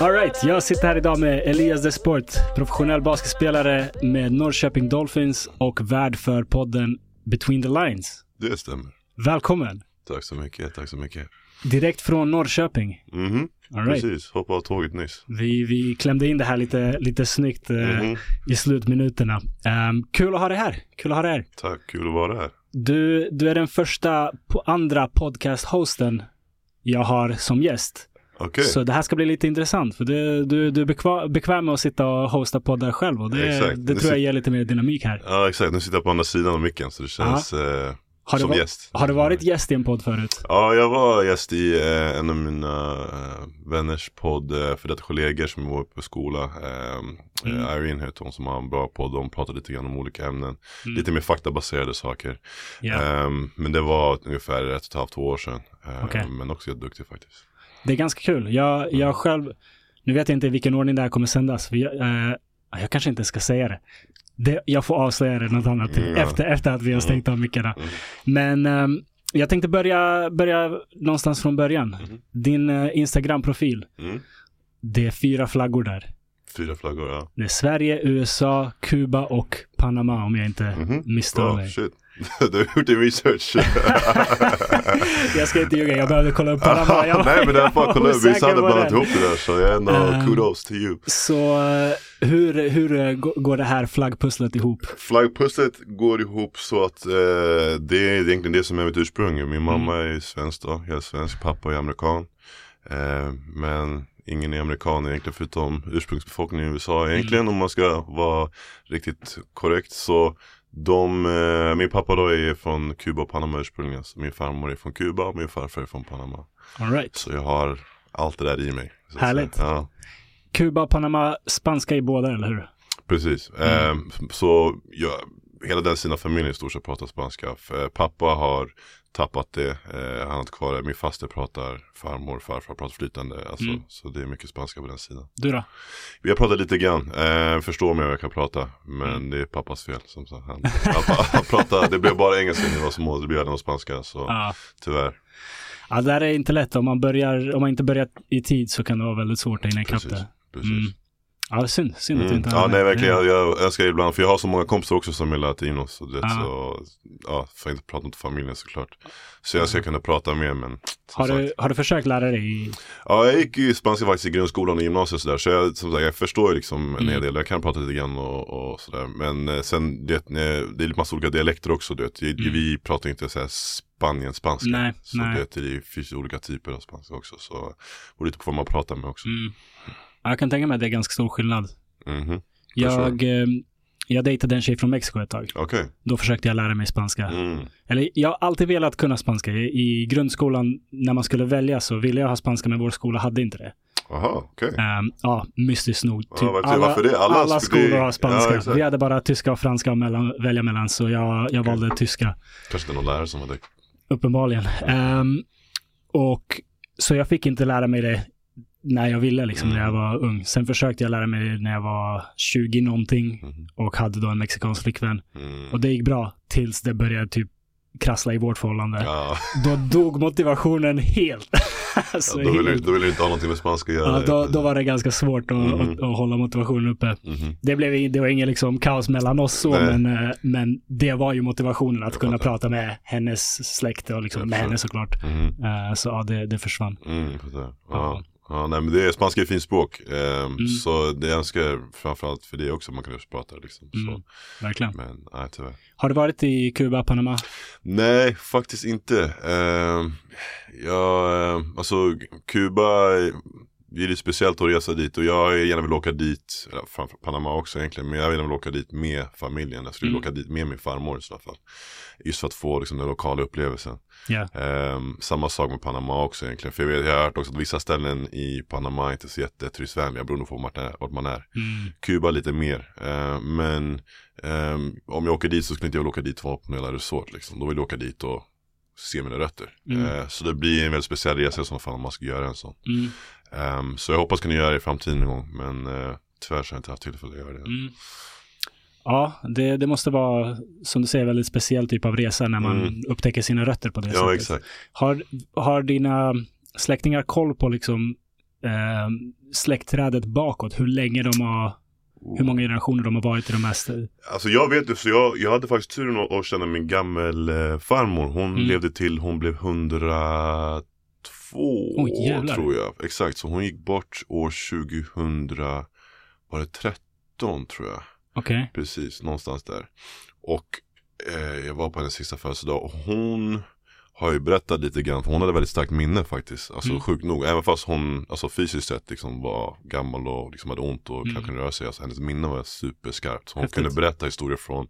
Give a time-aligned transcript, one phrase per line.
[0.00, 2.24] Alright, jag sitter här idag med Elias Desport,
[2.56, 8.24] professionell basketspelare med Norrköping Dolphins och värd för podden Between the Lines.
[8.38, 8.86] Det stämmer.
[9.26, 9.82] Välkommen!
[10.08, 11.28] Tack så mycket, tack så mycket.
[11.62, 13.02] Direkt från Norrköping.
[13.12, 14.02] Mhm, All right.
[14.02, 14.30] precis.
[14.30, 15.24] Hoppa av tåget nyss.
[15.28, 18.16] Vi, vi klämde in det här lite, lite snyggt eh, Mhm.
[18.50, 19.40] i slutminuterna.
[19.64, 20.76] Ehm, kul att ha dig här.
[20.96, 21.44] Kul att ha dig här.
[21.56, 22.50] Tack, kul att vara här.
[22.72, 26.22] Du, du är den första på andra podcast-hosten
[26.82, 28.08] jag har som gäst.
[28.38, 29.96] Okej, Så det här ska bli lite intressant.
[29.96, 33.22] För du, du, du är bekva, bekväm med att sitta och hosta poddar själv.
[33.22, 33.86] Och det, Exakt.
[33.86, 35.22] det tror jag ger lite mer dynamik här.
[35.24, 35.72] ja exakt.
[35.72, 38.50] Nu sitter jag på andra sidan av micken så det känns eh, Har du, som
[38.50, 38.90] va- gäst.
[38.92, 40.40] har du varit gäst i en podd förut?
[40.48, 45.02] Ja, jag var gäst i eh, en av mina eh, vänners podd, eh, för detta
[45.02, 46.44] kollegor som var på skola.
[46.44, 47.00] Eh,
[47.44, 47.60] Mm.
[47.84, 50.56] Irene heter hon som har en bra podd, de pratar lite grann om olika ämnen.
[50.84, 50.96] Mm.
[50.96, 52.38] Lite mer faktabaserade saker.
[52.82, 55.60] Ehm, men det var ungefär ett och ett halvt, två år sedan.
[55.86, 56.26] Ehm, Okej.
[56.28, 57.44] Men också jätteduktig faktiskt.
[57.84, 58.54] Det är ganska kul.
[58.54, 59.52] Jag, jag själv,
[60.04, 61.68] nu vet jag inte i vilken ordning det här kommer sändas.
[61.72, 62.34] Jag, eh,
[62.80, 63.80] jag kanske inte ska säga det.
[64.36, 67.38] Det jag får avslöja det något annat Mm, efter, efter att vi har stängt av
[67.38, 67.72] mickarna.
[67.76, 67.88] Mm.
[68.24, 69.00] Men ehm,
[69.32, 71.88] jag tänkte börja, börja någonstans från början.
[71.88, 72.20] Mhm.
[72.30, 74.20] Din eh, Instagram-profil, Mm.
[74.80, 76.10] det är fyra flaggor där.
[76.56, 77.30] Fyra flaggor, ja.
[77.34, 81.02] Det är Sverige, USA, Kuba och Panama om jag inte Mhm.
[81.06, 81.68] misstar Bra, mig.
[81.70, 81.92] shit.
[82.52, 83.56] du har gjort din research.
[85.36, 87.06] Jag ska inte ljuga, jag behövde kolla upp Panama.
[87.06, 89.36] Jag, Nej men det är bara kolla upp, vi osäker hade blandat ihop det där
[89.36, 90.26] så jag är ändå Ehm.
[90.26, 90.98] kudos to you.
[91.06, 91.92] Så eh,
[92.28, 94.86] hur, hur eh, gå- går det här flaggpusslet ihop?
[94.98, 97.12] Flaggpusslet går ihop så att eh,
[97.80, 99.50] det är egentligen det som är mitt ursprung.
[99.50, 102.26] Min mamma är svensk då, jag är svensk, pappa är amerikan.
[102.90, 108.48] Eh, men ingen är amerikan egentligen förutom ursprungsbefolkningen i USA egentligen om man ska vara
[108.84, 109.92] riktigt korrekt.
[109.92, 110.36] Så
[110.76, 114.04] de, eh, min pappa då är från Kuba och Panama ursprungligen.
[114.04, 116.46] Så min farmor är från Kuba och min farfar är från Panama.
[116.78, 117.16] All right.
[117.16, 117.78] Så jag har
[118.12, 118.92] allt det där i mig.
[119.18, 119.58] Härligt.
[119.58, 119.88] Ja.
[120.52, 122.70] Kuba, Panama, spanska i båda, eller hur?
[123.06, 123.50] Precis.
[123.50, 123.94] Eh,
[124.30, 125.20] så ja,
[125.66, 127.54] hela den sidan av familjen i stort sett pratar spanska.
[127.58, 128.68] För pappa har
[129.14, 129.70] tappat det.
[129.70, 130.82] Eh, han har inte kvar det.
[130.82, 133.36] Min faster pratar, farmor, farfar pratar flytande.
[133.50, 133.82] Alltså, Mm.
[133.88, 135.28] Så det är mycket spanska på den sidan.
[135.34, 135.64] Du då?
[136.22, 137.12] Vi har pratat lite grann.
[137.12, 138.70] Eh, förstår mig om jag kan prata.
[138.84, 139.30] Men Mm.
[139.30, 140.00] det är pappas fel.
[140.06, 140.42] Som sagt.
[140.46, 140.62] Han,
[141.32, 143.18] han, pratar, det blev bara engelska när jag var små.
[143.20, 144.02] Det blev aldrig någon spanska.
[144.02, 144.54] Så Ja.
[144.84, 145.20] tyvärr.
[145.90, 146.76] ja, det där är inte lätt.
[146.76, 149.64] Om man, börjar, om man inte börjar i tid så kan det vara väldigt svårt
[149.64, 150.26] att hinna ikapp det.
[150.52, 150.70] Precis.
[150.70, 150.92] Mm.
[151.60, 151.94] Ja, synd.
[151.96, 152.36] Synd att Mm.
[152.36, 155.12] inte Ja nej verkligen, jag, jag önskar ibland, för jag har så många kompisar också
[155.12, 155.92] som är latinos.
[155.92, 156.28] Så det, Ja.
[156.28, 156.84] så,
[157.26, 158.88] ja, får inte prata om familjen såklart.
[159.42, 160.78] Så jag ska kunna prata mer men
[161.12, 161.54] Har du, sagt.
[161.60, 162.70] har du försökt lära dig?
[163.04, 165.38] Ja jag gick ju spanska faktiskt i grundskolan och gymnasiet sådär.
[165.38, 167.08] Så jag, som sagt, jag förstår liksom en Mm.
[167.12, 169.06] hel del, jag kan prata lite grann och, och sådär.
[169.06, 171.94] Men eh, sen det, det är massa olika dialekter också.
[171.94, 172.52] Det, Mm.
[172.52, 174.68] Vi pratar inte såhär Spanien-spanska.
[174.70, 175.46] Nej, så nej.
[175.54, 177.34] Det, det finns olika typer av spanska också.
[177.38, 177.74] Så det
[178.18, 179.28] beror lite på vad man pratar med också.
[179.28, 179.52] Mm.
[180.24, 181.68] Ja, Jag kan tänka mig att det är ganska stor skillnad.
[182.06, 182.40] Mhm.
[182.74, 183.46] Jag, eh,
[184.08, 185.50] jag dejtade en tjej från Mexiko ett tag.
[185.54, 185.84] Okej.
[186.02, 187.26] Då försökte jag lära mig spanska.
[187.26, 187.58] Mm.
[187.88, 189.50] Eller jag har alltid velat kunna spanska.
[189.52, 193.42] I, grundskolan, när man skulle välja så ville jag ha spanska, men vår skola hade
[193.42, 193.72] inte det.
[194.10, 194.68] Aha, okej.
[194.78, 196.24] Ehm, ja, mystiskt nog.
[196.30, 197.18] Ja, Typ varför- alla, varför det?
[197.18, 198.56] Alla alla, skolor har Ja, spanska.
[198.56, 198.76] exakt.
[198.76, 202.36] Vi hade bara tyska och franska att mellan, välja mellan, så jag, jag valde tyska.
[202.70, 203.58] Kanske inte någon lärare som var det.
[204.08, 204.64] Uppenbarligen.
[204.86, 205.42] Ehm,
[206.12, 206.60] och
[206.98, 208.26] så jag fick inte lära mig det
[208.84, 210.00] när jag ville, liksom, när jag Mm.
[210.00, 210.44] var ung.
[210.44, 213.66] Sen försökte jag lära mig när jag var 20 någonting Mhm.
[213.74, 215.20] och hade då en mexikansk flickvän.
[215.36, 215.72] Mm.
[215.72, 217.48] Och det gick bra tills det började typ
[218.00, 219.02] krassla i vårt förhållande.
[219.04, 221.48] Ja, Då dog motivationen helt.
[222.12, 222.86] alltså, ja, då, vill du, helt.
[222.86, 224.20] då vill du inte ha någonting med spanska att göra.
[224.20, 225.74] Ja, då, då var det ganska svårt att, Mhm.
[225.74, 227.06] att, att hålla motivationen uppe.
[227.22, 227.56] Mhm.
[227.62, 229.98] Det, blev, det var ingen liksom kaos mellan oss så, Nej.
[229.98, 234.48] men, eh, men det var ju motivationen att kunna prata med hennes släkt och liksom
[234.48, 235.24] med henne såklart.
[235.24, 235.46] Mhm.
[235.64, 236.96] Eh, Så ja, det, det försvann.
[238.48, 238.66] Ja.
[238.66, 240.00] nej men det är, spanska är fint språk.
[240.00, 240.68] Ehm, Mm.
[240.68, 243.90] Så det önskar jag framförallt för det också man kan just prata liksom.
[244.08, 244.22] Mm.
[244.62, 244.92] Verkligen.
[244.96, 245.74] Men nej tyvärr.
[245.96, 247.36] Har du varit i Kuba, Panama?
[247.82, 249.24] Nej, faktiskt inte.
[249.44, 250.12] Ehm,
[250.84, 251.96] jag, ehm, alltså
[252.52, 253.08] Kuba,
[253.90, 257.54] det är lite speciellt att resa dit och jag gärna vill åka dit, framför Panama
[257.54, 259.84] också egentligen, men jag vill gärna vill åka dit med familjen.
[259.84, 260.20] Jag skulle Mm.
[260.20, 261.56] åka dit med min farmor i så fall.
[262.24, 263.98] Just för att få liksom, den lokala upplevelsen.
[264.28, 264.48] Ja.
[264.54, 266.72] Ehm, samma sak med Panama också egentligen.
[266.72, 269.40] För jag, vet, jag har hört också att vissa ställen i Panama inte är så
[269.40, 270.96] jätteturistvänliga beroende på vart är.
[271.00, 271.46] Vart man är.
[271.56, 271.92] Mm.
[272.00, 272.94] Kuba lite mer.
[273.00, 274.00] Ehm, men
[274.42, 276.74] ehm, om jag åker dit så skulle inte jag vilja åka dit och vara på
[276.74, 277.32] jävla resort.
[277.32, 277.58] Liksom.
[277.60, 278.42] Då vill jag åka dit och
[278.98, 279.70] se mina rötter.
[279.90, 280.06] Mm.
[280.06, 282.46] Ehm, så det blir en väldigt speciell resa i så fall om man ska göra
[282.46, 282.74] en sån.
[282.86, 283.10] Mm.
[283.52, 285.50] Ehm, så jag hoppas kunna göra det i framtiden någon gång.
[285.56, 287.58] Men uh, tyvärr så har jag inte haft tillfälle att göra det.
[287.58, 287.92] Mm.
[289.04, 292.80] Ja, det, det måste vara, som du säger, väldigt speciell typ av resa när man
[292.82, 293.02] Mm.
[293.08, 294.34] upptäcker sina rötter på det Ja, sättet.
[294.40, 294.64] exakt.
[294.92, 295.22] Har,
[295.54, 296.34] har dina
[296.78, 298.16] släktingar koll på liksom
[298.64, 299.08] eh,
[299.52, 300.80] släktträdet bakåt?
[300.80, 301.72] Hur länge de har,
[302.38, 303.90] hur många generationer de har varit i de mest...
[304.32, 307.48] Alltså jag vet ju, så jag, jag hade faktiskt turen att, att känna min gammel
[307.48, 308.26] eh, farmor.
[308.26, 308.64] Hon Mm.
[308.66, 310.84] levde till hon blev 102
[311.96, 312.54] Oj, jävlar.
[312.54, 313.04] tror jag.
[313.04, 315.46] Exakt, så hon gick bort år 2000,
[316.50, 318.02] var det 13 tror jag.
[318.34, 318.70] Okej.
[318.74, 319.86] Precis, någonstans där.
[320.42, 320.66] Och
[321.32, 323.62] eh, jag var på hennes sista födelsedag och hon
[324.16, 326.70] har ju berättat lite grann, för hon hade väldigt starkt minne faktiskt.
[326.70, 327.00] Alltså Mm.
[327.00, 331.10] sjukt nog, även fast hon alltså, fysiskt sett liksom var gammal och liksom hade ont
[331.10, 331.30] och Mm.
[331.32, 331.86] knappt kunde röra sig.
[331.86, 333.48] Alltså hennes minne var superskarpt.
[333.48, 333.74] Så hon Häftigt.
[333.74, 334.88] kunde berätta historier från,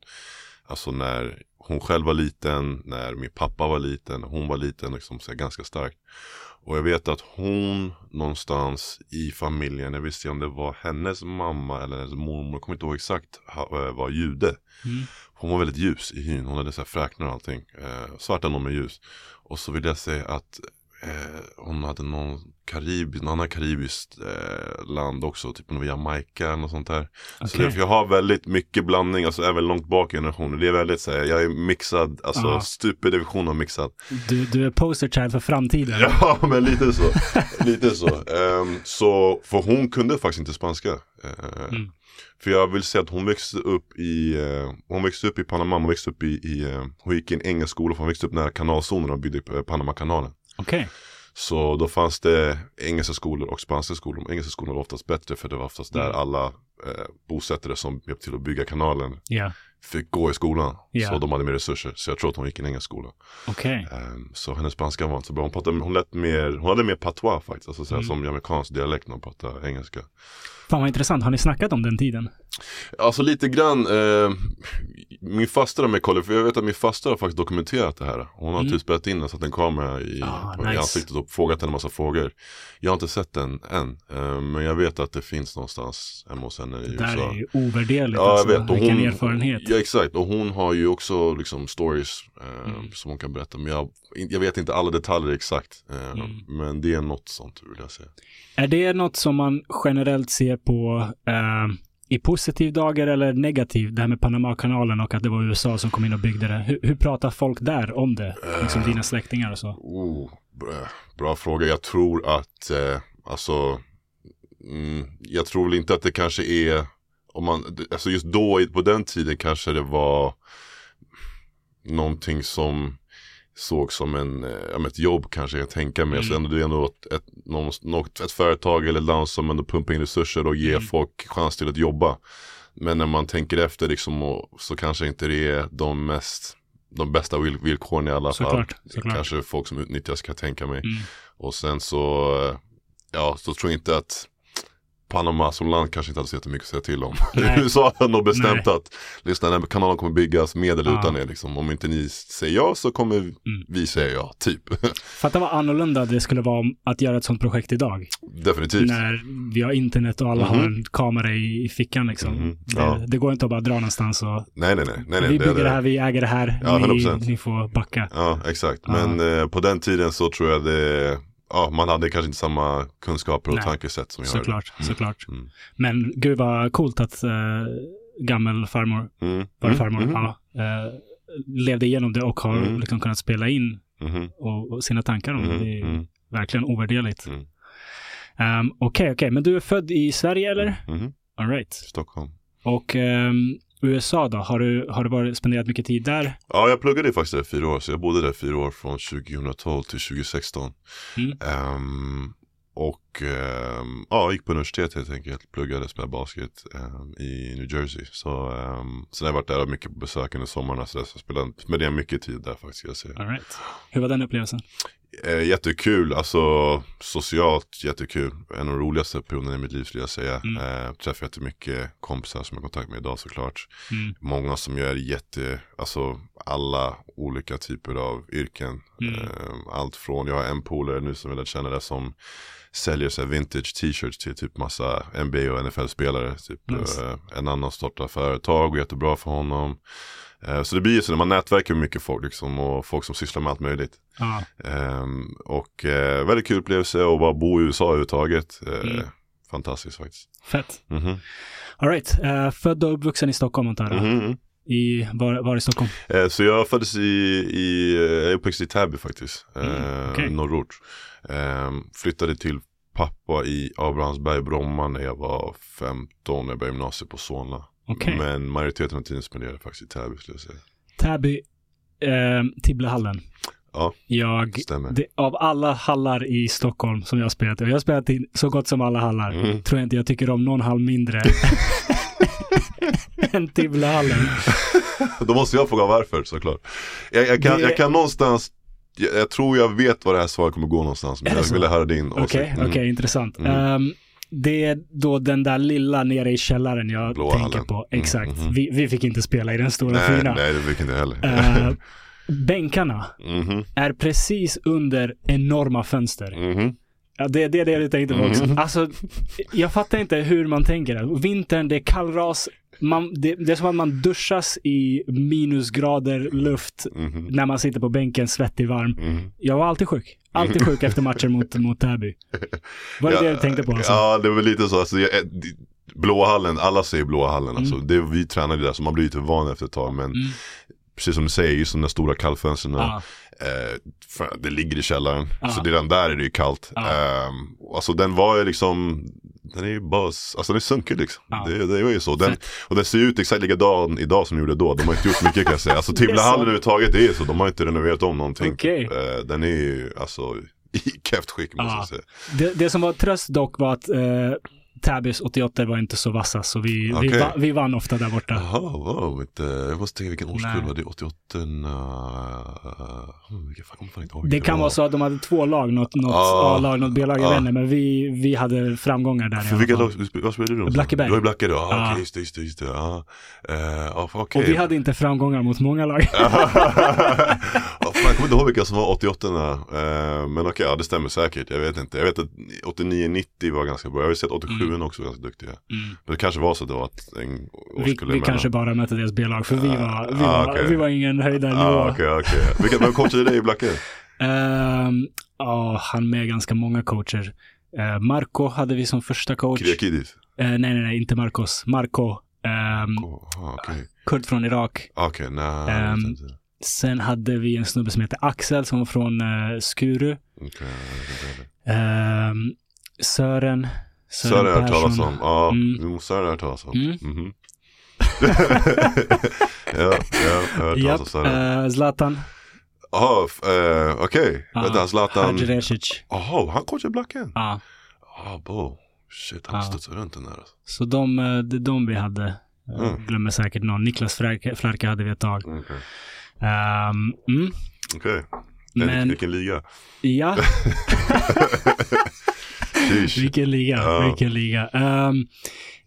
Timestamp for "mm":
14.85-15.05, 41.71-41.91, 56.07-56.17, 68.03-68.09, 78.61-78.73, 92.75-92.91, 96.11-96.31, 114.71-115.07, 126.19-126.29, 130.77-130.83, 140.79-140.97, 153.17-153.35, 174.79-174.87, 175.29-175.49, 179.23-179.37, 179.67-179.79, 180.03-180.13, 182.57-182.81, 185.55-185.65, 185.85-186.07, 187.27-187.47, 201.17-201.39, 220.45-220.57, 223.91-224.15, 229.01-229.15, 248.91-249.07, 259.57-260.11, 279.33-279.63, 292.77-292.89, 293.39-293.53, 297.91-298.01, 308.45-308.59, 330.05-330.27, 384.75-384.87, 385.51-385.83, 415.51-415.85, 415.87-415.99, 416.73-416.99, 432.89-433.07, 437.29-437.53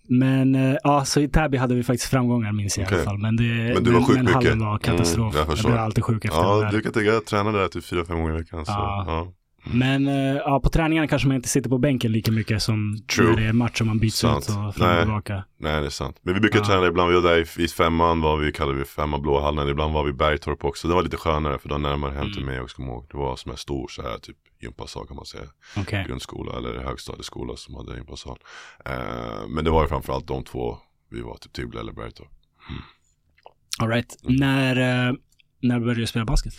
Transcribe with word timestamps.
men 0.10 0.56
eh, 0.56 0.76
ja, 0.84 1.06
så 1.06 1.20
i 1.20 1.28
Täby 1.28 1.58
hade 1.58 1.76
vi 1.76 1.84
faktiskt 1.84 2.10
framgångar 2.10 2.52
minns 2.52 2.78
jag 2.78 2.84
i 2.84 2.88
Okej. 2.88 2.98
alla 2.98 3.06
fall. 3.06 3.18
Men, 3.18 3.36
det, 3.36 3.44
Men 3.74 3.84
du 3.84 3.92
var 3.92 4.02
sjuk 4.02 4.16
men 4.16 4.26
mycket? 4.26 4.44
hallen 4.44 4.60
var 4.60 4.78
katastrof. 4.78 5.36
Mm, 5.36 5.46
jag 5.50 5.58
jag 5.58 5.66
blev 5.66 5.78
alltid 5.78 6.04
sjuk 6.04 6.26
efter 6.26 6.38
Ja, 6.38 6.56
det 6.56 6.64
där. 6.66 6.72
du 6.72 6.82
kan 6.82 6.94
tänka, 6.94 7.10
jag 7.12 7.26
tränade 7.26 7.60
där 7.60 7.68
typ 7.68 7.86
fyra, 7.86 8.06
fem 8.06 8.18
gånger 8.18 8.36
i 8.36 8.38
veckan. 8.38 8.66
Så, 8.66 8.72
Ja. 8.72 9.04
ja. 9.08 9.34
Men 9.74 10.08
eh, 10.08 10.36
ja, 10.36 10.60
på 10.60 10.70
träningarna 10.70 11.08
kanske 11.08 11.28
man 11.28 11.36
inte 11.36 11.50
sitter 11.50 11.70
på 11.70 11.78
bänken 11.78 12.12
lika 12.12 12.32
mycket 12.32 12.62
som 12.64 12.98
True. 13.16 13.30
när 13.30 13.36
det 13.42 13.48
är 13.48 13.54
match 13.54 13.82
och 13.82 13.88
man 13.88 14.00
byts 14.00 14.18
Sant. 14.18 14.44
ut 14.44 14.50
och 14.50 14.54
fram 14.56 14.66
och 14.68 14.80
Nej. 14.80 15.02
tillbaka. 15.04 15.44
Nej, 15.58 15.80
det 15.82 15.86
är 15.88 15.90
sant. 15.90 16.18
Men 16.22 16.34
vi 16.34 16.40
brukar 16.40 16.60
Ja. 16.60 16.66
träna 16.66 16.88
ibland, 16.88 17.10
vi 17.10 17.16
var 17.22 17.30
där 17.30 17.60
i, 17.62 17.68
femman, 17.68 18.22
var 18.22 18.38
vi 18.38 18.52
kallade 18.52 18.78
vi 18.78 18.86
femma 18.86 19.20
blåhallen, 19.20 19.70
ibland 19.70 19.94
var 19.94 20.04
vi 20.04 20.10
i 20.10 20.14
Bergtorp 20.14 20.66
också. 20.66 20.88
Det 20.88 20.94
var 20.94 21.04
lite 21.04 21.18
skönare 21.18 21.58
för 21.60 21.70
då 21.70 21.78
närmare 21.78 22.14
hem 22.14 22.32
till 22.34 22.42
Mm. 22.44 22.54
mig 22.54 22.62
och 22.62 22.70
kommer 22.70 22.90
ihåg. 22.92 23.06
Det 23.12 23.18
var 23.18 23.36
som 23.36 23.52
en 23.52 23.58
stor 23.58 23.88
så 23.88 24.02
här 24.02 24.18
typ 24.18 24.38
gympasal 24.62 25.08
kan 25.08 25.16
man 25.16 25.26
säga. 25.26 25.44
Okej. 25.78 26.06
Grundskola 26.08 26.58
eller 26.58 26.84
högstadieskola 26.84 27.56
som 27.56 27.76
hade 27.76 27.96
gympasal. 27.98 28.38
Eh, 28.86 29.48
men 29.50 29.64
det 29.66 29.72
var 29.72 29.82
ju 29.82 29.88
framförallt 29.88 30.28
de 30.28 30.44
två, 30.44 30.78
vi 31.12 31.22
var 31.22 31.38
typ 31.38 31.54
Tibble 31.54 31.80
eller 31.80 31.92
Bergtorp. 31.94 32.28
All 33.80 33.90
right. 33.90 34.18
Mm. 34.24 34.36
När, 34.36 35.08
eh, 35.10 35.14
när 35.62 35.80
började 35.80 36.00
du 36.02 36.08
spela 36.08 36.26
basket? 36.26 36.54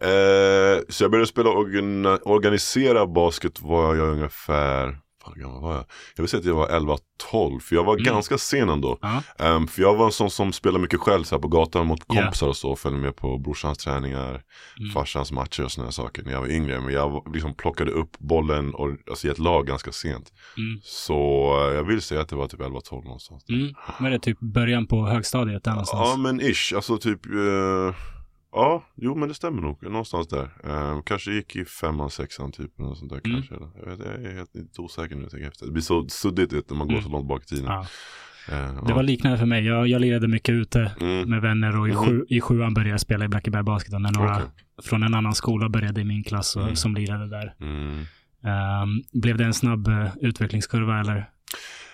Eh, 0.00 0.80
så 0.88 1.04
jag 1.04 1.10
började 1.10 1.26
spela 1.26 1.50
organ 1.50 2.06
organisera 2.06 3.06
basket 3.06 3.60
var 3.60 3.94
jag 3.94 4.08
ungefär, 4.08 4.98
fan 5.24 5.34
gammal 5.40 5.62
var 5.62 5.74
jag? 5.74 5.84
Jag 6.16 6.22
vill 6.22 6.28
säga 6.28 6.40
att 6.40 6.46
jag 6.46 6.54
var 6.54 6.68
11-12, 6.68 7.60
för 7.60 7.76
jag 7.76 7.84
var 7.84 7.94
Mm. 7.94 8.04
ganska 8.04 8.38
sen 8.38 8.68
ändå. 8.68 8.98
Ja. 9.02 9.22
Ehm, 9.38 9.66
för 9.66 9.82
jag 9.82 9.94
var 9.96 10.06
en 10.06 10.12
sån 10.12 10.30
som 10.30 10.52
spelade 10.52 10.82
mycket 10.82 11.00
själv 11.00 11.24
så 11.24 11.34
här, 11.34 11.42
på 11.42 11.48
gatan 11.48 11.86
mot 11.86 12.04
kompisar 12.06 12.48
och 12.48 12.56
så, 12.56 12.76
följde 12.76 13.00
med 13.00 13.16
på 13.16 13.38
brorsans 13.38 13.78
träningar, 13.78 14.28
Mm. 14.78 14.90
farsans 14.94 15.32
matcher 15.32 15.64
och 15.64 15.72
sådana 15.72 15.92
saker 15.92 16.22
när 16.22 16.32
jag 16.32 16.40
var 16.40 16.48
yngre. 16.50 16.80
Men 16.80 16.94
jag 16.94 17.32
liksom 17.34 17.54
plockade 17.54 17.90
upp 17.90 18.18
bollen 18.18 18.74
och, 18.74 18.90
alltså, 19.10 19.26
i 19.26 19.30
ett 19.30 19.38
lag 19.38 19.66
ganska 19.66 19.92
sent. 19.92 20.32
Mm. 20.56 20.80
Så 20.82 21.14
eh, 21.68 21.74
jag 21.76 21.84
vill 21.84 22.02
säga 22.02 22.20
att 22.20 22.28
det 22.28 22.36
var 22.36 22.48
typ 22.48 22.60
11-12 22.60 23.04
någonstans. 23.04 23.44
Mm. 23.48 23.74
Var 24.00 24.10
det 24.10 24.18
typ 24.18 24.38
början 24.40 24.86
på 24.86 25.06
högstadiet 25.06 25.64
där 25.64 25.70
någonstans? 25.70 26.08
Ja 26.10 26.16
men 26.16 26.40
ish, 26.40 26.72
alltså 26.74 26.98
typ 26.98 27.26
eh, 27.26 27.94
Ja, 28.52 28.84
jo 28.96 29.14
men 29.14 29.28
det 29.28 29.34
stämmer 29.34 29.62
nog. 29.62 29.82
Någonstans 29.82 30.28
där. 30.28 30.50
Eh, 30.64 31.02
kanske 31.02 31.32
gick 31.32 31.56
i 31.56 31.64
femman, 31.64 32.10
sexan 32.10 32.52
typ. 32.52 32.80
Eller 32.80 32.94
sånt 32.94 33.10
där 33.12 33.20
Mm. 33.24 33.42
kanske. 33.42 33.54
Jag, 33.54 33.86
vet, 33.96 33.98
jag 34.06 34.32
är 34.32 34.34
helt 34.36 34.54
lite 34.54 34.80
osäker 34.80 35.16
nu. 35.16 35.28
jag 35.32 35.42
efter. 35.42 35.66
Det 35.66 35.72
blir 35.72 35.82
så 35.82 36.08
suddigt 36.08 36.52
vet, 36.52 36.70
när 36.70 36.76
man 36.76 36.86
går 36.86 36.94
Mm. 36.94 37.04
så 37.04 37.10
långt 37.10 37.28
bak 37.28 37.42
i 37.42 37.46
tiden. 37.46 37.64
Ja. 37.64 37.86
Eh, 38.50 38.84
Det 38.86 38.94
var 38.94 39.02
liknande 39.02 39.38
för 39.38 39.46
mig. 39.46 39.64
Jag, 39.66 39.86
jag 39.88 40.00
lirade 40.00 40.28
mycket 40.28 40.52
ute 40.52 40.92
mm. 41.00 41.30
med 41.30 41.40
vänner 41.42 41.80
och 41.80 41.88
i, 41.88 41.92
Mhm. 41.92 42.04
sju, 42.04 42.24
i 42.28 42.40
sjuan 42.40 42.74
började 42.74 42.90
jag 42.90 43.00
spela 43.00 43.24
i 43.24 43.28
Blackeberg 43.28 43.62
Basket 43.62 43.92
när 43.92 44.12
några 44.18 44.36
Okej. 44.36 44.46
från 44.82 45.02
en 45.02 45.14
annan 45.14 45.34
skola 45.34 45.68
började 45.68 46.00
i 46.00 46.04
min 46.04 46.24
klass 46.24 46.56
och, 46.56 46.62
Mm. 46.62 46.76
som 46.76 46.94
lirade 46.94 47.28
där. 47.28 47.54
Mm. 47.60 48.04
Um, 48.44 49.02
blev 49.12 49.36
det 49.36 49.44
en 49.44 49.54
snabb 49.54 49.88
uh, 49.88 50.08
utvecklingskurva 50.20 51.00
eller? 51.00 51.30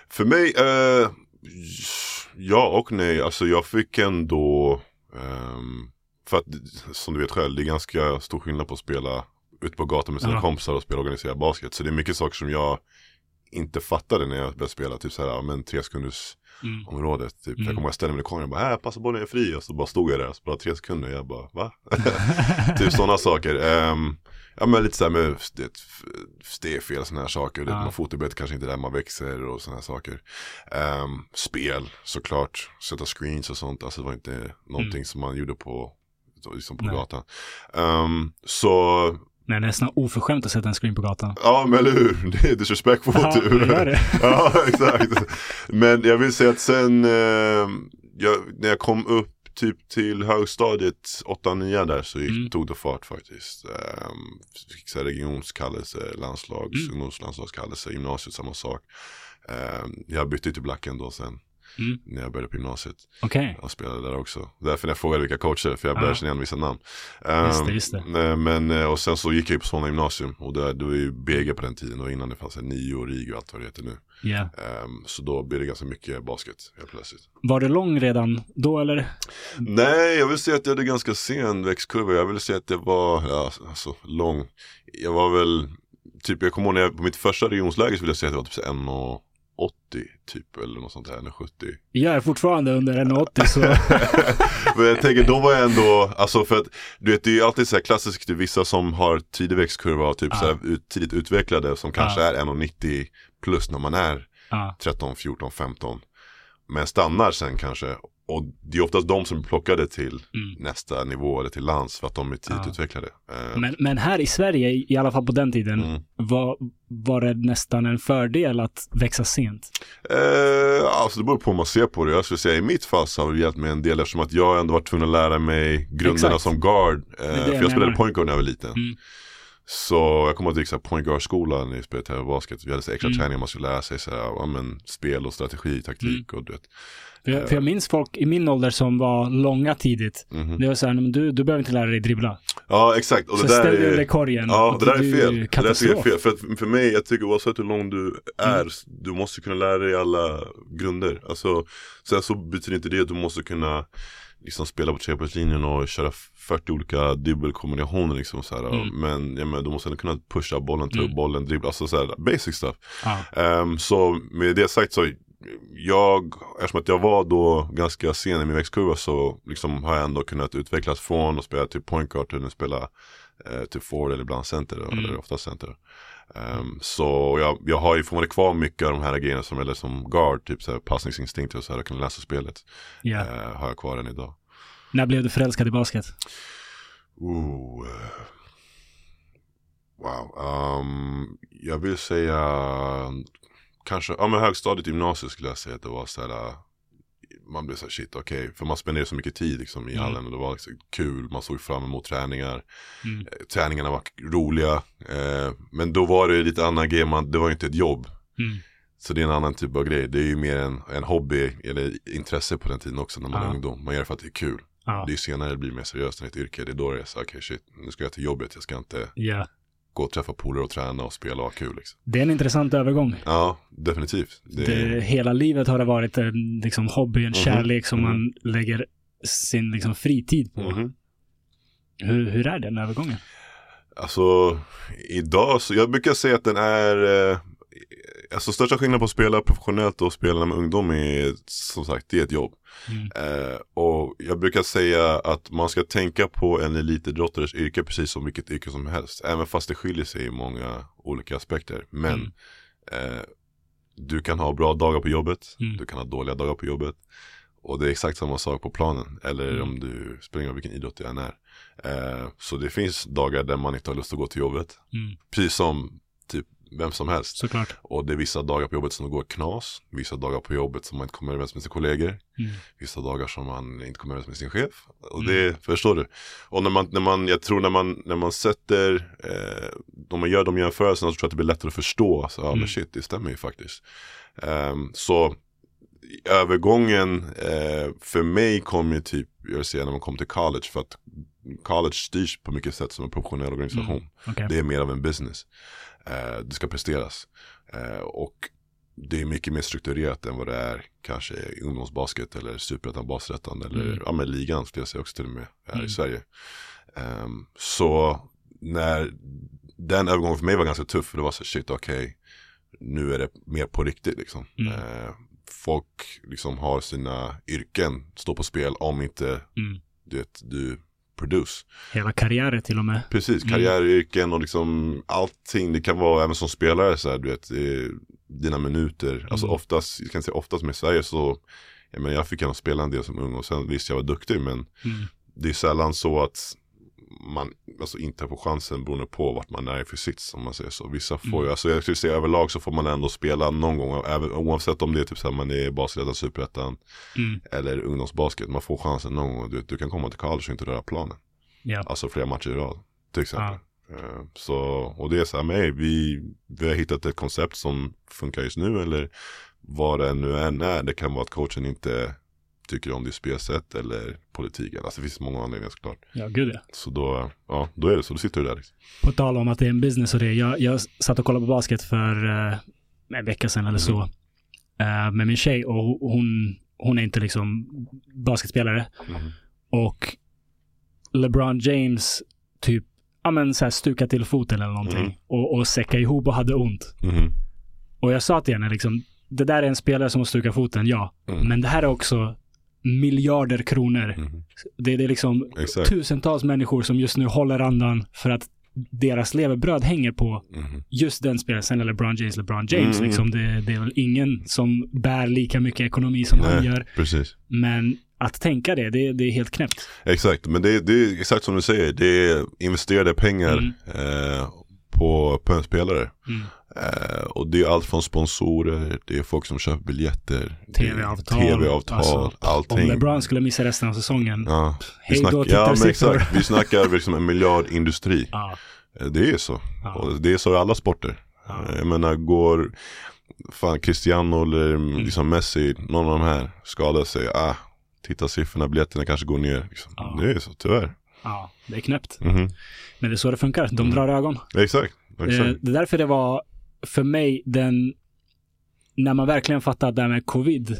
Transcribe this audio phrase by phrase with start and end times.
[0.09, 1.09] För mig, uh,
[2.35, 3.21] ja och nej.
[3.21, 4.81] Alltså jag fick ändå,
[5.13, 5.91] um,
[6.29, 6.45] för att
[6.91, 9.25] som du vet själv, det är ganska stor skillnad på att spela
[9.61, 10.41] ute på gatan med sina ja.
[10.41, 11.73] kompisar och spela organiserad basket.
[11.73, 12.79] Så det är mycket saker som jag
[13.51, 16.87] inte fattade när jag började spela, typ såhär, men tre sekunders mm.
[16.87, 17.43] området.
[17.43, 17.57] Typ.
[17.57, 17.65] Mm.
[17.65, 19.55] Jag kommer ihåg ställa mig i kameran och bara, äh, passa bollen är fri.
[19.55, 21.09] Och så bara stod jag där, så bara tre sekunder.
[21.09, 21.73] Jag bara, va?
[22.77, 23.55] typ sådana saker.
[23.91, 24.17] Um,
[24.55, 25.69] ja men lite såhär med det,
[26.43, 27.65] stegfel och sådana här saker.
[27.67, 27.83] Ja.
[27.83, 30.21] Man fotobet kanske inte där man växer och sådana här saker.
[31.03, 33.83] Um, spel såklart, sätta screens och sånt.
[33.83, 35.05] Alltså det var inte någonting mm.
[35.05, 35.93] som man gjorde på,
[36.53, 37.23] liksom på gatan.
[37.73, 39.17] Um, så
[39.49, 41.35] Nej, nästan oförskämt att sätta en screen på gatan.
[41.43, 42.31] Ja, men eller hur.
[42.31, 43.49] Det är disrespectful ja, typ.
[43.49, 43.99] Det det.
[44.21, 45.13] ja, exakt.
[45.67, 47.69] Men jag vill säga att sen eh,
[48.17, 52.49] jag, när jag kom upp typ till högstadiet, 8-9 där så gick, mm.
[52.49, 53.65] tog det fart faktiskt.
[53.65, 54.39] Um,
[54.75, 56.93] fick så regionskallelse, landslags, mm.
[56.93, 58.81] ungdomslandslagskallelse, gymnasiet samma sak.
[59.83, 61.39] Um, jag bytte till Blacken då sen.
[61.79, 61.99] Mm.
[62.05, 62.95] När jag började på gymnasiet.
[63.21, 63.55] Okay.
[63.61, 64.49] Jag spelade där också.
[64.59, 66.15] Därför när jag frågade vilka coacher, för jag började ah.
[66.15, 66.79] känna igen vissa namn.
[67.25, 68.35] Um, just det, just det.
[68.35, 70.35] Men, eh, och sen så gick jag ju på Solna gymnasium.
[70.39, 73.07] Och det, det var ju BG på den tiden och innan det fanns nio och
[73.07, 73.97] RIG och allt vad det heter nu.
[74.23, 74.47] Yeah.
[74.85, 77.21] Um, så då blev det ganska mycket basket helt plötsligt.
[77.43, 79.07] Var det lång redan då eller?
[79.57, 82.13] Nej, jag vill säga att jag hade ganska sen växtkurva.
[82.13, 84.47] Jag vill säga att det var, ja, alltså lång.
[84.93, 85.67] Jag var väl,
[86.23, 88.33] typ jag kommer ihåg när jag, på mitt första regionsläge så vill jag säga att
[88.33, 89.23] det var typ en och
[89.59, 89.73] 80
[90.25, 91.51] typ eller något sånt där, eller 70.
[91.91, 93.59] Jag är fortfarande under 1,80 så.
[94.75, 96.67] Men jag tänker då var jag ändå, alltså för att
[96.99, 100.07] du vet det är ju alltid så här klassiskt, är vissa som har tidig växtkurva
[100.07, 100.35] och typ ah.
[100.35, 100.57] så här
[100.89, 102.23] tidigt utvecklade som kanske ah.
[102.23, 103.05] är 1,90
[103.43, 104.75] plus när man är ah.
[104.83, 106.01] 13, 14, 15.
[106.67, 107.95] Men stannar sen kanske
[108.29, 110.55] och det är oftast de som är plockade till mm.
[110.59, 112.71] nästa nivå eller till lands för att de är tidigt ja.
[112.71, 113.07] utvecklade.
[113.07, 116.01] Eh, men, men, här i Sverige, i alla fall på den tiden, mm.
[116.15, 116.57] var,
[116.87, 119.69] var det nästan en fördel att växa sent?
[120.09, 122.11] Eh, alltså det beror på hur man ser på det.
[122.11, 124.33] Jag skulle säga i mitt fall så har det hjälpt mig en del eftersom att
[124.33, 126.41] jag ändå varit tvungen att lära mig grunderna Exakt.
[126.41, 127.03] som guard.
[127.19, 128.71] Eh, för jag, jag spelade point guard när jag var liten.
[128.71, 128.95] Mm.
[129.71, 129.95] Så
[130.27, 132.65] jag kommer att gick point guard-skola när jag spelade basket.
[132.65, 133.19] Vi hade så extra mm.
[133.19, 136.39] träningar man skulle lära sig så här, ja, men, spel och strategi, taktik mm.
[136.39, 136.61] och du vet.
[137.25, 140.27] För jag, för jag, minns folk i min ålder som var långa tidigt.
[140.31, 140.57] Mm -hmm.
[140.57, 142.37] Det var så här, men du, du behöver inte lära dig dribbla.
[142.67, 143.29] Ja, exakt.
[143.29, 144.45] Och så ställ dig under korgen.
[144.47, 145.35] Ja, det där är fel.
[145.35, 146.19] Det där är fel.
[146.19, 148.69] För, för mig, jag tycker oavsett hur lång du är, mm.
[148.85, 150.39] du måste kunna lära dig alla
[150.79, 151.21] grunder.
[151.29, 151.65] Alltså,
[152.09, 153.85] sen så betyder inte det att du måste kunna
[154.41, 158.63] liksom spela på trepoängslinjen och köra 40 olika dubbelkombinationer liksom så här.
[158.63, 158.87] Mm.
[158.87, 161.15] Men ja, men du måste ändå kunna pusha bollen, ta upp mm.
[161.15, 162.75] bollen, dribbla, alltså så här, basic stuff.
[163.03, 163.61] Ah.
[163.61, 165.07] Um, så med det sagt så
[165.71, 170.03] jag, eftersom att jag var då ganska sen i min växtkurva så liksom har jag
[170.03, 172.89] ändå kunnat utvecklas från att spela till point guard till att spela
[173.45, 175.05] eh, till forward eller ibland center, mm.
[175.05, 175.75] eller ofta center.
[176.35, 179.73] Um, så jag, jag har ju fortfarande kvar mycket av de här grejerna som, eller
[179.73, 182.65] som guard, typ så här passningsinstinkt och så här, jag kan läsa spelet.
[183.03, 183.27] Yeah.
[183.27, 184.33] Uh, har jag kvar än idag.
[184.91, 186.05] När blev du förälskad i basket?
[187.17, 187.87] Ooh.
[189.97, 190.45] Wow.
[190.45, 192.41] Um, jag vill säga
[193.83, 196.53] kanske, ja men högstadiet, gymnasiet skulle jag säga att det var så här
[197.49, 198.53] man blev så här, shit okej, okay.
[198.55, 200.03] för man spenderade så mycket tid liksom i mm.
[200.03, 202.63] hallen och det var liksom kul, man såg fram emot träningar.
[203.05, 203.19] Mm.
[203.19, 204.73] Eh, träningarna var roliga,
[205.09, 208.07] eh, men då var det lite annan grej, man, det var ju inte ett jobb.
[208.39, 208.57] Mm.
[208.97, 211.51] Så det är en annan typ av grej, det är ju mer en, en hobby
[211.63, 213.47] eller intresse på den tiden också när man ja.
[213.47, 213.83] är ungdom.
[213.83, 214.61] Man gör det för att det är kul.
[214.85, 215.03] Ja.
[215.07, 217.05] Det är senare det blir mer seriöst än ett yrke, det är då det är
[217.05, 219.45] så okej okay, shit, nu ska jag till jobbet, jag ska inte yeah
[219.99, 221.75] gå och träffa polare och träna och spela och ha kul.
[221.75, 221.99] Liksom.
[222.03, 223.15] Det är en intressant övergång.
[223.25, 224.41] Ja, definitivt.
[224.43, 224.65] Det...
[224.65, 227.43] Det, hela livet har det varit en liksom, hobby, en mm -hmm.
[227.43, 228.17] kärlek som mm -hmm.
[228.43, 228.85] man lägger
[229.23, 230.61] sin liksom, fritid på.
[230.61, 230.93] Mm -hmm.
[231.97, 233.17] hur, hur är den övergången?
[233.95, 234.59] Alltså,
[235.09, 237.37] idag så, jag brukar säga att den är, eh,
[238.33, 242.19] alltså största skillnaden på att spela professionellt och spela med ungdom är som sagt, det
[242.19, 242.53] är ett jobb.
[242.87, 243.09] Mm.
[243.15, 248.25] Eh, och jag brukar säga att man ska tänka på en elitidrottares yrke precis som
[248.25, 249.25] vilket yrke som helst.
[249.25, 251.85] Även fast det skiljer sig i många olika aspekter.
[251.89, 252.33] Men
[252.91, 253.15] mm.
[253.15, 253.21] eh,
[253.95, 255.77] du kan ha bra dagar på jobbet, mm.
[255.77, 256.95] du kan ha dåliga dagar på jobbet.
[257.61, 259.19] Och det är exakt samma sak på planen.
[259.23, 259.63] Eller mm.
[259.63, 261.35] om du springer vilken idrott du än är.
[261.83, 264.79] Eh, så det finns dagar där man inte har lust att gå till jobbet.
[264.93, 265.17] Mm.
[265.31, 265.99] Precis som
[266.71, 267.37] vem som helst.
[267.37, 267.75] Såklart.
[267.81, 269.81] Och det är vissa dagar på jobbet som det går knas.
[269.89, 272.07] Vissa dagar på jobbet som man inte kommer överens med sina kollegor.
[272.09, 272.51] Mm.
[272.79, 274.87] Vissa dagar som man inte kommer överens med sin chef.
[275.01, 275.55] Och det, mm.
[275.61, 276.05] förstår du?
[276.49, 279.69] Och när man, när man, jag tror när man, när man sätter, eh,
[280.09, 282.27] om man gör de jämförelserna så tror jag att det blir lättare att förstå.
[282.29, 282.59] Så, ja mm.
[282.59, 283.83] men shit, det stämmer ju faktiskt.
[284.35, 285.35] Um, så
[286.25, 290.67] övergången eh, för mig kom ju typ, jag säga när man kom till college.
[290.71, 290.97] För att
[291.63, 293.97] college styrs på mycket sätt som en professionell organisation.
[293.97, 294.07] Mm.
[294.27, 294.47] Okay.
[294.47, 295.45] Det är mer av en business.
[296.09, 297.27] Eh, det ska presteras.
[297.73, 298.49] Eh, och
[298.95, 303.61] det är mycket mer strukturerat än vad det är kanske i ungdomsbasket eller superettan, basrättan
[303.61, 304.01] eller Mm.
[304.05, 305.85] ja, men ligan skulle jag säga också till och med här Mm.
[305.85, 306.21] i Sverige.
[306.95, 308.21] Ehm, så
[308.61, 309.13] när
[309.77, 312.17] den övergången för mig var ganska tuff för det var så shit okej
[312.79, 314.45] nu är det mer på riktigt liksom.
[314.57, 314.73] Mm.
[314.73, 315.09] Eh,
[315.51, 319.79] folk liksom har sina yrken står på spel om inte Mm.
[320.03, 320.79] du, vet, du
[321.19, 321.65] produce.
[321.93, 323.01] Hela karriärer till och med.
[323.09, 323.49] Precis, Mm.
[323.53, 325.73] karriäryrken och liksom allting.
[325.73, 327.57] Det kan vara även som spelare så här, du vet, eh,
[328.27, 329.27] dina minuter.
[329.31, 329.55] Alltså Mm.
[329.55, 331.37] oftast, jag kan säga oftast med Sverige så,
[331.91, 334.03] jag, menar, jag fick gärna spela en del som ung och sen visst jag var
[334.03, 334.65] duktig men Mm.
[335.35, 336.53] det är sällan så att
[337.09, 340.69] man alltså, inte får chansen beroende på vart man är för sits om man säger
[340.69, 340.87] så.
[340.87, 341.43] Vissa får Mm.
[341.43, 344.81] ju, alltså jag skulle säga överlag så får man ändå spela någon gång, även, oavsett
[344.81, 346.77] om det är typ så här, man är basketlettan, superettan
[347.17, 347.41] Mm.
[347.51, 348.49] eller ungdomsbasket.
[348.49, 351.17] Man får chansen någon gång, du, du kan komma till college och inte röra planen.
[351.63, 351.83] Ja.
[351.85, 352.79] Alltså flera matcher i rad.
[353.13, 353.57] Till exempel.
[353.89, 354.57] Eh, Så,
[354.97, 358.81] och det är så här vi, vi har hittat ett koncept som funkar just nu
[358.81, 359.09] eller
[359.61, 360.83] vad det nu än är.
[360.83, 362.15] Det kan vara att coachen inte
[362.69, 364.81] tycker om det spelsätt eller politiken.
[364.85, 365.97] Alltså det finns många anledningar såklart.
[366.13, 366.59] ja, gud ja.
[366.73, 368.13] Så då, ja, då är det så.
[368.13, 368.77] Då sitter du där liksom.
[369.03, 370.33] På tal om att det är en business och det.
[370.33, 372.57] Jag, jag satt och kollade på basket för eh,
[373.19, 373.97] en vecka sedan eller så.
[373.97, 374.09] Mhm.
[374.79, 377.67] eh, med min tjej och ho- hon, hon är inte liksom
[378.13, 378.87] basketspelare.
[379.09, 379.31] Mhm.
[379.69, 380.17] Och
[381.13, 382.23] LeBron James
[382.59, 382.85] typ,
[383.23, 385.03] ja men så här stuka till foten eller någonting.
[385.03, 385.13] Mhm.
[385.27, 386.95] Och, och säcka ihop och hade ont.
[387.01, 387.31] Mhm.
[387.99, 390.87] Och jag sa till henne liksom, det där är en spelare som har stukat foten,
[390.87, 391.13] ja.
[391.27, 391.47] Mm.
[391.47, 392.35] Men det här är också
[392.83, 394.15] miljarder kronor.
[394.17, 394.43] Mhm.
[394.77, 395.89] Det, det är liksom Exakt.
[395.89, 398.41] tusentals människor som just nu håller andan för att
[398.91, 400.83] deras levebröd hänger på Mhm.
[400.89, 401.63] just den spelaren.
[401.63, 402.97] Sen är LeBron James LeBron James.
[402.97, 403.07] Mm.
[403.09, 403.31] Liksom.
[403.31, 406.65] Det, det är väl ingen som bär lika mycket ekonomi som han Nej.
[406.65, 406.85] gör.
[406.95, 407.35] Precis.
[407.47, 409.89] Men att tänka det, det, det är helt knäppt.
[410.05, 411.93] Exakt, men det, det är exakt som du säger.
[411.93, 413.71] Det är investerade pengar Mm.
[413.87, 414.49] eh,
[414.99, 416.11] på, på en spelare.
[416.27, 416.41] Mm.
[416.75, 420.55] Eh, och det är allt från sponsorer, det är folk som köper biljetter.
[420.77, 422.87] TV-avtal, TV-avtal, alltså, Om allting.
[422.87, 424.45] LeBron skulle missa resten av säsongen.
[424.49, 424.85] Ja, vi
[425.15, 426.35] Hej då, snackar, ja men exakt.
[426.35, 428.27] Vi snackar liksom en miljardindustri.
[428.31, 428.55] Ja,
[428.99, 429.61] Eh, Det är så.
[429.83, 431.19] ja, Och det är så i alla sporter.
[431.47, 431.53] Ja.
[431.69, 432.71] Eh, Jag menar, går
[433.51, 434.97] fan Cristiano eller Mm.
[434.97, 437.55] liksom Messi, någon av de här skadar sig, ah,
[438.07, 439.67] titta siffrorna, biljetterna kanske går ner.
[439.69, 439.91] Liksom.
[439.95, 440.17] Ja.
[440.21, 440.93] Det är så, tyvärr.
[441.23, 442.19] Ja, det är knäppt.
[442.21, 442.49] Mhm.
[442.99, 443.67] Men det är så det funkar.
[443.71, 443.95] De Mm.
[443.95, 444.37] drar ögon.
[444.57, 445.59] Exakt, Eh, exakt.
[445.61, 446.41] Det är därför det var
[446.87, 447.93] för mig den,
[448.95, 450.75] när man verkligen fattade att det här med covid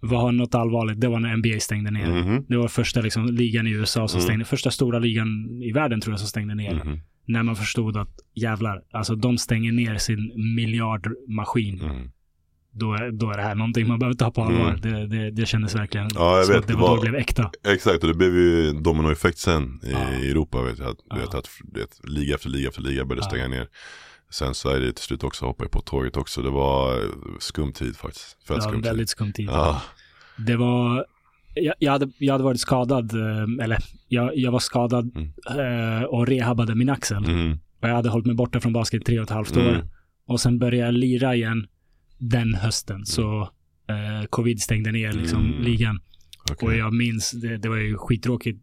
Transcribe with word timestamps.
var 0.00 0.32
något 0.32 0.54
allvarligt, 0.54 1.00
det 1.00 1.08
var 1.08 1.20
när 1.20 1.36
NBA 1.36 1.60
stängde 1.60 1.90
ner. 1.90 2.06
Mhm. 2.22 2.44
Det 2.48 2.56
var 2.56 2.68
första 2.68 3.00
liksom, 3.00 3.26
ligan 3.26 3.66
i 3.66 3.70
USA 3.70 4.08
som 4.08 4.18
Mm. 4.18 4.24
stängde, 4.26 4.44
första 4.44 4.70
stora 4.70 4.98
ligan 4.98 5.48
i 5.62 5.72
världen 5.72 6.00
tror 6.00 6.12
jag 6.12 6.20
som 6.20 6.28
stängde 6.28 6.54
ner. 6.54 6.74
Mhm. 6.74 7.00
När 7.26 7.42
man 7.42 7.56
förstod 7.56 7.96
att 7.96 8.20
jävlar, 8.34 8.82
alltså 8.90 9.14
de 9.14 9.38
stänger 9.38 9.72
ner 9.72 9.98
sin 9.98 10.32
miljardmaskin. 10.56 12.10
Då, 12.76 12.92
är, 12.92 13.10
då 13.10 13.30
är 13.30 13.36
det 13.36 13.42
här 13.42 13.54
någonting 13.54 13.88
man 13.88 13.98
behöver 13.98 14.16
ta 14.16 14.30
på 14.30 14.42
allvar. 14.42 14.68
Mm. 14.68 14.80
Det, 14.80 15.06
det, 15.06 15.30
det 15.30 15.46
kändes 15.46 15.74
verkligen 15.74 16.08
Ja, 16.14 16.36
jag 16.36 16.46
som 16.46 16.54
vet, 16.54 16.60
att 16.62 16.66
det 16.68 16.72
det 16.72 16.78
var, 16.78 16.88
då 16.88 16.96
var- 16.96 17.04
det 17.04 17.10
blev 17.10 17.20
äkta. 17.20 17.50
Exakt, 17.68 18.02
och 18.02 18.08
det 18.08 18.14
blev 18.14 18.34
ju 18.34 18.72
dominoeffekt 18.72 19.38
sen 19.38 19.80
i 19.82 19.90
Ja. 19.92 19.98
Europa. 19.98 20.62
Vet 20.62 20.78
jag, 20.78 20.88
att, 20.88 20.96
Ja. 21.10 21.16
vet, 21.16 21.34
att 21.34 21.48
vet, 21.74 22.00
liga 22.08 22.34
efter 22.34 22.48
liga 22.48 22.68
efter 22.68 22.82
liga 22.82 23.04
började 23.04 23.26
Ja. 23.26 23.30
stänga 23.30 23.48
ner. 23.48 23.66
Sen 24.30 24.54
Sverige 24.54 24.92
till 24.92 25.04
slut 25.04 25.24
också 25.24 25.46
hoppade 25.46 25.70
på 25.70 25.80
tåget 25.80 26.16
också. 26.16 26.42
Det 26.42 26.50
var 26.50 26.92
eh, 26.92 27.00
skum 27.38 27.72
tid 27.72 27.96
faktiskt. 27.96 28.36
Det 28.48 28.54
Fett 28.54 28.64
var 28.64 28.70
en 28.72 28.74
tid. 28.74 28.84
väldigt 28.84 29.08
skum 29.08 29.32
tid. 29.32 29.48
Ja, 29.48 29.82
Det 30.36 30.56
var, 30.56 31.04
jag, 31.54 31.74
jag, 31.78 31.92
hade, 31.92 32.10
jag 32.18 32.34
hade 32.34 32.44
varit 32.44 32.60
skadad, 32.60 33.12
eh, 33.14 33.64
eller 33.64 33.78
jag, 34.08 34.36
jag 34.36 34.52
var 34.52 34.58
skadad 34.58 35.16
eh, 35.50 36.04
och 36.04 36.26
rehabbade 36.26 36.74
min 36.74 36.88
axel. 36.90 37.24
mm. 37.24 37.58
Och 37.82 37.88
jag 37.88 37.94
hade 37.94 38.08
hållit 38.08 38.26
mig 38.26 38.34
borta 38.36 38.60
från 38.60 38.72
basket 38.72 39.06
tre 39.06 39.18
och 39.18 39.22
ett 39.24 39.30
halvt 39.30 39.56
år. 39.56 39.68
Mm. 39.68 39.86
Och 40.26 40.40
sen 40.40 40.58
började 40.58 40.86
jag 40.86 40.94
lira 40.94 41.34
igen 41.34 41.66
den 42.28 42.54
hösten. 42.54 43.06
Så 43.06 43.40
eh, 43.88 44.26
covid 44.30 44.62
stängde 44.62 44.92
ner 44.92 45.12
liksom 45.12 45.44
Mm. 45.46 45.62
ligan. 45.62 46.00
okej. 46.52 46.68
Och 46.68 46.74
jag 46.74 46.94
minns, 46.94 47.30
det, 47.30 47.56
det 47.56 47.68
var 47.68 47.76
ju 47.76 47.96
skittråkigt. 47.96 48.60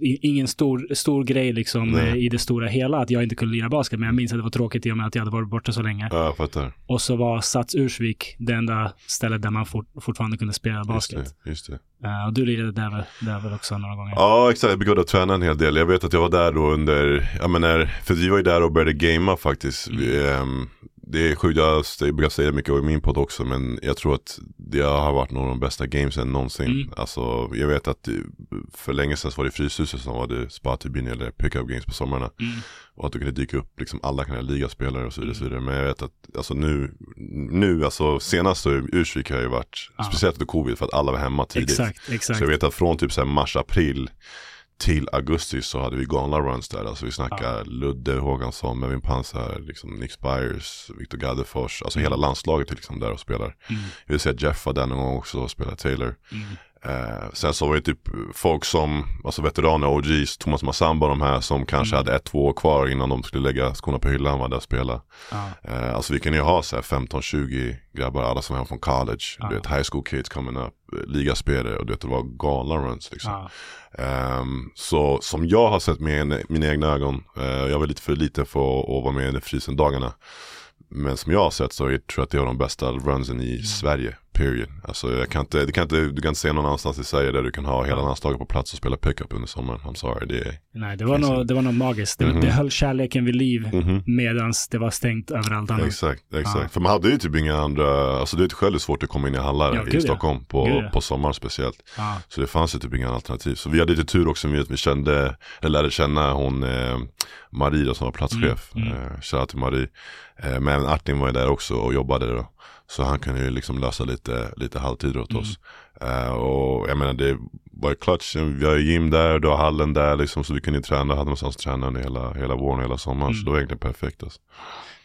Ingen 0.00 0.48
stor, 0.48 0.94
stor 0.94 1.24
grej 1.24 1.52
liksom 1.52 1.88
Nej. 1.90 2.08
eh, 2.08 2.16
i 2.16 2.28
det 2.28 2.38
stora 2.38 2.68
hela 2.68 2.98
att 2.98 3.10
jag 3.10 3.22
inte 3.22 3.34
kunde 3.34 3.54
lira 3.54 3.68
basket. 3.68 3.98
Men 4.00 4.06
jag 4.06 4.14
minns 4.14 4.32
att 4.32 4.38
det 4.38 4.42
var 4.42 4.50
tråkigt 4.50 4.86
i 4.86 4.92
och 4.92 4.96
med 4.96 5.06
att 5.06 5.14
jag 5.14 5.22
hade 5.22 5.30
varit 5.32 5.48
borta 5.48 5.72
så 5.72 5.82
länge. 5.82 6.08
Ja. 6.12 6.36
Och 6.86 7.00
så 7.02 7.16
var 7.16 7.40
Sats 7.40 7.74
Ursvik 7.74 8.36
det 8.38 8.52
enda 8.52 8.92
stället 9.06 9.42
där 9.42 9.50
man 9.50 9.66
fort, 9.66 9.86
fortfarande 10.00 10.36
kunde 10.36 10.52
spela 10.54 10.76
Just 10.78 10.88
basket. 10.88 11.34
det, 11.44 11.50
just 11.50 11.66
det. 11.66 11.78
Eh, 12.08 12.26
och 12.26 12.32
du 12.34 12.46
lirade 12.46 12.72
där, 12.72 13.04
där 13.20 13.40
väl 13.40 13.52
också 13.54 13.78
några 13.78 13.94
gånger? 13.96 14.12
Ja, 14.16 14.50
exakt. 14.50 14.70
Jag 14.70 14.78
brukade 14.78 15.04
träna 15.04 15.34
en 15.34 15.42
hel 15.42 15.58
del. 15.58 15.76
Jag 15.76 15.86
vet 15.86 16.04
att 16.04 16.12
jag 16.12 16.20
var 16.20 16.30
där 16.30 16.52
då 16.52 16.70
under, 16.70 17.30
jag 17.40 17.50
menar, 17.50 17.84
för 18.04 18.14
vi 18.14 18.28
var 18.28 18.36
ju 18.36 18.42
där 18.42 18.62
och 18.62 18.72
började 18.72 18.92
gamea 18.92 19.36
faktiskt. 19.36 19.88
Mm. 19.88 20.00
Vi, 20.00 20.28
ehm, 20.28 20.68
det 21.12 21.30
är 21.30 21.34
sjukt, 21.34 21.58
jag 22.00 22.14
brukar 22.14 22.28
säga 22.30 22.50
det 22.50 22.56
mycket 22.56 22.74
i 22.74 22.82
min 22.82 23.00
podd 23.00 23.18
också, 23.18 23.44
men 23.44 23.78
jag 23.82 23.96
tror 23.96 24.14
att 24.14 24.38
det 24.56 24.80
har 24.80 25.12
varit 25.12 25.30
några 25.30 25.46
av 25.46 25.50
de 25.50 25.60
bästa 25.60 25.86
gamesen 25.86 26.32
någonsin. 26.32 26.66
Mm. 26.66 26.92
Alltså, 26.96 27.50
jag 27.54 27.66
vet 27.66 27.88
att 27.88 28.08
för 28.74 28.92
länge 28.92 29.16
sedan 29.16 29.32
var 29.36 29.44
det 29.44 29.50
Fryshuset 29.50 30.00
som 30.00 30.14
var 30.14 30.26
det 30.26 30.50
spa-turbin 30.50 31.06
eller 31.06 31.30
pick-up 31.30 31.68
games 31.68 31.84
på 31.84 31.92
somrarna. 31.92 32.30
Mm. 32.40 32.52
Och 32.94 33.06
att 33.06 33.12
du 33.12 33.18
kunde 33.18 33.32
dyka 33.32 33.56
upp 33.56 33.80
liksom 33.80 34.00
alla 34.02 34.24
kan 34.24 34.46
ligaspelare 34.46 35.06
och 35.06 35.12
så 35.12 35.20
vidare, 35.20 35.34
så 35.34 35.44
vidare. 35.44 35.60
Men 35.60 35.74
jag 35.74 35.84
vet 35.84 36.02
att 36.02 36.36
alltså 36.36 36.54
nu, 36.54 36.94
nu 37.50 37.84
alltså 37.84 38.20
senast 38.20 38.62
så 38.62 38.70
Ursvik 38.70 39.30
har 39.30 39.40
ju 39.40 39.48
varit, 39.48 39.90
Ja. 39.98 40.04
speciellt 40.04 40.36
under 40.36 40.46
covid 40.46 40.78
för 40.78 40.84
att 40.84 40.94
alla 40.94 41.12
var 41.12 41.18
hemma 41.18 41.44
tidigt. 41.44 41.70
Exakt, 41.70 42.08
exakt. 42.10 42.38
Så 42.38 42.44
jag 42.44 42.50
vet 42.50 42.62
att 42.62 42.74
från 42.74 42.98
typ 42.98 43.12
så 43.12 43.20
här 43.20 43.28
mars, 43.28 43.56
april 43.56 44.10
till 44.80 45.08
augusti 45.12 45.62
så 45.62 45.80
hade 45.80 45.96
vi 45.96 46.04
galna 46.04 46.40
runs 46.40 46.68
där. 46.68 46.84
Alltså 46.84 47.06
vi 47.06 47.12
snackar 47.12 47.64
Ludde 47.64 48.14
Håkansson, 48.14 48.80
Melvin 48.80 49.00
Pansar, 49.00 49.58
liksom 49.58 49.90
Nick 49.90 50.12
Spires, 50.12 50.90
Viktor 50.98 51.18
Gaddefors. 51.18 51.82
Alltså 51.82 51.98
hela 51.98 52.16
landslaget 52.16 52.70
är 52.70 52.74
liksom 52.74 53.00
där 53.00 53.12
och 53.12 53.20
spelar. 53.20 53.56
Mm. 53.68 53.82
Jag 54.06 54.12
vill 54.12 54.20
säga 54.20 54.34
att 54.34 54.42
Jeff 54.42 54.66
var 54.66 54.72
där 54.72 54.86
någon 54.86 54.98
gång 54.98 55.16
också 55.16 55.38
och 55.38 55.50
spelade 55.50 55.76
Taylor. 55.76 56.16
Mm. 56.32 56.46
Eh, 56.84 57.30
sen 57.32 57.54
så 57.54 57.68
var 57.68 57.74
det 57.74 57.80
typ 57.80 57.98
folk 58.34 58.64
som, 58.64 59.04
alltså 59.24 59.42
veteraner, 59.42 59.86
OGs, 59.88 60.38
Thomas 60.38 60.62
Massamba 60.62 61.08
de 61.08 61.20
här 61.20 61.40
som 61.40 61.66
kanske 61.66 61.96
Mm. 61.96 62.06
hade 62.06 62.16
ett, 62.16 62.24
två 62.24 62.46
år 62.46 62.52
kvar 62.52 62.86
innan 62.88 63.08
de 63.08 63.22
skulle 63.22 63.42
lägga 63.52 63.74
skorna 63.74 63.98
på 63.98 64.08
hyllan 64.08 64.38
var 64.38 64.48
där 64.48 64.56
och 64.56 64.62
spela. 64.62 65.02
Ja. 65.30 65.48
Eh, 65.64 65.94
alltså 65.94 66.12
vi 66.12 66.20
kan 66.20 66.32
ju 66.34 66.40
ha 66.40 66.62
så 66.62 66.76
här 66.76 66.82
15-20 66.82 67.76
grabbar, 67.92 68.22
alla 68.22 68.42
som 68.42 68.56
är 68.56 68.64
från 68.64 68.78
college, 68.78 69.24
Ja. 69.38 69.48
du 69.48 69.54
vet 69.54 69.66
high 69.66 69.82
school 69.90 70.04
kids 70.04 70.28
coming 70.28 70.56
up, 70.56 70.74
eh, 70.92 71.06
ligaspelare 71.12 71.76
och 71.76 71.86
du 71.86 71.92
vet 71.92 72.00
det 72.00 72.08
var 72.08 72.22
galna 72.22 72.88
runs 72.88 73.12
liksom. 73.12 73.32
Ja. 73.32 73.50
Ehm, 74.04 74.70
så 74.74 75.18
som 75.22 75.46
jag 75.48 75.68
har 75.70 75.80
sett 75.80 76.00
med 76.00 76.42
mina 76.48 76.66
egna 76.66 76.86
ögon, 76.86 77.24
eh, 77.36 77.44
jag 77.44 77.78
var 77.78 77.86
lite 77.86 78.02
för 78.02 78.16
liten 78.16 78.46
för 78.46 78.80
att, 78.80 79.04
vara 79.04 79.12
med 79.12 79.28
under 79.28 79.40
frysen 79.40 79.76
dagarna. 79.76 80.12
Men 80.92 81.16
som 81.16 81.32
jag 81.32 81.42
har 81.42 81.50
sett 81.50 81.72
så 81.72 81.84
är, 81.86 81.88
tror 81.98 82.02
jag 82.16 82.22
att 82.22 82.30
det 82.30 82.38
var 82.38 82.46
de 82.46 82.58
bästa 82.58 82.92
runsen 82.92 83.40
i 83.40 83.58
Sverige 83.62 84.16
Period. 84.32 84.68
Alltså 84.84 85.12
jag 85.16 85.28
kan 85.30 85.40
inte, 85.40 85.66
du, 85.66 85.72
kan 85.72 85.82
inte, 85.82 85.96
du 86.00 86.22
kan 86.22 86.28
inte 86.28 86.40
se 86.40 86.52
någon 86.52 86.64
annanstans 86.66 86.98
i 86.98 87.04
Sverige 87.04 87.32
där 87.32 87.42
du 87.42 87.50
kan 87.50 87.64
ha 87.64 87.84
hela 87.84 88.02
landslaget 88.02 88.38
på 88.38 88.44
plats 88.46 88.72
och 88.72 88.78
spela 88.78 88.96
pickup 88.96 89.32
under 89.32 89.48
sommaren. 89.48 89.80
I'm 89.80 89.94
sorry. 89.94 90.26
Det 90.26 90.38
är, 90.48 90.54
Nej, 90.74 90.96
det 90.96 91.04
var, 91.04 91.18
nog, 91.18 91.46
det 91.46 91.54
var 91.54 91.62
nog 91.62 91.74
magiskt. 91.74 92.18
Det, 92.18 92.26
Mhm. 92.26 92.40
det 92.40 92.50
höll 92.50 92.70
kärleken 92.70 93.24
vid 93.24 93.36
liv 93.36 93.68
Mhm. 93.72 94.02
medans 94.06 94.68
det 94.68 94.78
var 94.78 94.90
stängt 94.90 95.30
överallt 95.30 95.70
annars. 95.70 95.86
Exakt, 95.86 96.34
exakt. 96.34 96.58
Ja. 96.62 96.68
För 96.68 96.80
man 96.80 96.92
hade 96.92 97.08
ju 97.08 97.18
typ 97.18 97.36
inga 97.36 97.56
andra, 97.56 98.18
alltså 98.20 98.36
det 98.36 98.44
är 98.44 98.48
själv 98.48 98.78
svårt 98.78 99.02
att 99.02 99.08
komma 99.08 99.28
in 99.28 99.34
i 99.34 99.38
hallar 99.38 99.74
Ja, 99.74 99.82
i 99.82 99.84
gud, 99.84 99.94
ja. 99.94 100.00
Stockholm 100.00 100.44
på, 100.44 100.64
Gud, 100.64 100.92
på 100.92 101.00
sommaren 101.00 101.34
speciellt. 101.34 101.82
Så 102.28 102.40
det 102.40 102.46
fanns 102.46 102.74
ju 102.74 102.78
typ 102.78 102.94
inga 102.94 103.10
alternativ. 103.10 103.54
Så 103.54 103.70
vi 103.70 103.78
hade 103.80 103.92
lite 103.92 104.04
tur 104.12 104.28
också 104.28 104.48
med 104.48 104.60
att 104.60 104.70
vi 104.70 104.76
kände, 104.76 105.36
eller 105.60 105.70
lärde 105.82 105.90
känna 105.90 106.32
hon 106.32 106.62
eh, 106.62 106.98
Marie 107.52 107.84
då, 107.84 107.94
som 107.94 108.04
var 108.04 108.12
platschef. 108.12 108.70
Mm, 108.74 108.88
Mm, 108.88 109.02
Eh, 109.34 109.46
till 109.46 109.58
Marie. 109.58 109.88
Eh, 110.42 110.60
men 110.60 110.86
Artin 110.86 111.18
var 111.18 111.26
ju 111.26 111.32
där 111.32 111.48
också 111.48 111.74
och 111.74 111.94
jobbade 111.94 112.26
då. 112.32 112.46
Så 112.90 113.04
han 113.04 113.18
kunde 113.18 113.40
ju 113.44 113.50
liksom 113.50 113.78
lösa 113.78 114.04
lite, 114.04 114.52
lite 114.56 114.78
halvtider 114.78 115.20
åt 115.20 115.30
Mm. 115.30 115.42
oss. 115.42 115.58
Eh, 116.00 116.28
och 116.32 116.88
jag 116.90 116.98
menar 116.98 117.12
det 117.12 117.38
var 117.72 117.90
ju 117.90 117.96
clutch. 117.96 118.36
Vi 118.36 118.66
har 118.66 118.76
ju 118.76 118.92
gym 118.92 119.10
där, 119.10 119.38
du 119.38 119.48
har 119.48 119.56
hallen 119.56 119.92
där 119.92 120.16
liksom. 120.16 120.44
Så 120.44 120.54
vi 120.54 120.60
kunde 120.60 120.78
ju 120.78 120.82
träna, 120.82 121.14
hade 121.14 121.24
någonstans 121.24 121.56
att 121.56 121.62
träna 121.62 121.86
under 121.86 122.00
hela, 122.00 122.32
hela 122.34 122.54
våren 122.54 122.78
och 122.78 122.84
hela 122.84 122.98
sommaren. 122.98 123.34
Så 123.34 123.38
Mm. 123.38 123.44
det 123.44 123.50
var 123.50 123.58
egentligen 123.58 123.78
perfekt 123.92 124.22
alltså. 124.22 124.40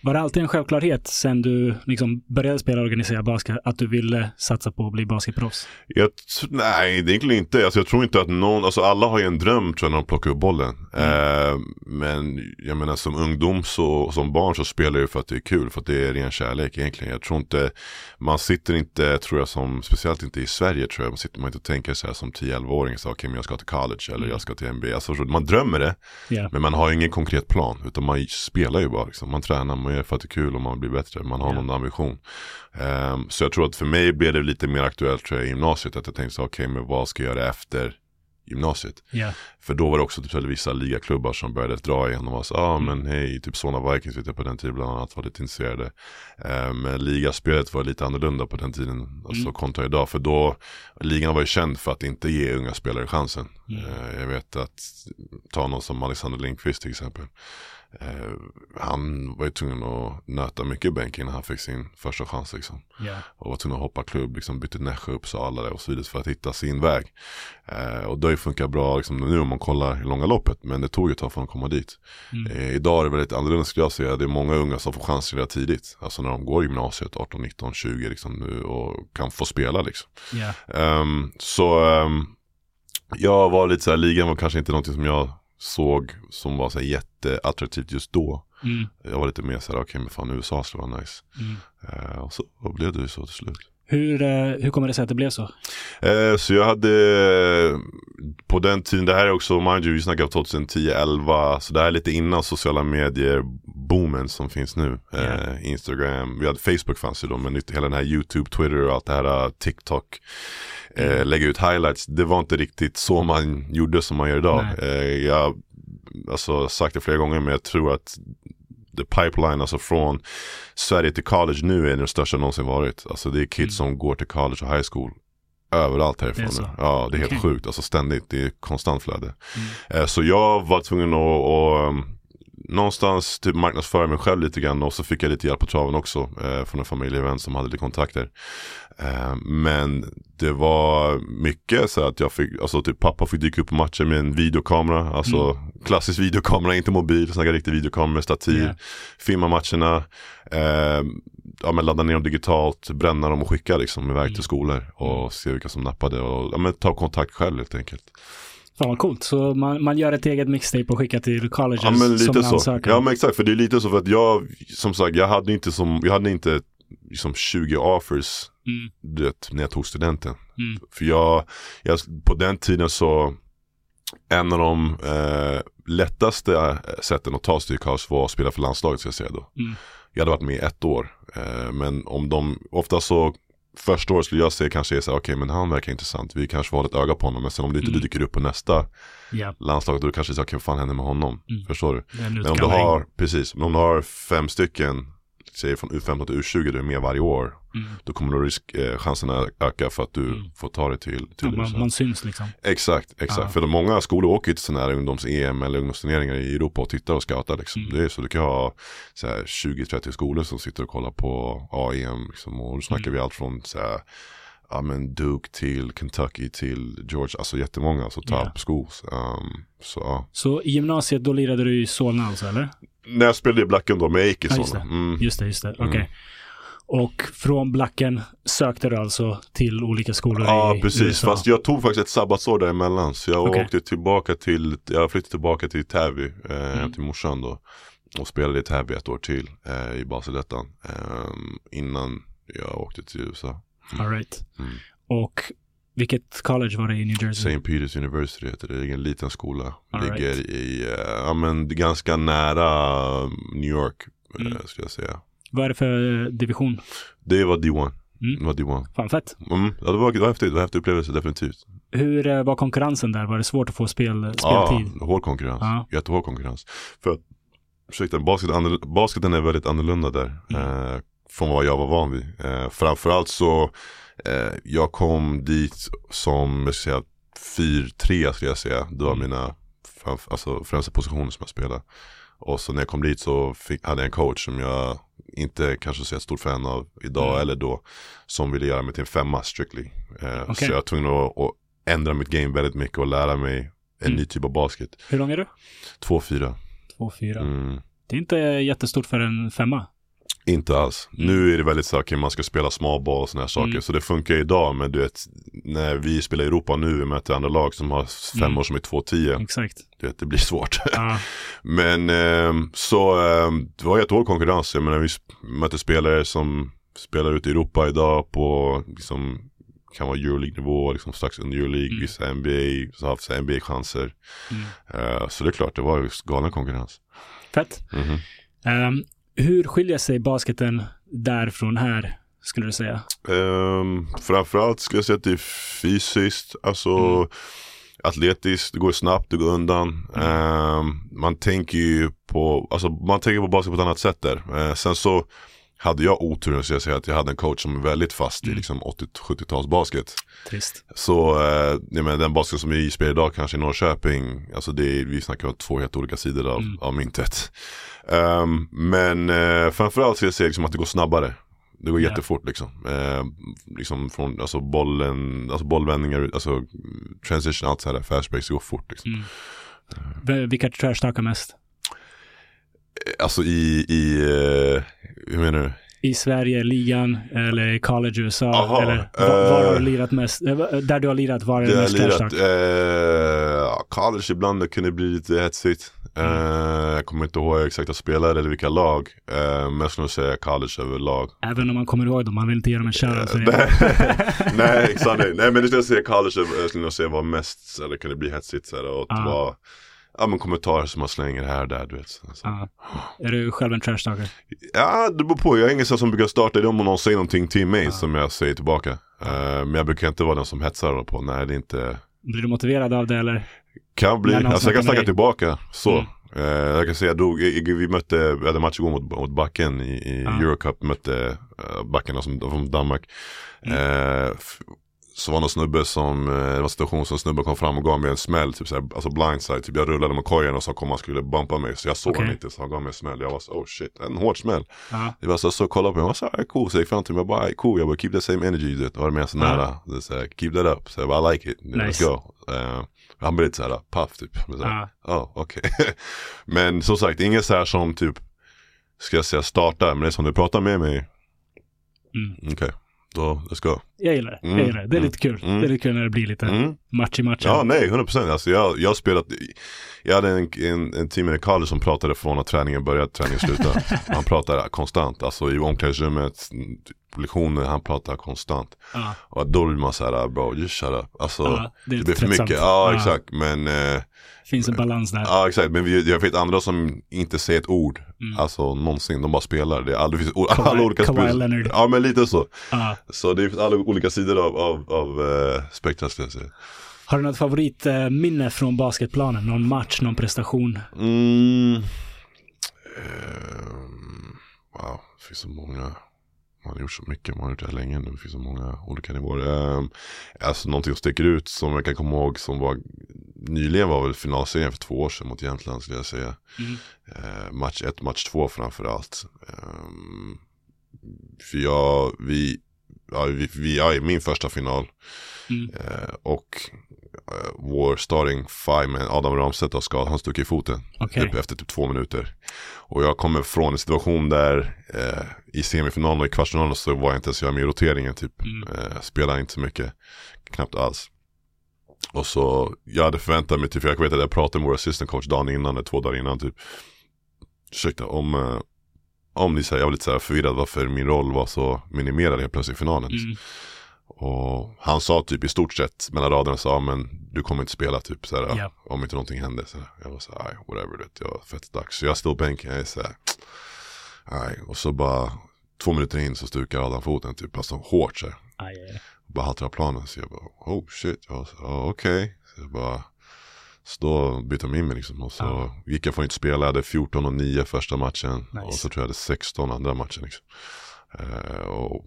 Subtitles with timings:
[0.06, 3.88] Var det alltid en självklarhet sen du liksom började spela och organisera basket att du
[3.88, 5.68] ville satsa på att bli basketproffs?
[5.88, 6.10] Jag,
[6.50, 7.66] nej, det är egentligen inte.
[7.66, 9.98] Alltså, jag tror inte att någon, alltså alla har ju en dröm tror jag när
[9.98, 10.76] de plockar upp bollen.
[10.94, 15.28] Eh, men jag menar som ungdom så, som barn så spelar jag ju för att
[15.28, 17.12] det är kul, för att det är ren kärlek egentligen.
[17.12, 17.72] Jag tror inte,
[18.20, 21.48] man sitter inte, tror jag som, speciellt inte i Sverige tror jag, man sitter man
[21.48, 24.28] inte och tänker så här som 10-11-åring, så okej men jag ska till college eller
[24.28, 24.96] jag ska till NBA.
[24.96, 25.96] Alltså, man drömmer det,
[26.30, 26.50] Ja.
[26.52, 29.06] men man har ingen konkret plan, utan man spelar ju bara.
[29.06, 29.32] Liksom.
[29.32, 31.54] Man tränar, man det för att det är kul och man blir bättre, man har
[31.54, 32.18] någon ambition.
[32.74, 35.50] Ehm, så jag tror att för mig blev det lite mer aktuellt tror jag, i
[35.50, 37.98] gymnasiet, att jag tänkte så okej men vad ska jag göra efter
[38.48, 39.04] gymnasiet?
[39.12, 39.32] Ja.
[39.62, 42.56] För då var det också typ vissa ligaklubbar som började dra igen och var så,
[42.56, 42.86] ah, Mm.
[43.00, 45.92] men hej, typ Solna Vikings vet jag på den tiden bland annat var lite intresserade.
[46.46, 49.54] Ehm, Men ligaspelet var lite annorlunda på den tiden, alltså Mm.
[49.54, 50.10] kontra idag.
[50.10, 50.56] För då,
[51.02, 53.48] ligan var ju känd för att inte ge unga spelare chansen.
[53.70, 53.86] Mm.
[53.86, 54.80] Ehm, Jag vet att,
[55.54, 57.26] ta någon som Alexander Lindqvist till exempel.
[58.02, 58.32] Eh,
[58.80, 62.54] han var ju tvungen att nöta mycket i bänken innan han fick sin första chans
[62.54, 62.82] liksom.
[63.00, 63.18] Ja.
[63.38, 66.28] Och var tvungen att hoppa klubb, liksom bytte Nässjö, Uppsala och så vidare för att
[66.28, 67.06] hitta sin väg.
[67.66, 70.64] Eh, och det har ju funkat bra liksom, nu om man kollar i långa loppet,
[70.64, 72.00] men det tog ju ett tag för att komma dit.
[72.34, 72.52] Mm.
[72.52, 75.02] Eh, idag är det väldigt annorlunda skulle jag säga, det är många unga som får
[75.02, 75.98] chansen redan tidigt.
[76.00, 80.10] Alltså när de går gymnasiet, 18, 19, 20 liksom nu och kan få spela liksom.
[80.34, 80.76] Ja.
[80.80, 82.26] Ehm, så ehm,
[83.16, 85.30] jag var lite så här, ligan var kanske inte någonting som jag
[85.66, 88.44] såg som var så här jätteattraktivt just då.
[88.64, 88.88] Mm.
[89.04, 91.24] Jag var lite mer så här, okej men fan USA skulle vara nice.
[91.40, 91.56] Mm.
[91.90, 93.58] Eh, och så och blev det ju så till slut.
[93.88, 95.42] Hur, eh, hur kommer det sig att det blev så?
[96.02, 96.90] Eh, så jag hade
[98.48, 101.88] på den tiden, det här är också, mind you, vi snackar 2010-11, så det här
[101.88, 103.44] är lite innan sociala medier
[103.88, 105.00] boomen som finns nu.
[105.14, 105.60] Eh, Ja.
[105.60, 109.06] Instagram, vi hade Facebook fanns ju då, men hela den här YouTube, Twitter och allt
[109.06, 110.06] det här, uh, TikTok.
[110.96, 114.66] Eh, lägga ut highlights, det var inte riktigt så man gjorde som man gör idag.
[114.82, 115.62] Eh, jag
[116.32, 118.18] alltså, sagt det flera gånger, men jag tror att
[118.98, 120.20] the pipeline, alltså från
[120.76, 123.06] Sverige till college nu är den största någonsin varit.
[123.10, 123.90] Alltså det är kids Mm.
[123.92, 125.12] som går till college och high school
[125.72, 126.68] överallt härifrån Det nu.
[126.78, 127.42] Ja, det är helt Okej.
[127.42, 127.66] sjukt.
[127.66, 129.26] Alltså ständigt, det är konstant flöde.
[129.56, 129.68] Mm.
[130.02, 132.15] Eh, så jag var tvungen att, att
[132.70, 135.96] någonstans typ marknadsföra mig själv lite grann och så fick jag lite hjälp på traven
[135.96, 138.30] också eh, från en familjevän som hade lite kontakter.
[139.00, 140.06] Eh, men
[140.40, 144.06] det var mycket så att jag fick, alltså typ pappa fick dyka upp på matcher
[144.06, 148.76] med en videokamera, alltså klassisk videokamera, inte mobil, snacka riktig videokamera stativ, Ja.
[149.20, 150.04] filma matcherna,
[150.52, 151.04] eh,
[151.64, 154.34] ja, men ladda ner dem digitalt, bränna dem och skicka liksom iväg Mm.
[154.34, 158.04] till skolor och se vilka som nappade och ja, men, ta kontakt själv helt enkelt.
[158.78, 159.24] Fan vad coolt.
[159.24, 162.40] Så man, man gör ett eget mixtape och skickar till colleges Ja men som lite
[162.40, 162.56] en så.
[162.56, 162.94] ansökan.
[162.94, 165.54] Ja men exakt, för det är lite så för att jag, som sagt, jag hade
[165.54, 166.62] inte som, jag hade inte
[167.10, 169.16] liksom 20 offers Mm.
[169.24, 170.34] vet, när jag tog studenten.
[170.58, 170.80] Mm.
[170.92, 171.44] För jag,
[171.84, 173.34] jag, på den tiden så,
[174.30, 178.52] en av de eh, lättaste eh, sätten att ta sig till college var att spela
[178.52, 179.52] för landslaget ska jag säga då.
[179.60, 179.76] Mm.
[180.14, 183.36] Jag hade varit med i ett år, eh, men om de, ofta så
[183.78, 186.48] Första året skulle jag säga kanske är så här, okej men han verkar intressant, vi
[186.48, 188.02] kanske får hålla ett öga på honom, men sen om det inte Mm.
[188.02, 188.86] dyker upp på nästa
[189.32, 191.42] Ja, landslag, då kanske det är så, okej vad fan händer med honom?
[191.50, 191.66] Mm.
[191.66, 192.04] Förstår du?
[192.22, 195.08] Men om du har, precis, men om du har fem stycken,
[195.56, 197.54] säg från U15 till U20, du är med varje år.
[197.76, 197.88] Mm.
[198.04, 200.52] Då kommer då risk, eh, chanserna öka för att du Mm.
[200.56, 202.46] får ta dig till, till Ja, man, man syns liksom.
[202.64, 203.40] Exakt, exakt.
[203.42, 203.50] Ja.
[203.50, 206.90] För de många skolor åker ju till sådana här ungdoms-EM eller ungdomsturneringar i Europa och
[206.90, 207.82] tittar och scoutar liksom.
[207.82, 207.94] Mm.
[207.98, 208.74] Det är så du kan ha
[209.14, 212.62] så här 20-30 skolor som sitter och kollar på AEM liksom.
[212.62, 213.14] Och då snackar Mm.
[213.14, 214.00] vi allt från så här,
[214.70, 218.52] ja men Duke till Kentucky till Georgia, alltså jättemånga, alltså top Ja.
[218.66, 219.04] schools.
[219.12, 220.30] Um, så ja.
[220.32, 222.70] Så i gymnasiet då lirade du i Solna alltså, eller?
[223.08, 224.80] När jag spelade i Blacken då, men jag gick i Ja, just det.
[224.80, 225.18] Mm.
[225.22, 225.76] Just det, just det.
[225.80, 225.96] Okej.
[225.96, 226.08] Mm.
[226.88, 231.28] Och från Blacken sökte du alltså till olika skolor Ja i precis, USA?
[231.28, 233.14] fast jag tog faktiskt ett sabbatsår däremellan.
[233.14, 233.64] Så jag Okej.
[233.64, 236.92] åkte tillbaka till, jag flyttade tillbaka till Täby, eh, Mm.
[236.94, 237.60] till morsan då.
[238.20, 240.68] Och spelade i Täby ett år till eh, i Baselettan.
[240.86, 241.32] Eh,
[241.72, 243.62] innan jag åkte till USA.
[244.00, 244.40] All right.
[244.60, 244.72] Mm.
[245.24, 245.42] Och
[245.96, 247.52] vilket college var det i New Jersey?
[247.54, 247.60] St.
[247.72, 249.74] Peters University heter det, det är en liten skola.
[249.92, 250.50] All Ligger right.
[250.50, 250.90] i, eh,
[251.26, 253.96] ja men ganska nära New York,
[254.40, 254.58] eh, Mm.
[254.66, 255.20] skulle jag säga.
[255.52, 256.82] Vad är det för eh, division?
[257.24, 257.92] Det var D1.
[258.22, 258.40] Mm.
[258.40, 258.86] Det var D1.
[258.96, 259.38] Fan fett.
[259.52, 259.74] Mm.
[259.82, 261.66] Ja, det var, det var häftigt, det var en häftig upplevelse definitivt.
[261.92, 263.26] Hur eh, var konkurrensen där?
[263.26, 265.02] Var det svårt att få spel, Ja, speltid?
[265.02, 265.58] hård konkurrens.
[265.62, 265.88] Ja.
[265.92, 266.66] Jättehård konkurrens.
[267.04, 267.20] För att,
[267.92, 268.50] ursäkta, basket,
[268.96, 270.36] basketen är väldigt annorlunda där.
[270.50, 270.62] Mm.
[270.62, 272.26] Eh, från vad jag var van vid.
[272.46, 273.70] Eh, framförallt så,
[274.26, 275.76] eh, jag kom dit
[276.10, 277.04] som, jag ska säga,
[277.58, 278.88] 4-3 skulle jag säga.
[278.92, 279.30] Det var Mm.
[279.30, 279.56] mina
[280.04, 281.82] framf- alltså, främsta positioner som jag spelade.
[282.40, 285.00] Och så när jag kom dit så fick, hade jag en coach som jag
[285.34, 287.42] inte kanske så ett stort fan av idag Mm.
[287.42, 287.82] eller då.
[288.26, 289.90] Som ville göra mig till en femma strictly.
[290.22, 290.56] Eh, Okej.
[290.56, 291.52] Så jag var tvungen att, att
[291.86, 293.58] ändra mitt game väldigt mycket och lära mig
[294.00, 294.16] en Mm.
[294.18, 294.90] ny typ av basket.
[295.10, 295.46] Hur lång är du?
[296.00, 296.56] 2-4.
[296.98, 297.40] 2-4.
[297.40, 297.82] Mm.
[298.08, 299.88] Det är inte jättestort för en femma.
[300.48, 301.10] Inte alls.
[301.12, 303.70] Nu är det väldigt så att man ska spela småboll och sådana här saker.
[303.70, 303.82] Mm.
[303.82, 304.76] Så det funkar idag.
[304.76, 305.20] Men du vet,
[305.64, 308.06] när vi spelar i Europa nu, vi möter andra lag som har
[308.40, 308.58] fem Mm.
[308.58, 309.42] år som är 2-10.
[309.44, 309.78] Exakt.
[310.00, 310.78] Du vet, det blir svårt.
[310.92, 311.20] Ja.
[311.62, 314.74] men ehm, så ehm, det var jättehård konkurrens.
[314.74, 315.08] Jag menar, vi
[315.60, 319.50] möter spelare som spelar ute i Europa idag på, liksom,
[319.98, 322.02] kan vara Euroleague-nivå, liksom strax under Euroleague, Mm.
[322.02, 324.14] vissa NBA, så har haft NBA-chanser.
[324.52, 324.64] Mm.
[324.94, 327.00] Eh, så det är klart, det var galen konkurrens.
[327.54, 327.80] Fett.
[327.94, 328.18] Mhm.
[328.66, 329.04] Ehm,
[329.36, 333.02] hur skiljer sig basketen där från här, skulle du säga?
[333.28, 335.38] Um, framförallt skulle jag säga att det är
[335.82, 337.28] fysiskt, alltså Mm.
[338.04, 340.08] atletiskt, det går snabbt, det går undan.
[340.16, 344.44] Ehm, man tänker ju på, alltså man tänker på basket på ett annat sätt där.
[344.58, 345.26] Eh, sen så
[345.78, 348.44] hade jag oturen så jag säger att jag hade en coach som är väldigt fast
[348.44, 348.58] i Mm.
[348.58, 350.14] liksom 80-70-tals basket.
[350.50, 350.86] Trist.
[350.96, 355.00] Så eh, jag menar, den basket som vi spelar idag kanske i Norrköping, alltså det
[355.00, 356.78] är, vi snackar om två helt olika sidor av, Mm.
[356.82, 357.52] av myntet.
[358.08, 361.34] Um, men eh, framförallt så jag ser liksom att det går snabbare.
[361.80, 362.68] Det går jättefort liksom.
[362.90, 363.24] Eh,
[363.78, 366.64] liksom från alltså bollen, alltså bollvändningar, alltså
[367.28, 369.24] transition, allt så här, fast breaks, det går fort liksom.
[370.28, 370.50] Mm.
[370.50, 371.56] Vilka trashtalkar mest?
[373.20, 374.84] Alltså i, i eh,
[375.28, 375.72] hur menar du?
[376.02, 378.46] I Sverige, ligan eller i college USA?
[378.54, 380.42] Aha, eller var, var har eh, du lirat mest?
[380.42, 384.92] Eh, Där du har lirat, var är Det mest lirat, eh, college ibland det kunde
[384.92, 385.92] bli lite hetsigt.
[386.18, 386.32] Mm.
[386.32, 389.10] Eh, jag kommer inte ihåg exakta spelare eller vilka lag.
[389.32, 391.30] Eh, men jag skulle säga college överlag.
[391.52, 393.60] Även om man kommer ihåg dem, man vill inte ge dem en shoutout Eh,
[394.58, 395.20] nej, exakt.
[395.36, 398.16] Nej, men det skulle jag säga college, jag skulle nog säga var mest, det kunde
[398.16, 399.26] bli hetsigt så här, och Ah.
[399.26, 399.56] var,
[400.18, 402.10] ja men kommentarer som man slänger här och där du vet.
[402.10, 402.28] Så.
[402.44, 402.68] Ja.
[403.20, 404.30] Är du själv en trashtalker?
[404.74, 405.58] Ja, det beror på.
[405.58, 407.92] Jag är ingen sån som brukar starta det om någon säger någonting till mig Ah.
[407.92, 408.90] som jag säger tillbaka.
[409.22, 412.42] Eh, men jag brukar inte vara den som hetsar på, nej det är inte Blir
[412.42, 413.44] du motiverad av det eller?
[413.96, 415.92] Kan bli, alltså jag kan snacka tillbaka så.
[415.92, 416.06] Mm.
[416.36, 419.12] Eh, jag kan säga, jag drog, jag, jag- vi mötte, vi hade match igår mot,
[419.12, 420.22] mot Backen i, i.
[420.22, 421.38] Eurocup, mötte
[422.16, 423.10] uh, som, från Danmark.
[423.62, 423.78] Mm.
[425.18, 427.78] Så var det någon snubbe som, eh, det var en situation som snubben kom fram
[427.78, 430.64] och gav mig en smäll, typ såhär, alltså blindside, typ jag rullade med kojen och
[430.64, 432.20] så kom han skulle bumpa mig, så jag såg Okej.
[432.22, 434.42] honom inte, så han gav mig en smäll, jag var så, oh shit, en hård
[434.42, 434.66] smäll.
[434.92, 435.14] Ja.
[435.22, 437.04] Det var så, så kollade på mig, jag så här, cool, så jag gick fram
[437.04, 439.16] till mig, jag bara, cool, jag bara, keep the same energy, du vet, var det
[439.16, 441.50] mer så nära, det är så här, keep that up, så jag bara, I like
[441.50, 442.04] it, let's Nice.
[442.06, 442.22] go.
[442.54, 442.84] Eh,
[443.18, 444.32] han blev lite såhär, paff typ.
[444.58, 444.90] Så här, Ja.
[445.08, 445.64] Ja, okej.
[446.46, 448.20] men som sagt, inget så här som typ,
[449.00, 451.10] ska jag säga startar, men det är som du pratar med mig.
[452.16, 452.54] Mm.
[452.54, 452.72] Okej,
[453.16, 453.80] då, let's go.
[453.98, 454.48] Jag gillar det.
[454.48, 454.58] Mm.
[454.58, 454.88] Jag gillar det.
[454.88, 455.44] Det är lite kul.
[455.44, 455.60] Mm.
[455.62, 456.76] Det är lite kul när det blir lite Mm.
[456.92, 457.52] match i matchen.
[457.52, 458.32] Ja, nej, 100%.
[458.32, 459.26] Alltså jag, jag har spelat,
[460.04, 463.24] jag hade en, en, en team i college som pratade från att träningen började till
[463.24, 463.84] träningen slutade.
[464.08, 466.50] han pratade konstant, alltså i omklädningsrummet,
[467.12, 468.70] på lektioner, han pratade konstant.
[468.94, 469.16] Ja.
[469.20, 471.22] Och då blir man så här, bro, just shut up.
[471.22, 472.50] Alltså, Ja, det det blir för mycket.
[472.50, 472.96] Ja, Ja.
[472.98, 473.24] exakt.
[473.32, 474.02] Men eh,
[474.46, 475.22] Finns en balans där.
[475.22, 478.02] Ja exakt, men vi, jag vet andra som inte säger ett ord.
[478.22, 478.40] Mm.
[478.40, 479.82] Alltså någonsin, de bara spelar.
[479.82, 481.68] Det är aldrig, finns o- alla olika spel- Leonard.
[481.70, 482.48] Ja men lite så.
[482.72, 482.98] Ja.
[483.10, 486.52] Så det finns alla olika sidor av, av, av uh, spektrat skulle jag säga.
[487.06, 489.46] Har du något favoritminne från basketplanen?
[489.46, 490.80] Någon match, någon prestation?
[491.00, 491.76] Mm.
[492.98, 494.36] Ehm,
[494.74, 495.96] wow, det finns så många.
[496.66, 498.12] Man har gjort så mycket, man har gjort det här länge nu.
[498.12, 499.48] Det finns så många olika nivåer.
[499.48, 499.90] Um,
[500.40, 502.78] alltså någonting som sticker ut som jag kan komma ihåg som var
[503.48, 506.36] nyligen var väl finalserien för två år sedan mot Jämtland skulle jag säga.
[506.60, 506.78] Mm.
[507.16, 509.26] Eh, match 1, match 2 framförallt.
[509.48, 510.40] Um,
[511.52, 512.60] för jag, vi,
[513.12, 514.88] ja, vi, vi, ja, i min första final.
[515.50, 515.70] Mm.
[515.70, 516.72] Eh, och
[517.32, 520.82] eh, vår starting five med Adam Ramstedt har skadad, han stuck i foten.
[521.00, 521.24] Okej.
[521.24, 522.36] Typ efter typ två minuter.
[522.88, 527.10] Och jag kommer från en situation där eh, i semifinalen och i kvartsfinalen så var
[527.10, 528.42] jag inte ens jag med i roteringen typ.
[528.42, 528.68] Mm.
[528.68, 529.94] Eh, spelade inte så mycket,
[530.52, 531.10] knappt alls.
[532.12, 534.76] Och så, jag hade förväntat mig, typ, för jag vet att jag pratade med vår
[534.76, 536.56] assistant coach dagen innan, eller två dagar innan typ.
[537.72, 538.60] Ursäkta, om, eh,
[539.34, 542.40] om ni säger, jag var lite så här förvirrad varför min roll var så minimerad
[542.40, 543.12] helt plötsligt i finalen.
[543.12, 543.36] Mm.
[544.08, 548.00] Och han sa typ i stort sett mellan raderna sa men du kommer inte spela
[548.00, 548.72] typ så här, Ja.
[548.86, 549.66] om inte någonting händer.
[549.68, 549.88] Så här.
[550.04, 551.98] Jag var så här, "Aj, whatever, det, jag var fett dags.
[551.98, 553.16] Så jag stod bänken, jag är så här,
[554.26, 554.60] aj.
[554.68, 555.32] Och så bara
[555.84, 558.36] två minuter in så stukar Adam foten typ, alltså hårt så här.
[558.58, 559.02] Aj, aj.
[559.36, 560.08] Bara haltar av planen.
[560.08, 562.38] Så jag bara, oh shit, ja, ja, okej.
[562.56, 563.04] Så jag bara,
[563.84, 565.22] så då bytte de in mig liksom.
[565.24, 565.76] Och så Ja.
[565.86, 568.46] gick jag från att inte spela, jag hade 14 och 9 första matchen.
[568.54, 568.66] Nice.
[568.66, 570.46] Och så tror jag jag hade 16 andra matchen liksom.
[571.20, 572.06] Eh, och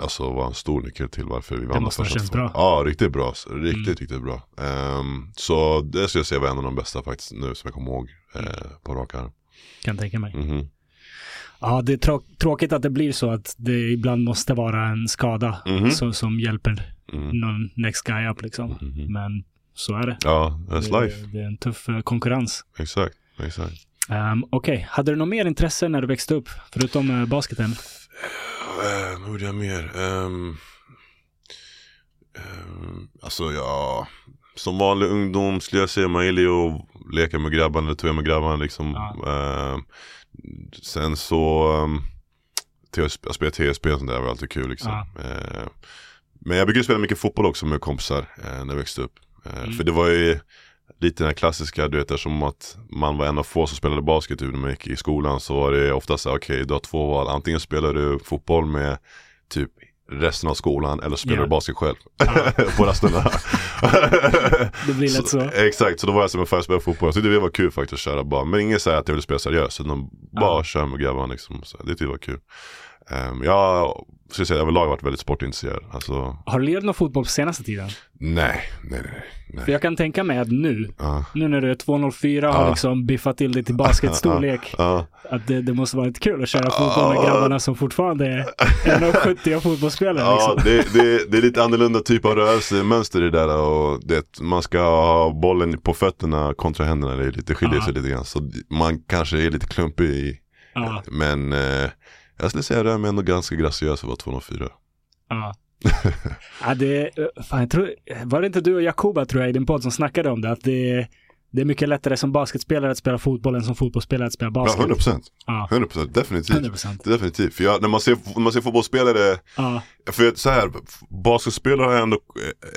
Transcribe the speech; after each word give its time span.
alltså 0.00 0.32
var 0.32 0.46
en 0.46 0.54
stor 0.54 0.82
nyckel 0.82 1.08
till 1.08 1.24
varför 1.24 1.56
vi 1.56 1.64
vann 1.66 1.74
de 1.74 1.84
måste 1.84 2.02
ha 2.02 2.06
känts 2.08 2.30
bra. 2.30 2.50
Ja, 2.54 2.82
riktigt 2.86 3.12
bra. 3.12 3.28
Riktigt, 3.50 3.86
Mm. 3.86 3.94
riktigt 3.96 4.22
bra. 4.22 4.42
Ehm, 4.58 5.32
så 5.36 5.80
det 5.80 6.08
skulle 6.08 6.20
jag 6.20 6.26
säga 6.26 6.40
var 6.40 6.48
en 6.48 6.58
av 6.58 6.64
de 6.64 6.74
bästa 6.74 7.02
faktiskt 7.02 7.32
nu 7.32 7.54
som 7.54 7.68
jag 7.68 7.74
kommer 7.74 7.90
ihåg 7.90 8.08
Mm. 8.34 8.46
eh, 8.48 8.54
på 8.82 8.94
rak 8.94 9.14
arm. 9.14 9.30
Kan 9.84 9.98
tänka 9.98 10.18
mig. 10.18 10.34
Mhm. 10.36 10.68
Ja, 11.62 11.82
det 11.82 11.92
är 11.92 11.96
trå- 11.96 12.22
tråkigt 12.40 12.72
att 12.72 12.82
det 12.82 12.90
blir 12.90 13.12
så 13.12 13.30
att 13.30 13.54
det 13.58 13.90
ibland 13.90 14.24
måste 14.24 14.54
vara 14.54 14.88
en 14.88 15.08
skada 15.08 15.62
Mhm. 15.66 15.90
som, 15.90 16.12
som 16.12 16.40
hjälper 16.40 16.82
Mm. 17.12 17.28
någon 17.40 17.70
next 17.76 18.02
guy 18.06 18.26
up 18.28 18.42
liksom. 18.42 18.70
Mhm. 18.80 19.12
Men 19.12 19.44
så 19.74 19.94
är 19.96 20.06
det. 20.06 20.16
Ja, 20.24 20.60
that's 20.70 20.80
det, 20.92 21.00
life. 21.04 21.26
det 21.32 21.38
är 21.38 21.46
en 21.46 21.56
tuff 21.56 21.88
eh, 21.88 22.00
konkurrens. 22.00 22.64
Exakt, 22.78 23.14
exakt. 23.46 23.72
Um, 24.32 24.44
Okej, 24.50 24.86
hade 24.90 25.12
du 25.12 25.16
något 25.16 25.28
mer 25.28 25.44
intresse 25.46 25.88
när 25.88 26.00
du 26.00 26.06
växte 26.06 26.34
upp? 26.34 26.48
Förutom 26.72 27.10
uh, 27.10 27.26
basketen? 27.28 27.70
Eh, 28.84 29.20
vad 29.20 29.28
gjorde 29.30 29.44
jag 29.44 29.54
mer? 29.54 29.90
Um, 29.96 30.56
um, 32.38 33.08
alltså 33.22 33.52
ja, 33.52 34.06
som 34.56 34.78
vanlig 34.78 35.06
ungdom 35.06 35.60
skulle 35.60 35.82
jag 35.82 35.90
säga 35.90 36.08
man 36.08 36.26
gillar 36.26 36.42
ju 36.42 36.48
att 36.50 36.86
leka 37.14 37.38
med 37.38 37.52
grabbarna, 37.52 37.86
eller 37.86 37.94
toa 37.96 38.12
med 38.12 38.24
grabbarna 38.24 38.56
liksom. 38.56 38.92
Ja. 38.92 39.10
Ehm, 39.74 39.80
sen 40.82 41.16
så, 41.16 41.72
um, 41.82 42.02
TSP, 42.90 43.26
jag 43.26 43.34
spelar 43.34 43.50
TSP 43.50 43.86
och 43.86 43.98
sånt 43.98 44.10
där 44.10 44.20
var 44.20 44.28
alltid 44.30 44.50
kul 44.50 44.70
liksom. 44.70 44.90
Ja. 44.90 45.22
Eh, 45.22 45.68
men 46.40 46.56
jag 46.56 46.66
brukade 46.66 46.84
spela 46.84 46.98
mycket 46.98 47.18
fotboll 47.18 47.46
också 47.46 47.66
med 47.66 47.80
kompisar 47.80 48.18
eh, 48.18 48.64
när 48.64 48.74
jag 48.74 48.76
växte 48.76 49.00
upp. 49.02 49.14
Eh, 49.44 49.62
Mm. 49.62 49.72
För 49.72 49.84
det 49.84 49.92
var 49.92 50.08
ju 50.08 50.38
lite 51.00 51.22
den 51.22 51.26
här 51.28 51.34
klassiska, 51.34 51.88
du 51.88 51.98
vet 51.98 52.10
eftersom 52.10 52.42
att 52.42 52.76
man 52.90 53.16
var 53.16 53.26
en 53.26 53.38
av 53.38 53.42
få 53.42 53.66
som 53.66 53.76
spelade 53.76 54.02
basket 54.02 54.40
när 54.40 54.48
man 54.48 54.70
gick 54.70 54.86
i 54.86 54.96
skolan 54.96 55.40
så 55.40 55.54
var 55.54 55.72
det 55.72 55.92
ofta 55.92 56.18
så 56.18 56.28
här, 56.28 56.36
okej 56.36 56.66
du 56.66 56.72
har 56.74 56.80
två 56.80 57.06
val, 57.06 57.28
antingen 57.28 57.60
spelar 57.60 57.94
du 57.94 58.18
fotboll 58.18 58.66
med 58.66 58.98
typ 59.48 59.70
resten 60.10 60.48
av 60.50 60.54
skolan 60.54 61.00
eller 61.00 61.16
spelar 61.16 61.36
Ja. 61.36 61.42
du 61.42 61.48
basket 61.48 61.76
själv 61.76 61.94
på 62.76 62.84
rasterna. 62.86 63.22
Det 64.86 64.92
blir 64.94 65.08
lätt 65.18 65.28
så. 65.28 65.40
Exakt, 65.40 66.00
så 66.00 66.06
då 66.06 66.12
var 66.12 66.20
jag 66.20 66.30
som 66.30 66.40
en 66.40 66.46
för 66.46 66.60
spela 66.62 66.80
fotboll. 66.80 67.06
Jag 67.06 67.14
tyckte 67.14 67.28
det 67.28 67.38
var 67.40 67.50
kul 67.50 67.70
faktiskt 67.70 67.92
att 67.92 67.98
köra 67.98 68.24
bara. 68.24 68.44
Men 68.44 68.60
ingen 68.60 68.80
säger 68.80 68.96
att 68.98 69.08
jag 69.08 69.14
ville 69.14 69.22
spela 69.22 69.38
seriöst, 69.38 69.80
utan 69.80 70.08
bara 70.40 70.56
Ja. 70.58 70.64
köra 70.64 70.86
med 70.86 71.00
grabbarna 71.00 71.26
liksom. 71.26 71.60
Så 71.64 71.76
det 71.76 71.88
tyckte 71.88 72.04
jag 72.04 72.10
var 72.10 72.18
kul. 72.18 72.38
Um, 73.30 73.42
jag 73.44 73.94
skulle 74.30 74.46
säga 74.46 74.60
överlag 74.60 74.86
varit 74.88 75.02
väldigt 75.02 75.20
sportintresserad. 75.20 75.84
Alltså, 75.92 76.36
Har 76.46 76.58
du 76.60 76.66
lirat 76.66 76.84
någon 76.84 76.94
fotboll 76.94 77.24
på 77.24 77.30
senaste 77.30 77.62
tiden? 77.64 77.88
nej, 78.20 78.60
nej, 78.90 79.00
nej. 79.04 79.24
Nej. 79.52 79.64
För 79.64 79.72
jag 79.72 79.82
kan 79.82 79.96
tänka 79.96 80.24
mig 80.24 80.38
att 80.38 80.48
nu, 80.50 80.88
Ja, 80.98 81.24
nu 81.34 81.48
när 81.48 81.60
du 81.60 81.70
är 81.70 81.74
204 81.74 82.48
och 82.48 82.54
Ja. 82.54 82.58
har 82.58 82.68
liksom 82.70 83.06
biffat 83.06 83.36
till 83.38 83.52
det 83.52 83.62
till 83.62 83.74
basketstorlek, 83.84 84.74
ja. 84.78 85.06
att 85.30 85.46
det, 85.46 85.62
det 85.62 85.72
måste 85.74 85.96
vara 85.96 86.06
lite 86.06 86.20
kul 86.20 86.42
att 86.42 86.48
köra 86.48 86.70
fotboll 86.70 87.14
med 87.14 87.24
grabbarna 87.24 87.58
som 87.60 87.74
fortfarande 87.74 88.26
är 88.26 88.44
1,70 88.84 89.56
och 89.56 89.62
fotbollsspelare. 89.62 90.24
Ja, 90.24 90.54
Liksom. 90.56 90.72
det, 90.72 91.00
det, 91.02 91.30
det 91.30 91.38
är 91.38 91.42
lite 91.42 91.62
annorlunda 91.64 92.00
typ 92.00 92.24
av 92.24 92.34
rörelsemönster 92.34 93.20
i 93.20 93.24
det 93.24 93.30
där 93.30 93.56
och 93.56 94.00
det, 94.04 94.40
man 94.40 94.62
ska 94.62 94.78
ha 94.82 95.30
bollen 95.42 95.78
på 95.78 95.94
fötterna 95.94 96.54
kontra 96.56 96.86
händerna, 96.86 97.16
det, 97.16 97.24
är 97.24 97.32
lite, 97.32 97.54
skiljer 97.54 97.80
sig 97.80 97.92
lite 97.94 98.08
grann. 98.08 98.24
Så 98.24 98.50
man 98.70 98.98
kanske 99.06 99.46
är 99.46 99.50
lite 99.50 99.66
klumpig 99.66 100.04
i, 100.10 100.38
men 101.10 101.52
eh, 101.52 101.90
jag 102.40 102.50
skulle 102.50 102.62
säga 102.62 102.80
att 102.80 102.86
jag 102.86 103.00
är 103.04 103.08
ändå 103.08 103.22
ganska 103.22 103.54
graciös 103.56 104.00
för 104.00 104.06
att 104.06 104.26
vara 104.26 104.40
204. 104.40 104.68
Ja. 105.84 106.10
ja 106.66 106.74
det, 106.74 107.10
fan, 107.48 107.60
jag 107.60 107.70
tror, 107.70 107.90
var 108.24 108.40
det 108.40 108.46
inte 108.46 108.60
du 108.60 108.74
och 108.74 108.82
Jakoba 108.82 109.24
tror 109.26 109.42
jag 109.42 109.50
i 109.50 109.52
din 109.52 109.66
podd 109.66 109.82
som 109.82 109.90
snackade 109.92 110.30
om 110.30 110.40
det? 110.40 110.50
Att 110.50 110.60
det, 110.62 111.08
det 111.50 111.60
är 111.60 111.64
mycket 111.64 111.88
lättare 111.88 112.16
som 112.16 112.32
basketspelare 112.32 112.90
att 112.90 112.98
spela 112.98 113.18
fotboll 113.18 113.54
än 113.54 113.62
som 113.62 113.74
fotbollsspelare 113.74 114.26
att 114.26 114.32
spela 114.32 114.46
Ja, 114.46 114.50
basket. 114.50 114.78
100 114.80 114.94
procent. 114.94 115.24
Ja, 115.46 115.68
100 115.70 115.88
procent, 115.88 116.14
definitivt. 116.14 116.50
100 116.54 116.70
procent. 116.70 117.04
Definitivt, 117.04 117.54
för 117.54 117.64
jag, 117.64 117.82
när, 117.82 117.88
man 117.88 118.00
ser, 118.00 118.16
när 118.34 118.40
man 118.40 118.52
ser 118.52 118.60
fotbollsspelare, 118.60 119.38
Ja, 119.56 119.82
för 120.10 120.32
så 120.34 120.50
här, 120.50 120.70
basketspelare 121.24 121.86
har 121.86 121.96
ändå 122.02 122.18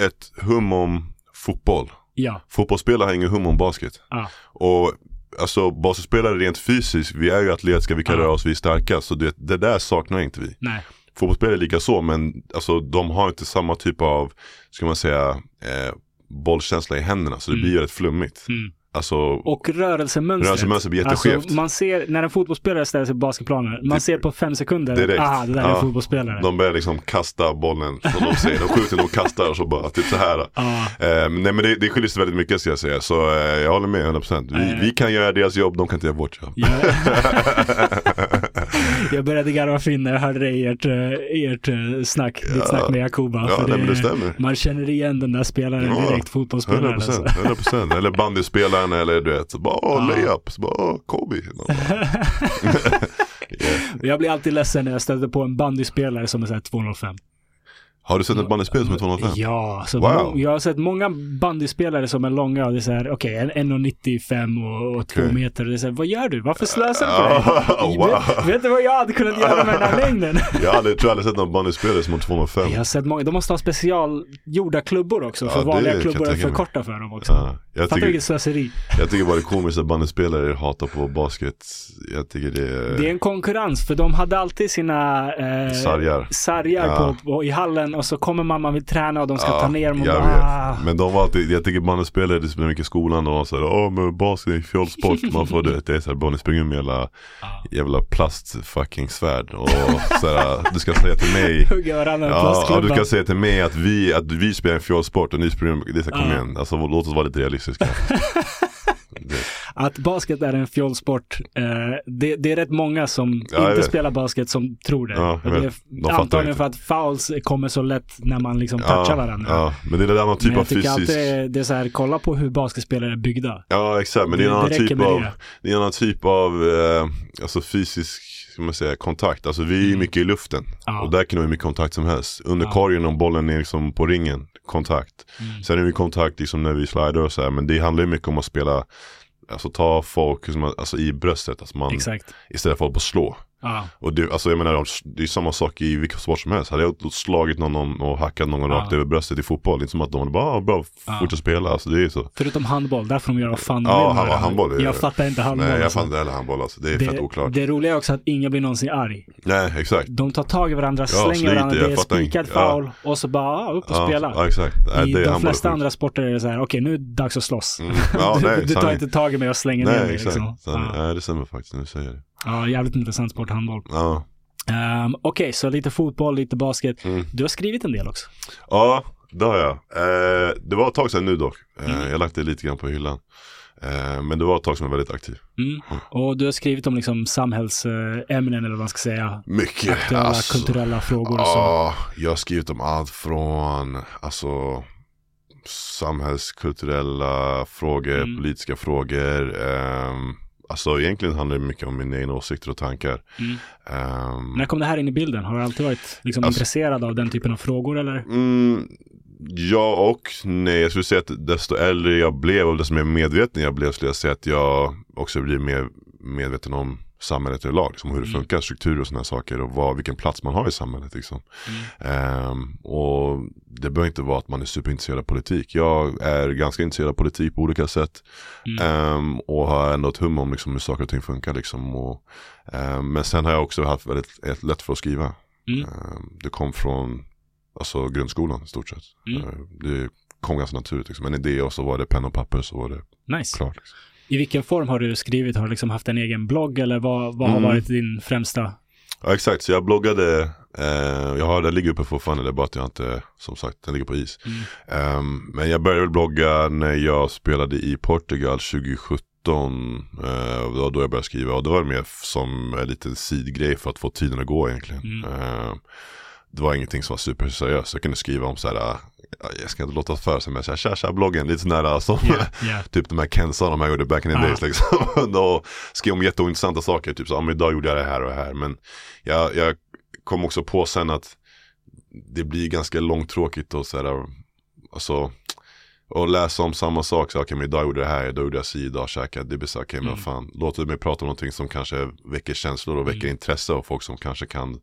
ett 0.05 0.31
hum 0.41 0.73
om 0.73 1.13
fotboll. 1.33 1.91
ja, 2.13 2.41
Fotbollsspelare 2.49 3.07
har 3.07 3.13
ingen 3.13 3.29
hum 3.29 3.47
om 3.47 3.57
basket. 3.57 3.93
ja, 4.09 4.29
Och 4.53 4.93
alltså 5.39 5.71
basketspelare 5.71 6.37
rent 6.37 6.57
fysiskt, 6.57 7.15
vi 7.15 7.29
är 7.29 7.41
ju 7.41 7.51
atletiska, 7.51 7.95
vi 7.95 8.03
kan 8.03 8.15
Ja. 8.15 8.21
röra 8.21 8.31
oss, 8.31 8.45
vi 8.45 8.51
är 8.51 8.55
starka. 8.55 9.01
Så 9.01 9.15
det, 9.15 9.33
det 9.37 9.57
där 9.57 9.79
saknar 9.79 10.19
inte 10.19 10.41
vi. 10.41 10.55
nej, 10.59 10.81
Fotbollsspelare 11.19 11.55
är 11.55 11.59
lika 11.59 11.79
så, 11.79 12.01
men 12.01 12.33
alltså 12.53 12.79
de 12.79 13.09
har 13.09 13.27
inte 13.29 13.45
samma 13.45 13.75
typ 13.75 14.01
av, 14.01 14.31
ska 14.71 14.85
man 14.85 14.95
säga, 14.95 15.29
eh, 15.29 15.93
bollkänsla 16.29 16.97
i 16.97 17.01
händerna. 17.01 17.39
Så 17.39 17.51
det 17.51 17.55
Mm. 17.57 17.63
blir 17.63 17.73
ju 17.73 17.79
rätt 17.83 17.91
flummigt. 17.91 18.45
mm. 18.49 18.71
Alltså, 18.93 19.15
Och 19.17 19.69
rörelsemönstret. 19.69 20.47
rörelsemönstret 20.49 20.89
blir 20.91 21.03
jätteskevt. 21.03 21.35
Alltså, 21.35 21.53
man 21.53 21.69
ser, 21.69 22.05
när 22.07 22.23
en 22.23 22.29
fotbollsspelare 22.29 22.85
ställer 22.85 23.05
sig 23.05 23.13
på 23.13 23.17
basketplanen, 23.19 23.71
man 23.87 23.95
Det- 23.95 23.99
ser 24.01 24.17
på 24.17 24.31
fem 24.31 24.55
sekunder, 24.55 24.95
Direkt. 24.95 25.19
ah, 25.21 25.45
det 25.45 25.53
där 25.53 25.63
är 25.63 25.69
Ja. 25.69 25.75
en 25.75 25.81
fotbollsspelare. 25.81 26.41
De 26.41 26.57
börjar 26.57 26.73
liksom 26.73 26.99
kasta 26.99 27.53
bollen 27.53 27.99
som 28.01 28.11
de 28.29 28.35
ser. 28.35 28.51
De 28.59 28.67
skjuter, 28.67 28.97
de 28.97 29.07
kastar 29.07 29.49
och 29.49 29.55
så 29.57 29.67
bara 29.67 29.89
typ 29.89 30.05
så 30.05 30.15
här. 30.17 30.47
Ja, 30.55 30.87
Eh, 30.99 31.29
nej 31.29 31.53
men 31.53 31.57
det, 31.57 31.75
det 31.75 31.89
skiljer 31.89 32.09
sig 32.09 32.19
väldigt 32.19 32.35
mycket 32.37 32.61
ska 32.61 32.69
jag 32.69 32.79
säga. 32.79 33.01
Så 33.01 33.29
eh, 33.29 33.35
jag 33.37 33.71
håller 33.71 33.87
med 33.87 34.05
100%. 34.05 34.51
Vi, 34.51 34.71
Eh. 34.71 34.79
vi 34.81 34.91
kan 34.91 35.13
göra 35.13 35.31
deras 35.31 35.55
jobb, 35.55 35.77
de 35.77 35.87
kan 35.87 35.95
inte 35.97 36.07
göra 36.07 36.17
vårt 36.17 36.41
jobb. 36.41 36.53
jag, 36.55 36.69
jag 39.11 39.25
började 39.25 39.51
garva 39.51 39.79
fin 39.79 40.03
när 40.03 40.13
jag 40.13 40.19
hörde 40.19 40.39
det 40.39 40.65
ert, 40.65 40.85
eh, 40.85 41.51
ert 41.51 41.67
eh, 41.67 42.03
snack, 42.03 42.41
ditt 42.41 42.55
Ja. 42.55 42.65
snack 42.65 42.89
med 42.89 43.01
Jakoba. 43.01 43.49
Ja, 43.49 43.65
men 43.67 43.85
det 43.87 43.95
stämmer. 43.95 44.33
Man 44.37 44.55
känner 44.55 44.89
igen 44.89 45.19
den 45.19 45.31
där 45.31 45.43
spelaren 45.43 45.85
Ja, 45.95 46.09
direkt, 46.09 46.29
fotbollsspelaren. 46.29 46.99
100%, 46.99 47.23
Alltså. 47.23 47.23
100% 47.71 47.97
eller 47.97 48.11
bandyspelaren 48.11 48.93
eller 48.93 49.21
du 49.21 49.31
vet, 49.31 49.51
så 49.51 49.59
bara 49.59 49.79
Ja. 49.81 50.09
layup, 50.15 50.51
så 50.51 50.61
bara 50.61 50.97
Kobe. 51.05 51.35
Yeah. 53.49 53.81
Jag 54.01 54.19
blir 54.19 54.29
alltid 54.29 54.53
ledsen 54.53 54.85
när 54.85 54.91
jag 54.91 55.01
stöter 55.01 55.27
på 55.27 55.41
en 55.41 55.57
bandyspelare 55.57 56.27
som 56.27 56.43
är 56.43 56.47
såhär 56.47 56.61
205. 56.61 57.15
Har 58.07 58.17
du 58.17 58.23
sett 58.23 58.37
ett 58.37 58.49
bandyspel 58.49 58.85
som 58.85 58.93
är 58.93 58.97
205? 58.99 59.29
Ja, 59.35 59.83
så 59.87 59.99
Wow. 59.99 60.33
jag 60.39 60.49
har 60.51 60.59
sett 60.59 60.77
många 60.77 61.09
bandyspelare 61.41 62.07
som 62.07 62.25
är 62.25 62.29
långa 62.29 62.65
och 62.65 62.71
det 62.71 62.77
är 62.77 62.81
såhär, 62.81 63.11
okej, 63.11 63.35
en 63.35 63.51
1,95 63.51 64.65
och, 64.91 64.95
och 64.99 65.07
två 65.07 65.21
Okej. 65.21 65.33
meter. 65.33 65.63
Och 65.63 65.69
det 65.69 65.75
är 65.75 65.77
såhär, 65.77 65.93
vad 65.93 66.07
gör 66.07 66.29
du? 66.29 66.41
Varför 66.41 66.65
slösar 66.65 67.05
du 67.05 67.43
på? 67.43 67.51
Ah, 67.77 67.87
wow. 67.87 68.07
vet, 68.37 68.47
vet 68.55 68.63
du 68.63 68.69
vad 68.69 68.83
jag 68.83 68.97
hade 68.97 69.13
kunnat 69.13 69.39
göra 69.39 69.63
med 69.65 69.73
den 69.73 69.81
här 69.81 69.97
längden? 69.97 70.37
Jag 70.63 70.69
har 70.71 70.77
aldrig, 70.77 70.97
tror 70.97 71.09
jag 71.09 71.11
aldrig 71.11 71.25
sett 71.27 71.37
någon 71.37 71.51
bandyspelare 71.51 72.03
som 72.03 72.13
har 72.13 72.19
205. 72.19 72.63
Jag 72.71 72.77
har 72.77 72.83
sett 72.83 73.05
många, 73.05 73.23
de 73.23 73.31
måste 73.33 73.53
ha 73.53 73.57
specialgjorda 73.57 74.81
klubbor 74.81 75.23
också, 75.23 75.47
för 75.49 75.59
Ja, 75.59 75.65
vanliga 75.65 76.01
klubbor 76.01 76.27
är 76.29 76.35
för 76.35 76.47
mig. 76.47 76.55
korta 76.55 76.83
för 76.83 76.91
dem 76.91 77.13
också. 77.13 77.33
Ja, 77.33 77.55
jag, 77.73 77.89
Fattar 77.89 78.05
vilket 78.05 78.23
slöseri. 78.23 78.71
jag 78.99 79.09
tycker 79.09 79.25
bara 79.25 79.35
det 79.35 79.41
är 79.41 79.43
komiskt 79.43 79.77
att 79.79 79.85
bandyspelare 79.85 80.53
hatar 80.53 80.87
på 80.87 81.07
basket. 81.07 81.55
Jag 82.13 82.29
tycker 82.29 82.51
det 82.61 82.67
är... 82.67 82.97
Det 82.97 83.07
är 83.07 83.11
en 83.11 83.19
konkurrens, 83.19 83.87
för 83.87 83.95
de 83.95 84.13
hade 84.13 84.39
alltid 84.39 84.71
sina 84.71 85.33
eh, 85.33 85.71
Sargar. 85.73 86.27
sargar 86.31 86.85
Ja. 86.87 87.15
på, 87.23 87.31
på, 87.31 87.43
i 87.43 87.49
hallen 87.49 87.94
och 87.95 88.05
så 88.05 88.17
kommer 88.17 88.43
man, 88.43 88.61
man 88.61 88.73
vill 88.73 88.85
träna 88.85 89.21
och 89.21 89.27
de 89.27 89.37
ska 89.37 89.47
Ja, 89.47 89.61
ta 89.61 89.67
ner 89.67 89.89
dem 89.89 90.01
och 90.01 90.07
jag 90.07 90.21
bara, 90.21 90.43
ah. 90.43 90.77
Men 90.85 90.97
de 90.97 91.13
var 91.13 91.23
alltid, 91.23 91.51
jag 91.51 91.63
tycker 91.63 91.79
bandyspelare, 91.79 92.39
det 92.39 92.47
spelar 92.47 92.67
mycket 92.67 92.81
i 92.81 92.85
skolan 92.85 93.27
och 93.27 93.33
de 93.33 93.45
säger 93.45 93.63
åh 93.63 93.91
men 93.91 94.17
basket 94.17 94.53
är 94.53 94.57
en 94.57 94.63
fjollsport. 94.63 95.19
Man 95.33 95.47
får 95.47 95.63
det, 95.63 95.85
det 95.85 95.95
är 95.95 95.99
såhär, 95.99 96.15
barnen 96.15 96.39
springer 96.39 96.63
med 96.63 96.75
jävla, 96.75 97.09
jävla 97.71 98.01
plast 98.01 98.65
fucking 98.65 99.09
svärd. 99.09 99.53
Och 99.53 99.69
såhär, 100.21 100.73
du 100.73 100.79
ska 100.79 100.93
säga 100.93 101.15
till 101.15 101.33
mig 101.33 101.67
med 102.19 102.29
Ja, 102.31 102.65
ja, 102.69 102.81
du 102.81 102.89
ska 102.89 103.05
säga 103.05 103.23
till 103.23 103.35
mig 103.35 103.61
att 103.61 103.75
vi, 103.75 104.13
att 104.13 104.31
vi 104.31 104.53
spelar 104.53 104.75
en 104.75 104.81
fjollsport 104.81 105.33
och 105.33 105.39
ni 105.39 105.49
springer, 105.51 105.93
det 105.93 105.99
är 105.99 106.03
så, 106.03 106.11
här, 106.11 106.21
kom 106.21 106.31
igen. 106.31 106.57
Alltså 106.57 106.87
låt 106.87 107.07
oss 107.07 107.13
vara 107.13 107.23
lite 107.23 107.39
realistiska. 107.39 107.87
det, 109.75 109.81
Att 109.81 109.97
basket 109.97 110.41
är 110.41 110.53
en 110.53 110.67
fjollsport, 110.67 111.37
eh, 111.55 111.63
det, 112.05 112.35
det 112.35 112.51
är 112.51 112.55
rätt 112.55 112.69
många 112.69 113.07
som 113.07 113.45
Ja, 113.51 113.69
inte 113.69 113.83
spelar 113.83 114.11
basket 114.11 114.49
som 114.49 114.77
tror 114.87 115.07
det. 115.07 115.13
Ja, 115.13 115.39
det 115.43 115.49
vet. 115.49 115.73
De 115.89 116.05
är 116.09 116.13
antagligen 116.13 116.55
för 116.55 116.63
att 116.63 116.75
fouls 116.75 117.31
kommer 117.43 117.67
så 117.67 117.81
lätt 117.81 118.11
när 118.17 118.39
man 118.39 118.59
liksom 118.59 118.79
touchar 118.79 119.05
ja, 119.09 119.15
varandra. 119.15 119.49
ja, 119.49 119.73
men 119.89 119.99
det 119.99 120.05
är 120.05 120.09
en 120.09 120.17
annan 120.17 120.37
typ 120.37 120.57
av 120.57 120.63
fysisk 120.65 120.87
alltid 120.87 121.51
det 121.51 121.59
är 121.59 121.63
så 121.63 121.73
här, 121.73 121.89
kolla 121.89 122.19
på 122.19 122.35
hur 122.35 122.49
basketspelare 122.49 123.11
är 123.11 123.15
byggda. 123.17 123.63
Ja 123.67 124.01
exakt, 124.01 124.29
men 124.29 124.39
det 124.39 124.45
är 124.45 124.47
en 124.47 124.53
Det- 124.53 124.57
annan 124.59 124.69
det 124.69 124.87
typ 124.87 125.01
av 125.01 125.21
det. 125.21 125.31
Det 125.61 125.69
är 125.69 125.73
en 125.73 125.79
annan 125.79 125.91
typ 125.91 126.25
av 126.25 126.69
eh, 126.69 127.05
Alltså 127.41 127.61
fysisk 127.61 128.21
ska 128.51 128.61
man 128.61 128.73
säga, 128.73 128.95
kontakt. 128.95 129.45
Alltså 129.47 129.63
vi 129.63 129.81
är 129.83 129.87
Mm. 129.87 129.99
mycket 129.99 130.17
i 130.17 130.23
luften. 130.23 130.63
Ja. 130.85 131.01
Och 131.01 131.11
där 131.11 131.23
kan 131.23 131.35
det 131.37 131.41
vara 131.41 131.49
mycket 131.49 131.63
kontakt 131.63 131.93
som 131.93 132.05
helst. 132.05 132.41
Under 132.45 132.65
Ja. 132.65 132.71
korgen 132.71 133.05
om 133.05 133.17
bollen 133.17 133.49
är 133.49 133.57
liksom 133.57 133.93
på 133.93 134.05
ringen, 134.05 134.47
kontakt. 134.65 135.11
Mm. 135.39 135.63
Sen 135.63 135.79
är 135.79 135.83
vi 135.83 135.91
kontakt 135.91 136.39
liksom 136.39 136.63
när 136.63 136.73
vi 136.73 136.87
slidar 136.87 137.17
och 137.17 137.31
så 137.31 137.41
här. 137.41 137.49
Men 137.49 137.67
det 137.67 137.79
handlar 137.79 138.03
ju 138.03 138.09
mycket 138.09 138.27
om 138.27 138.37
att 138.37 138.45
spela 138.45 138.83
Alltså 139.49 139.69
ta 139.69 140.01
folk 140.01 140.45
som, 140.45 140.63
alltså 140.63 140.97
i 140.97 141.13
bröstet. 141.13 141.61
Alltså 141.61 141.77
man, 141.77 141.93
Exakt. 141.93 142.33
istället 142.49 142.77
för 142.77 142.85
att 142.85 142.93
bara 142.93 142.99
slå. 142.99 143.37
Ja. 143.61 143.87
Och 143.99 144.13
det, 144.13 144.31
alltså 144.31 144.49
jag 144.49 144.57
menar, 144.57 144.83
det 145.15 145.23
är 145.23 145.27
samma 145.27 145.51
sak 145.51 145.81
i 145.81 145.95
vilken 145.95 146.19
sport 146.19 146.39
som 146.39 146.51
helst. 146.51 146.71
Hade 146.71 146.83
jag 146.83 146.95
slagit 147.13 147.59
någon 147.59 148.01
och 148.01 148.17
hackat 148.19 148.49
någon 148.49 148.71
Ja. 148.71 148.77
rakt 148.77 148.93
över 148.93 149.05
bröstet 149.05 149.39
i 149.39 149.43
fotboll, 149.43 149.81
inte 149.81 149.91
som 149.91 150.01
att 150.01 150.11
de 150.11 150.31
bara, 150.31 150.43
ah, 150.43 150.61
bra, 150.61 150.83
Ja. 151.07 151.17
fortsätt 151.19 151.39
spela. 151.39 151.69
Alltså 151.69 151.89
det 151.89 152.03
är 152.05 152.09
så. 152.09 152.29
Förutom 152.37 152.65
handboll, 152.65 153.07
där 153.07 153.19
får 153.19 153.33
de 153.33 153.39
göra 153.39 153.49
vad 153.49 153.59
fan 153.59 153.83
de 153.83 153.89
Ja, 153.89 154.13
vill 154.23 154.31
det. 154.31 154.37
handboll 154.37 154.71
är- 154.71 154.79
Jag 154.83 154.95
fattar 154.95 155.27
inte 155.27 155.41
handboll. 155.41 155.67
Nej, 155.67 155.75
jag 155.75 155.83
alltså. 155.83 155.99
fattar 155.99 156.05
inte 156.07 156.17
heller 156.17 156.31
handboll 156.31 156.61
alltså. 156.61 156.81
Det 156.81 156.93
är 156.93 156.99
fett 156.99 157.11
det, 157.11 157.19
oklart. 157.19 157.53
det 157.53 157.67
roliga 157.67 157.91
är 157.91 157.97
också 157.97 158.13
att 158.13 158.21
ingen 158.25 158.51
blir 158.51 158.61
någonsin 158.61 158.89
arg. 158.89 159.25
Nej, 159.45 159.73
exakt. 159.77 160.07
De 160.09 160.31
tar 160.31 160.43
tag 160.43 160.71
i 160.71 160.73
varandra, 160.73 161.03
Ja, 161.03 161.07
slänger 161.07 161.33
sliter, 161.35 161.55
varandra, 161.55 161.77
jag 161.77 161.89
det 161.89 161.93
är 161.93 161.97
spikad. 161.97 162.47
Ja. 162.53 162.71
foul 162.71 162.91
och 163.03 163.17
så 163.17 163.27
bara 163.27 163.57
ah, 163.59 163.71
upp 163.71 163.85
och 163.89 163.95
Ja, 163.95 164.07
spela. 164.07 164.31
ja, 164.35 164.47
exakt. 164.47 164.75
Nej, 164.95 165.09
I 165.09 165.13
det 165.13 165.21
är 165.21 165.25
de 165.25 165.41
flesta 165.41 165.69
andra 165.69 165.89
sporter 165.89 166.21
är 166.23 166.33
det 166.33 166.39
så 166.39 166.47
här, 166.47 166.61
okej 166.61 166.81
nu 166.81 166.93
är 166.93 166.97
det 166.97 167.13
dags 167.15 167.37
att 167.37 167.43
slåss. 167.43 167.77
Mm. 167.79 167.95
Ja, 168.13 168.39
nej, 168.43 168.55
du, 168.59 168.65
du 168.65 168.73
tar 168.73 168.91
inte 168.93 169.07
tag 169.07 169.33
i 169.33 169.37
mig 169.37 169.49
och 169.49 169.55
slänger 169.57 169.85
ner 169.85 169.91
mig. 170.05 170.15
exakt. 170.15 170.35
Liksom. 170.35 170.57
Ja. 170.65 170.91
Nej, 170.97 171.15
det 171.15 171.21
stämmer 171.21 171.45
faktiskt 171.45 171.73
när 171.73 171.81
du 171.81 171.87
säger 171.87 172.09
det. 172.09 172.21
Ja, 172.45 172.67
jävligt 172.69 172.95
intressant 172.95 173.31
sport, 173.31 173.49
handboll. 173.49 173.81
Ja. 173.89 174.25
Um, 175.05 175.15
okej, 175.21 175.53
så 175.53 175.69
lite 175.69 175.89
fotboll, 175.91 176.35
lite 176.35 176.55
basket. 176.55 177.05
Mm. 177.05 177.25
Du 177.33 177.43
har 177.43 177.47
skrivit 177.47 177.85
en 177.85 177.91
del 177.91 178.07
också. 178.07 178.25
Ja, 178.69 179.03
det 179.31 179.45
har 179.45 179.57
jag. 179.57 179.71
Eh, 179.71 180.53
det 180.61 180.75
var 180.75 180.87
ett 180.87 180.93
tag 180.93 181.11
sedan 181.11 181.25
nu 181.25 181.35
dock. 181.35 181.55
Eh, 181.79 181.95
Mm. 181.95 182.09
Jag 182.11 182.19
lagt 182.19 182.35
det 182.35 182.43
lite 182.43 182.67
grann 182.67 182.77
på 182.77 182.87
hyllan. 182.87 183.19
Eh, 183.81 184.21
men 184.21 184.39
det 184.39 184.45
var 184.45 184.55
ett 184.57 184.63
tag 184.63 184.77
som 184.77 184.85
jag 184.85 184.91
var 184.91 184.97
väldigt 184.97 185.15
aktiv. 185.15 185.37
Mm. 185.57 185.81
Och 186.11 186.37
du 186.37 186.45
har 186.45 186.51
skrivit 186.51 186.87
om 186.87 186.95
liksom 186.95 187.25
samhällsämnen 187.25 188.53
eller 188.59 188.69
vad 188.69 188.79
man 188.79 188.89
ska 188.89 188.97
säga. 188.97 189.43
Mycket. 189.45 189.91
Aktuella 189.91 190.25
alltså. 190.25 190.53
kulturella 190.53 191.01
frågor 191.01 191.39
och 191.39 191.47
så. 191.47 191.57
Ja, 191.57 191.93
jag 192.17 192.29
har 192.31 192.35
skrivit 192.35 192.69
om 192.69 192.81
allt 192.81 193.09
från 193.09 193.97
alltså 194.21 194.83
samhällskulturella 196.25 197.65
frågor, 197.65 198.21
Mm. 198.21 198.35
politiska 198.37 198.75
frågor. 198.75 199.61
ehm, 199.61 200.33
alltså 200.69 201.01
egentligen 201.01 201.35
handlar 201.35 201.57
det 201.59 201.65
mycket 201.65 201.87
om 201.87 201.97
mina 201.97 202.19
egna 202.19 202.33
åsikter 202.33 202.69
och 202.69 202.77
tankar. 202.77 203.21
Mm. 203.39 203.55
Ehm, 203.85 204.53
När 204.57 204.65
kom 204.65 204.79
det 204.79 204.85
här 204.85 204.97
in 204.97 205.07
i 205.07 205.11
bilden? 205.11 205.43
Har 205.43 205.57
du 205.57 205.63
alltid 205.63 205.85
varit 205.85 206.19
liksom, 206.23 206.43
Alltså- 206.43 206.59
intresserad 206.59 207.03
av 207.03 207.15
den 207.15 207.29
typen 207.29 207.51
av 207.51 207.57
frågor 207.57 207.97
eller? 207.99 208.15
Mm, 208.17 208.87
ja 209.49 209.95
och 210.09 210.21
nej. 210.43 210.81
Jag 210.81 210.91
skulle 210.91 211.03
säga 211.03 211.19
att 211.19 211.47
desto 211.47 211.75
äldre 211.75 212.17
jag 212.17 212.35
blev 212.39 212.67
och 212.67 212.77
desto 212.77 212.93
mer 212.93 213.03
medveten 213.03 213.63
jag 213.63 213.73
blev 213.75 213.91
skulle 213.91 214.09
jag 214.09 214.15
säga 214.15 214.31
att 214.33 214.45
jag 214.45 214.95
också 215.15 215.41
blir 215.41 215.59
mer 215.59 215.87
medveten 216.19 216.73
om 216.73 216.97
samhället 217.19 217.65
överlag. 217.65 217.91
Liksom 217.91 218.09
hur 218.11 218.21
det 218.21 218.27
Mm. 218.27 218.39
funkar, 218.41 218.61
strukturer 218.61 218.99
och 218.99 219.07
sådana 219.07 219.23
saker 219.23 219.61
och 219.61 219.71
vad, 219.71 219.95
vilken 219.95 220.15
plats 220.15 220.43
man 220.43 220.53
har 220.53 220.67
i 220.67 220.71
samhället. 220.71 221.15
Liksom. 221.15 221.41
Ehm, 221.99 222.73
och 222.83 223.39
det 223.65 223.89
behöver 223.89 224.07
inte 224.07 224.21
vara 224.21 224.37
att 224.37 224.47
man 224.47 224.61
är 224.61 224.65
superintresserad 224.65 225.19
av 225.19 225.23
politik. 225.23 225.75
Jag 225.75 226.21
är 226.21 226.49
ganska 226.49 226.83
intresserad 226.83 227.09
av 227.09 227.13
politik 227.13 227.55
på 227.55 227.61
olika 227.61 227.87
sätt. 227.87 228.23
Mm. 228.65 228.85
Ehm, 228.87 229.39
och 229.39 229.67
har 229.67 229.93
ändå 229.93 230.09
ett 230.09 230.17
hum 230.17 230.37
om 230.37 230.51
liksom, 230.51 230.71
hur 230.71 230.79
saker 230.79 231.03
och 231.03 231.09
ting 231.09 231.21
funkar. 231.21 231.53
Liksom, 231.53 231.95
och, 231.95 232.23
ehm, 232.73 233.13
men 233.13 233.23
sen 233.23 233.45
har 233.45 233.51
jag 233.51 233.63
också 233.63 233.83
haft 233.83 234.05
väldigt 234.05 234.43
ett 234.45 234.63
lätt 234.63 234.81
för 234.81 234.93
att 234.93 234.99
skriva. 234.99 235.35
Mm. 235.67 235.89
Det 236.43 236.49
kom 236.49 236.73
från 236.73 237.25
alltså, 237.79 238.07
grundskolan 238.07 238.63
i 238.63 238.67
stort 238.67 238.89
sett. 238.89 239.03
Mm. 239.27 239.67
Det 239.81 240.09
kom 240.39 240.57
ganska 240.57 240.77
naturligt. 240.77 241.07
Liksom. 241.07 241.25
En 241.25 241.33
idé 241.35 241.61
och 241.61 241.73
så 241.73 241.83
var 241.83 241.97
det 241.97 242.05
penna 242.05 242.27
och 242.27 242.33
papper 242.33 242.61
så 242.61 242.77
var 242.77 242.89
det 242.89 243.01
Nice. 243.37 243.57
klart. 243.57 243.75
Liksom. 243.75 243.97
I 244.27 244.37
vilken 244.37 244.63
form 244.63 244.87
har 244.87 244.99
du 244.99 245.15
skrivit? 245.15 245.55
Har 245.55 245.63
du 245.63 245.69
liksom 245.69 245.89
haft 245.89 246.07
en 246.07 246.17
egen 246.17 246.47
blogg 246.47 246.79
eller 246.79 246.99
vad, 246.99 247.37
vad 247.37 247.49
har 247.49 247.57
Mm. 247.57 247.69
varit 247.69 247.87
din 247.87 248.21
främsta? 248.23 248.73
Ja 249.23 249.33
exakt, 249.33 249.63
så 249.63 249.71
jag 249.71 249.85
bloggade, 249.85 250.41
eh, 250.77 251.37
jag 251.37 251.45
har, 251.45 251.61
den 251.61 251.75
ligger 251.75 251.89
uppe 251.89 252.03
fortfarande, 252.03 252.43
det 252.43 252.49
är 252.49 252.53
bara 252.53 252.65
att 252.65 252.75
jag 252.75 252.85
inte, 252.85 253.23
som 253.37 253.55
sagt, 253.55 253.77
den 253.85 253.93
ligger 253.93 254.05
på 254.05 254.15
is. 254.15 254.39
Mm. 254.45 254.57
Ehm, 255.17 255.51
men 255.53 255.69
jag 255.69 255.81
började 255.81 256.07
blogga 256.07 256.69
när 256.69 256.93
jag 256.93 257.31
spelade 257.31 257.75
i 257.75 257.97
Portugal 258.01 258.59
2017. 258.59 259.25
Uh, 259.47 260.73
det 260.73 260.79
var 260.79 260.91
då 260.91 261.01
jag 261.01 261.09
började 261.09 261.25
skriva 261.25 261.53
och 261.53 261.63
det 261.63 261.69
var 261.69 261.83
mer 261.83 262.03
som 262.23 262.73
en 262.81 262.87
liten 262.87 263.15
sidgrej 263.15 263.77
för 263.77 263.89
att 263.89 263.99
få 263.99 264.09
tiden 264.09 264.39
att 264.39 264.45
gå 264.45 264.69
egentligen. 264.69 265.01
Mm. 265.01 265.23
Det 266.55 266.61
var 266.61 266.73
ingenting 266.75 267.03
som 267.03 267.13
var 267.13 267.17
superseriöst. 267.17 267.93
Jag 267.93 268.01
kunde 268.01 268.17
skriva 268.17 268.47
om 268.47 268.57
så 268.57 268.67
här, 268.67 268.75
äh, 268.75 268.95
jag 269.61 269.69
ska 269.69 269.83
inte 269.83 269.95
låta 269.95 270.15
för 270.15 270.39
sig 270.39 270.53
men 270.53 270.63
så 270.63 270.71
här, 270.71 270.77
tja 270.77 270.95
tja 270.95 271.11
bloggen, 271.13 271.47
lite 271.47 271.59
sådär 271.59 271.99
som 271.99 272.19
Yeah, 272.23 272.47
yeah. 272.63 272.85
typ 272.85 273.09
de 273.09 273.19
här 273.19 273.27
Kensan 273.27 273.71
de 273.71 273.81
här 273.81 273.89
gjorde 273.89 274.05
back 274.05 274.25
in 274.25 274.31
the 274.31 274.37
Ah. 274.37 274.41
days 274.41 274.61
liksom. 274.61 274.97
Då 275.33 275.63
skrev 275.93 276.13
om 276.13 276.23
jätteointressanta 276.23 276.81
saker, 276.81 277.13
typ 277.13 277.27
så, 277.27 277.41
men 277.41 277.55
idag 277.55 277.73
gjorde 277.73 277.87
jag 277.87 277.97
det 277.97 278.03
här 278.03 278.21
och 278.23 278.29
det 278.29 278.35
här. 278.35 278.53
Men 278.53 278.77
jag, 279.23 279.55
jag 279.55 279.75
kom 280.23 280.45
också 280.45 280.63
på 280.63 280.85
sen 280.85 281.09
att 281.09 281.37
det 282.35 282.43
blir 282.43 282.67
ganska 282.69 282.99
långtråkigt 282.99 283.73
och 283.73 283.85
sådär, 283.87 284.25
alltså 284.91 285.31
och 286.09 286.27
läsa 286.27 286.63
om 286.63 286.73
samma 286.73 287.03
sak, 287.03 287.31
så 287.31 287.41
okej 287.41 287.57
men 287.57 287.67
idag 287.67 287.83
gjorde 287.83 288.01
jag 288.01 288.09
det 288.09 288.13
här, 288.13 288.29
idag 288.29 288.43
gjorde 288.43 288.57
jag 288.57 288.65
si, 288.65 288.85
idag 288.85 289.09
käkade 289.09 289.39
jag, 289.39 289.49
det 289.49 289.57
blir 289.57 289.67
så 289.67 289.81
okej 289.81 289.99
men 289.99 290.09
Mm. 290.09 290.19
fan, 290.23 290.51
låt 290.53 290.77
mig 290.77 290.97
prata 290.97 291.25
om 291.25 291.27
någonting 291.27 291.51
som 291.51 291.67
kanske 291.67 292.09
väcker 292.31 292.53
känslor 292.53 292.97
och 292.97 293.07
väcker 293.07 293.19
Mm. 293.19 293.31
intresse 293.31 293.73
av 293.73 293.81
folk 293.83 294.03
som 294.03 294.17
kanske 294.17 294.45
kan 294.45 294.79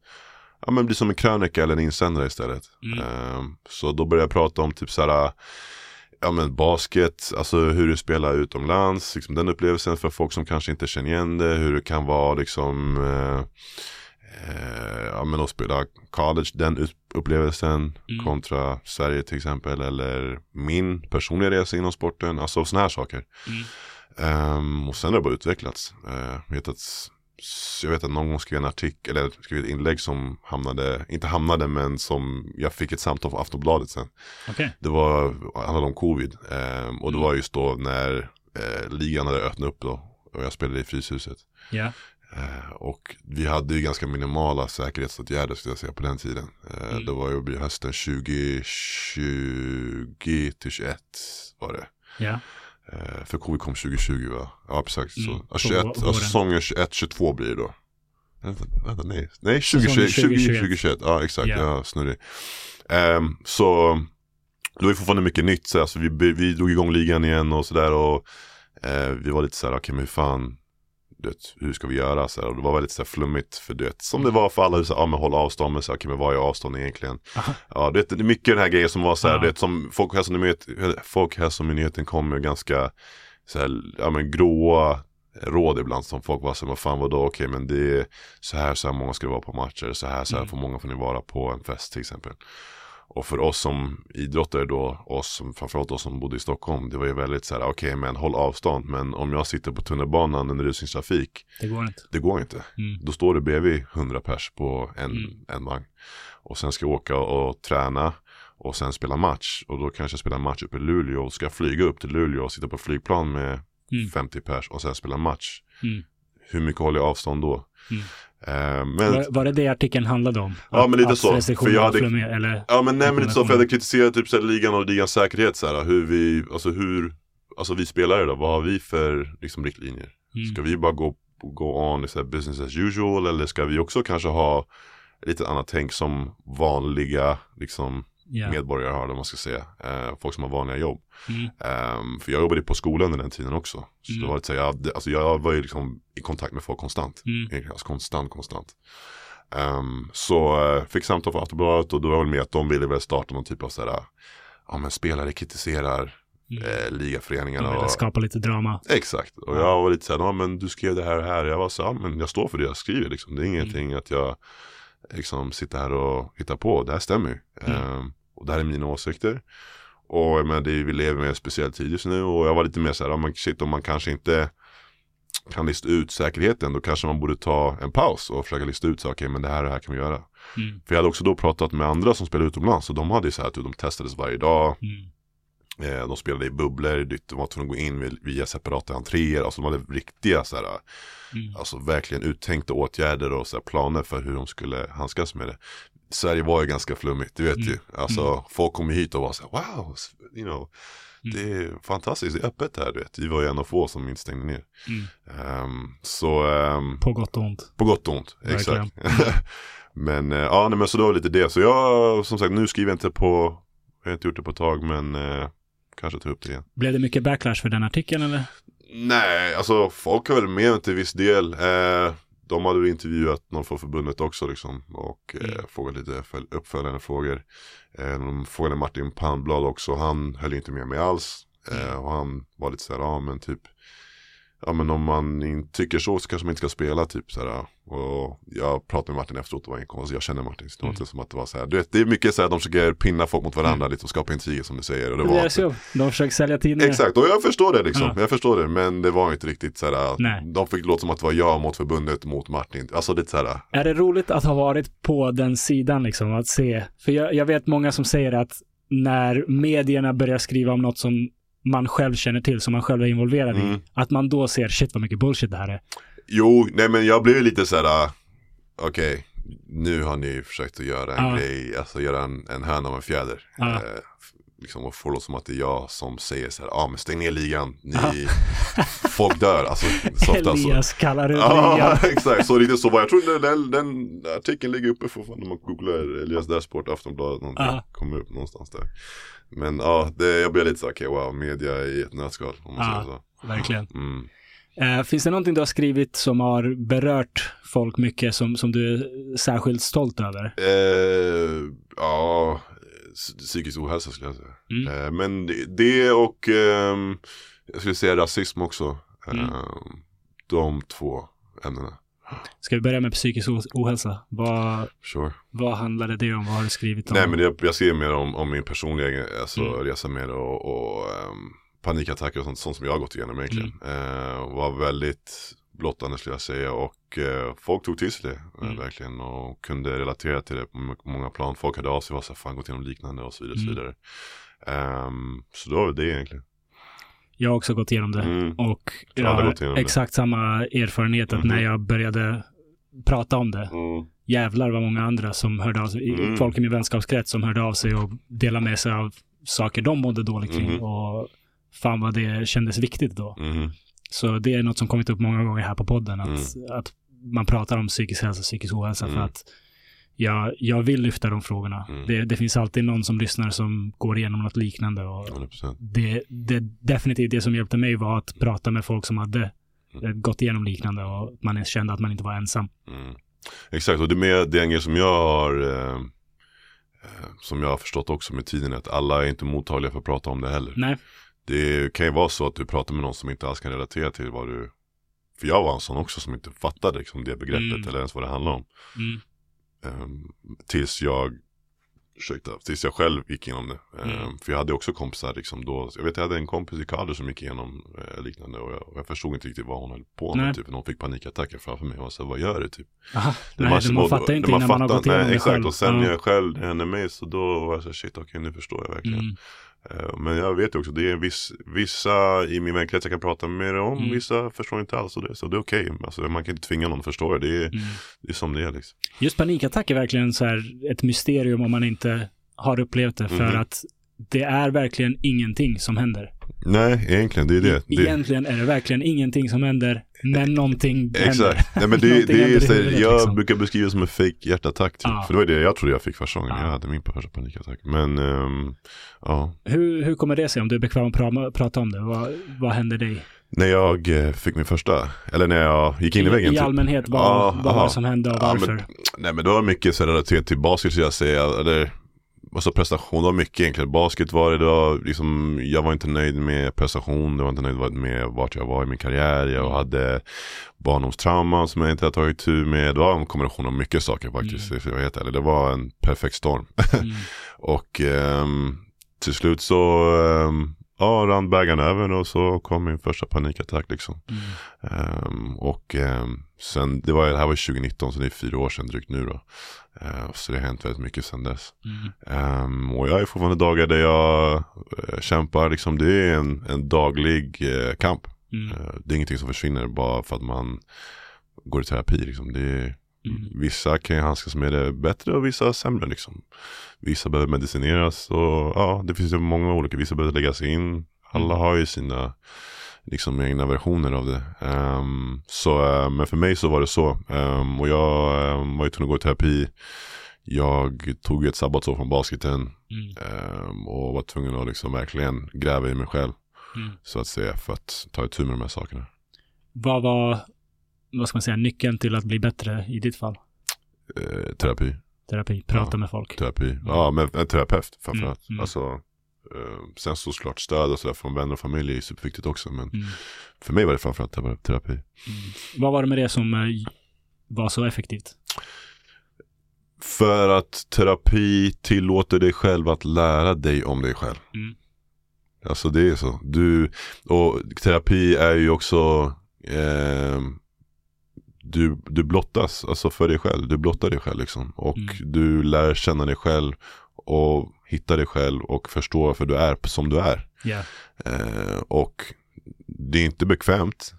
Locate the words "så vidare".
333.35-333.55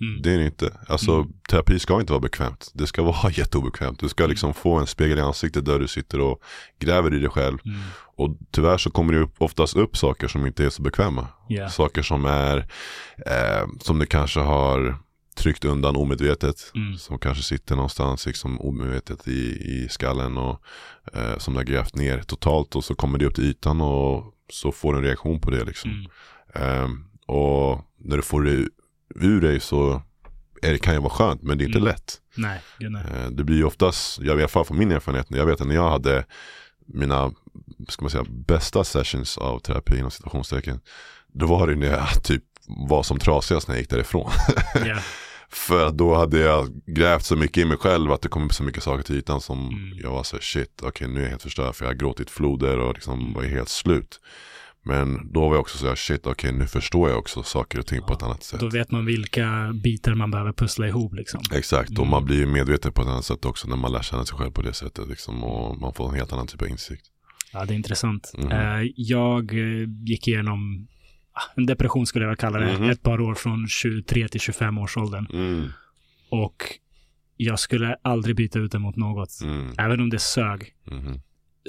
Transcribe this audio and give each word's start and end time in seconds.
Mm. 0.00 0.22
Det 0.22 0.30
är 0.34 0.38
det 0.38 0.44
inte. 0.46 0.72
Alltså 0.88 1.12
Mm. 1.14 1.32
terapi 1.48 1.78
ska 1.78 2.00
inte 2.00 2.12
vara 2.12 2.20
bekvämt. 2.20 2.70
Det 2.74 2.86
ska 2.86 3.02
vara 3.02 3.30
jätteobekvämt. 3.32 4.00
Du 4.00 4.08
ska 4.08 4.26
liksom 4.26 4.54
få 4.54 4.78
en 4.78 4.86
spegel 4.86 5.18
i 5.18 5.20
ansiktet 5.20 5.64
där 5.64 5.78
du 5.78 5.88
sitter 5.88 6.20
och 6.20 6.42
gräver 6.78 7.14
i 7.14 7.18
dig 7.18 7.30
själv. 7.30 7.58
Mm. 7.64 7.78
Och 8.16 8.36
tyvärr 8.50 8.78
så 8.78 8.90
kommer 8.90 9.12
det 9.12 9.18
upp, 9.20 9.34
oftast 9.38 9.76
upp 9.76 9.96
saker 9.96 10.28
som 10.28 10.46
inte 10.46 10.64
är 10.64 10.70
så 10.70 10.82
bekväma. 10.82 11.26
Ja. 11.48 11.68
Saker 11.68 12.02
som 12.02 12.24
är, 12.24 12.56
eh, 13.26 13.66
som 13.80 13.98
du 13.98 14.06
kanske 14.06 14.40
har 14.40 14.96
tryckt 15.38 15.64
undan 15.64 15.96
omedvetet. 15.96 16.72
Mm. 16.74 16.96
Som 16.98 17.18
kanske 17.18 17.42
sitter 17.42 17.76
någonstans 17.76 18.26
liksom 18.26 18.60
omedvetet 18.60 19.28
i, 19.28 19.40
i 19.74 19.88
skallen 19.90 20.36
och 20.38 20.62
eh, 21.14 21.38
som 21.38 21.54
du 21.54 21.58
har 21.60 21.64
grävt 21.64 21.94
ner 21.94 22.22
totalt. 22.22 22.76
Och 22.76 22.84
så 22.84 22.94
kommer 22.94 23.18
det 23.18 23.26
upp 23.26 23.34
till 23.34 23.44
ytan 23.44 23.80
och 23.80 24.34
så 24.52 24.72
får 24.72 24.92
du 24.92 24.98
en 24.98 25.04
reaktion 25.04 25.40
på 25.40 25.50
det 25.50 25.64
liksom. 25.64 25.90
Mm. 25.90 26.10
Ehm, 26.84 27.04
och 27.26 27.80
när 27.98 28.16
du 28.16 28.22
får 28.22 28.42
det 28.42 28.68
ur 29.14 29.40
dig 29.40 29.60
så 29.60 30.02
är 30.62 30.72
det, 30.72 30.78
kan 30.78 30.94
det 30.94 31.00
vara 31.00 31.10
skönt 31.12 31.42
men 31.42 31.58
det 31.58 31.64
är 31.64 31.66
inte 31.66 31.78
Mm. 31.78 31.88
lätt. 31.88 32.16
Nej, 32.34 32.60
nej. 32.80 33.02
Eh, 33.14 33.30
det 33.30 33.44
blir 33.44 33.56
ju 33.56 33.64
oftast, 33.64 34.20
jag 34.20 34.36
vet 34.36 34.50
från 34.50 34.78
min 34.78 34.92
erfarenhet, 34.92 35.26
jag 35.30 35.46
vet 35.46 35.60
att 35.60 35.66
när 35.66 35.74
jag 35.74 35.90
hade 35.90 36.24
mina 36.86 37.32
ska 37.88 38.02
man 38.04 38.10
säga, 38.10 38.24
bästa 38.28 38.84
sessions 38.84 39.38
av 39.38 39.58
terapi 39.58 39.98
inom 39.98 40.10
situationstecken. 40.10 40.80
Då 41.32 41.46
var 41.46 41.66
det 41.66 41.74
när 41.76 41.86
jag 41.86 42.22
typ 42.24 42.42
var 42.66 43.02
som 43.02 43.18
trasigast 43.18 43.68
när 43.68 43.74
jag 43.74 43.80
gick 43.80 43.90
därifrån. 43.90 44.30
Ja. 44.86 44.98
För 45.50 45.90
då 45.90 46.14
hade 46.14 46.38
jag 46.38 46.68
grävt 46.86 47.24
så 47.24 47.36
mycket 47.36 47.58
i 47.58 47.64
mig 47.64 47.76
själv 47.76 48.12
att 48.12 48.22
det 48.22 48.28
kom 48.28 48.44
upp 48.44 48.52
så 48.54 48.62
mycket 48.62 48.82
saker 48.82 49.02
till 49.02 49.16
ytan 49.16 49.40
som 49.40 49.68
Mm. 49.68 49.98
jag 50.02 50.10
var 50.10 50.22
så 50.22 50.36
här, 50.36 50.40
shit, 50.42 50.80
okej 50.82 51.08
nu 51.08 51.18
är 51.20 51.22
jag 51.22 51.30
helt 51.30 51.42
förstörd 51.42 51.74
för 51.74 51.84
jag 51.84 51.90
har 51.90 51.96
gråtit 51.96 52.30
floder 52.30 52.78
och 52.78 52.94
liksom 52.94 53.32
var 53.32 53.42
helt 53.42 53.68
slut. 53.68 54.20
Men 54.82 55.32
då 55.32 55.40
var 55.40 55.54
jag 55.54 55.60
också 55.60 55.78
så 55.78 55.86
här, 55.88 55.94
shit, 55.94 56.26
okej 56.26 56.52
nu 56.52 56.66
förstår 56.66 57.08
jag 57.10 57.18
också 57.18 57.42
saker 57.42 57.78
och 57.78 57.86
ting 57.86 58.00
på 58.02 58.12
ett 58.12 58.22
annat 58.22 58.42
sätt. 58.42 58.60
Då 58.60 58.68
vet 58.68 58.90
man 58.90 59.06
vilka 59.06 59.72
bitar 59.84 60.14
man 60.14 60.30
behöver 60.30 60.52
pussla 60.52 60.88
ihop 60.88 61.14
liksom. 61.14 61.40
Exakt, 61.54 61.90
och 61.90 61.98
Mm. 61.98 62.10
man 62.10 62.24
blir 62.24 62.36
ju 62.36 62.46
medveten 62.46 62.92
på 62.92 63.02
ett 63.02 63.08
annat 63.08 63.24
sätt 63.24 63.44
också 63.44 63.68
när 63.68 63.76
man 63.76 63.92
lär 63.92 64.02
känna 64.02 64.24
sig 64.24 64.38
själv 64.38 64.50
på 64.50 64.62
det 64.62 64.72
sättet. 64.72 65.08
Liksom, 65.08 65.44
och 65.44 65.78
man 65.80 65.94
får 65.94 66.08
en 66.08 66.14
helt 66.14 66.32
annan 66.32 66.46
typ 66.46 66.62
av 66.62 66.68
insikt. 66.68 67.06
Ja, 67.52 67.64
det 67.64 67.74
är 67.74 67.76
intressant. 67.76 68.32
Eh, 68.50 68.82
jag 68.96 69.52
gick 70.06 70.28
igenom 70.28 70.88
en 71.56 71.66
depression 71.66 72.06
skulle 72.06 72.24
jag 72.24 72.38
kalla 72.38 72.58
det. 72.58 72.78
Mhm. 72.78 72.90
Ett 72.90 73.02
par 73.02 73.20
år 73.20 73.34
från 73.34 73.68
23 73.68 74.28
till 74.28 74.40
25 74.40 74.78
års 74.78 74.96
åldern. 74.96 75.26
Mm. 75.32 75.64
Och 76.30 76.62
jag 77.36 77.58
skulle 77.58 77.96
aldrig 78.02 78.36
byta 78.36 78.58
ut 78.58 78.72
det 78.72 78.78
mot 78.78 78.96
något. 78.96 79.40
Mm. 79.44 79.72
Även 79.78 80.00
om 80.00 80.10
det 80.10 80.18
sög. 80.18 80.74
Mhm. 80.90 81.20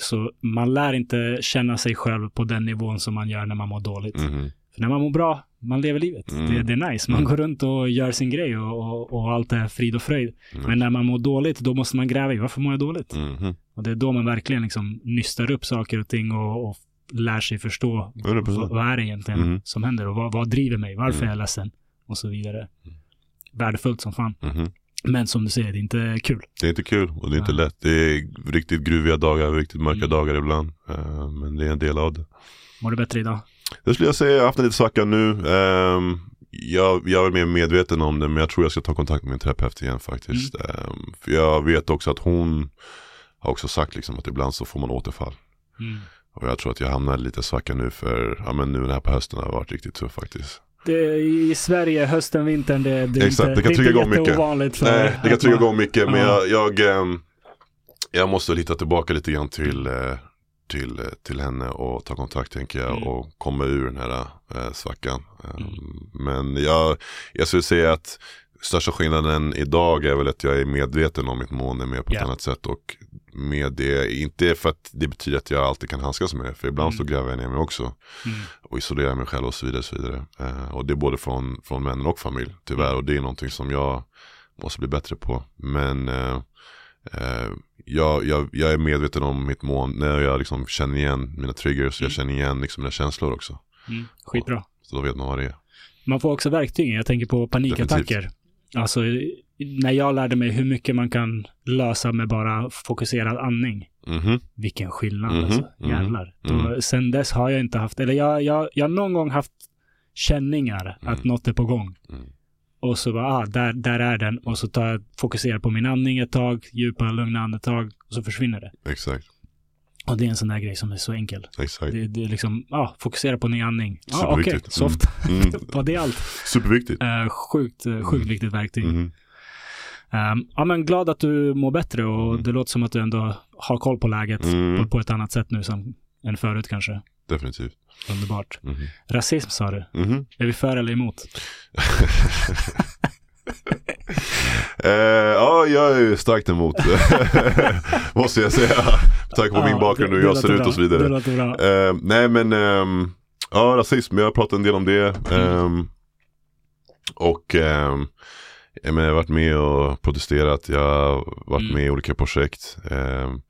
Så 0.02 0.32
man 0.42 0.74
lär 0.74 0.94
inte 0.94 1.38
känna 1.42 1.78
sig 1.78 1.96
själv 1.96 2.30
på 2.30 2.44
den 2.44 2.66
nivån 2.66 3.00
som 3.00 3.14
man 3.14 3.30
gör 3.30 3.46
när 3.46 3.56
man 3.56 3.70
mår 3.70 3.80
dåligt. 3.80 4.16
Mhm. 4.18 4.52
För 4.74 4.82
när 4.82 4.90
man 4.90 5.02
mår 5.02 5.10
bra, 5.10 5.44
man 5.60 5.82
lever 5.82 6.00
livet. 6.00 6.32
Mm. 6.32 6.54
Det, 6.54 6.64
det 6.64 6.74
är 6.74 6.92
nice. 6.92 7.12
Man 7.12 7.20
Mm. 7.20 7.30
går 7.30 7.38
runt 7.38 7.64
och 7.64 7.90
gör 7.90 8.12
sin 8.12 8.30
grej 8.30 8.58
och, 8.58 8.78
och, 8.80 9.14
och 9.14 9.32
allt 9.32 9.54
är 9.54 9.68
frid 9.68 9.96
och 9.96 10.02
fröjd. 10.02 10.34
Mm. 10.54 10.66
Men 10.68 10.80
när 10.80 10.90
man 10.90 11.06
mår 11.06 11.20
dåligt, 11.20 11.60
då 11.60 11.74
måste 11.74 11.96
man 11.96 12.08
gräva 12.08 12.34
i 12.34 12.38
varför 12.38 12.62
mår 12.62 12.74
jag 12.74 12.80
dåligt? 12.80 13.16
Mhm. 13.16 13.56
Och 13.74 13.84
det 13.84 13.92
är 13.92 13.96
då 13.96 14.12
man 14.12 14.26
verkligen 14.26 14.62
liksom 14.62 15.00
nystar 15.04 15.52
upp 15.52 15.66
saker 15.66 16.00
och 16.00 16.08
ting 16.08 16.32
och, 16.32 16.70
och 16.70 16.78
lär 17.12 17.40
sig 17.40 17.58
förstå 17.60 18.14
100%. 18.16 18.70
vad, 18.70 18.92
är 18.92 18.98
det 18.98 19.04
egentligen 19.04 19.42
Mm. 19.44 19.62
som 19.64 19.84
händer 19.84 20.08
och 20.08 20.16
vad, 20.16 20.34
vad 20.34 20.50
driver 20.50 20.78
mig? 20.78 20.96
Varför 20.96 21.18
Mm. 21.18 21.28
är 21.28 21.32
jag 21.32 21.38
ledsen? 21.38 21.72
Och 22.08 22.18
så 22.18 22.28
vidare. 22.30 22.68
Värdefullt 23.54 24.02
som 24.02 24.14
fan. 24.14 24.36
Mhm. 24.42 24.72
Men 25.04 25.28
som 25.28 25.44
du 25.44 25.50
säger, 25.50 25.72
det 25.74 25.78
är 25.80 25.82
inte 25.82 26.18
kul. 26.24 26.42
Det 26.62 26.66
är 26.68 26.70
inte 26.70 26.84
kul 26.84 27.10
och 27.10 27.30
det 27.30 27.36
är 27.36 27.40
inte 27.40 27.52
Ja. 27.52 27.58
lätt. 27.58 27.76
Det 27.82 27.90
är 27.90 28.52
riktigt 28.52 28.82
gruviga 28.82 29.18
dagar, 29.18 29.52
riktigt 29.52 29.82
mörka 29.82 29.98
Mm. 29.98 30.10
dagar 30.10 30.36
ibland. 30.36 30.72
Eh, 30.90 31.30
men 31.32 31.56
det 31.56 31.66
är 31.68 31.72
en 31.72 31.80
del 31.80 31.98
av 31.98 32.14
det. 32.14 32.26
Mår 32.82 32.92
du 32.92 32.98
bättre 32.98 33.20
idag? 33.20 33.40
Det 33.86 33.94
skulle 33.94 34.08
jag 34.08 34.16
säga, 34.16 34.32
jag 34.32 34.40
har 34.40 34.46
haft 34.46 34.60
en 34.60 34.66
lite 34.66 34.76
svacka 34.78 35.06
nu. 35.06 35.30
Ehm, 35.32 36.20
jag, 36.52 37.10
jag 37.10 37.26
är 37.28 37.32
mer 37.32 37.46
medveten 37.46 38.02
om 38.02 38.20
det 38.20 38.28
men 38.28 38.38
jag 38.38 38.50
tror 38.50 38.66
jag 38.66 38.72
ska 38.72 38.82
ta 38.82 38.96
kontakt 38.96 39.24
med 39.24 39.30
min 39.32 39.40
terapeut 39.40 39.82
igen 39.82 40.00
faktiskt. 40.00 40.56
Ehm, 40.56 41.14
för 41.22 41.32
jag 41.32 41.66
vet 41.66 41.90
också 41.90 42.12
att 42.12 42.20
hon 42.20 42.70
har 43.40 43.52
också 43.52 43.68
sagt 43.68 43.96
liksom 43.96 44.18
att 44.20 44.28
ibland 44.28 44.54
så 44.54 44.66
får 44.66 44.80
man 44.80 44.90
återfall. 44.90 45.34
Mm. 45.80 45.98
Och 46.36 46.48
jag 46.48 46.58
tror 46.58 46.72
att 46.72 46.80
jag 46.80 46.88
hamnar 46.90 47.18
lite 47.18 47.44
svacka 47.44 47.74
nu 47.74 47.90
för, 47.92 48.42
ja 48.46 48.54
men 48.54 48.72
nu 48.72 48.80
den 48.80 48.90
här 48.92 49.00
på 49.00 49.12
hösten 49.12 49.40
har 49.40 49.52
varit 49.52 49.72
riktigt 49.72 49.94
tuff 49.94 50.12
faktiskt. 50.12 50.62
Det, 50.86 51.16
I 51.18 51.56
Sverige, 51.56 52.06
hösten, 52.06 52.46
vintern, 52.46 52.84
det, 52.84 53.08
det 53.08 53.20
är 53.22 53.28
Exakt, 53.28 53.50
inte, 53.50 53.62
det 53.62 53.62
kan 53.64 53.72
är 53.72 53.76
trycka 53.76 53.90
inte 53.90 54.00
igång 54.02 54.14
jätteovanligt. 54.26 54.82
Nej, 54.82 55.20
det 55.24 55.30
kan 55.30 55.40
trycka 55.40 55.56
igång 55.56 55.78
mycket 55.78 56.06
men 56.12 56.20
Ja. 56.20 56.46
jag, 56.46 56.80
jag, 56.80 57.00
ehm, 57.02 57.22
jag 58.12 58.30
måste 58.30 58.54
lita 58.54 58.76
tillbaka 58.76 59.14
lite 59.14 59.32
grann 59.32 59.50
till, 59.50 59.88
eh, 59.88 59.94
till, 60.68 61.00
eh, 61.00 61.06
till 61.24 61.40
henne 61.40 61.70
och 61.70 62.06
ta 62.06 62.16
kontakt 62.16 62.52
tänker 62.52 62.80
jag 62.80 62.92
Mm. 62.92 63.04
och 63.04 63.28
komma 63.38 63.66
ur 63.66 63.86
den 63.86 63.98
här 63.98 64.20
eh, 64.56 64.72
svackan. 64.74 65.24
Ehm, 65.44 65.50
Mm. 65.64 66.10
Men 66.14 66.64
jag, 66.64 66.98
jag 67.34 67.48
skulle 67.48 67.64
säga 67.64 67.94
att 67.94 68.20
största 68.62 68.92
skillnaden 68.92 69.54
idag 69.56 70.06
är 70.06 70.16
väl 70.16 70.28
att 70.28 70.44
jag 70.44 70.60
är 70.60 70.66
medveten 70.66 71.28
om 71.28 71.40
mitt 71.40 71.52
mående 71.52 71.86
mer 71.86 72.02
på 72.02 72.12
ett 72.14 72.20
Ja. 72.20 72.26
annat 72.26 72.42
sätt 72.42 72.66
och 72.66 72.96
med 73.40 73.74
det, 73.74 74.14
inte 74.20 74.56
för 74.56 74.70
att 74.70 74.90
det 74.94 75.08
betyder 75.08 75.38
att 75.38 75.52
jag 75.52 75.64
alltid 75.64 75.90
kan 75.90 76.00
handskas 76.00 76.34
med 76.34 76.46
det, 76.46 76.54
för 76.54 76.68
ibland 76.68 76.94
så 76.94 77.02
Mm. 77.04 77.14
gräver 77.14 77.30
jag 77.30 77.38
ner 77.38 77.48
mig 77.50 77.58
också 77.58 77.84
Mm. 78.26 78.38
och 78.64 78.78
isolerar 78.78 79.16
mig 79.16 79.26
själv 79.26 79.46
och 79.46 79.54
så 79.54 79.66
vidare. 79.66 79.80
Och, 79.80 79.86
så 79.86 79.96
vidare. 79.96 80.26
Eh, 80.40 80.76
och 80.76 80.86
det 80.86 80.94
är 80.94 80.96
både 80.96 81.18
från, 81.18 81.62
från 81.64 81.84
vänner 81.84 82.08
och 82.08 82.20
familj 82.20 82.56
tyvärr 82.64 82.96
och 82.96 83.04
det 83.04 83.18
är 83.18 83.22
någonting 83.22 83.50
som 83.50 83.72
jag 83.72 84.04
måste 84.64 84.80
bli 84.80 84.88
bättre 84.88 85.16
på. 85.16 85.44
Men 85.56 86.10
eh, 86.10 86.42
eh, 87.14 87.48
jag, 87.86 88.26
jag, 88.26 88.50
jag 88.52 88.72
är 88.72 88.78
medveten 88.78 89.24
om 89.24 89.46
mitt 89.48 89.62
mående, 89.62 89.98
när 90.08 90.20
jag 90.22 90.38
liksom 90.40 90.66
känner 90.68 90.98
igen 90.98 91.34
mina 91.38 91.54
triggers, 91.54 92.02
jag 92.02 92.06
Mm. 92.06 92.12
känner 92.12 92.34
igen 92.34 92.62
liksom 92.62 92.84
mina 92.84 92.92
känslor 92.92 93.32
också. 93.34 93.60
Mm. 93.88 94.06
Skitbra. 94.26 94.64
Så 94.82 94.96
då 94.96 95.02
vet 95.02 95.16
man 95.16 95.28
vad 95.28 95.38
det 95.40 95.46
är. 95.46 95.56
Man 96.08 96.20
får 96.20 96.32
också 96.32 96.50
verktyg. 96.50 96.94
Jag 96.96 97.06
tänker 97.06 97.26
på 97.26 97.48
panikattacker. 97.48 98.30
Alltså, 98.76 99.02
när 99.60 99.92
jag 99.92 100.16
lärde 100.16 100.36
mig 100.36 100.50
hur 100.52 100.66
mycket 100.66 100.96
man 100.96 101.10
kan 101.10 101.46
lösa 101.66 102.12
med 102.12 102.28
bara 102.28 102.70
fokuserad 102.70 103.38
andning. 103.38 103.90
Mhm. 104.08 104.40
Vilken 104.56 104.92
skillnad 104.92 105.36
Mhm, 105.36 105.44
alltså. 105.46 105.68
mhm, 105.80 105.90
Jävlar. 105.90 106.34
mm. 106.50 106.64
Då, 106.64 106.82
sen 106.82 107.12
dess 107.12 107.32
har 107.32 107.50
jag 107.50 107.60
inte 107.60 107.78
haft, 107.78 108.00
eller 108.00 108.14
jag, 108.14 108.42
jag, 108.44 108.70
jag 108.74 108.84
har 108.86 108.90
någon 108.90 109.14
gång 109.14 109.30
haft 109.30 109.52
känningar 110.14 110.98
att 111.02 111.18
Mm. 111.18 111.28
något 111.28 111.48
är 111.48 111.54
på 111.54 111.66
gång. 111.66 111.96
Mm. 112.10 112.22
Och 112.80 112.98
så 113.00 113.14
bara, 113.14 113.26
ah, 113.34 113.46
där, 113.46 113.74
där 113.74 114.00
är 114.00 114.18
den. 114.18 114.38
Och 114.38 114.58
så 114.58 114.68
tar 114.68 114.86
jag, 114.88 115.04
fokuserar 115.18 115.60
på 115.60 115.70
min 115.70 115.86
andning 115.86 116.18
ett 116.18 116.32
tag, 116.32 116.66
djupa, 116.74 117.12
lugna 117.12 117.40
andetag. 117.40 117.86
Och 118.08 118.14
så 118.14 118.24
försvinner 118.24 118.60
det. 118.62 118.92
Exakt, 118.92 119.28
Och 120.08 120.18
det 120.18 120.26
är 120.26 120.30
en 120.30 120.36
sån 120.36 120.48
där 120.48 120.60
grej 120.60 120.76
som 120.76 120.92
är 120.92 120.96
så 120.96 121.14
enkel. 121.14 121.48
exakt. 121.60 121.92
Det, 121.92 122.08
det 122.08 122.24
är 122.24 122.28
liksom, 122.30 122.66
ja, 122.70 122.96
fokusera 123.00 123.38
på 123.38 123.48
din 123.48 123.62
andning. 123.64 124.00
Ja, 124.08 124.28
okej, 124.28 124.44
Superviktigt. 124.44 124.74
soft. 124.74 125.02
Mm. 125.30 125.52
Var 125.74 125.84
det 125.84 125.96
allt? 125.98 126.18
Superviktigt. 126.46 127.04
Uh, 127.04 127.30
sjukt, 127.30 127.86
eh, 127.86 128.02
sjukt 128.04 128.14
Mm. 128.24 128.28
viktigt 128.28 128.54
verktyg. 128.54 128.86
Mhm. 128.86 129.12
Ehm, 130.12 130.44
ja, 130.56 130.66
men 130.66 130.86
glad 130.86 131.10
att 131.10 131.20
du 131.20 131.54
mår 131.54 131.72
bättre 131.72 132.06
och 132.06 132.32
Mm. 132.34 132.44
det 132.44 132.52
låter 132.52 132.72
som 132.72 132.84
att 132.84 132.92
du 132.92 133.00
ändå 133.02 133.36
har 133.58 133.78
koll 133.78 133.98
på 134.00 134.08
läget 134.08 134.44
Mm. 134.44 134.78
på, 134.84 134.90
på 134.90 135.00
ett 135.00 135.10
annat 135.10 135.32
sätt 135.32 135.48
nu 135.52 135.64
som, 135.64 135.94
än 136.28 136.38
förut 136.38 136.68
kanske. 136.68 137.02
Definitivt. 137.30 137.74
Underbart. 138.12 138.60
Mhm. 138.62 138.76
Rasism 139.10 139.50
sa 139.50 139.72
du. 139.72 139.86
Mhm. 139.94 140.26
Är 140.38 140.46
vi 140.46 140.54
för 140.54 140.78
eller 140.78 140.94
emot? 140.94 141.16
Eh, 144.84 144.92
ja, 144.92 145.66
jag 145.66 146.02
är 146.02 146.16
starkt 146.16 146.50
emot 146.50 146.76
Måste 148.16 148.42
jag 148.42 148.52
säga. 148.52 148.76
Med 149.28 149.36
tanke 149.36 149.52
på 149.52 149.58
Ja, 149.60 149.66
min 149.66 149.80
bakgrund 149.80 150.14
och 150.14 150.20
hur 150.20 150.26
jag 150.26 150.38
ser 150.38 150.48
låter 150.48 150.54
ut 150.54 150.60
bra. 150.60 150.68
och 150.68 150.74
så 150.74 150.82
vidare. 150.82 151.10
Bra. 151.56 151.68
Eh, 151.90 151.96
nej 152.02 152.30
men, 152.30 152.54
ehm, 152.54 153.12
ja 153.52 153.60
rasism, 153.78 154.18
jag 154.18 154.26
har 154.26 154.32
pratat 154.32 154.54
en 154.54 154.64
del 154.64 154.76
om 154.76 154.86
det. 154.86 155.32
Ehm, 155.32 155.88
och 157.16 157.56
ehm, 157.56 158.08
jag, 158.84 158.94
menar, 158.94 159.08
jag 159.08 159.14
har 159.16 159.22
varit 159.22 159.30
med 159.30 159.58
och 159.58 160.02
protesterat, 160.02 160.70
jag 160.70 160.80
har 160.80 161.34
varit 161.48 161.62
Mm. 161.64 161.74
med 161.74 161.86
i 161.86 161.90
olika 161.90 162.16
projekt. 162.16 162.78
Ehm, 162.92 163.42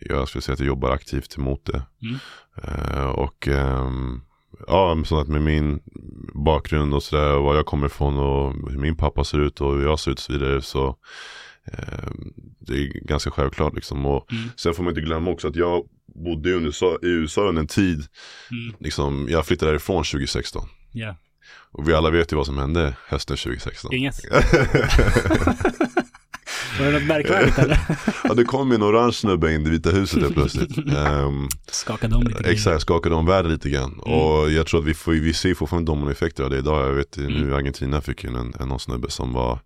jag 0.00 0.28
skulle 0.28 0.42
säga 0.42 0.52
att 0.54 0.60
jag 0.60 0.66
jobbar 0.66 0.90
aktivt 0.90 1.36
emot 1.38 1.64
det. 1.64 1.82
Mm. 2.02 2.16
Eh, 2.62 3.06
och 3.06 3.48
ehm, 3.48 4.20
ja, 4.66 5.02
så 5.06 5.20
att 5.20 5.28
med 5.28 5.42
min 5.42 5.80
bakgrund 6.34 6.94
och 6.94 7.02
sådär, 7.02 7.34
och 7.36 7.44
var 7.44 7.54
jag 7.54 7.66
kommer 7.66 7.86
ifrån 7.86 8.18
och 8.18 8.70
hur 8.70 8.78
min 8.78 8.96
pappa 8.96 9.24
ser 9.24 9.38
ut 9.40 9.60
och 9.60 9.74
hur 9.74 9.82
jag 9.84 9.98
ser 10.00 10.10
ut 10.10 10.18
och 10.18 10.22
så 10.22 10.32
vidare 10.32 10.62
så 10.62 10.96
ehm, 11.72 12.32
det 12.58 12.74
är 12.74 13.06
ganska 13.06 13.30
självklart 13.30 13.74
liksom. 13.74 14.06
Och 14.06 14.32
Mm. 14.32 14.48
Sen 14.56 14.74
får 14.74 14.82
man 14.82 14.90
inte 14.90 15.00
glömma 15.00 15.30
också 15.30 15.48
att 15.48 15.56
jag 15.56 15.84
bodde 16.24 16.48
i 16.48 16.52
USA, 16.52 16.98
i 17.02 17.06
USA 17.06 17.48
under 17.48 17.60
en 17.62 17.68
tid, 17.68 18.04
Mm. 18.50 18.74
liksom, 18.80 19.26
jag 19.30 19.46
flyttade 19.46 19.70
därifrån 19.72 20.04
2016. 20.04 20.68
Ja. 20.92 21.16
Och 21.76 21.88
vi 21.88 21.94
alla 21.94 22.10
vet 22.10 22.32
ju 22.32 22.36
vad 22.36 22.46
som 22.46 22.58
hände 22.58 22.96
hösten 23.08 23.36
2016. 23.36 23.92
Inget? 23.94 24.14
Var 26.78 26.86
det 26.86 26.92
något 26.92 27.02
märkvärdigt 27.02 27.58
eller? 27.58 27.80
ja, 28.24 28.34
det 28.34 28.44
kom 28.44 28.72
en 28.72 28.82
orange 28.82 29.12
snubbe 29.12 29.54
in 29.54 29.66
i 29.66 29.70
Vita 29.70 29.90
huset 29.90 30.22
helt 30.22 30.34
plötsligt. 30.34 30.78
Ehm, 30.96 31.48
Skakade 31.70 32.16
om 32.16 32.22
lite. 32.22 32.50
exakt, 32.50 32.80
skakade 32.82 33.14
om 33.14 33.26
världen 33.26 33.52
lite 33.52 33.70
grann. 33.70 33.92
Mm. 34.06 34.18
Och 34.18 34.50
jag 34.50 34.66
tror 34.66 34.80
att 34.80 34.86
vi, 34.86 34.94
får, 34.94 35.12
vi 35.12 35.34
ser 35.34 35.54
fortfarande 35.54 35.92
dominoeffekter 35.92 36.44
av 36.44 36.50
det 36.50 36.58
idag. 36.58 36.88
Jag 36.88 36.92
vet 36.94 37.16
nu 37.16 37.26
Mm. 37.26 37.52
Argentina 37.54 38.00
fick 38.00 38.24
ju 38.24 38.30
en, 38.30 38.54
en 38.60 38.68
någon 38.68 38.80
snubbe 38.80 39.10
som 39.10 39.32
var 39.32 39.58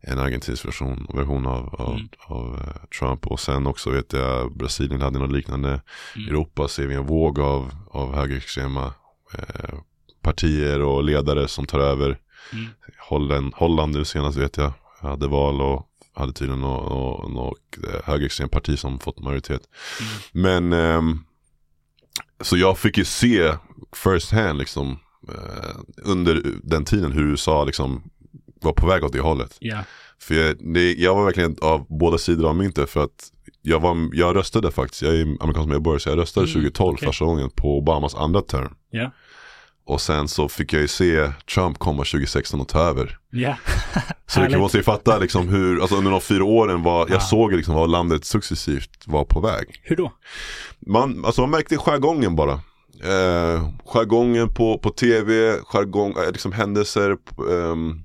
en 0.00 0.18
argentinsk 0.18 0.64
version, 0.66 1.06
version 1.14 1.46
av, 1.46 1.74
av, 1.74 1.94
Mm. 1.94 2.08
av 2.26 2.54
eh, 2.54 2.84
Trump. 2.98 3.26
Och 3.26 3.40
sen 3.40 3.66
också 3.66 3.90
vet 3.90 4.12
jag 4.12 4.56
Brasilien 4.56 5.00
hade 5.00 5.18
något 5.18 5.32
liknande. 5.32 5.80
Mm. 6.16 6.28
Europa 6.28 6.68
ser 6.68 6.86
vi 6.86 6.94
en 6.94 7.06
våg 7.06 7.40
av, 7.40 7.70
av 7.90 8.14
högerextrema 8.14 8.92
eh, 9.38 9.74
partier 10.22 10.80
och 10.80 11.04
ledare 11.04 11.48
som 11.48 11.66
tar 11.66 11.78
över. 11.80 12.18
Mm. 12.52 12.66
Holland, 13.08 13.54
Holland 13.56 13.94
nu 13.94 14.04
senast 14.04 14.38
vet 14.38 14.56
jag 14.56 14.72
hade 15.00 15.26
val 15.28 15.60
och 15.60 15.86
hade 16.14 16.32
tydligen 16.32 16.60
något, 16.60 16.90
något, 16.90 17.32
något 17.32 17.58
eh, 17.94 18.00
högerextremt 18.04 18.52
parti 18.52 18.78
som 18.78 18.98
fått 18.98 19.20
majoritet. 19.20 19.62
Mm. 20.00 20.68
Men 20.68 20.72
ehm, 20.72 21.24
så 22.40 22.56
jag 22.56 22.78
fick 22.78 22.98
ju 22.98 23.04
se 23.04 23.52
first 23.96 24.32
hand 24.32 24.58
liksom 24.58 24.98
eh, 25.28 25.76
under 26.04 26.42
den 26.62 26.84
tiden 26.84 27.12
hur 27.12 27.30
USA 27.30 27.64
liksom 27.64 28.10
var 28.60 28.72
på 28.72 28.86
väg 28.86 29.04
åt 29.04 29.12
det 29.12 29.20
hållet. 29.20 29.56
Ja. 29.60 29.84
För 30.18 30.34
jag, 30.34 30.56
det, 30.74 30.94
jag 30.94 31.14
var 31.14 31.24
verkligen 31.24 31.56
av 31.60 31.86
båda 31.88 32.18
sidor 32.18 32.48
av 32.48 32.56
myntet 32.56 32.90
för 32.90 33.04
att 33.04 33.32
jag, 33.62 33.80
var, 33.80 34.10
jag 34.12 34.36
röstade 34.36 34.70
faktiskt, 34.70 35.02
jag 35.02 35.14
är 35.14 35.22
amerikansk 35.22 35.68
medborgare 35.68 36.00
så 36.00 36.08
jag 36.08 36.18
röstade 36.18 36.44
Mm, 36.44 36.54
2012 36.54 36.94
okej. 36.94 37.08
första 37.08 37.24
gången 37.24 37.50
på 37.50 37.78
Obamas 37.78 38.14
andra 38.14 38.40
term. 38.40 38.74
Ja. 38.90 39.10
Och 39.90 40.00
sen 40.00 40.28
så 40.28 40.48
fick 40.48 40.72
jag 40.72 40.82
ju 40.82 40.88
se 40.88 41.32
Trump 41.54 41.78
komma 41.78 41.96
2016 42.04 42.60
och 42.60 42.68
ta 42.68 42.78
över. 42.80 43.18
Ja. 43.30 43.56
Så 44.26 44.40
du 44.40 44.58
måste 44.58 44.76
ju 44.76 44.82
fatta 44.82 45.18
liksom 45.18 45.48
hur, 45.48 45.80
alltså 45.80 45.96
under 45.96 46.10
de 46.10 46.20
fyra 46.20 46.44
åren 46.44 46.82
var, 46.82 46.98
jag 47.08 47.16
Ja. 47.16 47.20
såg 47.20 47.52
liksom 47.52 47.74
vad 47.74 47.90
landet 47.90 48.24
successivt 48.24 48.90
var 49.06 49.24
på 49.24 49.40
väg. 49.40 49.80
Hur 49.82 49.96
då? 49.96 50.12
Man, 50.86 51.24
alltså 51.24 51.40
man 51.40 51.50
märkte 51.50 51.76
jargongen 51.76 52.36
bara. 52.36 52.52
Eh, 53.04 53.68
jargongen 53.86 54.54
på, 54.54 54.78
på 54.78 54.90
tv, 54.90 55.56
jargong, 55.66 56.10
eh, 56.12 56.32
liksom 56.32 56.52
händelser. 56.52 57.10
ehm, 57.50 58.02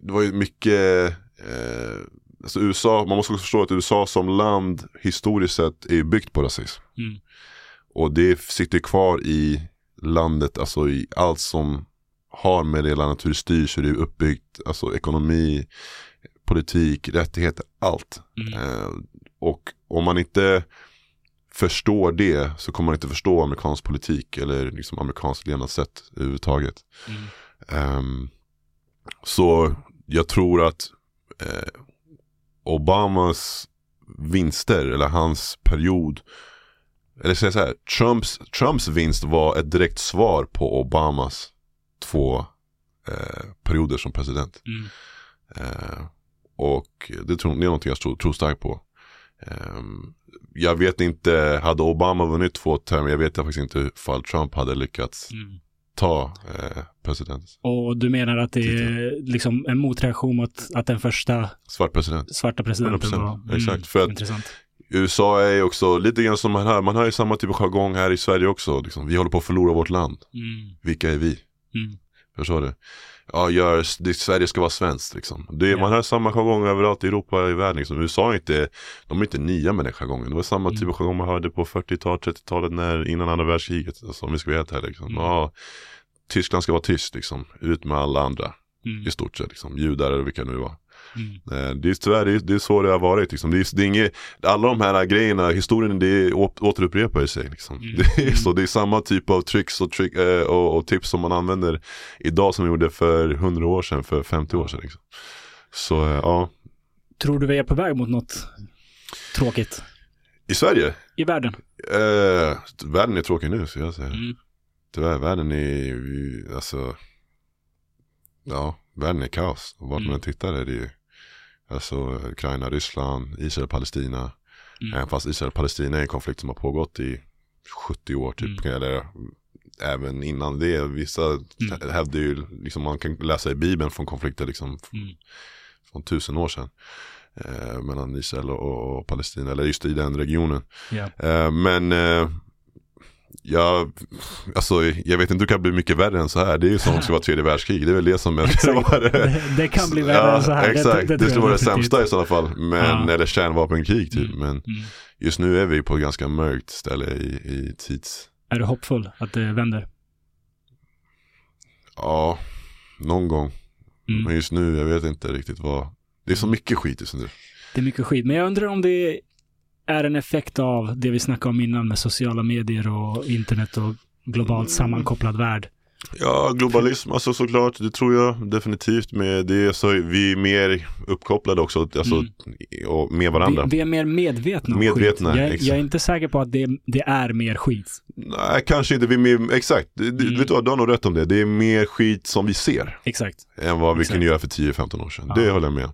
det 0.00 0.12
var 0.12 0.22
ju 0.22 0.32
mycket, 0.32 1.08
eh, 1.38 1.96
alltså 2.42 2.60
USA, 2.60 3.04
man 3.08 3.16
måste 3.16 3.32
också 3.32 3.42
förstå 3.42 3.62
att 3.62 3.72
USA 3.72 4.06
som 4.06 4.28
land 4.28 4.84
historiskt 5.02 5.54
sett 5.54 5.86
är 5.86 6.02
byggt 6.02 6.32
på 6.32 6.42
rasism. 6.42 6.82
Mm. 6.98 7.18
Och 7.94 8.14
det 8.14 8.40
sitter 8.40 8.78
kvar 8.78 9.20
i 9.24 9.60
landet, 10.02 10.58
alltså 10.58 10.88
i 10.88 11.06
allt 11.16 11.40
som 11.40 11.86
har 12.30 12.64
med 12.64 12.84
det 12.84 12.94
landet, 12.94 13.24
hur 13.24 13.30
det 13.30 13.36
styrs, 13.36 13.78
hur 13.78 13.82
det 13.82 13.88
är 13.88 13.94
uppbyggt, 13.94 14.60
alltså 14.66 14.94
ekonomi, 14.96 15.66
politik, 16.44 17.08
rättigheter, 17.08 17.64
allt. 17.78 18.22
Mm. 18.40 18.60
Eh, 18.60 18.88
och 19.38 19.60
om 19.88 20.04
man 20.04 20.18
inte 20.18 20.64
förstår 21.52 22.12
det 22.12 22.50
så 22.58 22.72
kommer 22.72 22.86
man 22.86 22.94
inte 22.94 23.08
förstå 23.08 23.42
amerikansk 23.42 23.84
politik 23.84 24.38
eller 24.38 24.70
liksom 24.70 24.98
amerikanskt 24.98 25.46
levnadssätt 25.46 26.02
överhuvudtaget. 26.16 26.74
Mm. 27.08 27.22
Ehm, 27.68 28.28
så 29.24 29.74
jag 30.06 30.28
tror 30.28 30.64
att 30.64 30.90
eh, 31.40 31.80
Obamas 32.62 33.68
vinster 34.18 34.86
eller 34.86 35.08
hans 35.08 35.58
period 35.62 36.20
eller 37.24 37.34
säga 37.34 37.52
så 37.52 37.58
här, 37.58 37.74
Trumps, 37.98 38.38
Trumps 38.58 38.88
vinst 38.88 39.24
var 39.24 39.56
ett 39.58 39.70
direkt 39.70 39.98
svar 39.98 40.44
på 40.44 40.80
Obamas 40.80 41.48
två 42.02 42.38
eh, 43.08 43.44
perioder 43.62 43.96
som 43.98 44.12
president. 44.12 44.62
Mm. 44.66 44.86
Eh, 45.56 46.04
och 46.56 47.12
det, 47.24 47.36
tror, 47.36 47.54
det 47.54 47.60
är 47.60 47.64
någonting 47.64 47.90
jag 47.90 47.98
tror, 48.00 48.16
tror 48.16 48.32
starkt 48.32 48.60
på. 48.60 48.80
Ehm, 49.46 50.14
jag 50.54 50.76
vet 50.78 51.00
inte, 51.00 51.60
hade 51.62 51.82
Obama 51.82 52.26
vunnit 52.26 52.54
två 52.54 52.76
termer, 52.76 53.08
jag 53.10 53.18
vet 53.18 53.36
faktiskt 53.36 53.58
inte 53.58 53.90
ifall 53.94 54.22
Trump 54.22 54.54
hade 54.54 54.74
lyckats 54.74 55.30
Mm. 55.32 55.58
ta 55.94 56.34
eh, 56.58 56.82
president. 57.02 57.44
Och 57.62 57.96
du 57.96 58.08
menar 58.08 58.36
att 58.36 58.52
det 58.52 58.60
är 58.60 59.22
liksom 59.32 59.64
en 59.68 59.78
motreaktion 59.78 60.36
mot 60.36 60.68
att 60.74 60.86
den 60.86 61.00
första 61.00 61.50
Svart 61.68 61.92
president. 61.92 62.34
svarta 62.36 62.62
presidenten 62.62 63.10
100%, 63.10 63.16
var... 63.22 63.34
Mm, 63.34 63.56
exakt, 63.56 63.86
för 63.86 64.02
att- 64.02 64.08
Intressant. 64.10 64.44
USA 64.90 65.40
är 65.40 65.62
också 65.62 65.98
lite 65.98 66.22
grann 66.22 66.36
som 66.36 66.52
man 66.52 66.66
hör, 66.66 66.82
man 66.82 66.96
har 66.96 67.04
ju 67.04 67.12
samma 67.12 67.36
typ 67.36 67.50
av 67.50 67.56
jargong 67.56 67.94
här 67.94 68.10
i 68.10 68.16
Sverige 68.16 68.46
också. 68.46 68.80
Liksom. 68.80 69.06
Vi 69.06 69.16
håller 69.16 69.30
på 69.30 69.38
att 69.38 69.44
förlora 69.44 69.72
vårt 69.74 69.90
land. 69.90 70.18
Mm. 70.34 70.76
Vilka 70.82 71.10
är 71.10 71.16
vi? 71.18 71.38
Mm. 71.74 71.98
Förstår 72.36 72.60
du? 72.60 72.74
Ja, 73.32 73.50
gör, 73.50 73.84
det, 74.02 74.14
Sverige 74.14 74.46
ska 74.46 74.60
vara 74.60 74.70
svenskt 74.70 75.14
liksom. 75.14 75.46
Det, 75.50 75.68
Ja. 75.68 75.76
Man 75.78 75.92
hör 75.92 76.02
samma 76.02 76.32
jargong 76.32 76.66
överallt 76.66 77.04
i 77.04 77.06
Europa 77.06 77.42
och 77.42 77.50
i 77.50 77.52
världen. 77.52 77.76
Liksom. 77.76 78.00
USA 78.02 78.30
är 78.30 78.34
inte, 78.34 78.68
de 79.06 79.18
är 79.18 79.22
inte 79.24 79.38
nya 79.38 79.72
med 79.72 79.84
den 79.84 79.92
jargongen. 79.92 80.28
Det 80.28 80.34
var 80.36 80.42
samma 80.42 80.68
Mm. 80.68 80.80
typ 80.80 80.88
av 80.88 80.94
jargong 80.94 81.16
man 81.16 81.28
hörde 81.28 81.50
på 81.50 81.64
40-talet, 81.64 82.22
30-talet 82.26 82.72
när, 82.72 83.08
innan 83.08 83.28
andra 83.28 83.44
världskriget. 83.44 83.94
Alltså, 84.06 84.26
om 84.26 84.32
vi 84.32 84.38
ska 84.38 84.50
vara 84.50 84.58
helt 84.58 84.72
ärliga. 84.72 84.88
Liksom. 84.88 85.06
Mm. 85.06 85.22
Ja, 85.22 85.52
Tyskland 86.30 86.62
ska 86.62 86.72
vara 86.72 86.82
tyst 86.82 87.14
liksom. 87.14 87.44
Ut 87.60 87.84
med 87.84 87.98
alla 87.98 88.20
andra 88.22 88.54
Mm. 88.86 89.06
i 89.06 89.10
stort 89.10 89.36
sett. 89.36 89.48
Liksom. 89.48 89.78
Judar 89.78 90.12
eller 90.12 90.22
vilka 90.24 90.44
det 90.44 90.50
nu 90.50 90.56
var. 90.56 90.76
Mm. 91.16 91.34
Eh, 91.70 91.74
Det 91.74 91.90
är 91.90 91.94
tyvärr 91.94 92.24
det 92.24 92.32
är, 92.32 92.38
det 92.38 92.54
är 92.54 92.58
så 92.58 92.82
det 92.82 92.90
har 92.90 92.98
varit. 92.98 93.30
Liksom. 93.32 93.50
Det 93.50 93.58
är, 93.58 93.76
det 93.76 93.82
är 93.82 93.86
inget, 93.86 94.12
alla 94.42 94.68
de 94.68 94.80
här 94.80 95.04
grejerna, 95.04 95.48
historien, 95.50 95.98
det 95.98 96.32
å- 96.32 96.54
återupprepar 96.60 97.26
sig. 97.26 97.48
Liksom. 97.50 97.76
Mm. 97.76 97.96
Det, 97.96 98.22
är 98.22 98.34
så, 98.34 98.52
det 98.52 98.62
är 98.62 98.66
samma 98.66 99.00
typ 99.00 99.30
av 99.30 99.42
tricks 99.42 99.80
och, 99.80 99.90
trick, 99.90 100.14
eh, 100.14 100.42
och, 100.42 100.76
och 100.76 100.86
tips 100.86 101.08
som 101.10 101.20
man 101.20 101.32
använder 101.32 101.80
idag 102.18 102.54
som 102.54 102.64
man 102.64 102.72
gjorde 102.72 102.90
för 102.90 103.30
100 103.34 103.66
år 103.66 103.82
sedan, 103.82 104.04
för 104.04 104.22
50 104.22 104.56
år 104.56 104.68
sedan. 104.68 104.80
Liksom. 104.82 105.00
Så 105.72 106.04
eh, 106.04 106.10
ja, 106.22 106.50
Tror 107.22 107.38
du 107.38 107.46
vi 107.46 107.58
är 107.58 107.62
på 107.64 107.74
väg 107.74 107.96
mot 107.96 108.08
något 108.08 108.46
tråkigt 109.36 109.82
i 110.48 110.54
Sverige, 110.54 110.94
i 111.16 111.24
världen? 111.24 111.54
eh, 111.92 112.58
världen 112.86 113.16
är 113.16 113.22
tråkig 113.22 113.50
nu 113.50 113.66
så 113.66 113.78
jag 113.78 113.94
säger. 113.94 114.10
Mm. 114.10 114.36
Tyvärr, 114.94 115.18
världen 115.18 115.52
är, 115.52 115.94
vi- 115.94 116.54
alltså, 116.54 116.96
ja, 118.44 118.78
världen 118.96 119.22
är 119.22 119.26
kaos. 119.28 119.76
Och 119.78 119.88
Vart 119.88 120.00
Mm. 120.00 120.10
man 120.10 120.20
tittar 120.20 120.52
är 120.52 120.64
det 120.64 120.72
ju, 120.72 120.88
alltså 121.70 122.20
Ukraina, 122.30 122.70
Ryssland, 122.70 123.38
Israel, 123.38 123.68
Palestina. 123.68 124.32
Mm. 124.80 124.94
Även 124.94 125.08
fast 125.08 125.26
Israel 125.26 125.48
och 125.48 125.54
Palestina 125.54 125.96
är 125.98 126.02
en 126.02 126.08
konflikt 126.08 126.40
som 126.40 126.48
har 126.48 126.56
pågått 126.56 127.00
i 127.00 127.20
70 127.88 128.14
år 128.14 128.32
typ. 128.32 128.64
Mm. 128.64 128.76
Eller 128.76 129.06
även 129.82 130.22
innan 130.22 130.58
det. 130.58 130.88
Vissa 130.88 131.22
Mm. 131.22 131.90
hävdar 131.90 132.20
ju, 132.20 132.46
liksom 132.62 132.82
man 132.82 132.98
kan 132.98 133.14
läsa 133.14 133.50
i 133.50 133.54
Bibeln 133.54 133.90
från 133.90 134.06
konflikter 134.06 134.46
liksom 134.46 134.78
Mm. 134.92 135.08
från 135.92 136.02
tusen 136.02 136.36
år 136.36 136.48
sedan. 136.48 136.68
Eh, 137.34 137.82
mellan 137.82 138.16
Israel 138.16 138.50
och, 138.50 138.98
och 138.98 139.06
Palestina, 139.06 139.50
eller 139.50 139.64
just 139.64 139.84
i 139.84 139.94
den 139.94 140.16
regionen. 140.16 140.62
Ja. 140.90 141.10
Eh, 141.28 141.50
men 141.50 141.92
eh, 141.92 142.30
jag, 143.50 143.92
alltså, 144.54 144.74
jag 145.04 145.18
vet 145.18 145.30
inte 145.30 145.34
hur 145.34 145.46
det 145.46 145.46
kan 145.46 145.62
bli 145.62 145.72
mycket 145.72 145.96
värre 145.96 146.20
än 146.20 146.28
så 146.28 146.44
här. 146.44 146.58
Det 146.58 146.66
är 146.66 146.70
ju 146.70 146.78
som 146.78 146.92
om 146.92 146.96
det 146.96 147.02
ska 147.02 147.12
vara 147.12 147.22
tredje 147.22 147.44
världskrig. 147.44 147.86
Det 147.86 147.92
är 147.92 147.94
väl 147.94 148.04
det 148.04 148.18
som 148.18 148.38
är 148.38 148.46
det. 149.00 149.08
Det, 149.10 149.42
det 149.56 149.68
kan 149.68 149.90
bli 149.90 150.02
värre 150.02 150.36
än 150.36 150.42
så 150.42 150.52
här. 150.52 150.68
Exakt, 150.70 151.08
det, 151.08 151.18
tror 151.18 151.28
skulle 151.28 151.40
vara 151.42 151.52
det 151.52 151.58
sämsta 151.58 152.04
i 152.04 152.06
sådana 152.06 152.26
fall. 152.26 152.56
Men, 152.56 152.84
Ja. 153.08 153.10
Eller 153.10 153.26
kärnvapenkrig 153.26 154.12
typ. 154.12 154.26
Mm. 154.34 154.38
Men 154.38 154.50
Mm. 154.50 154.62
just 155.18 155.38
nu 155.38 155.58
är 155.60 155.66
vi 155.66 155.82
på 155.82 155.94
ett 155.96 156.02
ganska 156.02 156.28
mörkt 156.28 156.70
ställe 156.70 157.06
i, 157.06 157.26
i 157.44 157.74
tids... 157.78 158.28
Är 158.50 158.58
du 158.58 158.64
hoppfull 158.64 159.10
att 159.18 159.32
det 159.32 159.52
vänder? 159.52 159.86
Ja, 161.96 162.38
någon 162.98 163.28
gång. 163.28 163.52
Mm. 164.08 164.22
Men 164.24 164.34
just 164.34 164.52
nu, 164.52 164.76
jag 164.78 164.84
vet 164.84 165.04
inte 165.04 165.28
riktigt 165.28 165.58
vad. 165.58 165.86
Det 166.26 166.32
är 166.32 166.36
så 166.36 166.46
mycket 166.46 166.78
skit 166.78 167.00
just 167.00 167.14
nu. 167.14 167.28
Det 167.74 167.80
är 167.80 167.84
mycket 167.84 168.06
skit, 168.06 168.26
men 168.26 168.36
jag 168.36 168.46
undrar 168.46 168.66
om 168.66 168.82
det 168.82 169.20
är 169.90 170.04
en 170.04 170.16
effekt 170.16 170.58
av 170.58 170.98
det 170.98 171.10
vi 171.10 171.18
snackade 171.18 171.50
om 171.50 171.60
innan 171.60 171.88
med 171.88 171.98
sociala 171.98 172.42
medier 172.42 172.88
och 172.88 173.24
internet 173.26 173.76
och 173.76 173.94
globalt 174.24 174.58
Mm. 174.68 174.68
sammankopplad 174.68 175.36
värld. 175.38 175.68
Ja, 176.18 176.52
globalism, 176.54 177.12
alltså 177.12 177.34
såklart, 177.34 177.78
det 177.78 177.90
tror 177.90 178.14
jag 178.14 178.50
definitivt 178.50 179.12
med 179.12 179.46
det. 179.46 179.76
Så 179.76 179.88
vi 179.88 180.32
är 180.32 180.36
mer 180.36 180.86
uppkopplade 181.06 181.60
också, 181.60 181.80
alltså, 181.80 182.14
Mm. 182.14 182.28
och 182.88 183.12
med 183.12 183.32
varandra. 183.32 183.62
Vi, 183.64 183.76
vi 183.76 183.80
är 183.80 183.84
mer 183.84 184.04
medvetna 184.04 184.74
om 184.74 184.80
Medvetna, 184.80 185.30
skit. 185.32 185.40
Jag, 185.40 185.46
exakt. 185.48 185.62
jag 185.62 185.76
är 185.76 185.80
inte 185.80 185.98
säker 185.98 186.28
på 186.28 186.40
att 186.40 186.52
det, 186.52 186.66
det 186.86 187.00
är 187.06 187.32
mer 187.32 187.54
skit. 187.54 187.98
Nej, 188.16 188.62
kanske 188.66 188.94
inte. 188.94 189.06
Vi 189.06 189.14
är 189.14 189.18
mer, 189.18 189.52
exakt, 189.54 189.88
Mm. 190.00 190.16
vet 190.16 190.48
du 190.48 190.60
du 190.62 190.70
har 190.70 190.76
nog 190.76 190.88
rätt 190.88 191.06
om 191.06 191.14
det. 191.14 191.24
Det 191.24 191.40
är 191.40 191.46
mer 191.46 191.84
skit 191.86 192.26
som 192.26 192.46
vi 192.46 192.54
ser 192.54 192.98
Exakt. 193.04 193.36
än 193.62 193.80
vad 193.80 193.96
vi 193.96 194.00
Exakt. 194.00 194.12
kunde 194.14 194.26
göra 194.26 194.38
för 194.38 194.48
10-15 194.48 195.00
år 195.00 195.10
sedan. 195.10 195.24
Ja. 195.28 195.34
Det 195.34 195.50
håller 195.50 195.66
jag 195.66 195.74
med 195.74 195.84
om. 195.84 195.92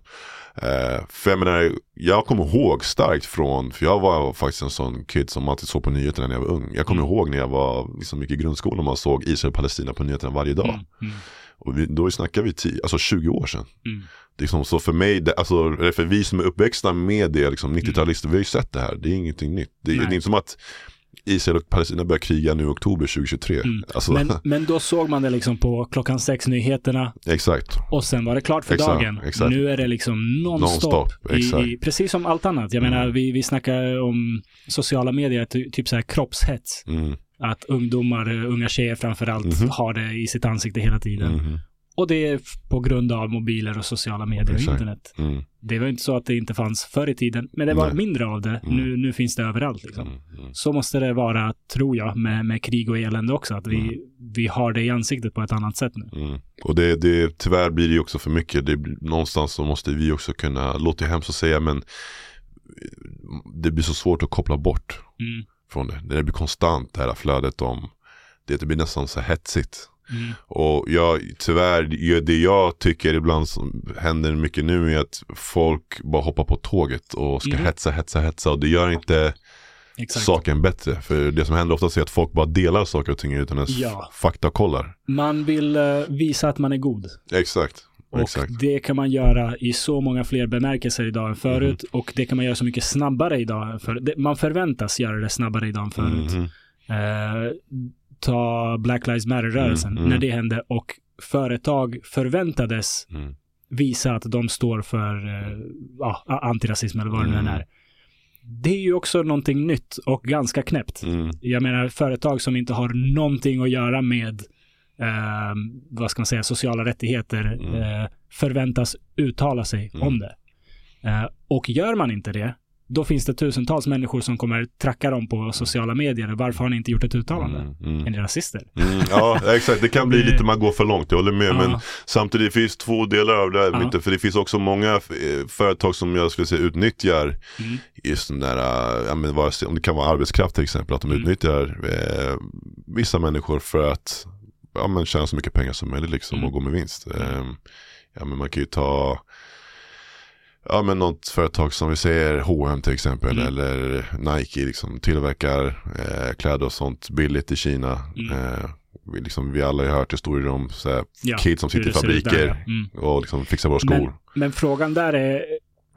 Eh, 0.61 1.05
för 1.09 1.29
jag 1.29 1.39
menar, 1.39 1.71
jag 1.93 2.25
kommer 2.25 2.55
ihåg 2.55 2.85
starkt 2.85 3.25
från, 3.25 3.71
för 3.71 3.85
jag 3.85 3.99
var 3.99 4.33
faktiskt 4.33 4.61
en 4.61 4.69
sån 4.69 5.05
kid 5.05 5.29
som 5.29 5.49
alltid 5.49 5.67
såg 5.67 5.83
på 5.83 5.89
nyheterna 5.89 6.27
när 6.27 6.35
jag 6.35 6.41
var 6.41 6.47
ung. 6.51 6.71
Jag 6.73 6.85
kommer 6.85 7.01
Mm. 7.01 7.13
ihåg 7.13 7.29
när 7.29 7.37
jag 7.37 7.47
var 7.47 7.89
liksom 7.97 8.19
mycket 8.19 8.39
i 8.39 8.41
grundskolan 8.43 8.79
och 8.79 8.85
man 8.85 8.97
såg 8.97 9.23
Israel 9.23 9.49
och 9.49 9.55
Palestina 9.55 9.93
på 9.93 10.03
nyheterna 10.03 10.33
varje 10.33 10.53
dag. 10.53 10.69
Mm. 10.69 10.85
Mm. 11.01 11.13
Och 11.59 11.77
vi, 11.79 11.85
då 11.85 12.11
snackar 12.11 12.41
vi 12.41 12.53
10, 12.53 12.79
alltså 12.83 12.97
20 12.97 13.29
år 13.29 13.45
sedan. 13.45 13.65
Mm. 13.85 14.03
Liksom, 14.39 14.65
så 14.65 14.79
för 14.79 14.93
mig, 14.93 15.19
det, 15.19 15.33
alltså, 15.33 15.75
för 15.95 16.05
vi 16.05 16.23
som 16.23 16.39
är 16.39 16.43
uppväxta 16.43 16.93
med 16.93 17.31
det, 17.31 17.49
liksom, 17.49 17.77
90-talister, 17.77 18.27
vi 18.27 18.33
har 18.33 18.37
ju 18.39 18.43
sett 18.43 18.71
det 18.73 18.79
här. 18.79 18.95
Det 18.95 19.09
är 19.09 19.13
ingenting 19.13 19.55
nytt. 19.55 19.71
Det, 19.81 19.91
det 19.91 20.03
är 20.03 20.13
inte 20.13 20.21
som 20.21 20.33
att 20.33 20.57
Israel 21.27 21.57
och 21.57 21.69
Palestina 21.69 22.05
börjar 22.05 22.19
kriga 22.19 22.53
nu 22.53 22.63
i 22.63 22.65
oktober 22.65 23.07
2023. 23.07 23.55
Mm. 23.59 23.83
Alltså, 23.95 24.11
Men, 24.13 24.31
men 24.43 24.65
då 24.65 24.79
såg 24.79 25.09
man 25.09 25.21
det 25.21 25.29
liksom 25.29 25.57
på 25.57 25.85
klockan 25.91 26.19
sex 26.19 26.47
nyheterna 26.47 27.13
exakt. 27.25 27.77
och 27.91 28.03
sen 28.03 28.25
var 28.25 28.35
det 28.35 28.41
klart 28.41 28.65
för 28.65 28.73
Exakt, 28.73 29.01
dagen. 29.03 29.19
exakt. 29.25 29.49
Nu 29.51 29.69
är 29.69 29.77
det 29.77 29.87
liksom 29.87 30.43
nonstop. 30.43 31.07
Exakt. 31.29 31.67
I, 31.67 31.71
i, 31.73 31.77
precis 31.77 32.11
som 32.11 32.25
allt 32.25 32.45
annat. 32.45 32.73
Jag 32.73 32.83
Mm. 32.83 32.91
menar, 32.93 33.07
vi, 33.11 33.31
vi 33.31 33.43
snackar 33.43 34.01
om 34.01 34.41
sociala 34.67 35.11
medier, 35.11 35.45
ty, 35.45 35.69
typ 35.71 35.87
så 35.87 35.95
här 35.95 36.03
kroppshets. 36.03 36.83
Mm, 36.87 37.15
Att 37.39 37.63
ungdomar, 37.65 38.29
eh, 38.45 38.51
unga 38.53 38.67
tjejer 38.69 38.95
framförallt, 38.95 39.45
Mhm. 39.61 39.69
har 39.69 39.93
det 39.93 40.13
i 40.23 40.27
sitt 40.27 40.45
ansikte 40.45 40.79
hela 40.79 40.99
tiden. 40.99 41.59
Och 41.97 42.07
det 42.07 42.27
är 42.27 42.39
på 42.69 42.79
grund 42.79 43.11
av 43.11 43.29
mobiler 43.29 43.77
och 43.77 43.85
sociala 43.85 44.25
medier 44.25 44.55
och 44.55 44.59
internet. 44.61 45.13
mm, 45.17 45.43
Det 45.59 45.79
var 45.79 45.87
inte 45.87 46.03
så 46.03 46.15
att 46.17 46.25
det 46.25 46.35
inte 46.37 46.53
fanns 46.53 46.83
förr 46.83 47.09
i 47.09 47.15
tiden, 47.15 47.49
men 47.53 47.67
det 47.67 47.73
var 47.73 47.87
Nej. 47.87 47.95
mindre 47.95 48.25
av 48.25 48.41
det. 48.41 48.61
Mm. 48.63 48.75
Nu, 48.75 48.97
nu 48.97 49.13
finns 49.13 49.35
det 49.35 49.43
överallt. 49.43 49.83
Liksom. 49.83 50.07
mm, 50.07 50.19
mm. 50.39 50.53
Så 50.53 50.73
måste 50.73 50.99
det 50.99 51.13
vara, 51.13 51.53
tror 51.73 51.97
jag, 51.97 52.17
med, 52.17 52.45
med 52.45 52.63
krig 52.63 52.89
och 52.89 52.97
elände 52.97 53.33
också. 53.33 53.55
Att 53.55 53.67
vi, 53.67 53.77
Mm. 53.77 53.93
vi 54.33 54.47
har 54.47 54.73
det 54.73 54.81
i 54.81 54.89
ansiktet 54.89 55.33
på 55.33 55.41
ett 55.41 55.51
annat 55.51 55.77
sätt 55.77 55.91
nu. 55.95 56.21
Mm. 56.25 56.39
Och 56.63 56.75
det, 56.75 56.95
det, 56.95 57.37
tyvärr 57.37 57.69
blir 57.69 57.89
det 57.89 57.99
också 57.99 58.19
för 58.19 58.29
mycket. 58.29 58.65
Det, 58.65 58.77
någonstans 59.01 59.51
så 59.51 59.65
måste 59.65 59.91
vi 59.91 60.11
också 60.11 60.33
kunna, 60.33 60.77
låter 60.77 61.05
hemskt 61.05 61.29
att 61.29 61.35
säga 61.35 61.59
men 61.59 61.83
det 63.55 63.71
blir 63.71 63.83
så 63.83 63.93
svårt 63.93 64.23
att 64.23 64.29
koppla 64.29 64.57
bort 64.57 64.99
från 65.71 65.87
det. 65.87 66.01
Det 66.15 66.23
blir 66.23 66.33
konstant 66.33 66.93
det 66.93 67.01
här 67.01 67.13
flödet 67.13 67.61
om, 67.61 67.89
det 68.45 68.65
blir 68.65 68.77
nästan 68.77 69.07
så 69.07 69.19
hetsigt. 69.19 69.89
Mm. 70.11 70.33
Och 70.47 70.85
jag, 70.87 71.21
tyvärr, 71.39 71.83
det- 72.21 72.37
jag 72.37 72.79
tycker 72.79 73.13
ibland 73.13 73.47
som 73.49 73.93
händer 73.97 74.35
mycket 74.35 74.65
nu 74.65 74.93
är 74.95 74.99
att 74.99 75.23
folk 75.35 76.01
bara 76.03 76.21
hoppar 76.21 76.43
på 76.43 76.55
tåget 76.55 77.13
och 77.13 77.41
ska 77.41 77.53
Mhm. 77.55 77.65
hetsa, 77.65 77.91
hetsa, 77.91 78.19
hetsa 78.19 78.51
och 78.51 78.59
det 78.59 78.67
gör 78.67 78.91
inte 78.91 79.33
Exakt. 79.97 80.25
saken 80.25 80.61
bättre. 80.61 81.01
För 81.01 81.31
det 81.31 81.45
som 81.45 81.55
händer 81.55 81.75
oftast 81.75 81.97
är 81.97 82.01
att 82.01 82.09
folk 82.09 82.31
bara 82.31 82.45
delar 82.45 82.85
saker 82.85 83.11
och 83.11 83.17
ting 83.17 83.33
utan 83.33 83.57
ens 83.57 83.77
Ja. 83.77 84.09
faktakollar. 84.13 84.95
Man 85.07 85.43
vill 85.45 85.75
eh, 85.75 85.83
visa 86.09 86.49
att 86.49 86.57
man 86.57 86.71
är 86.71 86.77
god. 86.77 87.05
Exakt. 87.33 87.83
Och 88.11 88.21
Exakt. 88.21 88.59
det 88.59 88.79
kan 88.79 88.95
man 88.95 89.11
göra 89.11 89.57
i 89.57 89.73
så 89.73 90.01
många 90.01 90.23
fler 90.23 90.47
bemärkelser 90.47 91.07
idag 91.07 91.29
än 91.29 91.35
förut. 91.35 91.83
Mhm. 91.91 91.99
Och 91.99 92.13
det 92.15 92.25
kan 92.25 92.35
man 92.35 92.45
göra 92.45 92.55
så 92.55 92.65
mycket 92.65 92.83
snabbare 92.83 93.37
idag 93.39 93.71
än 93.71 93.79
förut. 93.79 94.13
Man 94.17 94.35
förväntas 94.37 94.99
göra 94.99 95.15
det 95.19 95.29
snabbare 95.29 95.67
idag 95.67 95.83
än 95.83 95.91
förut. 95.91 96.31
Mhm. 96.31 96.43
Eh, 96.89 97.51
ta 98.19 98.77
Black 98.77 99.07
Lives 99.07 99.25
Matter-rörelsen, 99.25 99.91
Mm, 99.91 99.97
mm. 100.03 100.09
när 100.09 100.17
det 100.17 100.31
hände. 100.31 100.61
Och 100.67 100.85
företag 101.21 101.97
förväntades 102.03 103.07
Mm. 103.09 103.35
visa 103.69 104.15
att 104.15 104.23
de 104.31 104.49
står 104.49 104.81
för 104.81 105.27
eh, 105.27 105.57
ja, 105.99 106.23
antirasism 106.27 106.99
eller 106.99 107.11
vad 107.11 107.21
det 107.25 107.31
nu 107.31 107.37
Mm. 107.37 107.47
är. 107.47 107.65
Det 108.41 108.69
är 108.69 108.79
ju 108.81 108.93
också 108.93 109.23
någonting 109.23 109.67
nytt 109.67 109.97
och 110.05 110.23
ganska 110.23 110.61
knäppt. 110.61 111.03
Mm. 111.03 111.31
Jag 111.41 111.63
menar 111.63 111.87
företag 111.87 112.41
som 112.41 112.55
inte 112.55 112.73
har 112.73 113.13
någonting 113.15 113.61
att 113.61 113.69
göra 113.69 114.01
med 114.01 114.41
eh, 114.99 115.55
vad 115.89 116.11
ska 116.11 116.19
man 116.21 116.25
säga, 116.25 116.43
sociala 116.43 116.85
rättigheter 116.85 117.53
Mm. 117.53 117.73
eh, 117.73 118.07
förväntas 118.31 118.95
uttala 119.15 119.63
sig 119.65 119.91
om 120.01 120.19
det. 120.19 120.35
Eh, 121.09 121.25
och 121.47 121.69
gör 121.69 121.95
man 121.95 122.11
inte 122.11 122.31
det, 122.31 122.55
då 122.87 123.03
finns 123.05 123.25
det 123.25 123.33
tusentals 123.33 123.87
människor 123.87 124.21
som 124.21 124.37
kommer 124.37 124.65
tracka 124.81 125.09
dem 125.11 125.27
på 125.27 125.51
sociala 125.53 125.95
medier. 125.95 126.27
Varför 126.27 126.63
har 126.63 126.69
ni 126.69 126.75
inte 126.77 126.91
gjort 126.91 127.03
ett 127.03 127.15
uttalande? 127.15 127.59
Mm, 127.59 127.75
mm. 127.83 128.05
Är 128.07 128.09
ni 128.11 128.17
rasister? 128.17 128.61
Mm, 128.79 129.01
ja, 129.09 129.39
exakt. 129.55 129.81
Det 129.81 129.89
kan 129.89 130.09
bli 130.09 130.21
Det- 130.21 130.31
lite, 130.31 130.43
man 130.43 130.59
går 130.59 130.71
för 130.71 130.85
långt, 130.85 131.11
jag 131.11 131.17
håller 131.17 131.31
med. 131.31 131.55
Men 131.55 131.71
Ja. 131.71 131.81
samtidigt 132.05 132.53
finns 132.53 132.77
två 132.77 133.05
delar 133.05 133.33
av 133.33 133.51
det 133.51 133.59
här. 133.59 133.89
Ja. 133.93 133.99
För 133.99 134.11
det 134.11 134.19
finns 134.19 134.35
också 134.35 134.59
många 134.59 134.93
eh, 134.95 135.47
företag 135.47 135.95
som 135.95 136.15
jag 136.15 136.31
skulle 136.31 136.47
säga 136.47 136.61
utnyttjar 136.61 137.23
Mm. 137.59 137.77
just 138.03 138.27
den 138.27 138.39
där, 138.39 138.57
eh, 138.57 139.07
ja, 139.07 139.15
men 139.15 139.35
vare 139.35 139.51
sig, 139.51 139.67
om 139.67 139.75
det 139.75 139.81
kan 139.81 139.95
vara 139.95 140.09
arbetskraft 140.09 140.55
till 140.55 140.63
exempel, 140.63 140.95
att 140.95 141.01
de 141.01 141.11
Mm. 141.11 141.21
utnyttjar 141.23 141.79
eh, 141.83 142.35
vissa 142.87 143.19
människor 143.19 143.59
för 143.59 143.91
att 143.91 144.25
ja, 144.73 144.87
men 144.87 145.05
tjäna 145.05 145.27
så 145.27 145.35
mycket 145.35 145.53
pengar 145.53 145.73
som 145.73 145.89
möjligt 145.89 146.09
liksom, 146.09 146.37
Mm. 146.37 146.47
och 146.47 146.53
gå 146.53 146.59
med 146.59 146.73
vinst. 146.73 147.07
Eh, 147.07 147.45
ja, 148.19 148.25
men 148.25 148.37
man 148.37 148.49
kan 148.49 148.61
ju 148.61 148.65
ta 148.65 149.19
Ja 150.69 150.81
men 150.81 150.99
något 150.99 151.27
företag 151.27 151.73
som 151.73 151.89
vi 151.89 151.95
säger 151.95 152.39
H&M 152.39 152.81
till 152.81 152.93
exempel 152.93 153.31
Mm. 153.39 153.47
eller 153.47 154.05
Nike 154.37 154.59
liksom 154.65 154.99
tillverkar 154.99 155.65
eh, 155.99 156.33
kläder 156.37 156.65
och 156.65 156.71
sånt 156.73 157.09
billigt 157.09 157.51
i 157.51 157.55
Kina. 157.55 157.99
Mm. 158.17 158.37
Eh, 158.37 158.69
vi, 159.13 159.21
liksom, 159.21 159.51
vi 159.51 159.61
alla 159.61 159.83
har 159.83 159.89
hört 159.97 160.13
historier 160.13 160.47
om 160.47 160.69
så 160.69 160.89
här, 160.89 161.03
Ja, 161.23 161.37
kids 161.37 161.59
som 161.61 161.69
sitter 161.69 161.85
i 161.85 161.89
ut 161.89 161.93
där, 161.93 162.01
fabriker 162.01 162.47
ja. 162.47 162.55
Mm. 162.73 162.89
och 163.13 163.21
liksom 163.21 163.45
fixar 163.45 163.69
våra 163.69 163.79
skor. 163.79 163.97
Men, 163.97 164.13
men 164.35 164.51
frågan 164.51 164.93
där 164.93 165.13
är, 165.13 165.45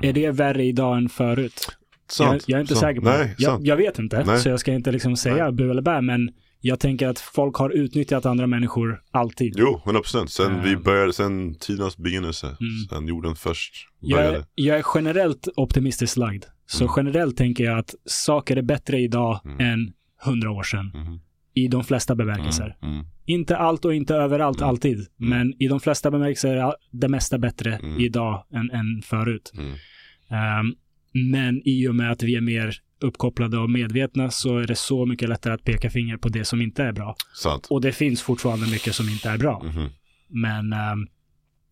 är 0.03 0.13
det 0.13 0.31
värre 0.31 0.65
idag 0.65 0.97
än 0.97 1.09
förut? 1.09 1.67
Jag, 1.69 2.13
Sant, 2.13 2.45
jag 2.47 2.57
är 2.57 2.61
inte 2.61 2.75
sant. 2.75 2.81
säker 2.81 3.01
på 3.01 3.09
Nej, 3.09 3.35
det. 3.39 3.43
Jag, 3.45 3.67
jag 3.67 3.77
vet 3.77 3.99
inte, 3.99 4.25
Nej. 4.27 4.39
så 4.41 4.49
jag 4.49 4.61
ska 4.61 4.73
inte 4.73 4.93
liksom 4.93 5.17
säga 5.17 5.53
bu 5.53 5.71
eller 5.71 5.83
bä, 5.83 6.01
men 6.01 6.31
jag 6.61 6.81
tänker 6.81 7.09
att 7.09 7.19
folk 7.19 7.57
har 7.57 7.71
utnyttjat 7.71 8.27
andra 8.27 8.47
människor 8.47 9.03
alltid. 9.11 9.55
Jo, 9.59 9.83
100%. 9.85 10.27
Sen 10.27 10.57
Eh. 10.57 10.63
vi 10.63 10.77
började, 10.77 11.13
sen 11.13 11.55
tidernas 11.55 11.97
begynnelse, 11.97 12.47
Mm. 12.47 12.57
sen 12.91 13.07
jorden 13.09 13.35
först 13.37 13.75
Jag 14.01 14.19
började. 14.19 14.37
är, 14.39 14.45
jag 14.55 14.79
är 14.79 14.85
generellt 14.95 15.49
optimistiskt 15.57 16.17
lagd. 16.17 16.45
Så 16.67 16.85
Mm. 16.85 16.95
generellt 16.97 17.37
tänker 17.37 17.65
jag 17.65 17.79
att 17.79 17.95
saker 18.05 18.57
är 18.57 18.63
bättre 18.63 18.99
idag 19.01 19.41
Mm. 19.45 19.61
än 19.61 19.93
hundra 20.25 20.51
år 20.51 20.63
sedan. 20.63 20.91
Mhm. 20.95 21.21
i 21.55 21.69
de 21.69 21.85
flesta 21.85 22.15
bemärkelser. 22.15 22.77
Mm, 22.83 22.95
mm, 22.95 23.07
Inte 23.27 23.57
allt 23.57 23.85
och 23.85 23.95
inte 23.95 24.15
överallt 24.15 24.59
Mm. 24.59 24.69
alltid, 24.69 25.07
men 25.17 25.63
i 25.63 25.69
de 25.69 25.81
flesta 25.81 26.11
bemärkelser 26.11 26.57
är 26.57 26.75
det 26.91 27.09
mesta 27.09 27.39
bättre 27.39 27.75
Mm. 27.77 28.01
idag 28.01 28.45
än, 28.53 28.71
än 28.71 29.03
förut. 29.05 29.53
mm. 29.55 29.73
Ehm, 30.31 30.75
men 31.31 31.63
i 31.65 31.89
och 31.89 31.95
med 31.95 32.11
att 32.13 32.23
vi 32.23 32.35
är 32.37 32.41
mer 32.41 32.77
uppkopplade 33.01 33.59
och 33.59 33.71
medvetna 33.71 34.31
så 34.31 34.59
är 34.59 34.67
det 34.67 34.75
så 34.75 35.07
mycket 35.07 35.29
lättare 35.29 35.55
att 35.55 35.65
peka 35.65 35.91
finger 35.91 36.17
på 36.17 36.29
det 36.29 36.45
som 36.45 36.63
inte 36.63 36.83
är 36.85 36.93
bra. 36.93 37.17
Sant. 37.35 37.67
Och 37.71 37.81
det 37.81 37.93
finns 37.93 38.23
fortfarande 38.23 38.67
mycket 38.71 38.95
som 38.95 39.09
inte 39.09 39.29
är 39.31 39.39
bra. 39.39 39.63
Mhm. 39.65 39.89
Men 40.29 40.73
ehm, 40.73 41.07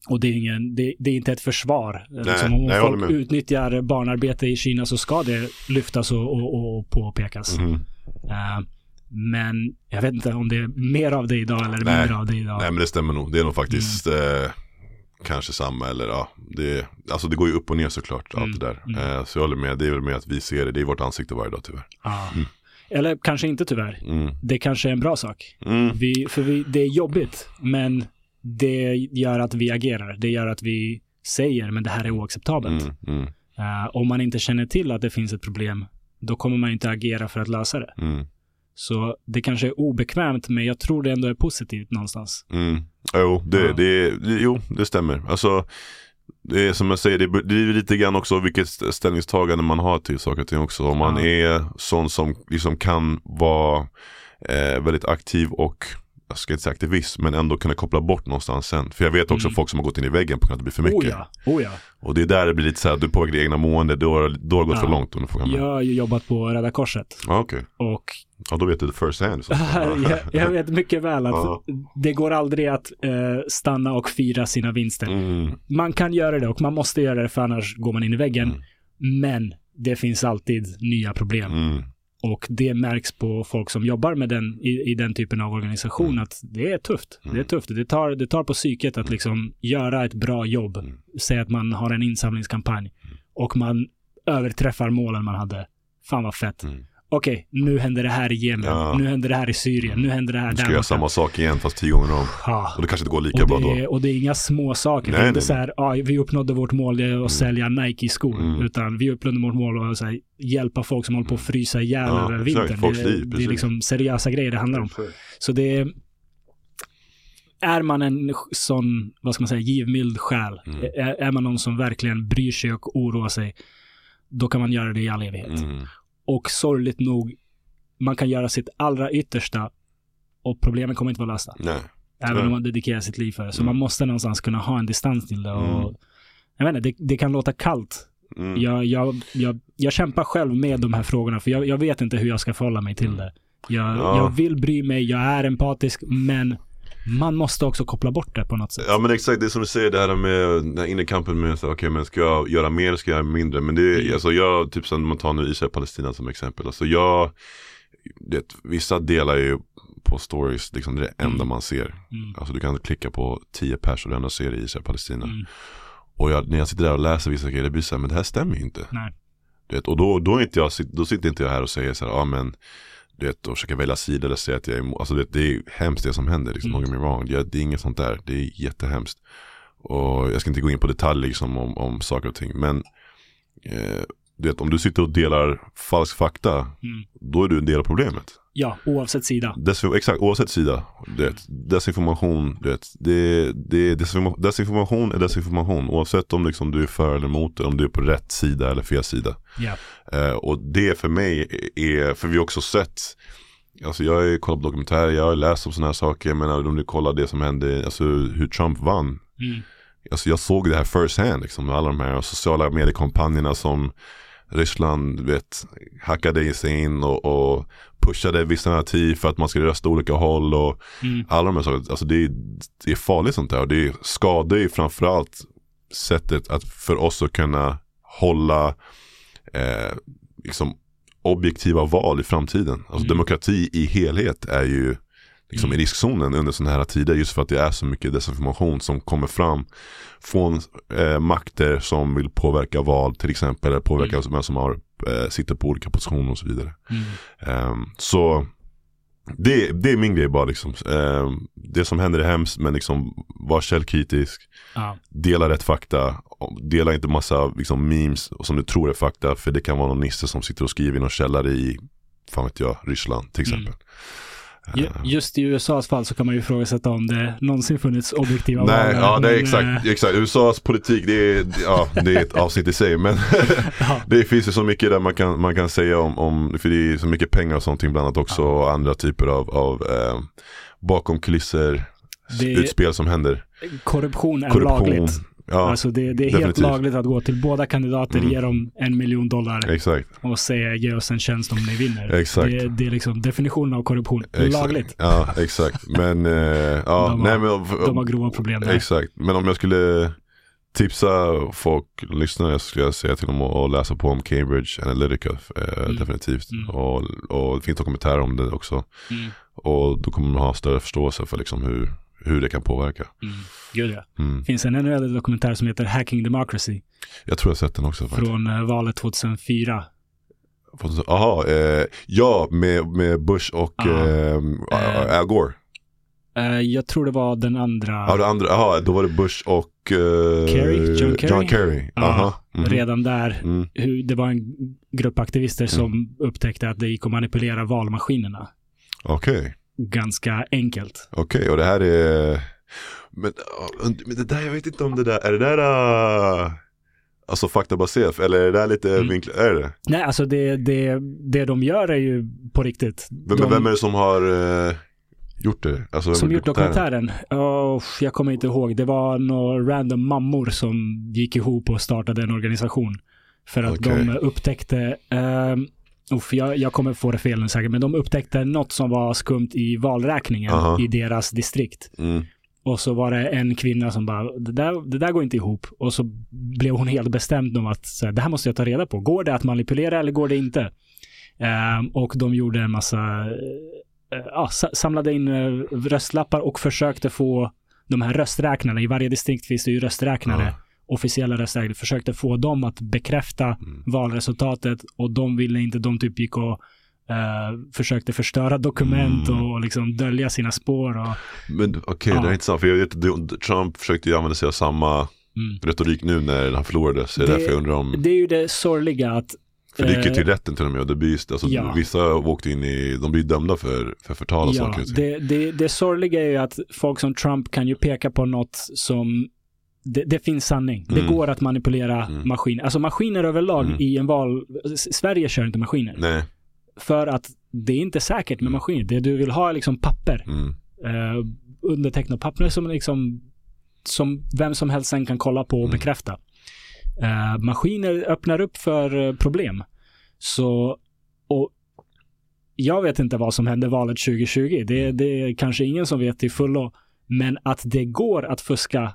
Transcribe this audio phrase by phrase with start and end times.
[0.08, 2.06] och det är, ingen, det, det är inte ett försvar.
[2.10, 6.90] liksom, om nej, folk utnyttjar barnarbete i Kina så ska det lyftas och, och, och
[6.90, 7.58] påpekas.
[7.58, 7.72] Mhm.
[7.74, 8.66] Ehm,
[9.10, 11.98] men jag vet inte om det är mer av det idag eller Nej.
[11.98, 12.58] mindre av det idag.
[12.60, 13.32] Nej men det stämmer nog.
[13.32, 14.44] Det är nog faktiskt Mm.
[14.44, 14.50] eh,
[15.24, 16.28] kanske samma eller ja.
[16.36, 18.82] Det, alltså det går ju upp och ner såklart Mm, allt det där.
[18.86, 19.18] mm.
[19.18, 19.78] Eh, så jag håller med.
[19.78, 20.72] Det är väl med att vi ser det.
[20.72, 21.86] Det är vårt ansikte varje dag tyvärr.
[22.04, 22.30] Ja.
[22.90, 23.98] Eller kanske inte tyvärr.
[24.06, 24.34] Mm.
[24.42, 25.56] Det kanske är en bra sak.
[25.66, 25.96] Mm.
[25.98, 28.04] Vi, för vi, det är jobbigt, men
[28.40, 30.16] det gör att vi agerar.
[30.18, 32.82] Det gör att vi säger, men det här är oacceptabelt.
[32.82, 32.96] Mm.
[33.06, 33.24] Mm.
[33.58, 35.84] Eh, om man inte känner till att det finns ett problem,
[36.20, 37.94] då kommer man inte agera för att lösa det.
[38.80, 42.46] Så det kanske är obekvämt, men jag tror det ändå är positivt någonstans.
[42.52, 42.82] Mm.
[43.14, 43.72] Jo, det, Ja.
[43.72, 45.22] det, jo, det stämmer.
[45.28, 45.64] Alltså,
[46.42, 50.18] det är som jag säger, det blir lite grann också vilket ställningstagande man har till
[50.18, 50.82] saker och ting också.
[50.84, 51.22] Om man Ja.
[51.26, 53.86] är sån som liksom kan vara
[54.48, 55.84] eh, väldigt aktiv och
[56.28, 58.90] jag ska inte säga aktivist, men ändå kunna koppla bort någonstans sen.
[58.90, 59.54] För jag vet också Mm.
[59.54, 61.14] folk som har gått in i väggen på grund av att det blir för mycket.
[61.14, 61.70] Oh ja, oh ja.
[62.00, 64.12] Och det är där det blir lite så här, du påverkar ditt egna mående, då,
[64.14, 64.80] har- då har det gått Ja.
[64.82, 65.56] för långt om du mig.
[65.56, 67.62] Jag har ju jobbat på Röda Korset Ja, okej.
[67.76, 68.04] och
[68.50, 69.44] Ja, då vet du det first hand.
[70.08, 71.62] Jag, jag vet mycket väl att
[71.94, 73.10] det går aldrig att eh,
[73.48, 75.06] stanna och fira sina vinster.
[75.06, 75.58] Mm.
[75.66, 78.16] Man kan göra det och man måste göra det för annars går man in i
[78.16, 78.48] väggen.
[78.48, 79.20] Mm.
[79.20, 81.52] Men det finns alltid nya problem.
[82.24, 82.32] Mm.
[82.32, 86.06] Och det märks på folk som jobbar med den, i, i den typen av organisation
[86.06, 86.22] Mm.
[86.22, 87.20] att det är tufft.
[87.24, 87.34] Mm.
[87.34, 87.68] Det är tufft.
[87.68, 90.76] Det tar, det tar på psyket att liksom göra ett bra jobb.
[90.76, 90.98] Mm.
[91.20, 92.92] Säg att man har en insamlingskampanj
[93.34, 93.86] och man
[94.26, 95.66] överträffar målen man hade.
[96.04, 96.62] Fan vad fett.
[96.64, 96.84] Mm.
[97.10, 98.66] Okej, nu händer det här i Jemen.
[98.66, 98.98] Ja.
[98.98, 100.02] Nu händer det här i Syrien.
[100.02, 102.26] Nu händer det här Du ska där göra samma sak igen fast tio gånger om.
[102.46, 102.74] Ja.
[102.76, 103.70] Och det kanske inte går lika Och bra det, då.
[103.74, 105.12] är, och det är inga små saker.
[105.12, 107.68] Nej, det är inte så här, ja, vi uppnådde vårt mål, det är att sälja
[107.68, 108.40] Nike-skor.
[108.40, 108.62] Mm.
[108.62, 112.08] Utan vi uppnådde vårt mål att här, hjälpa folk som håller på att frysa ihjäl
[112.08, 112.80] Ja, över vintern.
[112.80, 114.88] Det, liv, det är liksom seriösa grejer det handlar om.
[115.38, 115.88] Så det är,
[117.60, 120.80] är man en sån, vad ska man säga, givmild själ, Mm.
[120.84, 123.54] är, är man någon som verkligen bryr sig och oroar sig,
[124.28, 125.58] då kan man göra det i all evighet.
[125.62, 125.86] Mm.
[126.28, 127.34] Och sorgligt nog,
[127.98, 129.70] man kan göra sitt allra yttersta
[130.42, 131.52] och problemen kommer inte vara lösta.
[131.58, 131.80] Nej.
[132.20, 133.52] Även om man dedikerar sitt liv för det.
[133.52, 133.66] Så Mm.
[133.66, 135.52] man måste någonstans kunna ha en distans till det.
[135.52, 135.94] Och, Mm.
[136.58, 138.08] Jag vet inte, det, det kan låta kallt.
[138.36, 138.60] Mm.
[138.60, 142.16] Jag, jag, jag, jag kämpar själv med de här frågorna, för jag, jag vet inte
[142.16, 143.32] hur jag ska förhålla mig till det.
[143.68, 144.16] Jag, Ja.
[144.16, 146.56] jag vill bry mig, jag är empatisk, men
[147.18, 148.84] man måste också koppla bort det på något sätt.
[148.88, 151.40] Ja men exakt, det är som du säger det här med den här inre kampen
[151.40, 153.60] med okej men ska jag göra mer, ska jag göra mindre?
[153.60, 154.12] Men det är, Mm.
[154.12, 156.66] alltså jag, typ som man tar nu Israel-Palestina som exempel.
[156.66, 157.30] Alltså jag,
[158.20, 159.58] det, vissa delar ju
[160.04, 161.48] på stories, liksom det är det enda Mm.
[161.48, 161.94] man ser.
[162.10, 162.34] Mm.
[162.38, 165.24] Alltså du kan klicka på 10 pers och du ändå ser Israel-Palestina.
[165.24, 165.46] Mm.
[166.16, 168.08] Och jag, när jag sitter där och läser vissa grejer, det blir så här, men
[168.08, 168.80] det här stämmer ju inte.
[168.90, 169.14] Nej.
[169.66, 172.04] Du vet, och då, då, inte jag, då sitter inte jag här och säger så
[172.04, 172.54] här, ja men
[173.18, 175.00] du vet, och försöker välja sida eller säga att jag är emot.
[175.00, 176.80] Alltså det, det är hemskt det som händer, liksom, Mm.
[176.82, 177.26] don't get me wrong.
[177.28, 179.18] Jag, det är inget sånt där, det är jättehemskt.
[179.82, 182.82] Och jag ska inte gå in på detaljer liksom, om, om saker och ting, men
[183.64, 184.02] eh,
[184.36, 187.04] du vet, om du sitter och delar falsk fakta, Mm.
[187.20, 188.32] då är du en del av problemet.
[188.60, 189.54] Ja, oavsett sida.
[189.56, 190.82] Desinf- exakt, oavsett sida.
[191.16, 195.88] Du vet, desinformation, det, det, desinforma- desinformation är desinformation.
[195.88, 198.82] Oavsett om liksom du är för eller emot, om du är på rätt sida eller
[198.82, 199.36] fel sida.
[199.58, 199.76] Ja.
[200.18, 201.40] Eh, och det för mig
[201.76, 203.00] är, för vi har också sett,
[203.84, 206.76] alltså jag har kollat på dokumentärer, jag har läst om sådana här saker, men om
[206.76, 209.06] du kollar det som hände, alltså hur Trump vann.
[209.40, 209.60] Mm.
[210.10, 213.92] Alltså jag såg det här first hand, liksom, alla de här sociala mediekampanjerna som
[214.50, 215.66] Ryssland vet,
[216.02, 217.66] hackade sig in och, och
[218.00, 221.24] pushade vissa narrativ för att man ska rösta olika håll och Mm.
[221.28, 221.84] alla de här sakerna.
[221.90, 222.30] Alltså det är,
[222.84, 225.40] det är farligt sånt där och det skadar ju framförallt
[225.94, 228.68] sättet att för oss att kunna hålla
[229.52, 229.96] eh,
[230.44, 230.76] liksom
[231.22, 232.74] objektiva val i framtiden.
[232.80, 233.08] Alltså Mm.
[233.08, 234.96] demokrati i helhet är ju
[235.50, 235.78] liksom Mm.
[235.80, 239.00] i riskzonen under sådana här tider just för att det är så mycket desinformation som
[239.00, 239.64] kommer fram
[240.20, 240.60] från
[240.94, 244.32] eh, makter som vill påverka val till exempel eller påverka Mm.
[244.32, 246.74] vem som har, eh, sitter på olika positioner och så vidare.
[246.90, 247.02] Mm.
[247.40, 248.46] Ehm, så
[249.36, 250.74] det, det är min grej bara liksom.
[250.90, 254.40] Ehm, det som händer är hemskt men liksom var källkritisk.
[254.74, 254.96] Ja.
[255.08, 256.14] Dela rätt fakta.
[256.62, 259.34] Dela inte massa liksom, memes som du tror är fakta.
[259.36, 261.78] För det kan vara någon nisse som sitter och skriver i någon källare i,
[262.30, 263.60] fan vet jag, Ryssland till Mm.
[263.60, 263.74] exempel.
[263.80, 263.86] Ju-
[265.04, 268.94] Just i USAs fall så kan man ju ifrågasätta om det någonsin funnits objektiva Nej,
[268.94, 270.14] ja det är men, exakt, eh, exakt.
[270.14, 272.98] USAs politik det är, ja, det är ett avsnitt i sig.
[272.98, 273.16] Men
[273.80, 274.00] Ja.
[274.06, 276.92] det finns ju så mycket där man kan, man kan säga om, om, för det
[276.92, 278.42] är så mycket pengar och sånt bland annat också.
[278.42, 280.20] Och andra typer av, av eh,
[280.80, 281.84] bakom kulisser
[282.40, 283.44] Det- utspel som händer.
[283.84, 284.88] Korruption är Korruption.
[284.90, 285.20] lagligt.
[285.50, 286.62] Ja, alltså det, det är helt definitivt.
[286.62, 288.30] lagligt att gå till båda kandidater, Mm.
[288.30, 290.08] ge dem en miljon dollar exakt.
[290.20, 292.08] och säga ge oss en tjänst om ni vinner.
[292.14, 292.46] Exakt.
[292.50, 294.24] Det, det är liksom definitionen av korruption.
[294.32, 294.52] exakt.
[294.52, 294.94] Lagligt.
[294.98, 295.86] Ja, exakt.
[295.88, 297.84] Men, eh, ja, De har- nej men.
[297.86, 298.74] De har grova problem där.
[298.74, 300.10] Exakt, men om jag skulle
[300.74, 301.06] tipsa
[301.52, 305.30] folk, lyssnare, skulle jag säga till dem att läsa på om Cambridge Analytica.
[305.56, 305.96] Eh, Mm.
[305.96, 306.52] Definitivt.
[306.52, 306.68] Mm.
[306.68, 308.84] Och, och det finns dokumentärer om det också.
[309.10, 309.30] Mm.
[309.54, 311.92] Och då kommer man ha större förståelse för liksom hur,
[312.24, 313.04] hur det kan påverka.
[313.22, 313.34] Mm.
[313.72, 314.04] Gud ja.
[314.24, 314.44] Mm.
[314.44, 316.80] finns en ännu äldre dokumentär som heter Hacking Democracy
[317.24, 318.08] Jag tror jag sett den också.
[318.08, 318.28] faktiskt.
[318.30, 319.84] från eh, valet 2004.
[321.06, 324.06] Jaha, eh, ja med, med Bush och Ja.
[324.08, 324.36] eh,
[324.72, 325.18] Eh.
[325.18, 325.52] Al Gore.
[326.36, 327.92] Eh, jag tror det var den andra.
[327.92, 330.76] Ja, det andra, jaha, då var det Bush och eh, Kerry?
[331.00, 331.30] John Kerry?
[331.30, 331.90] John Kerry.
[331.96, 332.44] Aha.
[332.54, 332.64] mhm.
[332.66, 333.68] Redan där, Mm.
[333.74, 334.54] hur, det var en
[334.92, 338.48] grupp aktivister som upptäckte att det gick att manipulera valmaskinerna.
[339.04, 339.54] Okej.
[339.78, 341.08] Ganska enkelt.
[341.12, 342.40] Okej, och det här är...
[343.10, 345.58] Men, ja, men det där, jag vet inte om det där, är det där...
[345.58, 346.50] Uh,
[347.28, 349.08] alltså faktabaserat, eller är det där lite Mm.
[349.08, 349.36] vinklat?
[349.36, 350.98] Är det Nej, alltså det, det,
[351.32, 353.08] det de gör är ju på riktigt.
[353.28, 354.22] vem, de, vem är det som har
[354.68, 354.74] eh,
[355.44, 355.82] gjort det?
[355.92, 357.10] Alltså, som gjort dokumentären?
[357.30, 358.76] Oh, jag kommer inte ihåg.
[358.76, 360.74] Det var några random mammor som
[361.14, 362.94] gick ihop och startade en organisation.
[363.48, 364.04] För att Okej.
[364.06, 365.68] de upptäckte, um,
[366.12, 369.14] uff, jag, jag kommer få det fel nu säkert, men de upptäckte något som var
[369.14, 370.80] skumt i valräkningen Aha.
[370.80, 371.90] i deras distrikt.
[371.98, 372.24] Mm.
[372.62, 375.66] Och så var det en kvinna som bara, det där, det där går inte ihop.
[375.78, 378.64] Och så blev hon helt bestämd om att så här, det här måste jag ta
[378.64, 379.00] reda på.
[379.00, 380.70] Går det att manipulera eller går det inte?
[381.38, 383.26] Ehm, och de gjorde en massa,
[384.10, 387.52] ja, sa- samlade in eh, röstlappar och försökte få
[387.86, 390.54] de här rösträknarna, i varje distrikt finns det ju rösträknare.
[390.88, 393.82] Officiella rösträknare, försökte få dem att bekräfta Mm.
[393.86, 396.60] valresultatet och de ville inte, de typ gick och
[397.10, 399.42] eh, försökte förstöra dokument Mm.
[399.42, 400.98] och liksom dölja sina spår.
[400.98, 401.08] Och,
[401.48, 402.20] Men okej, Ja.
[402.22, 404.94] det är intressant, för jag vet Trump försökte ju använda sig av samma
[405.36, 405.58] mm.
[405.62, 407.06] retorik nu när han förlorade.
[407.06, 409.34] Så det är därför jag undrar om, Det är ju det sorgliga att
[409.76, 411.72] för det gick ju eh, till rätten till och med och det blir alltså, ja.
[411.76, 415.52] vissa åkte in i, de blir dömda för, för förtal och Ja, saker det, det,
[415.52, 419.28] det sorgliga är ju att folk som Trump kan ju peka på något som
[419.92, 420.84] det, det finns sanning.
[420.88, 421.12] Det Mm.
[421.12, 422.28] går att manipulera Mm.
[422.28, 422.64] maskiner.
[422.64, 423.76] Alltså maskiner överlag Mm.
[423.80, 424.44] i en val...
[424.76, 425.94] Sverige kör inte maskiner.
[425.98, 426.22] Nej.
[426.76, 428.52] För att det är inte säkert med Mm.
[428.52, 428.84] maskiner.
[428.84, 430.24] Det du vill ha är liksom papper.
[430.26, 430.54] Mm.
[430.86, 431.24] Uh,
[431.62, 433.20] undertecknat papper som liksom
[433.84, 435.78] som vem som helst sen kan kolla på och Mm.
[435.78, 436.12] bekräfta.
[437.02, 439.64] Eh, maskiner öppnar upp för eh, problem.
[440.18, 440.76] Så,
[441.28, 441.50] och
[442.56, 444.64] jag vet inte vad som hände valet 2020.
[444.66, 446.72] Det, det är kanske ingen som vet till fullo.
[447.06, 448.94] Men att det går att fuska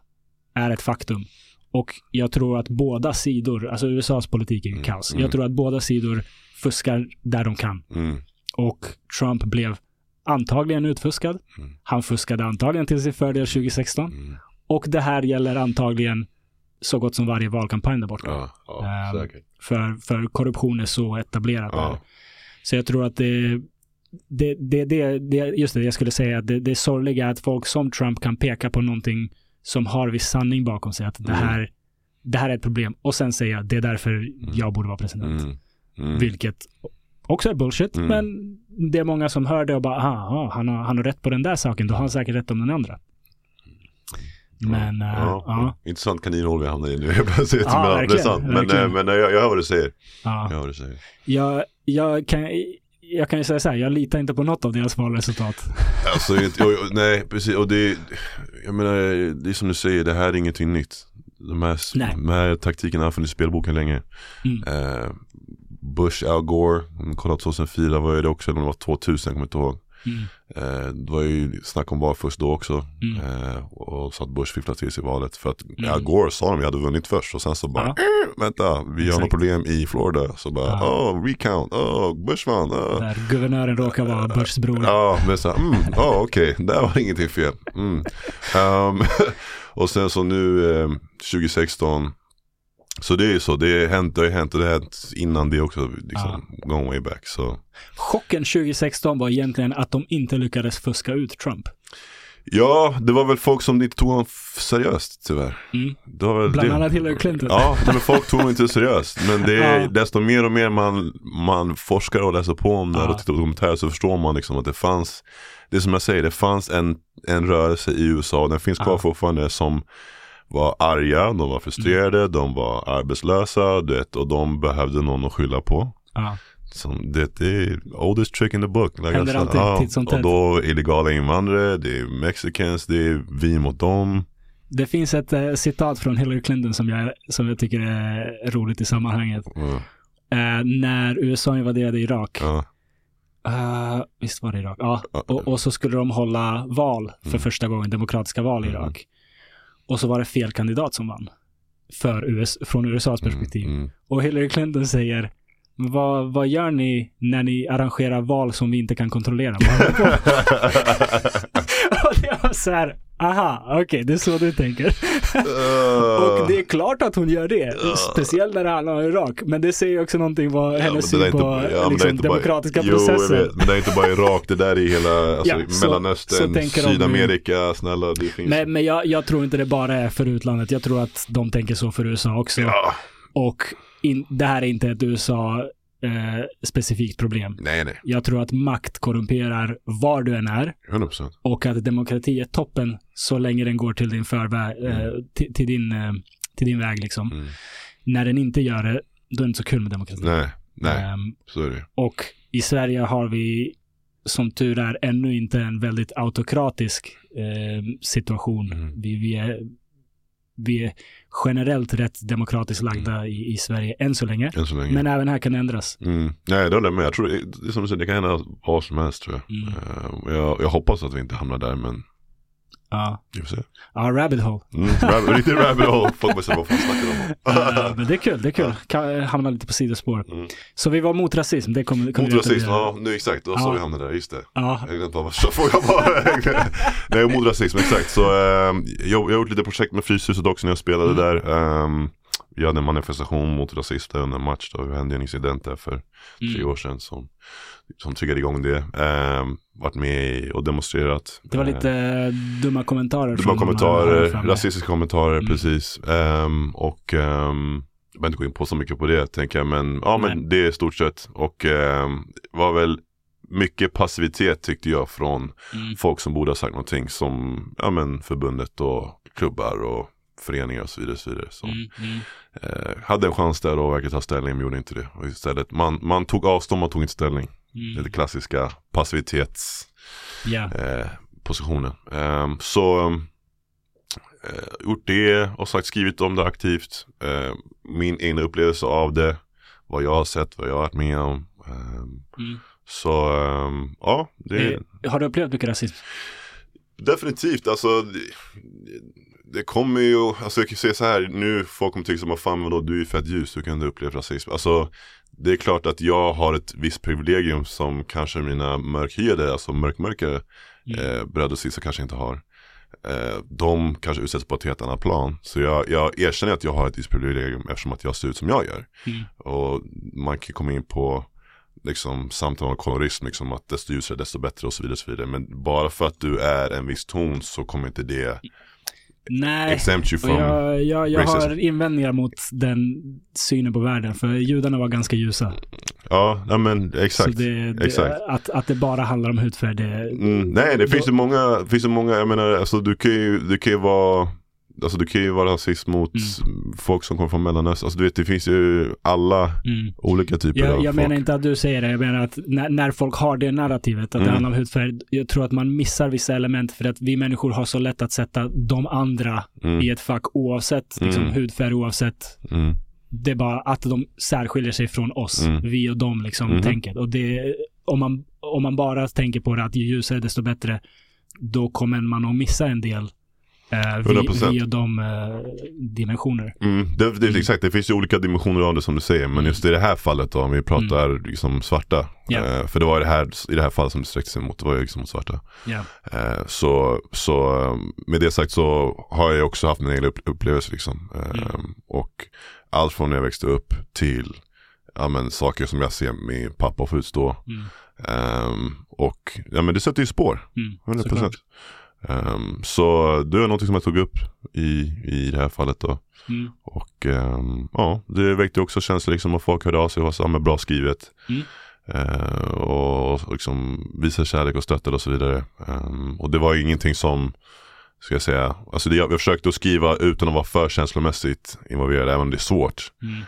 [0.54, 1.26] är ett faktum.
[1.72, 5.12] Och jag tror att båda sidor, alltså USAs politik är ju Mm, kaos.
[5.14, 5.22] mm.
[5.22, 6.24] Jag tror att båda sidor
[6.56, 7.84] fuskar där de kan.
[7.96, 8.18] Mm.
[8.58, 8.80] Och
[9.20, 9.76] Trump blev
[10.26, 11.40] antagligen utfuskad.
[11.58, 11.70] Mm.
[11.84, 14.12] Han fuskade antagligen till sin fördel 2016.
[14.12, 14.36] Mm.
[14.68, 16.28] Och det här gäller antagligen
[16.82, 18.28] så gott som varje valkampanj där borta.
[18.28, 19.44] Ja, ja säkert.
[19.62, 21.78] För, för korruption är så etablerat där.
[21.80, 22.00] Ja.
[22.64, 23.62] Så jag tror att det,
[24.28, 27.40] det, det, det, det just det jag skulle säga, att det, det är sorgliga att
[27.40, 29.30] folk som Trump kan peka på någonting
[29.64, 31.06] som har viss sanning bakom sig.
[31.06, 31.48] Att det, Mm.
[31.48, 31.70] här,
[32.22, 32.96] det här är ett problem.
[33.02, 35.42] Och sen säga det är därför jag borde vara president.
[35.44, 35.58] Mm.
[35.98, 36.20] Mm.
[36.20, 36.56] Vilket
[37.28, 38.08] också är bullshit, Mm.
[38.10, 38.58] men
[38.92, 41.30] det är många som hör det och bara, aha, han har, han har rätt på
[41.30, 43.00] den där saken, då har han säkert rätt om den andra.
[44.60, 47.64] Men, äh, ja, ja, Intressant kaninhål vi hamnar i nu helt plötsligt.
[47.66, 48.44] Ja, men, verkligen, sant.
[48.44, 48.84] Men, verkligen.
[48.86, 49.92] eh, men eh, jag, jag hör vad du säger.
[50.24, 50.44] ja.
[50.44, 50.96] Jag hör vad du säger.
[51.26, 52.48] Jag, jag, kan,
[53.18, 55.56] jag kan ju säga så här, jag litar inte på något av deras valresultat.
[56.14, 57.56] Alltså, och, och, nej, precis.
[57.56, 57.98] Och det,
[58.66, 58.94] jag menar,
[59.44, 61.08] det är som du säger, det här är ingenting nytt.
[61.38, 62.12] De här, Nej.
[62.12, 64.02] de här taktikerna har funnits i spelboken länge.
[64.46, 64.64] Mm.
[64.68, 65.10] Eh,
[65.82, 66.82] Bush, Al Gore,
[67.16, 69.80] kollar 2004 var det också, eller om det var 2000, jag kommer inte ihåg.
[70.06, 70.24] Mm.
[70.56, 72.86] Eh, det var ju snack om valfusk då också.
[73.02, 73.26] Mm.
[73.26, 75.38] Eh, och så att Bush fifflade till sig valet.
[75.38, 75.94] För att Mm.
[75.94, 77.94] Al Gore sa de vi hade vunnit först och sen så bara, eh,
[78.38, 80.34] vänta, vi har något problem i Florida.
[80.38, 81.12] Så bara, Ja.
[81.12, 82.72] oh, recount, oh, Bush vann.
[82.72, 83.00] Oh.
[83.00, 84.84] Där guvernören råkar vara Bushs bror.
[84.84, 87.54] Ja, men så mm, ja okej, där var ingenting fel.
[88.56, 89.02] Ehm,
[89.74, 90.90] och sen så nu eh,
[91.32, 92.12] 2016,
[93.02, 94.98] så det är ju så, det har hänt, det har hänt och det har hänt
[95.16, 97.28] innan det också, liksom, going way back.
[97.28, 97.58] Så.
[97.96, 101.68] Chocken 2016 var egentligen att de inte lyckades fuska ut Trump.
[102.46, 104.26] Ja, det var väl folk som inte tog honom
[104.58, 105.58] seriöst tyvärr.
[105.74, 105.96] Mm.
[106.06, 106.76] Det var väl Bland det.
[106.76, 107.50] annat Hillary Clinton.
[107.52, 109.20] Ja, men folk tog honom inte seriöst.
[109.28, 109.88] Men det är, Ja.
[109.88, 111.14] desto mer och mer man,
[111.48, 113.08] man forskar och läser på om det Ja.
[113.10, 115.24] och tittar på dokumentärer så förstår man liksom att det fanns,
[115.70, 116.96] det är som jag säger, det fanns en,
[117.28, 118.98] en rörelse i USA, den finns kvar Ja.
[118.98, 119.82] fortfarande som
[120.54, 122.32] var arga, de var frustrerade, Mm.
[122.32, 125.94] de var arbetslösa du vet, och de behövde någon att skylla på.
[126.14, 126.38] Ja.
[126.74, 128.98] Som det, det är oldest trick in the book.
[129.00, 133.60] Like Händer alltid titt som och då illegala invandrare, det är mexicans, det är vi
[133.60, 134.24] mot dem.
[134.70, 138.82] Det finns ett eh, citat från Hillary Clinton som jag, som jag tycker är roligt
[138.82, 139.46] i sammanhanget.
[139.56, 139.80] Ja,
[140.32, 142.38] Eh, när USA invaderade Irak.
[142.42, 142.66] ja,
[143.48, 144.78] Eh, visst var det Irak?
[144.80, 145.02] Ja.
[145.14, 145.24] ja.
[145.28, 147.40] Och, och så skulle de hålla val för Mm.
[147.40, 148.82] första gången, demokratiska val i Mm.
[148.82, 149.06] Irak.
[149.88, 151.30] Och så var det fel kandidat som vann.
[151.94, 153.66] För US, från USAs perspektiv.
[153.66, 153.92] Mm, mm.
[154.08, 155.32] Och Hillary Clinton säger
[155.76, 159.58] vad, vad gör ni när ni arrangerar val som vi inte kan kontrollera?
[162.04, 162.16] Vad
[162.66, 164.52] håller ni på med?" och det var så här, aha, okej, det är så du
[164.52, 164.86] tänker.
[166.42, 167.74] och det är klart att hon gör det.
[168.12, 169.40] Speciellt när det handlar om Irak.
[169.46, 172.80] Men det säger också någonting vad Ja, hennes där syn på ja, liksom, bara- demokratiska
[172.84, 173.38] jo, jag processen.
[173.38, 175.86] vet, men det är inte bara Irak, det där är hela alltså, Ja, så- så
[175.88, 178.50] Mellanöstern, de- Sydamerika, snälla det finns.
[178.50, 180.72] Men, men jag, jag tror inte det bara är för utlandet.
[180.72, 182.62] Jag tror att de tänker så för USA också.
[182.62, 182.94] ja,
[183.34, 183.64] Och
[184.02, 185.04] in, det här är inte ett
[186.04, 187.58] USA-specifikt problem.
[187.62, 191.32] nej nej, Jag tror att makt korrumperar var du än är 100%.
[191.42, 195.68] och att demokrati är toppen så länge den går till din förväg, eh, till, till,
[195.68, 196.14] din, eh,
[196.56, 197.32] till din väg liksom.
[197.32, 197.46] Mm.
[198.04, 200.22] När den inte gör det, då är det inte så kul med demokrati.
[200.26, 201.86] Nej, nej, Ehm, så är det.
[201.96, 202.16] och
[202.52, 203.74] i Sverige har vi
[204.26, 208.72] som tur är ännu inte en väldigt autokratisk eh, situation.
[208.72, 209.02] Mm.
[209.02, 209.60] Vi, vi, är,
[210.56, 210.94] vi är
[211.46, 213.26] generellt rätt demokratiskt lagda Mm.
[213.26, 214.52] i, i Sverige än så länge.
[214.56, 214.94] Än så länge.
[214.94, 215.98] Men även här kan det ändras.
[216.02, 216.34] Mm.
[216.48, 217.06] Nej, det håller jag med.
[217.06, 217.28] Jag tror
[217.66, 219.58] det, som du säger, det kan hända vad som helst tror jag.
[219.58, 219.70] Mm.
[220.28, 220.62] Eh, jag.
[220.62, 222.04] Jag hoppas att vi inte hamnar där, men
[222.90, 223.62] Ja, vi får se.
[223.94, 224.64] ja rabbit hole.
[224.74, 226.12] Mm, rab- riktigt rabbit hole.
[226.20, 227.94] Folk säger vad fan snackar Eh, om?
[227.98, 228.74] men det är kul, det är kul.
[228.88, 230.32] Kan hamna lite på sidospår.
[230.34, 230.48] Mm.
[230.76, 233.58] Så vi var mot rasism, det kommer kommer Mot rasism, ja nu exakt, då Ja.
[233.60, 234.42] så vi hamnade där, just det.
[234.54, 236.68] Ja, Jag glömde bara vad frågan var.
[237.10, 238.10] Nej, mot rasism, exakt.
[238.10, 238.76] Så eh, jag,
[239.10, 241.16] jag har gjort lite projekt med Fryshuset också när jag spelade Mm.
[241.24, 241.36] där.
[241.84, 242.10] Ehm,
[242.56, 244.86] vi hade en manifestation mot rasism där under en match då.
[244.86, 245.92] Det hände en incident där för
[246.40, 246.68] tre mm.
[246.68, 247.30] år sedan som,
[247.98, 248.78] som triggade igång det.
[248.78, 251.42] Um, varit med och demonstrerat.
[251.44, 253.38] Det var lite Eh, eh, dumma kommentarer.
[253.38, 255.46] Dumma kommentarer, rasistiska kommentarer, Mm.
[255.48, 256.00] precis.
[256.08, 257.20] Ehm, och um,
[258.14, 260.38] jag behöver inte gå in på så mycket på det tänker jag, men ja men
[260.38, 260.48] Nej.
[260.50, 261.30] det är stort sett.
[261.34, 263.00] Och um, var väl
[263.50, 265.42] mycket passivitet tyckte jag från
[265.74, 265.96] Mm.
[265.98, 270.10] folk som borde ha sagt någonting som ja, men förbundet och klubbar och
[270.42, 271.14] föreningar och så vidare.
[271.14, 271.88] Och så vidare som, Mm.
[272.00, 272.20] Mm.
[272.62, 275.08] eh, hade en chans där och verkligen ta ställning men gjorde inte det.
[275.14, 277.48] Och istället, man, man tog avstånd, man tog inte ställning.
[277.76, 278.04] Mm.
[278.04, 279.88] det klassiska passivitets
[280.46, 280.72] Ja.
[280.74, 281.08] eh.
[282.12, 283.10] Ehm, så
[284.44, 287.08] eh, gjort det och sagt skrivit om det aktivt.
[287.24, 289.38] Eh, min egna upplevelse av det.
[289.88, 291.48] Vad jag har sett, vad jag har varit med om.
[291.68, 292.60] Ehm, Mm.
[292.88, 294.74] så ehm, ja, det,
[295.04, 295.96] Eh, Har du upplevt mycket rasism?
[296.98, 297.88] Definitivt, alltså
[299.54, 302.64] det, kommer ju, alltså jag kan säga så här, nu folk kommer tycka som, fan
[302.64, 304.52] vadå, du är ju fett ljus, hur kan du uppleva rasism?
[304.52, 304.90] Alltså
[305.32, 310.42] det är klart att jag har ett visst privilegium som kanske mina mörkhyade, alltså mörkmörkare
[310.88, 311.00] Mm.
[311.00, 312.42] eh, bröder och systrar kanske inte har.
[313.08, 315.38] Eh, de kanske utsätts på ett helt annat plan.
[315.42, 318.38] Så jag, jag erkänner att jag har ett visst privilegium eftersom att jag ser ut
[318.38, 318.86] som jag gör.
[319.06, 319.24] Mm.
[319.38, 319.82] Och
[320.14, 321.26] man kan komma in på
[321.84, 324.94] liksom samtal om kolorism, liksom att desto ljusare desto bättre och så vidare.
[324.94, 325.28] Och så vidare.
[325.28, 328.40] Men bara för att du är en viss ton så kommer inte det
[329.30, 332.80] Nej, exempt you from jag, jag, jag har invändningar mot den
[333.36, 334.14] synen på världen.
[334.14, 335.54] För judarna var ganska ljusa.
[336.10, 337.38] Ja, men exakt.
[337.38, 338.16] Det, det, exakt.
[338.28, 341.66] Att, att det bara handlar om hudfärg, det, Mm, nej, det Då- finns ju många,
[341.70, 344.28] finns ju många, jag menar, alltså du kan ju, du kan ju vara
[344.82, 346.74] Alltså du kan ju vara rasist mot Mm.
[346.78, 347.88] folk som kommer från Mellanöstern.
[347.88, 349.94] Alltså du vet, det finns ju alla mm.
[349.98, 351.08] olika typer Jag, av jag folk.
[351.08, 354.04] menar inte att du säger det, jag menar att när, när folk har det narrativet,
[354.04, 354.30] att det Mm.
[354.34, 357.66] handlar om hudfärg, jag tror att man missar vissa element för att vi människor har
[357.66, 361.34] så lätt att sätta de andra Mm, i ett fack oavsett liksom, Mm.
[361.36, 362.40] hudfärg, oavsett.
[362.52, 362.76] mm,
[363.10, 365.62] Det är bara att de särskiljer sig från oss, Mm.
[365.62, 366.62] vi och dem liksom, Mhm.
[366.62, 366.98] tänket.
[366.98, 367.56] Och det,
[367.86, 370.80] om man, om man bara tänker på det att ju ljusare desto bättre,
[371.40, 373.08] då kommer man att missa en del
[373.74, 374.52] eh, vi, 100%.
[374.52, 375.06] vi och de eh,
[375.96, 376.54] dimensioner.
[376.62, 376.88] mm.
[376.98, 377.40] Det, det, Mm.
[377.40, 379.28] Exakt, det finns ju olika dimensioner av det som du säger.
[379.28, 379.46] Men Mm.
[379.46, 382.00] just i det här fallet då, om vi pratar liksom svarta.
[382.32, 384.60] Eh, för det var det här, i det här fallet som det sträckte sig mot,
[384.60, 385.40] det var ju liksom mot svarta.
[386.12, 387.78] Eh, så, så eh,
[388.08, 391.10] med det sagt så har jag också haft mina egna upp- upplevelser liksom.
[391.36, 391.74] Mm.
[391.88, 392.12] Och
[392.70, 394.34] allt från när jag växte upp till
[394.96, 397.36] ja, men, saker som jag ser min pappa få utstå.
[397.48, 397.64] Mm.
[398.08, 400.78] Ehm, och ja men det sätter ju spår, Mm.
[400.86, 401.10] 100%.
[401.10, 401.36] såklart.
[402.10, 404.18] Ehm, så det var någonting som jag tog upp
[404.54, 406.00] i, i det här fallet då.
[406.30, 406.52] Mm.
[406.64, 410.28] Och ehm, ja, det väckte också känslor liksom och folk hörde av sig och sa,
[410.28, 411.12] men bra skrivet.
[411.30, 411.42] Mm.
[411.86, 415.44] Eh, och liksom visa kärlek och stöttade och så vidare.
[415.68, 417.34] Ehm, och det var ingenting som,
[418.00, 421.58] ska jag säga, alltså det, jag, jag försökte att skriva utan att vara för känslomässigt
[421.70, 422.92] involverad, även om det är svårt.
[423.02, 423.24] Mm.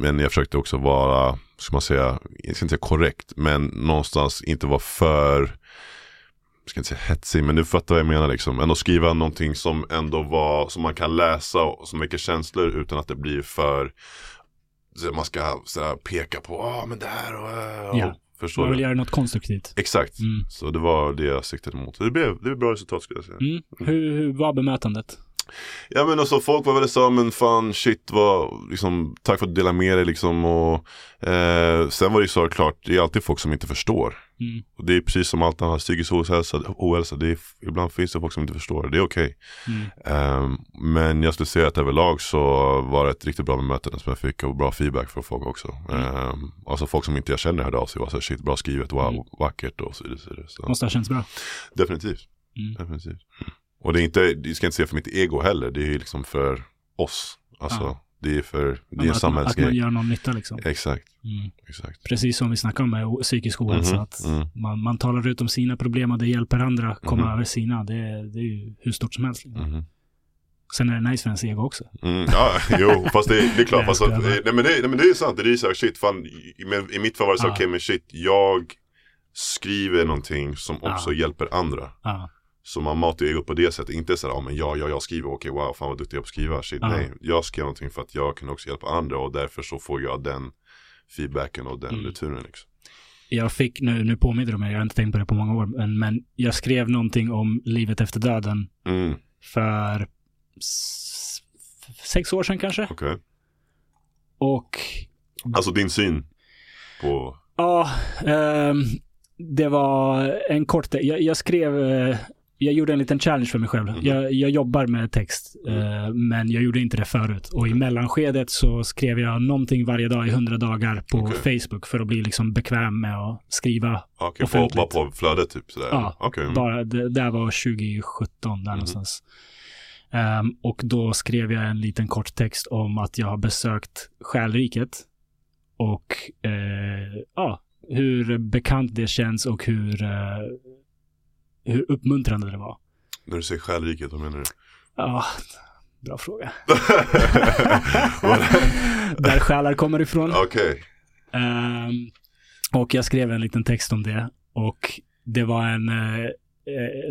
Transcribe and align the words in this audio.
Men 0.00 0.18
jag 0.18 0.30
försökte 0.30 0.58
också 0.58 0.76
vara, 0.76 1.38
ska 1.58 1.72
man 1.72 1.80
säga, 1.80 2.18
jag 2.42 2.56
ska 2.56 2.64
inte 2.64 2.72
säga 2.72 2.78
korrekt, 2.78 3.32
men 3.36 3.64
någonstans 3.64 4.42
inte 4.42 4.66
vara 4.66 4.78
för, 4.78 5.56
ska 6.70 6.80
inte 6.80 6.88
säga 6.88 7.00
hetsig, 7.08 7.44
men 7.44 7.56
du 7.56 7.64
fattar 7.64 7.94
vad 7.94 8.00
jag 8.00 8.06
menar 8.06 8.28
liksom. 8.28 8.60
Ändå 8.60 8.74
skriva 8.74 9.12
någonting 9.12 9.54
som 9.54 9.86
ändå 9.90 10.22
var, 10.22 10.68
som 10.68 10.82
man 10.82 10.94
kan 10.94 11.16
läsa 11.16 11.62
och 11.62 11.88
som 11.88 12.00
väcker 12.00 12.18
känslor 12.18 12.76
utan 12.76 12.98
att 12.98 13.08
det 13.08 13.16
blir 13.16 13.42
för, 13.42 13.92
så 14.96 15.12
man 15.12 15.24
ska 15.24 15.60
så 15.64 15.80
här, 15.84 15.96
peka 15.96 16.40
på, 16.40 16.52
ja 16.54 16.80
ah, 16.82 16.86
men 16.86 16.98
det 16.98 17.06
här 17.06 17.34
och, 17.34 17.90
och 17.90 17.98
Ja. 17.98 18.16
förstår 18.40 18.62
Man 18.62 18.70
vill 18.70 18.78
du? 18.78 18.82
göra 18.84 18.94
något 18.94 19.10
konstruktivt. 19.10 19.72
Exakt, 19.76 20.18
Mm. 20.18 20.44
så 20.50 20.70
det 20.70 20.78
var 20.78 21.12
det 21.12 21.24
jag 21.24 21.44
siktade 21.44 21.76
mot. 21.76 21.98
Det 21.98 22.10
blev, 22.10 22.34
det 22.34 22.40
blev 22.42 22.58
bra 22.58 22.72
resultat 22.72 23.02
skulle 23.02 23.18
jag 23.18 23.24
säga. 23.24 23.38
Mm. 23.40 23.62
Hur, 23.78 24.10
hur 24.10 24.32
var 24.32 24.52
bemötandet? 24.52 25.18
Ja 25.88 26.06
men 26.06 26.20
alltså 26.20 26.40
folk 26.40 26.66
var 26.66 26.72
väldigt 26.72 26.90
så, 26.92 27.10
men 27.10 27.30
fan 27.30 27.74
shit 27.74 28.10
vad, 28.12 28.70
liksom, 28.70 29.16
tack 29.22 29.38
för 29.38 29.46
att 29.46 29.54
du 29.54 29.60
delar 29.60 29.72
med 29.72 29.98
dig 29.98 30.04
liksom 30.04 30.44
och 30.44 30.74
eh, 31.28 31.88
sen 31.88 32.12
var 32.12 32.20
det 32.20 32.24
ju 32.24 32.28
så 32.28 32.48
klart, 32.48 32.78
det 32.86 32.96
är 32.96 33.00
alltid 33.00 33.24
folk 33.24 33.38
som 33.40 33.52
inte 33.52 33.66
förstår. 33.66 34.14
Mm. 34.40 34.62
Och 34.78 34.84
det 34.84 34.96
är 34.96 35.00
precis 35.00 35.28
som 35.28 35.42
allt 35.42 35.62
annat, 35.62 35.78
psykisk 35.80 36.12
ohälsa, 36.12 36.62
ohälsa 36.76 37.16
det 37.16 37.26
är, 37.30 37.38
ibland 37.62 37.92
finns 37.92 38.12
det 38.12 38.20
folk 38.20 38.32
som 38.32 38.42
inte 38.42 38.52
förstår, 38.54 38.88
det 38.88 38.98
är 38.98 39.02
okej. 39.02 39.36
Mm. 39.66 39.82
Ehm, 40.04 40.58
men 40.94 41.22
jag 41.22 41.34
skulle 41.34 41.46
säga 41.46 41.68
att 41.68 41.78
överlag 41.78 42.20
så 42.20 42.40
var 42.82 43.04
det 43.04 43.10
ett 43.10 43.24
riktigt 43.24 43.46
bra 43.46 43.56
bemötande 43.56 43.98
som 43.98 44.10
jag 44.10 44.18
fick 44.18 44.42
och 44.42 44.56
bra 44.56 44.72
feedback 44.72 45.10
från 45.10 45.22
folk 45.22 45.46
också. 45.46 45.68
Um, 45.88 46.52
alltså 46.66 46.86
folk 46.86 47.04
som 47.04 47.16
inte 47.16 47.32
jag 47.32 47.38
känner 47.38 47.62
hörde 47.62 47.78
av 47.78 47.86
sig 47.86 48.00
och 48.00 48.06
var 48.06 48.10
så 48.10 48.16
här, 48.16 48.20
shit 48.22 48.40
bra 48.42 48.56
skrivet, 48.56 48.92
wow, 48.92 49.08
Mm. 49.08 49.24
vackert 49.38 49.80
och 49.80 49.96
så 49.96 50.04
vidare. 50.04 50.18
Så. 50.48 50.62
Så, 50.62 50.68
Måste 50.68 50.84
ha 50.84 50.90
känts 50.90 51.08
bra. 51.08 51.24
definitivt. 51.74 52.28
Mm. 52.56 52.74
definitivt. 52.74 53.20
Och 53.80 53.92
det 53.92 54.00
är 54.00 54.04
inte, 54.04 54.34
det 54.34 54.54
ska 54.54 54.64
jag 54.64 54.68
inte 54.68 54.76
säga 54.76 54.86
för 54.86 54.94
mitt 54.94 55.08
ego 55.08 55.40
heller, 55.42 55.70
det 55.70 55.82
är 55.86 55.98
liksom 55.98 56.24
för 56.24 56.62
oss. 56.96 57.38
Alltså 57.60 57.82
Ja. 57.82 58.00
Det 58.24 58.38
är 58.38 58.42
för, 58.42 58.64
det 58.64 58.66
är 58.70 58.72
en 58.72 58.80
att, 58.80 58.98
man, 58.98 59.06
att 59.06 59.10
man 59.12 59.16
samhällsgrej. 59.18 59.76
gör 59.76 59.90
någon 59.90 60.08
nytta 60.08 60.32
liksom. 60.32 60.58
Exakt, 60.64 61.04
Mm. 61.24 61.50
exakt. 61.68 62.04
Precis 62.08 62.36
som 62.36 62.50
vi 62.50 62.56
snackade 62.56 62.84
om 62.84 62.90
med 62.90 63.22
psykisk 63.22 63.60
ohälsa. 63.60 63.92
Mhm, 63.94 64.02
Att 64.02 64.24
mm. 64.24 64.48
man, 64.54 64.82
man 64.82 64.98
talar 64.98 65.28
ut 65.28 65.40
om 65.40 65.48
sina 65.48 65.76
problem 65.76 66.10
och 66.10 66.18
det 66.18 66.26
hjälper 66.26 66.58
andra 66.58 66.94
komma 66.94 67.22
Mhm. 67.24 67.32
över 67.32 67.44
sina. 67.44 67.84
Det, 67.84 67.94
det 68.32 68.38
är 68.38 68.42
ju 68.42 68.74
hur 68.78 68.92
stort 68.92 69.14
som 69.14 69.24
helst. 69.24 69.44
Liksom. 69.44 69.70
Mhm. 69.70 69.84
Sen 70.76 70.88
är 70.90 70.94
det 71.00 71.10
nice 71.10 71.22
för 71.22 71.28
ens 71.30 71.44
ego 71.44 71.62
också. 71.62 71.84
Mm, 72.02 72.26
ja, 72.32 72.50
jo, 72.78 73.06
fast 73.12 73.28
det, 73.28 73.50
det 73.56 73.62
är 73.62 73.66
klart. 73.66 73.86
Fast, 73.86 74.02
att, 74.02 74.22
nej, 74.22 74.40
men 74.44 74.56
det, 74.56 74.62
nej 74.62 74.88
men 74.88 74.98
det 74.98 75.04
är 75.04 75.14
sant, 75.14 75.36
det 75.36 75.52
är 75.52 75.56
så 75.56 75.66
här, 75.66 75.74
shit, 75.74 75.98
fan, 75.98 76.26
i, 76.26 76.64
men, 76.66 76.92
i 76.92 76.98
mitt 76.98 77.16
fall 77.16 77.26
var 77.26 77.34
det 77.34 77.38
så, 77.40 77.46
Ja. 77.46 77.52
okej 77.52 77.66
men 77.66 77.80
shit, 77.80 78.04
jag 78.12 78.64
skriver 79.32 80.04
någonting 80.04 80.56
som 80.56 80.76
Ja. 80.82 80.94
också 80.94 81.12
hjälper 81.12 81.48
andra. 81.54 81.90
Ja. 82.02 82.30
Så 82.66 82.80
man 82.80 82.98
matar 82.98 83.26
ju 83.26 83.30
ego 83.32 83.42
på 83.42 83.54
det 83.54 83.72
sättet, 83.74 83.94
inte 83.94 84.16
så 84.16 84.26
här, 84.26 84.34
ja 84.34 84.40
men 84.40 84.56
ja, 84.56 84.76
ja, 84.76 84.88
jag 84.88 85.02
skriver, 85.02 85.28
okej 85.32 85.50
wow, 85.50 85.72
fan 85.72 85.88
vad 85.88 85.98
duktig 85.98 86.16
jag 86.16 86.18
är 86.18 86.22
på 86.22 86.24
att 86.24 86.28
skriva, 86.28 86.62
shit, 86.62 86.78
Ja. 86.82 86.88
nej. 86.88 87.12
Jag 87.20 87.44
skriver 87.44 87.64
någonting 87.64 87.90
för 87.90 88.02
att 88.02 88.14
jag 88.14 88.36
kan 88.36 88.48
också 88.48 88.68
hjälpa 88.68 88.86
andra 88.86 89.18
och 89.18 89.32
därför 89.32 89.62
så 89.62 89.78
får 89.78 90.02
jag 90.02 90.22
den 90.22 90.50
feedbacken 91.16 91.66
och 91.66 91.80
den 91.80 91.90
Mm. 91.94 92.04
returen 92.06 92.42
liksom. 92.42 92.70
Jag 93.28 93.52
fick, 93.52 93.80
nu, 93.80 94.04
nu 94.04 94.16
påminner 94.16 94.52
du 94.52 94.58
mig, 94.58 94.72
jag 94.72 94.78
har 94.78 94.82
inte 94.82 94.94
tänkt 94.96 95.12
på 95.12 95.18
det 95.18 95.26
på 95.26 95.34
många 95.34 95.54
år, 95.54 95.66
men, 95.66 95.98
men 95.98 96.24
jag 96.34 96.54
skrev 96.54 96.88
någonting 96.90 97.32
om 97.32 97.62
livet 97.64 98.00
efter 98.00 98.20
döden 98.20 98.68
Mm, 98.86 99.14
för 99.42 100.08
sex 102.02 102.32
år 102.32 102.42
sedan 102.42 102.58
kanske. 102.58 102.86
okej. 102.90 103.16
Och 104.38 104.78
Alltså 105.54 105.70
din 105.70 105.90
syn 105.90 106.26
på, 107.00 107.38
ja, 107.56 107.90
ehm, 108.26 108.82
det 109.56 109.68
var 109.68 110.24
en 110.50 110.66
kort, 110.66 110.94
jag, 110.94 111.20
jag 111.22 111.36
skrev, 111.36 111.78
eh, 111.84 112.16
jag 112.64 112.74
gjorde 112.74 112.92
en 112.92 112.98
liten 112.98 113.18
challenge 113.18 113.46
för 113.46 113.58
mig 113.58 113.68
själv. 113.68 113.86
Mhm. 113.90 113.98
Jag, 114.02 114.32
jag 114.32 114.50
jobbar 114.50 114.86
med 114.86 115.12
text, 115.12 115.56
Mm. 115.68 115.78
eh, 116.04 116.14
men 116.14 116.50
jag 116.50 116.62
gjorde 116.62 116.80
inte 116.80 116.96
det 116.96 117.04
förut. 117.04 117.48
Och 117.52 117.68
i 117.68 117.74
mellanskedet 117.74 118.50
så 118.50 118.84
skrev 118.84 119.18
jag 119.18 119.42
någonting 119.42 119.84
varje 119.84 120.08
dag 120.08 120.28
i 120.28 120.30
hundra 120.30 120.56
dagar 120.56 121.02
på 121.12 121.18
Okej. 121.18 121.58
Facebook 121.60 121.86
för 121.86 122.00
att 122.00 122.06
bli 122.06 122.22
liksom 122.22 122.52
bekväm 122.52 123.00
med 123.00 123.18
att 123.18 123.42
skriva. 123.48 124.02
på, 124.18 124.44
Offentligt. 124.44 124.74
bara 124.76 124.86
på 125.06 125.10
flödet 125.14 125.50
typ 125.50 125.70
sådär? 125.72 125.88
Ja, 125.90 126.32
mm. 126.36 126.54
Bara, 126.54 126.84
det 126.84 127.08
där 127.08 127.30
var 127.30 127.50
2017 127.50 128.64
där 128.64 128.70
Mhm. 128.70 128.78
någonstans. 128.78 129.22
Ehm, 130.12 130.50
och 130.62 130.80
då 130.84 131.12
skrev 131.12 131.52
jag 131.52 131.64
en 131.70 131.80
liten 131.80 132.08
kort 132.08 132.34
text 132.34 132.66
om 132.66 132.98
att 132.98 133.18
jag 133.18 133.26
har 133.26 133.36
besökt 133.36 134.10
Själriket. 134.20 135.00
Och 135.76 136.14
eh, 136.42 136.52
ja, 137.36 137.60
hur 137.88 138.38
bekant 138.38 138.94
det 138.94 139.06
känns 139.06 139.46
och 139.46 139.64
hur, 139.66 140.02
eh, 140.02 140.10
hur 141.64 141.90
uppmuntrande 141.92 142.50
det 142.50 142.56
var. 142.56 142.78
När 143.24 143.36
du 143.36 143.42
säger 143.42 143.60
själriket, 143.60 144.12
vad 144.12 144.20
menar 144.20 144.38
du? 144.38 144.44
Ja, 144.96 145.24
bra 146.00 146.18
fråga. 146.18 146.52
Där 149.18 149.38
själar 149.40 149.74
kommer 149.74 150.00
ifrån. 150.00 150.32
Okej. 150.36 150.82
Ehm, 151.32 152.10
och 152.72 152.94
jag 152.94 153.04
skrev 153.04 153.32
en 153.32 153.40
liten 153.40 153.64
text 153.64 153.92
om 153.92 154.02
det. 154.02 154.30
Och 154.52 155.00
det 155.24 155.44
var 155.44 155.66
en, 155.68 155.88
eh, 155.88 156.24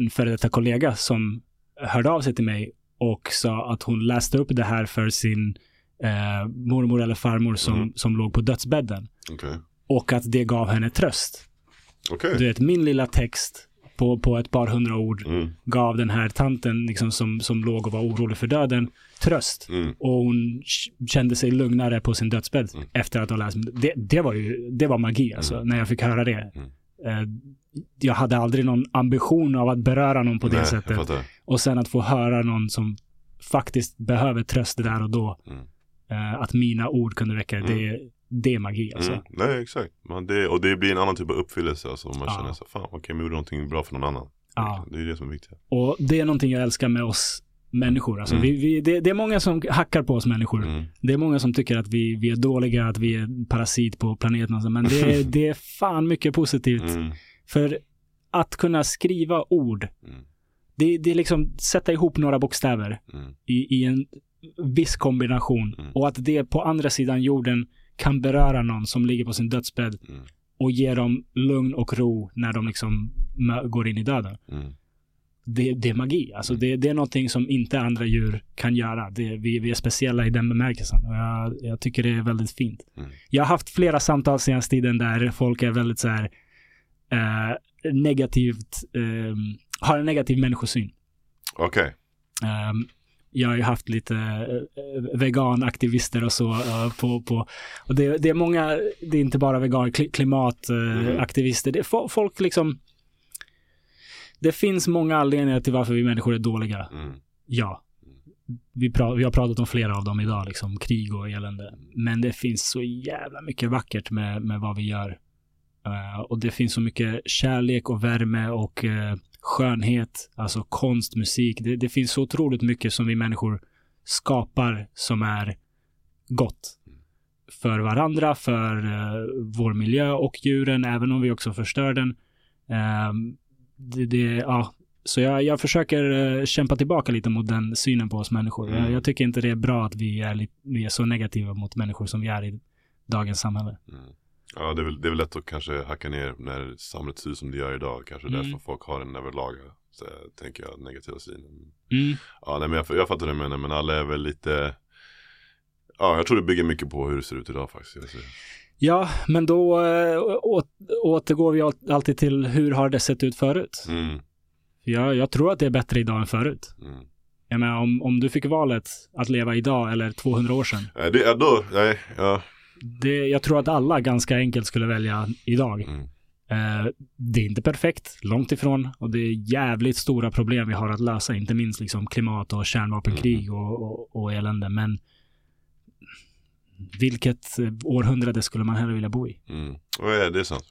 en 0.04 0.10
före 0.10 0.30
detta 0.30 0.50
kollega 0.50 0.96
som 0.96 1.42
hörde 1.82 2.10
av 2.10 2.22
sig 2.22 2.36
till 2.36 2.46
mig 2.46 2.72
och 2.98 3.28
sa 3.32 3.74
att 3.74 3.84
hon 3.84 4.08
läste 4.08 4.38
upp 4.38 4.48
det 4.52 4.64
här 4.64 4.86
för 4.86 5.10
sin 5.10 5.56
eh, 6.04 6.48
mormor 6.48 7.02
eller 7.02 7.16
farmor 7.16 7.56
som, 7.56 7.80
Mhm. 7.80 7.92
som 7.96 8.18
låg 8.18 8.34
på 8.34 8.42
dödsbädden. 8.42 9.08
Okej. 9.32 9.58
Och 9.88 10.14
att 10.14 10.32
det 10.32 10.44
gav 10.46 10.70
henne 10.70 10.90
tröst. 10.90 11.50
Okej. 12.12 12.36
Du 12.38 12.48
vet, 12.48 12.60
min 12.60 12.86
lilla 12.86 13.08
text 13.08 13.68
på, 13.98 14.20
på 14.20 14.38
ett 14.38 14.52
par 14.52 14.68
hundra 14.68 14.98
ord 14.98 15.24
Mm, 15.28 15.50
gav 15.66 15.98
den 15.98 16.10
här 16.10 16.30
tanten 16.30 16.86
liksom, 16.86 17.12
som, 17.12 17.40
som 17.40 17.64
låg 17.64 17.88
och 17.88 17.94
var 17.94 18.02
orolig 18.02 18.38
för 18.38 18.48
döden 18.48 18.90
tröst. 19.22 19.68
mm, 19.70 19.94
Och 20.00 20.12
hon 20.12 20.62
kände 21.08 21.36
sig 21.36 21.52
lugnare 21.52 22.02
på 22.02 22.14
sin 22.14 22.30
dödsbädd 22.30 22.70
Mm. 22.76 22.88
efter 22.94 23.22
att 23.22 23.30
ha 23.30 23.38
läst. 23.38 23.58
Det, 23.82 23.94
det 23.96 24.22
var 24.22 24.34
ju 24.34 24.70
det 24.72 24.88
var 24.88 24.98
magi 24.98 25.34
alltså, 25.34 25.56
Mm. 25.56 25.68
när 25.68 25.78
jag 25.78 25.88
fick 25.88 26.02
höra 26.02 26.24
det. 26.24 26.52
Mm. 26.56 26.70
Eh, 27.06 27.30
jag 28.02 28.14
hade 28.14 28.38
aldrig 28.38 28.66
någon 28.66 28.86
ambition 28.92 29.56
av 29.56 29.70
att 29.70 29.78
beröra 29.80 30.24
någon 30.24 30.40
på 30.40 30.48
det 30.48 30.58
Nej, 30.58 30.66
sättet. 30.66 31.10
Och 31.46 31.62
sen 31.62 31.78
att 31.78 31.88
få 31.88 32.02
höra 32.02 32.42
någon 32.42 32.70
som 32.70 32.96
faktiskt 33.52 33.98
behöver 33.98 34.44
tröst 34.44 34.78
där 34.84 35.04
och 35.04 35.10
då. 35.10 35.38
Mm. 35.48 35.60
Eh, 36.10 36.42
att 36.42 36.54
mina 36.54 36.90
ord 36.90 37.14
kunde 37.16 37.36
räcka. 37.36 37.60
Det, 37.60 38.00
det 38.42 38.54
är 38.54 38.60
magi 38.60 38.92
alltså. 38.96 39.12
Mm. 39.12 39.24
Nej, 39.30 39.62
exakt. 39.62 39.94
Man, 40.10 40.26
det, 40.26 40.48
och 40.48 40.62
det 40.62 40.78
blir 40.78 40.92
en 40.92 40.98
annan 40.98 41.16
typ 41.16 41.30
av 41.30 41.36
uppfyllelse. 41.36 41.90
Alltså, 41.90 42.08
man 42.08 42.18
Ja. 42.28 42.34
känner 42.40 42.54
så 42.54 42.66
fan 42.66 42.88
okej, 42.92 43.02
men 43.08 43.18
jag 43.18 43.24
gjorde 43.24 43.34
någonting 43.34 43.68
bra 43.70 43.84
för 43.84 43.94
någon 43.94 44.04
annan. 44.04 44.28
Ja. 44.56 44.88
Det 44.92 44.98
är 45.00 45.06
det 45.06 45.16
som 45.18 45.28
är 45.28 45.32
viktigt. 45.32 45.52
Och 45.70 45.96
det 46.00 46.20
är 46.20 46.26
någonting 46.26 46.52
jag 46.52 46.64
älskar 46.64 46.88
med 46.90 47.04
oss 47.04 47.44
människor. 47.70 48.20
Alltså, 48.20 48.36
Mm. 48.36 48.48
vi, 48.48 48.52
vi, 48.58 48.82
det, 48.82 49.00
det 49.00 49.10
är 49.10 49.14
många 49.14 49.40
som 49.40 49.62
hackar 49.70 50.04
på 50.04 50.14
oss 50.14 50.26
människor. 50.26 50.66
Mm. 50.68 50.84
Det 51.02 51.14
är 51.14 51.18
många 51.18 51.40
som 51.40 51.54
tycker 51.54 51.78
att 51.78 51.88
vi, 51.88 52.16
vi 52.16 52.30
är 52.30 52.36
dåliga, 52.36 52.86
att 52.88 52.98
vi 52.98 53.16
är 53.16 53.46
parasit 53.50 54.00
på 54.00 54.16
planeten. 54.16 54.56
och 54.56 54.62
så, 54.62 54.70
Men 54.70 54.84
det, 54.84 55.02
är- 55.02 55.24
det 55.32 55.48
är 55.48 55.54
fan 55.80 56.08
mycket 56.08 56.34
positivt. 56.34 56.90
Mm. 56.96 57.12
För 57.48 57.80
att 58.32 58.56
kunna 58.56 58.84
skriva 58.84 59.46
ord, 59.50 59.88
Mm. 60.08 60.22
det, 60.76 60.98
det 60.98 61.12
är 61.12 61.16
liksom 61.16 61.54
sätta 61.58 61.92
ihop 61.94 62.18
några 62.18 62.40
bokstäver 62.40 63.00
Mm. 63.14 63.32
i, 63.46 63.54
i 63.80 63.84
en 63.84 64.06
viss 64.76 64.96
kombination. 64.96 65.76
Mm. 65.80 65.92
Och 65.92 66.08
att 66.08 66.26
det 66.26 66.44
på 66.46 66.62
andra 66.62 66.90
sidan 66.90 67.22
jorden 67.22 67.68
kan 67.96 68.22
beröra 68.22 68.62
någon 68.62 68.88
som 68.88 69.06
ligger 69.06 69.26
på 69.26 69.34
sin 69.34 69.50
dödsbädd 69.50 69.96
Mm. 70.10 70.22
och 70.60 70.72
ge 70.72 70.94
dem 70.94 71.24
lugn 71.34 71.74
och 71.74 71.98
ro 71.98 72.32
när 72.36 72.54
de 72.54 72.68
liksom 72.68 73.14
går 73.66 73.88
in 73.88 73.98
i 73.98 74.04
döden. 74.04 74.38
Mm. 74.52 74.74
Det, 75.46 75.74
det 75.74 75.90
är 75.90 75.94
magi. 75.94 76.34
Alltså 76.34 76.56
det, 76.56 76.76
det 76.76 76.90
är 76.90 76.94
någonting 76.94 77.30
som 77.30 77.50
inte 77.50 77.80
andra 77.80 78.06
djur 78.06 78.44
kan 78.56 78.76
göra. 78.76 79.10
Det, 79.10 79.38
vi, 79.38 79.60
vi 79.60 79.70
är 79.70 79.74
speciella 79.76 80.28
i 80.28 80.30
den 80.30 80.50
bemärkelsen. 80.50 81.06
Och 81.06 81.16
jag, 81.16 81.56
jag 81.62 81.80
tycker 81.80 82.04
det 82.04 82.10
är 82.10 82.22
väldigt 82.22 82.52
fint. 82.52 82.80
Mm. 82.98 83.10
Jag 83.30 83.44
har 83.44 83.48
haft 83.48 83.70
flera 83.70 84.00
samtal 84.00 84.40
senaste 84.40 84.70
tiden 84.76 84.98
där 84.98 85.32
folk 85.32 85.64
är 85.64 85.72
väldigt 85.72 86.00
så 86.00 86.08
här 86.08 86.30
eh, 87.12 87.94
negativt, 87.94 88.84
eh, 88.96 89.36
har 89.80 89.98
en 90.00 90.06
negativ 90.06 90.40
människosyn. 90.40 90.92
Okej. 91.56 91.94
Ehm, 92.44 92.88
jag 93.34 93.50
har 93.50 93.56
ju 93.56 93.62
haft 93.62 93.90
lite 93.90 94.16
eh, 94.16 95.20
veganaktivister 95.20 96.24
och 96.24 96.34
så 96.34 96.52
eh, 96.52 96.94
på, 97.00 97.22
på 97.22 97.48
och 97.88 97.96
det, 97.96 98.18
det 98.18 98.30
är 98.30 98.34
många, 98.34 98.68
det 99.02 99.18
är 99.18 99.22
inte 99.22 99.38
bara 99.38 99.60
vegan, 99.60 99.92
kli, 99.92 100.10
klimataktivister, 100.10 101.72
det 101.72 101.80
är 101.80 101.84
fo- 101.84 102.08
folk 102.08 102.40
liksom 102.40 102.80
det 104.40 104.52
finns 104.52 104.88
många 104.88 105.18
anledningar 105.18 105.60
till 105.60 105.74
varför 105.74 105.94
vi 105.94 106.04
människor 106.04 106.34
är 106.34 106.40
dåliga. 106.40 106.90
Mm. 106.92 107.14
Ja. 107.46 107.84
Vi, 108.74 108.92
pra, 108.92 109.14
vi 109.14 109.24
har 109.24 109.32
pratat 109.32 109.60
om 109.60 109.66
flera 109.66 109.98
av 109.98 110.04
dem 110.04 110.20
idag, 110.20 110.48
liksom 110.48 110.78
krig 110.78 111.16
och 111.16 111.30
elände. 111.30 111.74
Men 111.96 112.22
det 112.22 112.34
finns 112.34 112.70
så 112.70 112.82
jävla 112.82 113.42
mycket 113.42 113.70
vackert 113.70 114.12
med, 114.12 114.42
med 114.42 114.60
vad 114.60 114.76
vi 114.76 114.82
gör. 114.90 115.18
Eh, 115.86 116.20
och 116.20 116.40
det 116.40 116.52
finns 116.52 116.74
så 116.74 116.82
mycket 116.82 117.22
kärlek 117.26 117.90
och 117.90 118.04
värme 118.04 118.50
och 118.50 118.84
uh, 118.84 119.14
skönhet, 119.44 120.30
alltså 120.36 120.66
konst, 120.70 121.16
musik. 121.16 121.60
Det, 121.62 121.76
det 121.76 121.90
finns 121.90 122.12
så 122.12 122.22
otroligt 122.22 122.62
mycket 122.62 122.94
som 122.94 123.08
vi 123.08 123.16
människor 123.16 123.62
skapar 124.04 124.88
som 124.94 125.22
är 125.22 125.56
gott. 126.30 126.80
För 127.62 127.80
varandra, 127.80 128.36
för 128.36 128.86
uh, 128.86 129.52
vår 129.58 129.74
miljö 129.74 130.12
och 130.12 130.46
djuren, 130.46 130.86
även 130.86 131.12
om 131.12 131.22
vi 131.22 131.32
också 131.32 131.54
förstör 131.54 131.94
den. 131.94 132.16
Um, 133.10 133.38
det, 133.76 134.06
det, 134.06 134.36
ja, 134.36 134.74
så 135.04 135.22
jag, 135.22 135.44
jag 135.44 135.62
försöker 135.62 136.04
uh, 136.04 136.46
kämpa 136.46 136.76
tillbaka 136.76 137.12
lite 137.12 137.30
mot 137.30 137.48
den 137.48 137.76
synen 137.76 138.10
på 138.10 138.18
oss 138.18 138.32
människor. 138.32 138.70
Mm. 138.70 138.84
Jag, 138.84 138.92
jag, 138.92 139.04
tycker 139.04 139.24
inte 139.24 139.42
det 139.42 139.50
är 139.50 139.56
bra 139.56 139.86
att 139.86 139.96
vi 139.96 140.22
är, 140.22 140.48
vi 140.62 140.86
är 140.86 140.90
så 140.90 141.06
negativa 141.06 141.54
mot 141.54 141.76
människor 141.76 142.06
som 142.06 142.22
vi 142.22 142.28
är 142.28 142.44
i 142.44 142.60
dagens 143.06 143.40
samhälle. 143.40 143.78
Mm. 143.90 144.02
Ja, 144.56 144.74
det 144.74 144.82
är, 144.82 144.86
väl, 144.86 145.02
det 145.02 145.08
är 145.08 145.10
väl 145.10 145.18
lätt 145.18 145.36
att 145.36 145.46
kanske 145.46 145.84
hacka 145.84 146.10
ner 146.10 146.36
när 146.38 146.76
samhället 146.78 147.20
ser 147.20 147.30
ut 147.30 147.38
som 147.38 147.52
det 147.52 147.58
gör 147.58 147.76
idag. 147.76 148.04
Kanske 148.08 148.28
mm. 148.28 148.42
därför 148.42 148.60
folk 148.60 148.82
har 148.82 149.02
en 149.02 149.16
överlag, 149.16 149.56
så, 149.92 150.06
tänker 150.42 150.64
jag, 150.64 150.82
negativa 150.82 151.20
synen. 151.20 151.72
Mm. 151.92 152.18
Ja, 152.42 152.60
nej, 152.60 152.68
men 152.68 152.78
jag, 152.78 152.98
jag 152.98 153.08
fattar 153.08 153.26
det 153.26 153.32
du 153.32 153.38
menar, 153.38 153.58
men 153.58 153.72
alla 153.72 153.96
är 153.96 154.04
väl 154.04 154.24
lite 154.24 154.76
Ja, 155.98 156.18
jag 156.18 156.28
tror 156.28 156.38
det 156.38 156.44
bygger 156.44 156.64
mycket 156.64 156.90
på 156.90 157.08
hur 157.08 157.16
det 157.16 157.24
ser 157.24 157.36
ut 157.36 157.50
idag 157.50 157.72
faktiskt. 157.72 158.16
Ja, 158.78 159.10
men 159.28 159.46
då 159.46 159.82
äh, 159.82 160.20
återgår 161.04 161.52
vi 161.52 161.92
alltid 161.94 162.18
till 162.18 162.46
hur 162.46 162.72
har 162.72 162.90
det 162.90 163.00
sett 163.00 163.24
ut 163.24 163.36
förut? 163.36 163.86
Mm. 163.90 164.20
Jag, 164.84 165.16
jag 165.16 165.32
tror 165.32 165.52
att 165.52 165.60
det 165.60 165.66
är 165.66 165.70
bättre 165.70 166.00
idag 166.00 166.20
än 166.20 166.28
förut. 166.28 166.76
Mm. 166.82 167.06
Jag 167.48 167.60
menar, 167.60 167.78
om, 167.78 168.02
om 168.02 168.20
du 168.20 168.30
fick 168.30 168.46
valet 168.46 168.90
att 169.18 169.30
leva 169.30 169.56
idag 169.56 169.92
eller 169.92 170.12
200 170.12 170.54
år 170.54 170.64
sedan. 170.64 170.88
Nej, 170.96 171.12
det 171.12 171.34
då, 171.34 171.66
nej, 171.72 172.00
ja. 172.18 172.42
Det, 172.86 173.28
jag 173.28 173.44
tror 173.44 173.60
att 173.60 173.68
alla 173.68 174.02
ganska 174.02 174.38
enkelt 174.38 174.68
skulle 174.68 174.86
välja 174.86 175.28
idag. 175.46 175.82
Mm. 175.82 176.02
Eh, 176.50 176.92
det 177.16 177.40
är 177.40 177.46
inte 177.46 177.62
perfekt, 177.62 178.20
långt 178.24 178.52
ifrån. 178.52 178.90
Och 178.98 179.10
det 179.10 179.20
är 179.20 179.52
jävligt 179.54 179.98
stora 179.98 180.32
problem 180.32 180.68
vi 180.68 180.74
har 180.74 180.90
att 180.90 181.00
lösa, 181.00 181.36
inte 181.36 181.54
minst 181.54 181.80
liksom 181.80 182.08
klimat 182.08 182.54
och 182.54 182.66
kärnvapenkrig 182.66 183.48
mm. 183.48 183.56
och, 183.56 183.82
och, 183.82 184.16
och 184.16 184.34
elände. 184.34 184.70
Men 184.70 185.00
vilket 187.00 187.46
århundrade 187.84 188.42
skulle 188.42 188.64
man 188.64 188.76
hellre 188.76 188.94
vilja 188.94 189.10
bo 189.10 189.28
i? 189.28 189.40
Mm. 189.50 189.76
Ja, 190.00 190.30
det 190.30 190.40
är 190.40 190.44
sant. 190.44 190.66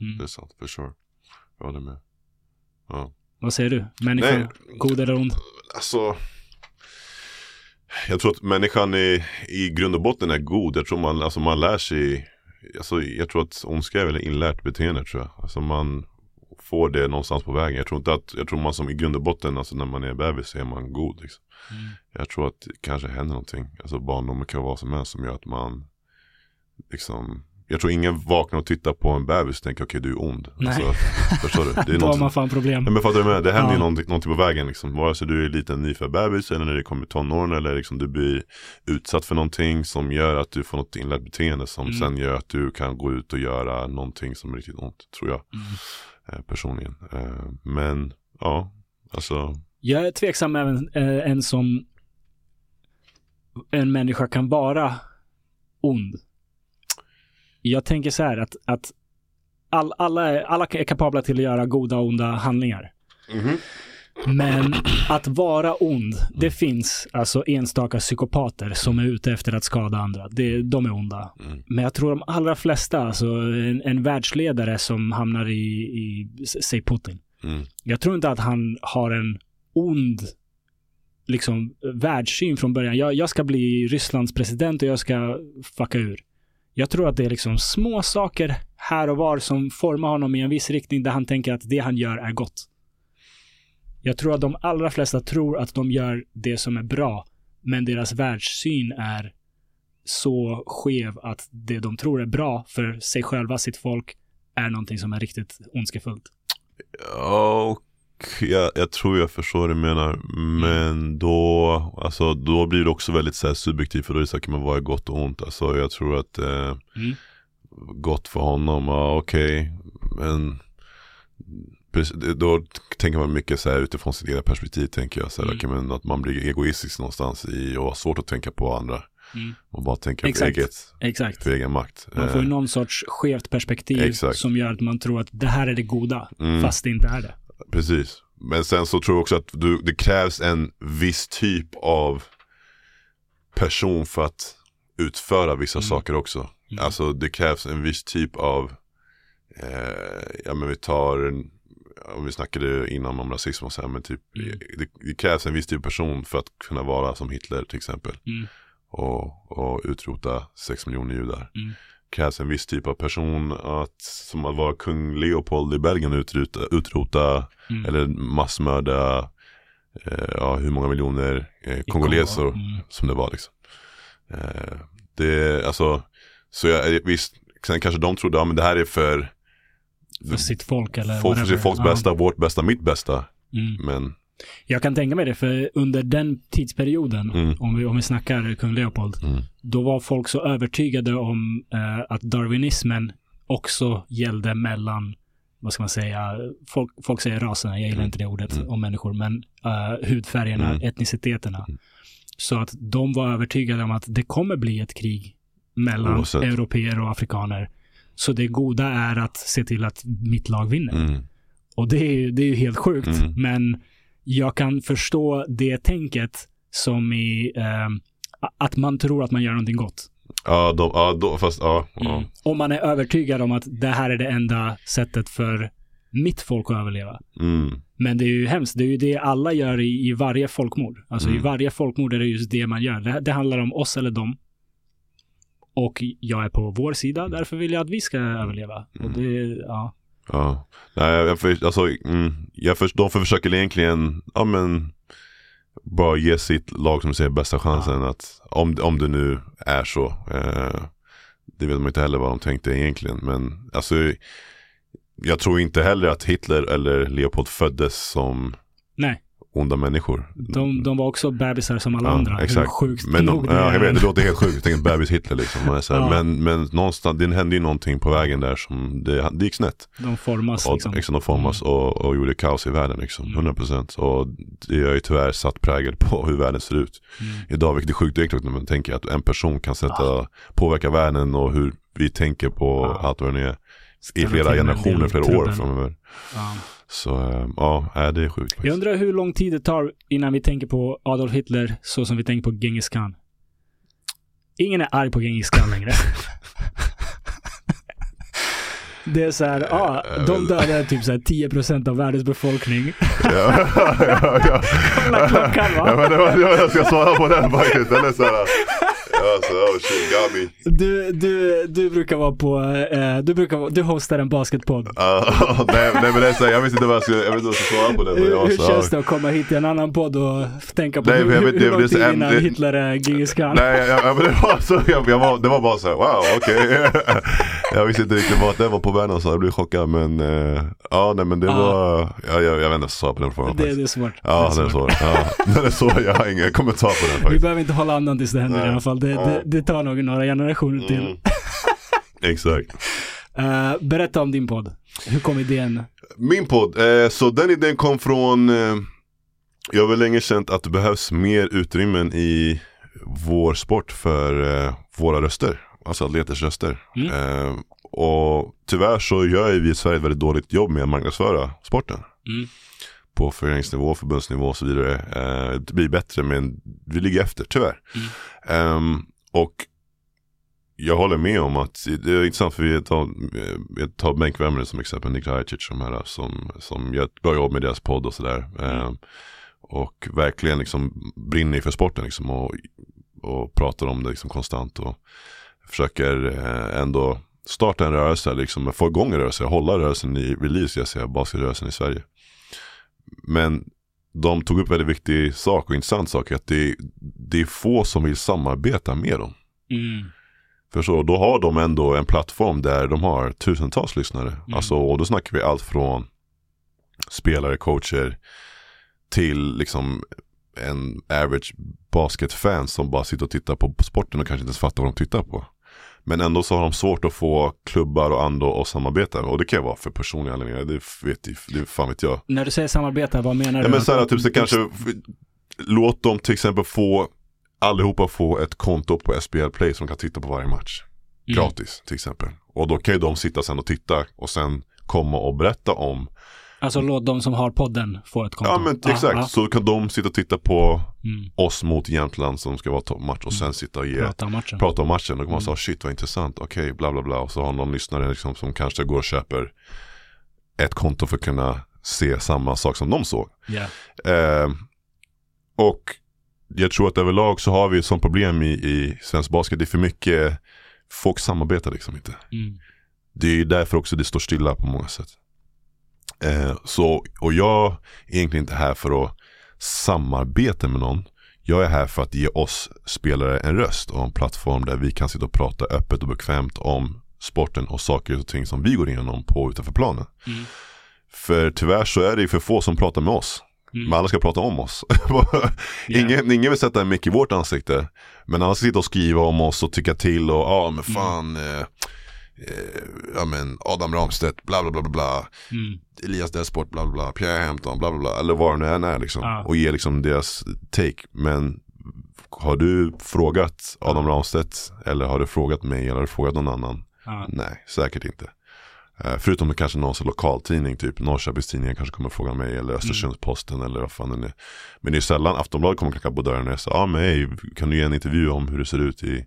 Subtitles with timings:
[0.00, 0.18] Mm.
[0.18, 0.92] Det är sant, för sure.
[1.58, 1.96] Jag håller med.
[2.88, 3.12] Ja.
[3.38, 3.84] Vad säger du?
[4.04, 5.32] Människa, god eller ond?
[5.74, 6.16] Alltså,
[8.08, 10.76] jag tror att människan i, i grund och botten är god.
[10.76, 12.28] Jag tror man, alltså man lär sig,
[12.76, 15.30] alltså jag tror att ondska är väl inlärt beteende tror jag.
[15.42, 16.06] Alltså man
[16.58, 17.76] får det någonstans på vägen.
[17.76, 20.04] Jag tror inte att, jag tror man som i grund och botten, alltså när man
[20.04, 21.44] är bebis så är man god liksom.
[21.70, 21.90] Mm.
[22.12, 25.24] Jag tror att det kanske händer någonting, alltså barndomen kan vara vad som helst som
[25.24, 25.88] gör att man
[26.92, 30.16] liksom jag tror ingen vaknar och tittar på en bebis och tänker okej okay, du
[30.16, 30.48] är ond.
[30.58, 30.68] Nej.
[30.68, 30.92] Alltså,
[31.42, 31.72] förstår du?
[31.72, 32.84] Det är Då har man fan problem.
[32.84, 33.44] men fattar du med?
[33.44, 33.72] Det händer ja.
[33.72, 34.94] ju någonting, någonting på vägen liksom.
[34.94, 37.98] Vare sig du är en liten nyfödd bebis eller när det kommer tonåren eller liksom
[37.98, 38.42] du blir
[38.86, 41.98] utsatt för någonting som gör att du får något inlärt beteende som mm.
[41.98, 45.30] sen gör att du kan gå ut och göra någonting som är riktigt ont, tror
[45.30, 45.40] jag.
[45.54, 45.66] Mm.
[46.32, 46.94] Eh, personligen.
[47.12, 48.72] Eh, men ja,
[49.10, 49.54] alltså.
[49.80, 51.86] Jag är tveksam även eh, en som
[53.70, 54.94] en människa kan vara
[55.80, 56.14] ond.
[57.70, 58.92] Jag tänker så här att, att
[59.70, 62.92] all, alla, är, alla är kapabla till att göra goda och onda handlingar.
[63.32, 63.58] Mm -hmm.
[64.26, 64.74] Men
[65.08, 70.28] att vara ond, det finns alltså enstaka psykopater som är ute efter att skada andra.
[70.28, 71.34] Det, de är onda.
[71.40, 71.62] Mm.
[71.66, 76.82] Men jag tror de allra flesta, alltså en, en världsledare som hamnar i, i säg
[76.82, 77.18] Putin.
[77.44, 77.62] Mm.
[77.84, 79.38] Jag tror inte att han har en
[79.72, 80.20] ond
[81.26, 82.96] liksom världssyn från början.
[82.96, 85.38] Jag, jag ska bli Rysslands president och jag ska
[85.76, 86.20] fucka ur.
[86.78, 90.40] Jag tror att det är liksom små saker här och var som formar honom i
[90.40, 92.68] en viss riktning där han tänker att det han gör är gott.
[94.02, 97.24] Jag tror att de allra flesta tror att de gör det som är bra,
[97.60, 99.32] men deras världssyn är
[100.04, 104.16] så skev att det de tror är bra för sig själva, sitt folk,
[104.54, 106.24] är någonting som är riktigt ondskefullt.
[107.14, 107.76] Ja,
[108.40, 110.20] jag, jag, tror jag förstår vad du menar.
[110.60, 111.72] Men då,
[112.02, 114.76] alltså, då blir det också väldigt så subjektivt för då är det så här, vad
[114.76, 115.42] är gott och ont?
[115.42, 117.14] Alltså, jag tror att eh, mm.
[118.00, 119.72] gott för honom, ja okej.
[120.00, 120.58] Okay, men
[122.36, 122.64] då
[122.98, 125.32] tänker man mycket så här utifrån sitt egna perspektiv tänker jag.
[125.32, 125.76] Så här, mm.
[125.76, 129.02] men att man blir egoistisk någonstans i och har svårt att tänka på andra.
[129.34, 129.54] Mm.
[129.70, 130.54] Och bara tänka Exakt.
[130.54, 131.42] för, eget, Exakt.
[131.42, 132.08] för egen makt.
[132.16, 132.44] Man får eh.
[132.44, 134.38] någon sorts skevt perspektiv Exakt.
[134.38, 136.62] som gör att man tror att det här är det goda, mm.
[136.62, 137.34] fast det inte är det.
[137.72, 138.22] Precis.
[138.40, 142.22] Men sen så tror jag också att du, det krävs en viss typ av
[143.54, 144.56] person för att
[144.98, 145.88] utföra vissa mm.
[145.88, 146.50] saker också.
[146.70, 146.84] Mm.
[146.84, 148.72] Alltså det krävs en viss typ av,
[149.56, 151.32] eh, ja men vi tar
[152.16, 154.58] om vi snackade innan om rasism och så här, men typ mm.
[154.78, 157.76] det, det, krävs en viss typ av person för att kunna vara som Hitler till
[157.76, 158.16] exempel.
[158.26, 158.46] Mm.
[158.90, 161.50] Och, och utrota sex miljoner judar.
[162.10, 166.60] Krävs en viss typ av person att, som att vara kung Leopold i Belgien utrota,
[166.70, 167.86] utrota mm.
[167.86, 169.18] eller massmörda
[170.04, 172.58] eh, ja, hur många miljoner eh, kongoleser mm.
[172.88, 173.54] som det var liksom.
[174.30, 174.78] Eh,
[175.14, 176.02] det, alltså,
[176.50, 177.34] så jag, visst,
[177.66, 179.32] sen kanske de trodde, ja men det här är för
[180.30, 183.24] för sitt folk eller Folk för sitt folks bästa, vårt bästa, mitt bästa.
[183.52, 183.86] Mm.
[183.86, 184.14] Men
[184.66, 187.56] jag kan tänka mig det, för under den tidsperioden, mm.
[187.60, 189.42] om, vi, om vi snackar kung Leopold, mm.
[189.62, 193.12] då var folk så övertygade om eh, att darwinismen
[193.46, 195.14] också gällde mellan,
[195.60, 196.20] vad ska man säga,
[196.68, 198.06] folk, folk säger raserna, jag gillar mm.
[198.06, 198.68] inte det ordet mm.
[198.68, 200.88] om människor, men uh, hudfärgerna, mm.
[200.88, 201.64] etniciteterna.
[201.68, 201.78] Mm.
[202.36, 205.36] Så att de var övertygade om att det kommer bli ett krig
[205.74, 206.42] mellan Oavsett.
[206.42, 207.70] europeer och afrikaner.
[208.14, 211.22] Så det goda är att se till att mitt lag vinner.
[211.76, 213.80] Och det är, det är ju helt sjukt, men
[214.30, 217.88] jag kan förstå det tänket som i eh,
[218.58, 220.06] att man tror att man gör någonting gott.
[220.44, 221.88] Ja, de, ja då, fast ja.
[221.94, 222.14] ja.
[222.16, 222.28] Mm.
[222.44, 225.70] Om man är övertygad om att det här är det enda sättet för
[226.10, 227.20] mitt folk att överleva.
[227.40, 227.80] Mm.
[227.96, 228.78] Men det är ju hemskt.
[228.78, 230.98] Det är ju det alla gör i, i varje folkmord.
[231.08, 231.42] Alltså i Mm.
[231.42, 233.00] varje folkmord är det just det man gör.
[233.00, 234.36] Det, det handlar om oss eller dem.
[235.74, 238.86] Och jag är på vår sida, därför vill jag att vi ska överleva.
[238.98, 239.12] Och Mm.
[239.22, 239.94] det, ja.
[240.32, 244.92] Ja, nej, jag, för, alltså, mm, jag för, de försöker egentligen, ja men,
[245.82, 250.06] bara ge sitt lag som säger bästa chansen att, om, om det nu är så,
[250.06, 250.80] eh,
[251.46, 253.94] det vet man inte heller vad de tänkte egentligen, men alltså,
[255.16, 258.56] jag tror inte heller att Hitler eller Leopold föddes som
[258.96, 259.22] Nej,
[259.58, 260.32] onda människor.
[260.34, 262.40] de, de var också bebisar som alla Ja, andra.
[262.40, 262.66] exakt.
[262.66, 264.64] Hur sjukt Men de, det ja, jag vet, det låter helt sjukt.
[264.64, 265.60] Tänker bebis Hitler liksom.
[265.88, 266.08] Ja.
[266.10, 269.88] men, men någonstans, det hände ju någonting på vägen där som, det, det gick snett.
[269.98, 270.94] De formas Och liksom.
[270.94, 273.46] liksom de formas och, och gjorde kaos i världen liksom, Mm.
[273.54, 274.26] 100% Och
[274.68, 277.32] det har ju tyvärr satt prägel på hur världen ser ut Mm.
[277.48, 281.34] idag, vilket är sjukt enkelt när man tänker att en person kan sätta, påverka världen
[281.34, 283.08] och hur vi tänker på Ja.
[283.08, 283.56] allt vad det är
[284.14, 285.94] i flera generationer, flera år framöver.
[286.90, 288.74] Så äh, ja, det är sjukt Jag faktiskt.
[288.74, 292.24] undrar hur lång tid det tar innan vi tänker på Adolf Hitler så som vi
[292.24, 293.14] tänker på Genghis Khan.
[294.58, 295.90] Ingen är arg på Genghis Khan längre.
[299.14, 302.92] Det är så här, ja, de dödade typ så här 10% av världens befolkning.
[303.24, 303.30] ja,
[303.76, 304.62] ja, ja.
[305.04, 305.84] Kolla klockan va?
[305.86, 307.90] Ja, men det var, det jag ska svara på den faktiskt.
[307.90, 308.46] Den är såhär,
[309.22, 310.70] ja, så, oh shit, got me.
[310.76, 312.60] Du, du, du brukar vara på,
[312.92, 314.86] eh, du brukar du hostar en basketpodd.
[314.86, 314.94] Uh,
[315.72, 317.46] nej, nej men det är så jag visste inte vad jag skulle, jag vet inte
[317.46, 318.20] vad jag ska svara på det.
[318.20, 321.10] Hur, jag hur känns det att komma hit till en annan podd och tänka på
[321.10, 323.56] Nej, hur, jag vet hur, hur det lång tid innan det- Hitler är Genghis Khan?
[323.56, 325.94] Nej, jag, jag, men det var så, jag, jag var, det var bara så här,
[325.94, 326.90] wow, okej.
[327.74, 329.88] jag visste inte riktigt vart det var på vägen så jag blev chockad.
[329.88, 331.56] Men uh, ja, nej men det Ja.
[331.56, 333.86] var, ja, jag, jag vet inte vad jag sa på den frågan det, det är
[333.86, 334.12] svårt.
[334.22, 334.88] Ja, den är så.
[335.00, 335.16] Ja,
[335.54, 335.90] den är så.
[336.04, 337.42] Jag har ingen kommentar på den Vi faktiskt.
[337.42, 338.68] behöver inte hålla andan tills det händer Nej.
[338.68, 339.00] i alla fall.
[339.14, 340.96] Det, det, tar nog några generationer till.
[340.96, 341.16] Mm.
[342.32, 342.76] Exakt.
[343.34, 344.74] Eh, berätta om din podd.
[345.06, 345.82] Hur kom idén?
[346.16, 348.76] Min podd, eh, så den idén kom från, eh,
[349.72, 352.60] jag har väl länge känt att det behövs mer utrymmen i
[353.26, 356.78] vår sport för våra röster, alltså atleters röster.
[356.96, 357.56] Mm.
[357.92, 361.50] Och tyvärr så gör ju vi i Sverige ett väldigt dåligt jobb med att marknadsföra
[361.62, 362.00] sporten.
[362.26, 362.48] Mm.
[363.18, 364.94] På föreningsnivå, förbundsnivå och så vidare.
[364.94, 367.80] Eh, det blir bättre men vi ligger efter, tyvärr.
[367.94, 368.08] Mm.
[368.48, 369.52] Ehm, och
[370.76, 373.08] jag håller med om att det är intressant för vi tar,
[373.76, 377.52] jag tar bänkvärmare som exempel, Niklas Ajcic som, här, som, som gör ett bra jobb
[377.52, 378.48] med deras podd och sådär.
[378.60, 378.96] Ehm,
[379.60, 382.54] och verkligen liksom brinner för sporten liksom och,
[383.22, 384.96] och pratar om det liksom konstant och
[385.68, 390.80] försöker eh, ändå starta en rörelse, liksom, få igång en rörelse, hålla rörelsen i release,
[390.80, 392.02] jag säger basketrörelsen i Sverige.
[393.22, 393.70] Men
[394.12, 398.04] de tog upp väldigt viktig sak och intressant sak, att det, det är få som
[398.04, 399.34] vill samarbeta med dem.
[399.70, 400.10] Mm.
[400.72, 404.36] För så, då har de ändå en plattform där de har tusentals lyssnare.
[404.52, 406.06] Alltså, och då snackar vi allt från
[407.10, 408.18] spelare, coacher
[409.08, 410.02] till liksom
[410.56, 411.54] en average
[411.90, 415.04] basketfan som bara sitter och tittar på sporten och kanske inte ens fattar vad de
[415.04, 415.46] tittar på.
[416.08, 419.20] Men ändå så har de svårt att få klubbar och andra att samarbeta.
[419.20, 422.20] Och det kan vara för personliga anledningar, det vet, det fan vet jag.
[422.26, 423.70] När du säger samarbeta, vad menar Ja du?
[423.70, 424.68] men så här, typ så kanske
[425.58, 427.08] Låt dem till exempel få
[427.58, 430.82] Allihopa få ett konto på SBL Play som kan titta på varje match
[431.28, 431.40] Mm.
[431.40, 435.18] Gratis till exempel Och då kan ju de sitta sen och titta och sen komma
[435.18, 436.08] och berätta om
[436.60, 438.52] Alltså låt de som har podden få ett konto.
[438.52, 441.30] Ja men exakt, så kan de sitta och titta på Mm.
[441.34, 444.58] oss mot Jämtland som ska vara toppmatch och sen sitta och ge Prata om matchen.
[444.58, 445.16] prata om matchen.
[445.18, 445.44] Då kan man Mm.
[445.44, 447.18] säga shit vad intressant, okej bla bla bla.
[447.18, 449.52] Och så har någon lyssnare liksom, som kanske går och köper
[450.58, 453.28] ett konto för att kunna se samma sak som de såg.
[453.48, 453.62] Ja.
[454.12, 454.48] Eh,
[455.56, 455.82] och
[456.54, 459.58] jag tror att överlag så har vi ett sånt problem i, i svensk basket.
[459.58, 460.38] Det är för mycket,
[460.92, 462.14] folk samarbetar liksom inte.
[462.32, 462.58] Mm.
[463.12, 465.08] Det är därför också det står stilla på många sätt.
[466.24, 467.76] Eh, så, och jag
[468.06, 469.14] är egentligen inte här för att
[469.58, 471.04] samarbeta med någon.
[471.42, 474.90] Jag är här för att ge oss spelare en röst och en plattform där vi
[474.90, 478.74] kan sitta och prata öppet och bekvämt om sporten och saker och ting som vi
[478.74, 480.04] går igenom på utanför planen.
[480.26, 480.44] Mm.
[481.12, 483.42] För tyvärr så är det ju för få som pratar med oss.
[483.74, 483.88] Mm.
[483.88, 484.84] Men alla ska prata om oss.
[485.88, 487.88] Ingen, ingen vill sätta en mick i vårt ansikte.
[488.26, 490.74] Men alla ska sitta och skriva om oss och tycka till och ja Mm.
[490.74, 491.36] men fan.
[491.36, 491.66] Eh,
[492.46, 492.82] eh,
[493.14, 495.28] ja men Adam Ramstedt, bla bla bla bla.
[495.50, 495.78] Mm.
[496.04, 497.12] Elias Desport, bla bla bla.
[497.12, 498.20] Pierre Hampton, bla bla bla.
[498.20, 499.22] Eller vad det nu än är liksom.
[499.22, 499.44] Ja.
[499.44, 501.02] Och ge liksom deras take.
[501.12, 501.60] Men
[502.30, 504.72] har du frågat Adam Ramstedt?
[504.86, 505.82] Eller har du frågat mig?
[505.82, 506.84] Eller har du frågat någon annan?
[507.04, 507.26] Ja.
[507.28, 508.30] Nej, säkert inte.
[509.04, 513.92] Eh, förutom kanske någon lokaltidning, typ Norrköpingstidningen kanske kommer fråga mig eller Östersundsposten eller vad
[513.92, 514.32] fan det är.
[514.80, 517.70] Men det är sällan Aftonbladet kommer knacka på dörren och säga, ja men hej, kan
[517.70, 519.26] du ge en intervju om hur det ser ut i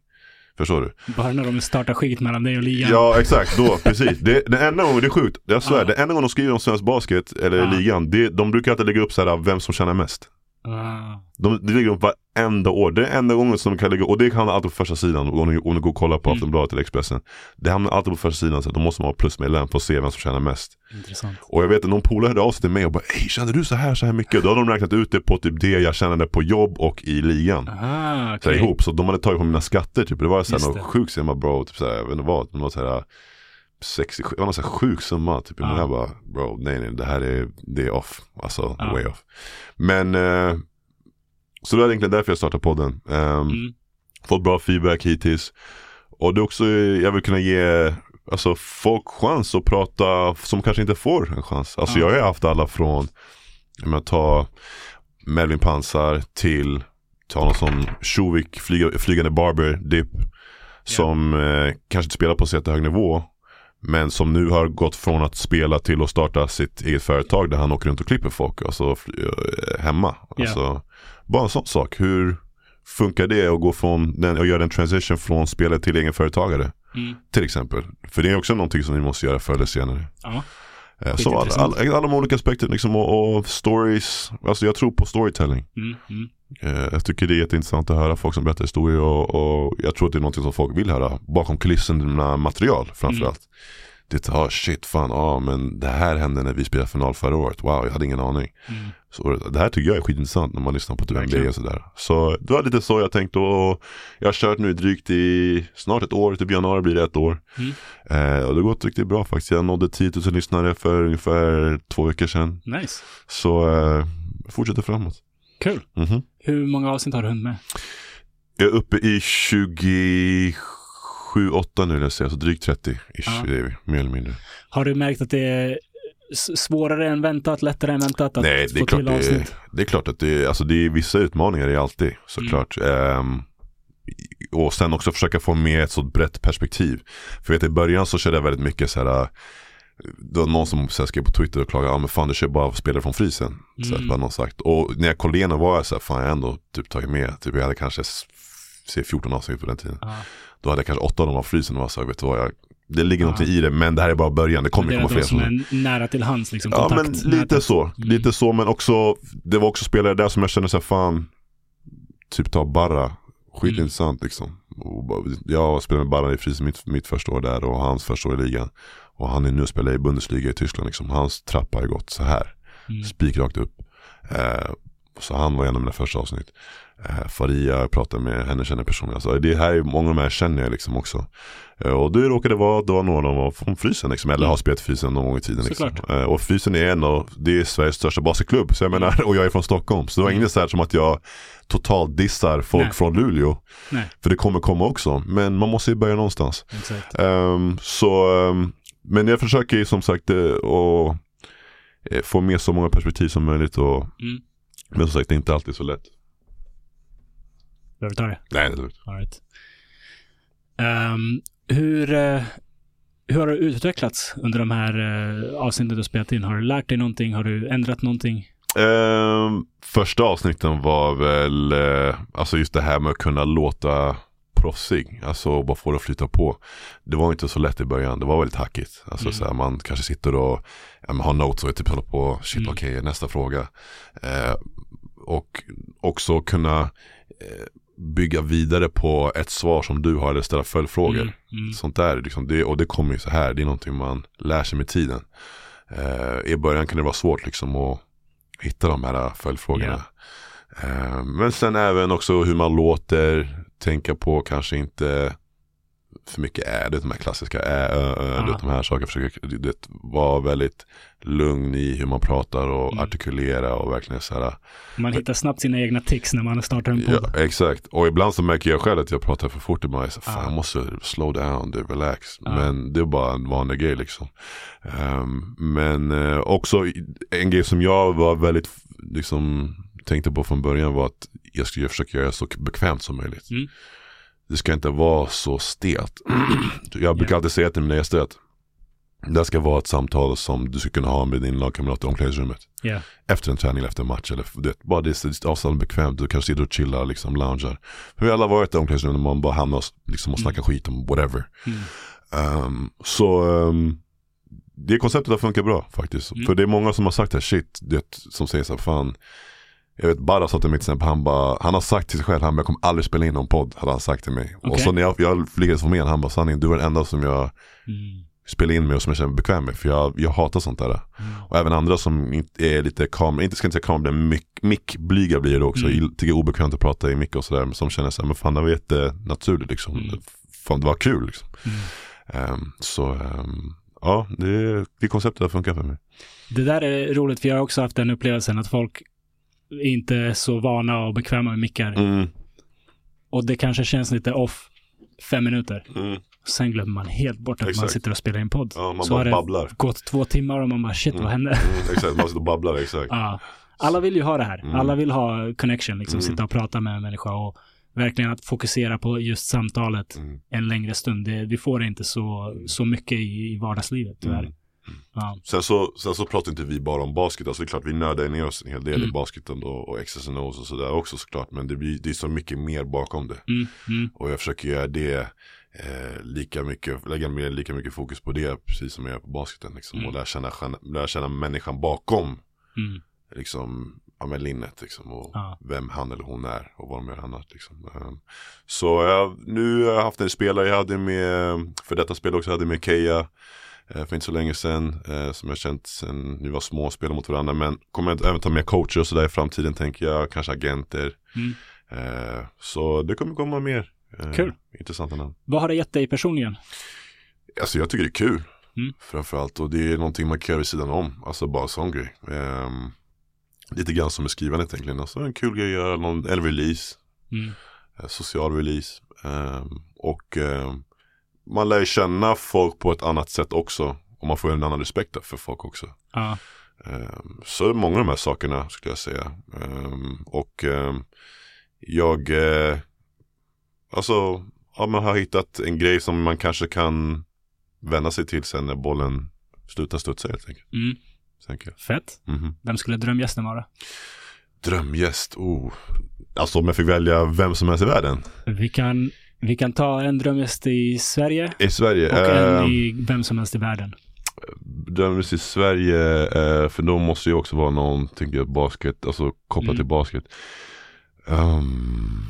[0.58, 1.14] Förstår du?
[1.14, 2.90] Bara när de startar skit mellan dig och ligan.
[2.92, 4.20] Ja exakt, då, precis.
[4.20, 5.84] Det, den enda gången, det är sjukt, jag svär, Ja.
[5.84, 7.72] det enda gången de skriver om svensk basket eller Ja.
[7.72, 10.28] ligan, det, de brukar alltid lägga upp så här, vem som tjänar mest.
[10.64, 11.20] Ah.
[11.38, 12.02] De, det ligger upp
[12.36, 12.92] varenda år.
[12.92, 15.30] Det är enda gången som de kan lägga, och det hamnar alltid på första sidan
[15.30, 16.38] om ni, om ni går och kollar på Mm.
[16.38, 17.22] Aftonbladet eller Expressen.
[17.58, 20.00] Det hamnar alltid på första sidan så då måste man ha plusmedlem för att se
[20.00, 20.72] vem som tjänar mest.
[20.98, 21.38] Intressant.
[21.42, 23.54] Och jag vet att någon polare hörde av sig till mig och bara Ey, kände
[23.54, 24.44] du så här så här mycket?
[24.44, 27.22] Då hade de räknat ut det på typ det jag tjänade på jobb och i
[27.22, 27.70] ligan.
[27.70, 28.56] Ah, Så här, okej.
[28.58, 30.20] ihop, så de hade tagit på mina skatter typ.
[30.20, 30.66] Det var så här, det.
[30.68, 33.04] någon sjuk summa bro, typ så här, jag vet inte vad, var så här
[33.82, 35.60] 60, det var någon här sjuk summa typ.
[35.60, 35.68] Ja.
[35.68, 38.22] Men jag bara, bro nej nej det här är, det är off.
[38.44, 38.92] Alltså Ja.
[38.94, 39.24] way off.
[39.76, 40.56] Men, eh,
[41.64, 43.02] så det var egentligen därför jag startade podden.
[43.10, 43.74] Ehm, Mm.
[44.28, 45.54] Fått bra feedback hittills.
[46.20, 47.94] Och det är också, jag vill kunna ge
[48.32, 51.78] alltså, folk chans att prata som kanske inte får en chans.
[51.78, 52.10] Alltså Ja.
[52.10, 53.08] jag har haft alla från,
[53.78, 54.48] jag menar, ta
[55.28, 56.84] Melvin Pansar till,
[57.28, 60.08] ta någon som Sjovik, flyga, flygande barber, Dip.
[60.84, 63.24] Som eh, kanske inte spelar på så jättehög nivå.
[63.82, 67.58] Men som nu har gått från att spela till att starta sitt eget företag där
[67.58, 68.62] han åker runt och klipper folk.
[68.62, 68.84] Alltså
[69.18, 70.16] eh, hemma.
[70.38, 70.82] Alltså,
[71.26, 72.00] bara en sån sak.
[72.00, 72.38] Hur
[72.86, 76.72] funkar det att gå från den, och göra en transition från spelare till egen företagare?
[76.96, 77.16] Mm.
[77.32, 77.84] Till exempel.
[78.08, 80.06] För det är också någonting som ni måste göra förr eller senare.
[80.24, 80.44] Ja.
[81.00, 84.32] Eh, Så alla, alla, alla de olika aspekter liksom, och, och stories.
[84.48, 85.66] Alltså jag tror på storytelling.
[85.78, 85.96] Mm.
[86.10, 86.30] Mm.
[86.60, 89.96] Eh, Jag tycker det är jätteintressant att höra folk som berättar historier och, och jag
[89.96, 91.20] tror att det är någonting som folk vill höra.
[91.28, 93.42] Bakom kulisserna material framförallt.
[94.08, 97.36] Det är, ah shit, fan, ja men det här hände när vi spelade final förra
[97.36, 97.64] året.
[97.64, 98.48] Wow, jag hade ingen aning.
[98.68, 98.82] Mm.
[99.14, 101.18] Så det här tycker jag är skitintressant när man lyssnar på typ.
[101.18, 101.84] NBA och sådär.
[101.96, 103.82] Så det var lite så jag tänkte och
[104.20, 107.42] jag har kört nu drygt i snart ett år, typ januari blir det ett år.
[107.58, 107.72] Mm.
[108.10, 109.52] Eh, och det har gått riktigt bra faktiskt.
[109.52, 112.62] Jag nådde 10 000 lyssnare för ungefär två veckor sedan.
[112.66, 113.04] Nice.
[113.28, 114.06] Så eh,
[114.50, 115.16] fortsätter framåt.
[115.62, 115.80] Kul.
[115.96, 116.22] Mhm.
[116.40, 117.56] Hur många avsnitt har du hunnit med?
[118.58, 120.56] Jag är uppe i 27,
[121.54, 123.44] 8 nu jag säga, så drygt 30 ish, Ja.
[123.48, 124.34] det är vi, mer eller mindre.
[124.70, 125.80] Har du märkt att det är
[126.56, 129.18] svårare än väntat, lättare än väntat att Nej, det är, få klart till det, är,
[129.18, 129.56] avsnitt?
[129.72, 132.78] det är klart att det är, alltså det är vissa utmaningar det är alltid såklart.
[132.78, 133.42] Ehm,
[134.52, 137.02] och sen också försöka få med ett så brett perspektiv.
[137.44, 139.30] För vet, i början så körde jag väldigt mycket så här.
[140.18, 142.34] Det var någon som så här, skrev på Twitter och klagade, ja men fan du
[142.34, 143.60] kör bara spelare från frysen.
[143.84, 144.20] Så här, Mm.
[144.20, 144.62] någon sagt.
[144.62, 147.10] Och när jag kollade igenom var jag så här, fan jag har ändå typ tagit
[147.10, 148.04] med, typ jag hade kanske
[148.88, 149.98] se 14 avsnitt på den tiden.
[150.02, 150.16] Ja.
[150.62, 152.26] Då hade jag kanske åtta av dem av frysen och var så här, vet du
[152.26, 152.52] vad, jag,
[152.88, 153.32] det ligger Ja.
[153.32, 155.22] någonting i det men det här är bara början, det kommer det komma fler.
[155.22, 157.26] som är nära till hands, liksom, Ja men kontakt.
[157.26, 157.94] lite så, Mm.
[157.98, 161.28] lite så men också Det var också spelare där som jag kände såhär fan
[162.30, 163.12] Typ ta Barra
[163.54, 167.80] Skitintressant liksom och Jag spelade med Barra i Fries mitt, mitt första år där och
[167.80, 168.70] hans första år i ligan
[169.18, 171.10] Och han är nu spelar i Bundesliga i Tyskland liksom.
[171.10, 172.54] Hans trappa har gått så här.
[172.90, 173.04] Mm.
[173.04, 173.72] Spikrakt upp.
[174.32, 174.72] Eh,
[175.20, 176.48] Så han var en av mina första avsnitt.
[177.10, 179.16] Eh, Faria, jag pratade med henne, känner personligen.
[179.16, 181.26] Alltså, Det här är många av de här känner jag liksom också.
[181.80, 184.48] Eh, Och det råkade vara, det var några av dem var från Frysen liksom, eller
[184.48, 185.90] har spelat Frysen någon gång i tiden liksom.
[186.10, 188.76] Eh, Och Frysen är en av, det är Sveriges största basketklubb.
[188.76, 190.08] Så jag menar, och jag är från Stockholm.
[190.08, 190.42] Så det var Mm.
[190.42, 191.20] inget så här som att jag
[191.68, 192.94] totalt dissar folk Nej.
[192.94, 193.58] från Luleå.
[193.90, 196.66] Nej, För det kommer komma också, men man måste ju börja någonstans.
[197.20, 201.18] Ehm, så, ehm, men jag försöker ju som sagt eh, att
[202.12, 203.78] eh, få med så många perspektiv som möjligt.
[203.78, 204.42] Och, Mm.
[204.90, 206.04] Men som sagt, det är inte alltid så lätt.
[208.00, 208.40] Behöver vi ta det?
[208.52, 208.96] Nej, det är lugnt.
[209.06, 209.42] Right.
[210.78, 212.42] Ehm, hur, eh,
[213.28, 216.44] hur har du utvecklats under de här uh, avsnitten du har spelat in?
[216.44, 217.34] Har du lärt dig någonting?
[217.34, 218.48] Har du ändrat någonting?
[218.78, 224.16] Ehm, första avsnitten var väl, eh, alltså just det här med att kunna låta
[224.62, 226.58] proffsig, alltså bara få det att flyta på.
[227.04, 229.04] Det var inte så lätt i början, det var väldigt hackigt.
[229.06, 229.34] Alltså Mm.
[229.34, 230.66] så här, man kanske sitter och
[231.08, 232.72] ja, har notes och typ håller på, shit Mm.
[232.74, 233.68] okej, nästa fråga.
[234.22, 234.56] Eh,
[235.26, 235.64] och
[236.02, 236.80] också kunna
[237.42, 237.66] eh,
[237.98, 241.22] bygga vidare på ett svar som du har eller ställa följdfrågor.
[241.22, 243.96] Mm, mm, Sånt där, liksom, det, och det kommer ju så här, det är någonting
[243.96, 245.22] man lär sig med tiden.
[245.90, 248.00] Eh, I början kan det vara svårt liksom att
[248.62, 250.02] hitta de här följdfrågorna.
[250.84, 255.36] Eh, men sen även också hur man låter, tänka på kanske inte
[256.28, 258.46] för mycket är det de här klassiska ä, ö, ö, Ja.
[258.46, 259.08] du vet, de här sakerna.
[259.08, 260.86] Försöka du vet, vara väldigt
[261.22, 263.04] lugn i hur man pratar och Mm.
[263.04, 264.54] artikulera och verkligen så här.
[264.98, 267.30] Man hittar snabbt sina egna tics när man startar en podd.
[267.34, 267.88] Ja, exakt.
[267.88, 269.84] Och ibland så märker jag själv att jag pratar för fort.
[269.86, 270.44] Ibland är jag så, fan Ja.
[270.44, 272.28] jag måste slow down, du, relax.
[272.40, 272.52] Ja.
[272.56, 274.28] Men det är bara en vanlig grej liksom.
[274.84, 276.86] Ehm, men eh, också
[277.32, 278.70] en grej som jag var väldigt,
[279.14, 279.76] liksom,
[280.06, 283.52] tänkte på från början var att jag skulle försöka göra så bekvämt som möjligt.
[283.52, 283.68] Mm.
[284.50, 286.22] Det ska inte vara så stelt.
[286.94, 287.38] jag brukar Ja.
[287.38, 288.38] alltid säga till mina gäster att
[289.28, 292.58] Det ska vara ett samtal som du ska kunna ha med din lagkamrat i omklädningsrummet.
[292.82, 293.02] Ja.
[293.28, 294.32] Efter en träning eller efter en match.
[294.32, 296.18] Eller, du vet, bara det är avstånd bekvämt.
[296.18, 297.80] Du kanske sitter och chillar, liksom loungear.
[298.18, 300.62] För vi har alla varit i omklädningsrummet när man bara hamnar och, liksom, och snackar
[300.62, 301.44] skit om whatever.
[301.66, 302.64] Mm.
[302.66, 304.02] Um, så um,
[304.88, 306.32] det konceptet har funkat bra faktiskt.
[306.32, 306.46] Mm.
[306.46, 309.16] För det är många som har sagt här, shit, det, som säger så här, fan.
[310.02, 312.26] Jag vet Barra sa till mig till exempel, han, bara, han har sagt till sig
[312.26, 314.56] själv, han bara, jag kommer aldrig spela in någon podd, hade han sagt till mig.
[314.64, 314.84] Och Okej.
[314.84, 317.24] så när jag, jag lyckades få med han bara, sanning, du är den enda som
[317.24, 317.52] jag
[317.88, 318.26] Mm.
[318.48, 319.76] spelar in med och som jag känner mig bekväm med.
[319.76, 320.86] För jag, jag hatar sånt där.
[320.86, 321.00] Mm.
[321.50, 325.40] Och även andra som är lite kamera, inte ska inte säga kamera, men mick- mickblyga
[325.40, 325.86] blir det också.
[325.86, 325.98] Mm.
[326.00, 327.66] Jag tycker det är obekvämt att prata i mick och sådär.
[327.66, 329.98] Men som känner här, men fan det var jättenaturligt liksom.
[329.98, 330.20] Mm.
[330.66, 331.48] Fan det var kul liksom.
[332.28, 335.98] Ehm, så ehm, ja, det, det konceptet har funkat för mig.
[336.56, 339.02] Det där är roligt, för jag har också haft den upplevelsen att folk
[339.84, 341.92] inte är så vana och bekväma med mickar.
[341.94, 342.28] Mm.
[343.30, 344.70] Och det kanske känns lite off
[345.30, 345.84] fem minuter.
[345.96, 346.20] Mm.
[346.48, 347.92] Sen glömmer man helt bort att man Exakt.
[347.92, 348.74] sitter och spelar in podd.
[348.76, 349.70] Ja, man så har bara det babblar.
[349.78, 351.24] gått två timmar och man bara shit, Mm.
[351.24, 351.50] vad hände?
[351.52, 353.08] Mm, exakt, man sitter och babblar exakt.
[353.10, 353.40] Ja.
[353.78, 354.60] Alla vill ju ha det här.
[354.60, 354.76] Mm.
[354.76, 356.22] Alla vill ha connection, liksom Mm.
[356.22, 357.58] sitta och prata med en människa och
[357.94, 360.20] verkligen att fokusera på just samtalet
[360.50, 361.26] en längre stund.
[361.26, 364.52] Det, vi får det inte så, så mycket i, i vardagslivet tyvärr.
[365.14, 365.38] Ja.
[365.44, 367.94] Sen så, sen så pratar inte vi bara om basket, alltså det är klart vi
[367.94, 369.12] nördar ner oss en hel del i Mm.
[369.12, 371.52] basketen då, och X's och sådär också såklart.
[371.52, 373.42] Men det, blir, det är så mycket mer bakom det.
[373.48, 375.28] Mm, mm, Och jag försöker göra det
[375.74, 379.28] eh, lika mycket, lägga mer, lika mycket fokus på det precis som jag gör på
[379.30, 379.72] basketen.
[379.76, 380.08] Liksom, Mm.
[380.08, 380.52] Och lära känna,
[380.82, 382.40] lära känna människan bakom
[382.78, 383.02] mm.
[383.36, 385.58] liksom, ja, med linnet liksom, och Ja.
[385.70, 387.54] vem han eller hon är och vad de gör annat.
[387.54, 387.90] Liksom.
[387.96, 388.20] Um,
[388.66, 392.50] så jag, nu har jag haft en spelare, jag hade med, för detta spel också,
[392.50, 393.28] jag hade med Keja
[393.94, 397.16] för inte så länge sedan, eh, som jag känt sen vi var små och spelade
[397.16, 397.54] mot varandra.
[397.54, 401.16] Men kommer jag även ta med coacher och sådär i framtiden tänker jag, kanske agenter.
[401.36, 401.54] Mm.
[401.90, 403.92] Eh, så det kommer komma mer.
[404.20, 404.54] Eh, Kul.
[404.80, 405.36] Intressanta namn.
[405.46, 406.56] Vad har det gett dig personligen?
[407.62, 408.44] Alltså jag tycker det är kul.
[408.78, 408.94] Mm.
[409.00, 411.24] Framförallt och det är någonting man kan göra vid sidan om.
[411.26, 412.16] Alltså bara sån grej.
[412.28, 412.92] Ehm,
[413.72, 415.00] lite grann som med skrivandet egentligen.
[415.00, 416.96] Alltså en kul grej att göra, någon, en release.
[417.32, 417.52] Mm.
[418.00, 419.02] eh, Social release.
[419.24, 420.84] Ehm, och ehm,
[421.46, 423.98] man lär ju känna folk på ett annat sätt också.
[424.20, 425.88] Och man får en annan respekt för folk också.
[426.14, 426.38] Ja.
[426.86, 429.32] Ehm, så många av de här sakerna skulle jag säga.
[429.62, 431.04] Ehm, och ehm,
[431.80, 432.78] jag eh,
[433.92, 434.46] alltså,
[434.78, 437.26] ja, man har hittat en grej som man kanske kan
[437.80, 439.30] vända sig till sen när bollen
[439.68, 440.74] slutar studsa helt enkelt.
[440.74, 440.96] Mm.
[441.48, 441.80] Tänker jag.
[441.80, 442.22] Fett.
[442.26, 442.56] Mhm.
[442.62, 443.66] Vem skulle drömgästen vara?
[444.64, 445.74] Drömgäst, oh.
[446.36, 448.24] Alltså om jag fick välja vem som helst i världen.
[448.46, 449.12] Vi kan,
[449.42, 452.10] vi kan ta en drömgäst i Sverige I Sverige.
[452.12, 453.96] och en ehm, i vem som helst i världen.
[454.88, 459.32] Drömgäst i Sverige, eh, för då måste ju också vara någon, tänker jag, basket, alltså
[459.48, 459.76] kopplat Mm.
[459.78, 460.24] till basket.
[461.28, 462.26] Um,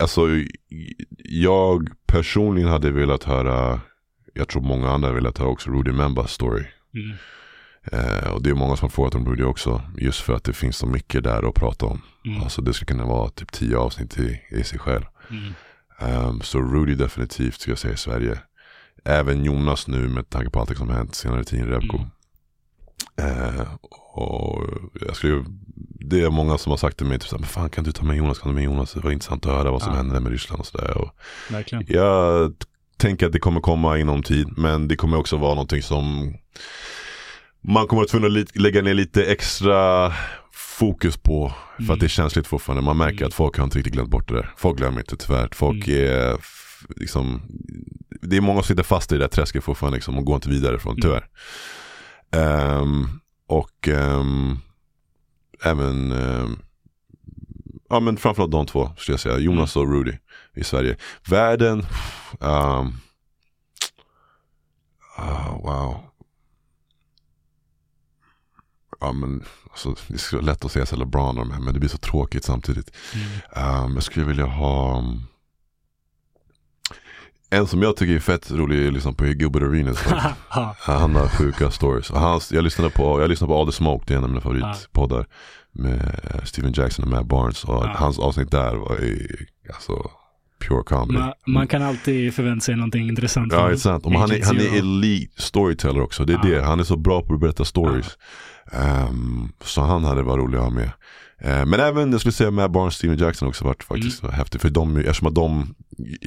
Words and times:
alltså, 0.00 0.20
jag 1.18 1.88
personligen 2.06 2.68
hade 2.68 2.90
velat 2.90 3.24
höra, 3.24 3.80
jag 4.34 4.48
tror 4.48 4.62
många 4.62 4.90
andra 4.90 5.12
velat 5.12 5.38
höra 5.38 5.48
också 5.48 5.70
Rudy 5.70 5.92
Membas 5.92 6.32
story. 6.32 6.64
Mm. 6.94 7.16
Eh, 7.92 8.30
och 8.30 8.42
det 8.42 8.50
är 8.50 8.54
många 8.54 8.76
som 8.76 8.84
har 8.86 8.90
frågat 8.90 9.14
om 9.14 9.26
Rudy 9.26 9.42
också, 9.42 9.82
just 9.98 10.20
för 10.20 10.32
att 10.34 10.44
det 10.44 10.52
finns 10.52 10.76
så 10.76 10.86
mycket 10.86 11.24
där 11.24 11.48
att 11.48 11.54
prata 11.54 11.86
om. 11.86 12.02
Mm. 12.26 12.42
Alltså 12.42 12.62
det 12.62 12.74
skulle 12.74 12.86
kunna 12.86 13.06
vara 13.06 13.28
typ 13.30 13.52
tio 13.52 13.76
avsnitt 13.78 14.18
i, 14.18 14.40
i 14.50 14.64
sig 14.64 14.78
själv. 14.78 15.04
Mm. 15.30 15.52
Ehm, 15.98 16.40
så 16.40 16.58
Rudy 16.60 16.94
definitivt 16.94 17.60
ska 17.60 17.70
jag 17.70 17.78
säga 17.78 17.94
i 17.94 17.96
Sverige. 17.96 18.38
Även 19.04 19.44
Jonas 19.44 19.88
nu 19.88 20.08
med 20.08 20.28
tanke 20.30 20.50
på 20.50 20.60
allt 20.60 20.76
som 20.76 20.90
hänt 20.90 21.14
senare 21.14 21.44
tid 21.44 21.60
i 21.60 21.62
Rebco. 21.62 21.96
Mm. 21.96 22.10
Eh, 23.16 23.66
och 24.14 24.64
jag 25.06 25.16
skulle, 25.16 25.44
det 26.00 26.20
är 26.20 26.30
många 26.30 26.58
som 26.58 26.70
har 26.70 26.76
sagt 26.76 26.96
till 26.96 27.06
mig, 27.06 27.18
typ, 27.18 27.28
så 27.28 27.36
här, 27.36 27.40
men 27.40 27.48
fan 27.48 27.70
kan 27.70 27.84
du 27.84 27.92
ta 27.92 28.04
med 28.04 28.16
Jonas, 28.16 28.38
kan 28.38 28.48
du 28.48 28.54
med 28.54 28.64
Jonas? 28.64 28.92
Det 28.92 29.00
var 29.00 29.10
intressant 29.10 29.46
att 29.46 29.52
höra 29.52 29.70
vad 29.70 29.82
som 29.82 29.92
Ja. 29.92 29.96
hände 29.96 30.20
med 30.20 30.32
Ryssland 30.32 30.60
och 30.60 30.66
sådär. 30.66 31.10
Verkligen. 31.50 31.84
Jag 31.88 32.52
tänker 32.96 33.26
att 33.26 33.32
det 33.32 33.38
kommer 33.38 33.60
komma 33.60 33.98
inom 33.98 34.22
tid, 34.22 34.58
men 34.58 34.88
det 34.88 34.96
kommer 34.96 35.16
också 35.18 35.36
vara 35.36 35.54
någonting 35.54 35.82
som 35.82 36.34
man 37.68 37.86
kommer 37.86 38.02
att 38.02 38.08
tvungen 38.08 38.40
att 38.42 38.56
lägga 38.56 38.82
ner 38.82 38.94
lite 38.94 39.24
extra 39.24 40.12
fokus 40.52 41.16
på. 41.16 41.52
För 41.76 41.82
Mm. 41.82 41.90
att 41.94 42.00
det 42.00 42.06
är 42.06 42.08
känsligt 42.08 42.46
fortfarande. 42.46 42.82
Man 42.84 42.96
märker 42.96 43.16
Mm. 43.16 43.26
att 43.28 43.34
folk 43.34 43.56
har 43.56 43.64
inte 43.64 43.78
riktigt 43.78 43.92
glömt 43.94 44.10
bort 44.10 44.28
det 44.28 44.34
där. 44.34 44.50
Folk 44.56 44.78
glömmer 44.78 44.98
inte 45.00 45.16
tyvärr. 45.16 45.48
Folk 45.52 45.88
Mm. 45.88 46.00
är 46.10 46.36
liksom, 46.96 47.42
det 48.22 48.36
är 48.36 48.40
många 48.40 48.62
som 48.62 48.66
sitter 48.68 48.82
fast 48.82 49.12
i 49.12 49.14
det 49.14 49.20
där 49.20 49.28
träsket 49.28 49.64
fortfarande 49.64 49.96
liksom, 49.96 50.18
och 50.18 50.24
går 50.24 50.34
inte 50.34 50.48
vidare 50.50 50.78
från 50.78 50.92
Mm. 50.92 51.02
tyvärr. 51.02 51.28
Ehm, 52.30 53.08
och 53.46 53.88
ehm, 53.88 54.58
även, 55.64 56.12
ehm, 56.12 56.58
ja 57.88 58.00
men 58.00 58.16
framförallt 58.16 58.52
de 58.52 58.66
två 58.66 58.90
skulle 58.96 59.12
jag 59.12 59.20
säga. 59.20 59.38
Jonas 59.38 59.76
och 59.76 59.92
Rudy 59.92 60.12
i 60.54 60.64
Sverige. 60.64 60.96
Världen, 61.28 61.86
ah, 62.40 62.84
wow. 65.62 65.96
Ja 69.04 69.12
men 69.12 69.44
alltså, 69.70 69.94
det 70.08 70.14
är 70.14 70.18
så 70.18 70.40
lätt 70.40 70.64
att 70.64 70.72
säga 70.72 70.86
så 70.86 70.96
LeBron 70.96 71.38
och 71.38 71.46
de 71.46 71.52
här, 71.52 71.60
men 71.60 71.74
det 71.74 71.80
blir 71.80 71.90
så 71.90 71.98
tråkigt 71.98 72.44
samtidigt. 72.44 72.90
Mm. 73.14 73.26
Ehm, 73.84 73.94
jag 73.94 74.02
skulle 74.02 74.26
vilja 74.26 74.46
ha 74.46 74.98
um, 74.98 75.22
en 77.50 77.66
som 77.66 77.82
jag 77.82 77.96
tycker 77.96 78.14
är 78.14 78.20
fett 78.20 78.50
rolig 78.50 78.86
är 78.86 78.90
liksom 78.90 79.14
på 79.14 79.26
Gilbert 79.26 79.62
Arenas. 79.62 79.98
Ha. 80.48 80.76
Han 80.78 81.14
har 81.14 81.28
sjuka 81.28 81.70
stories. 81.70 82.10
Hans, 82.10 82.52
jag, 82.52 82.64
lyssnade 82.64 82.90
på, 82.90 83.20
jag 83.20 83.30
lyssnade 83.30 83.48
på 83.48 83.60
All 83.60 83.66
the 83.66 83.72
Smoke, 83.72 84.04
det 84.06 84.14
är 84.14 84.18
en 84.18 84.24
av 84.24 84.30
mina 84.30 84.40
favoritpoddar. 84.40 85.26
Med 85.72 86.20
eh, 86.34 86.44
Steven 86.44 86.72
Jackson 86.72 87.04
och 87.04 87.10
Matt 87.10 87.26
Barnes. 87.26 87.64
Och 87.64 87.88
hans 87.88 88.18
avsnitt 88.18 88.50
där 88.50 88.74
var 88.74 88.98
ju, 88.98 89.46
alltså, 89.74 90.10
pure 90.68 90.82
comedy. 90.82 91.18
man, 91.18 91.32
man 91.46 91.66
kan 91.66 91.82
alltid 91.82 92.34
förvänta 92.34 92.64
sig 92.64 92.76
någonting 92.76 93.08
intressant. 93.08 93.52
Ja, 93.52 93.66
det 93.66 93.72
är 93.72 93.76
sant. 93.76 94.06
Och 94.06 94.12
han, 94.12 94.30
är, 94.30 94.44
han 94.44 94.56
är 94.56 94.78
elite 94.78 95.42
storyteller 95.42 96.00
också. 96.00 96.24
Det 96.24 96.32
är 96.32 96.42
det. 96.42 96.64
Han 96.64 96.80
är 96.80 96.84
så 96.84 96.96
bra 96.96 97.22
på 97.22 97.34
att 97.34 97.40
berätta 97.40 97.64
stories. 97.64 98.18
Ehm, 98.72 99.48
så 99.64 99.80
han 99.80 100.04
hade 100.04 100.22
varit 100.22 100.40
rolig 100.42 100.58
att 100.58 100.64
ha 100.64 100.70
med. 100.70 100.90
Eh, 101.40 101.66
men 101.66 101.80
även, 101.80 102.10
jag 102.12 102.20
skulle 102.20 102.32
säga 102.32 102.50
med 102.50 102.70
barn 102.70 102.92
Steven 102.92 103.18
Jackson 103.18 103.48
också 103.48 103.64
varit 103.64 103.84
faktiskt 103.84 104.22
Mm. 104.22 104.34
häftigt. 104.34 104.62
För 104.62 104.70
de, 104.70 104.96
eftersom 104.96 105.28
att 105.28 105.34
de, 105.34 105.74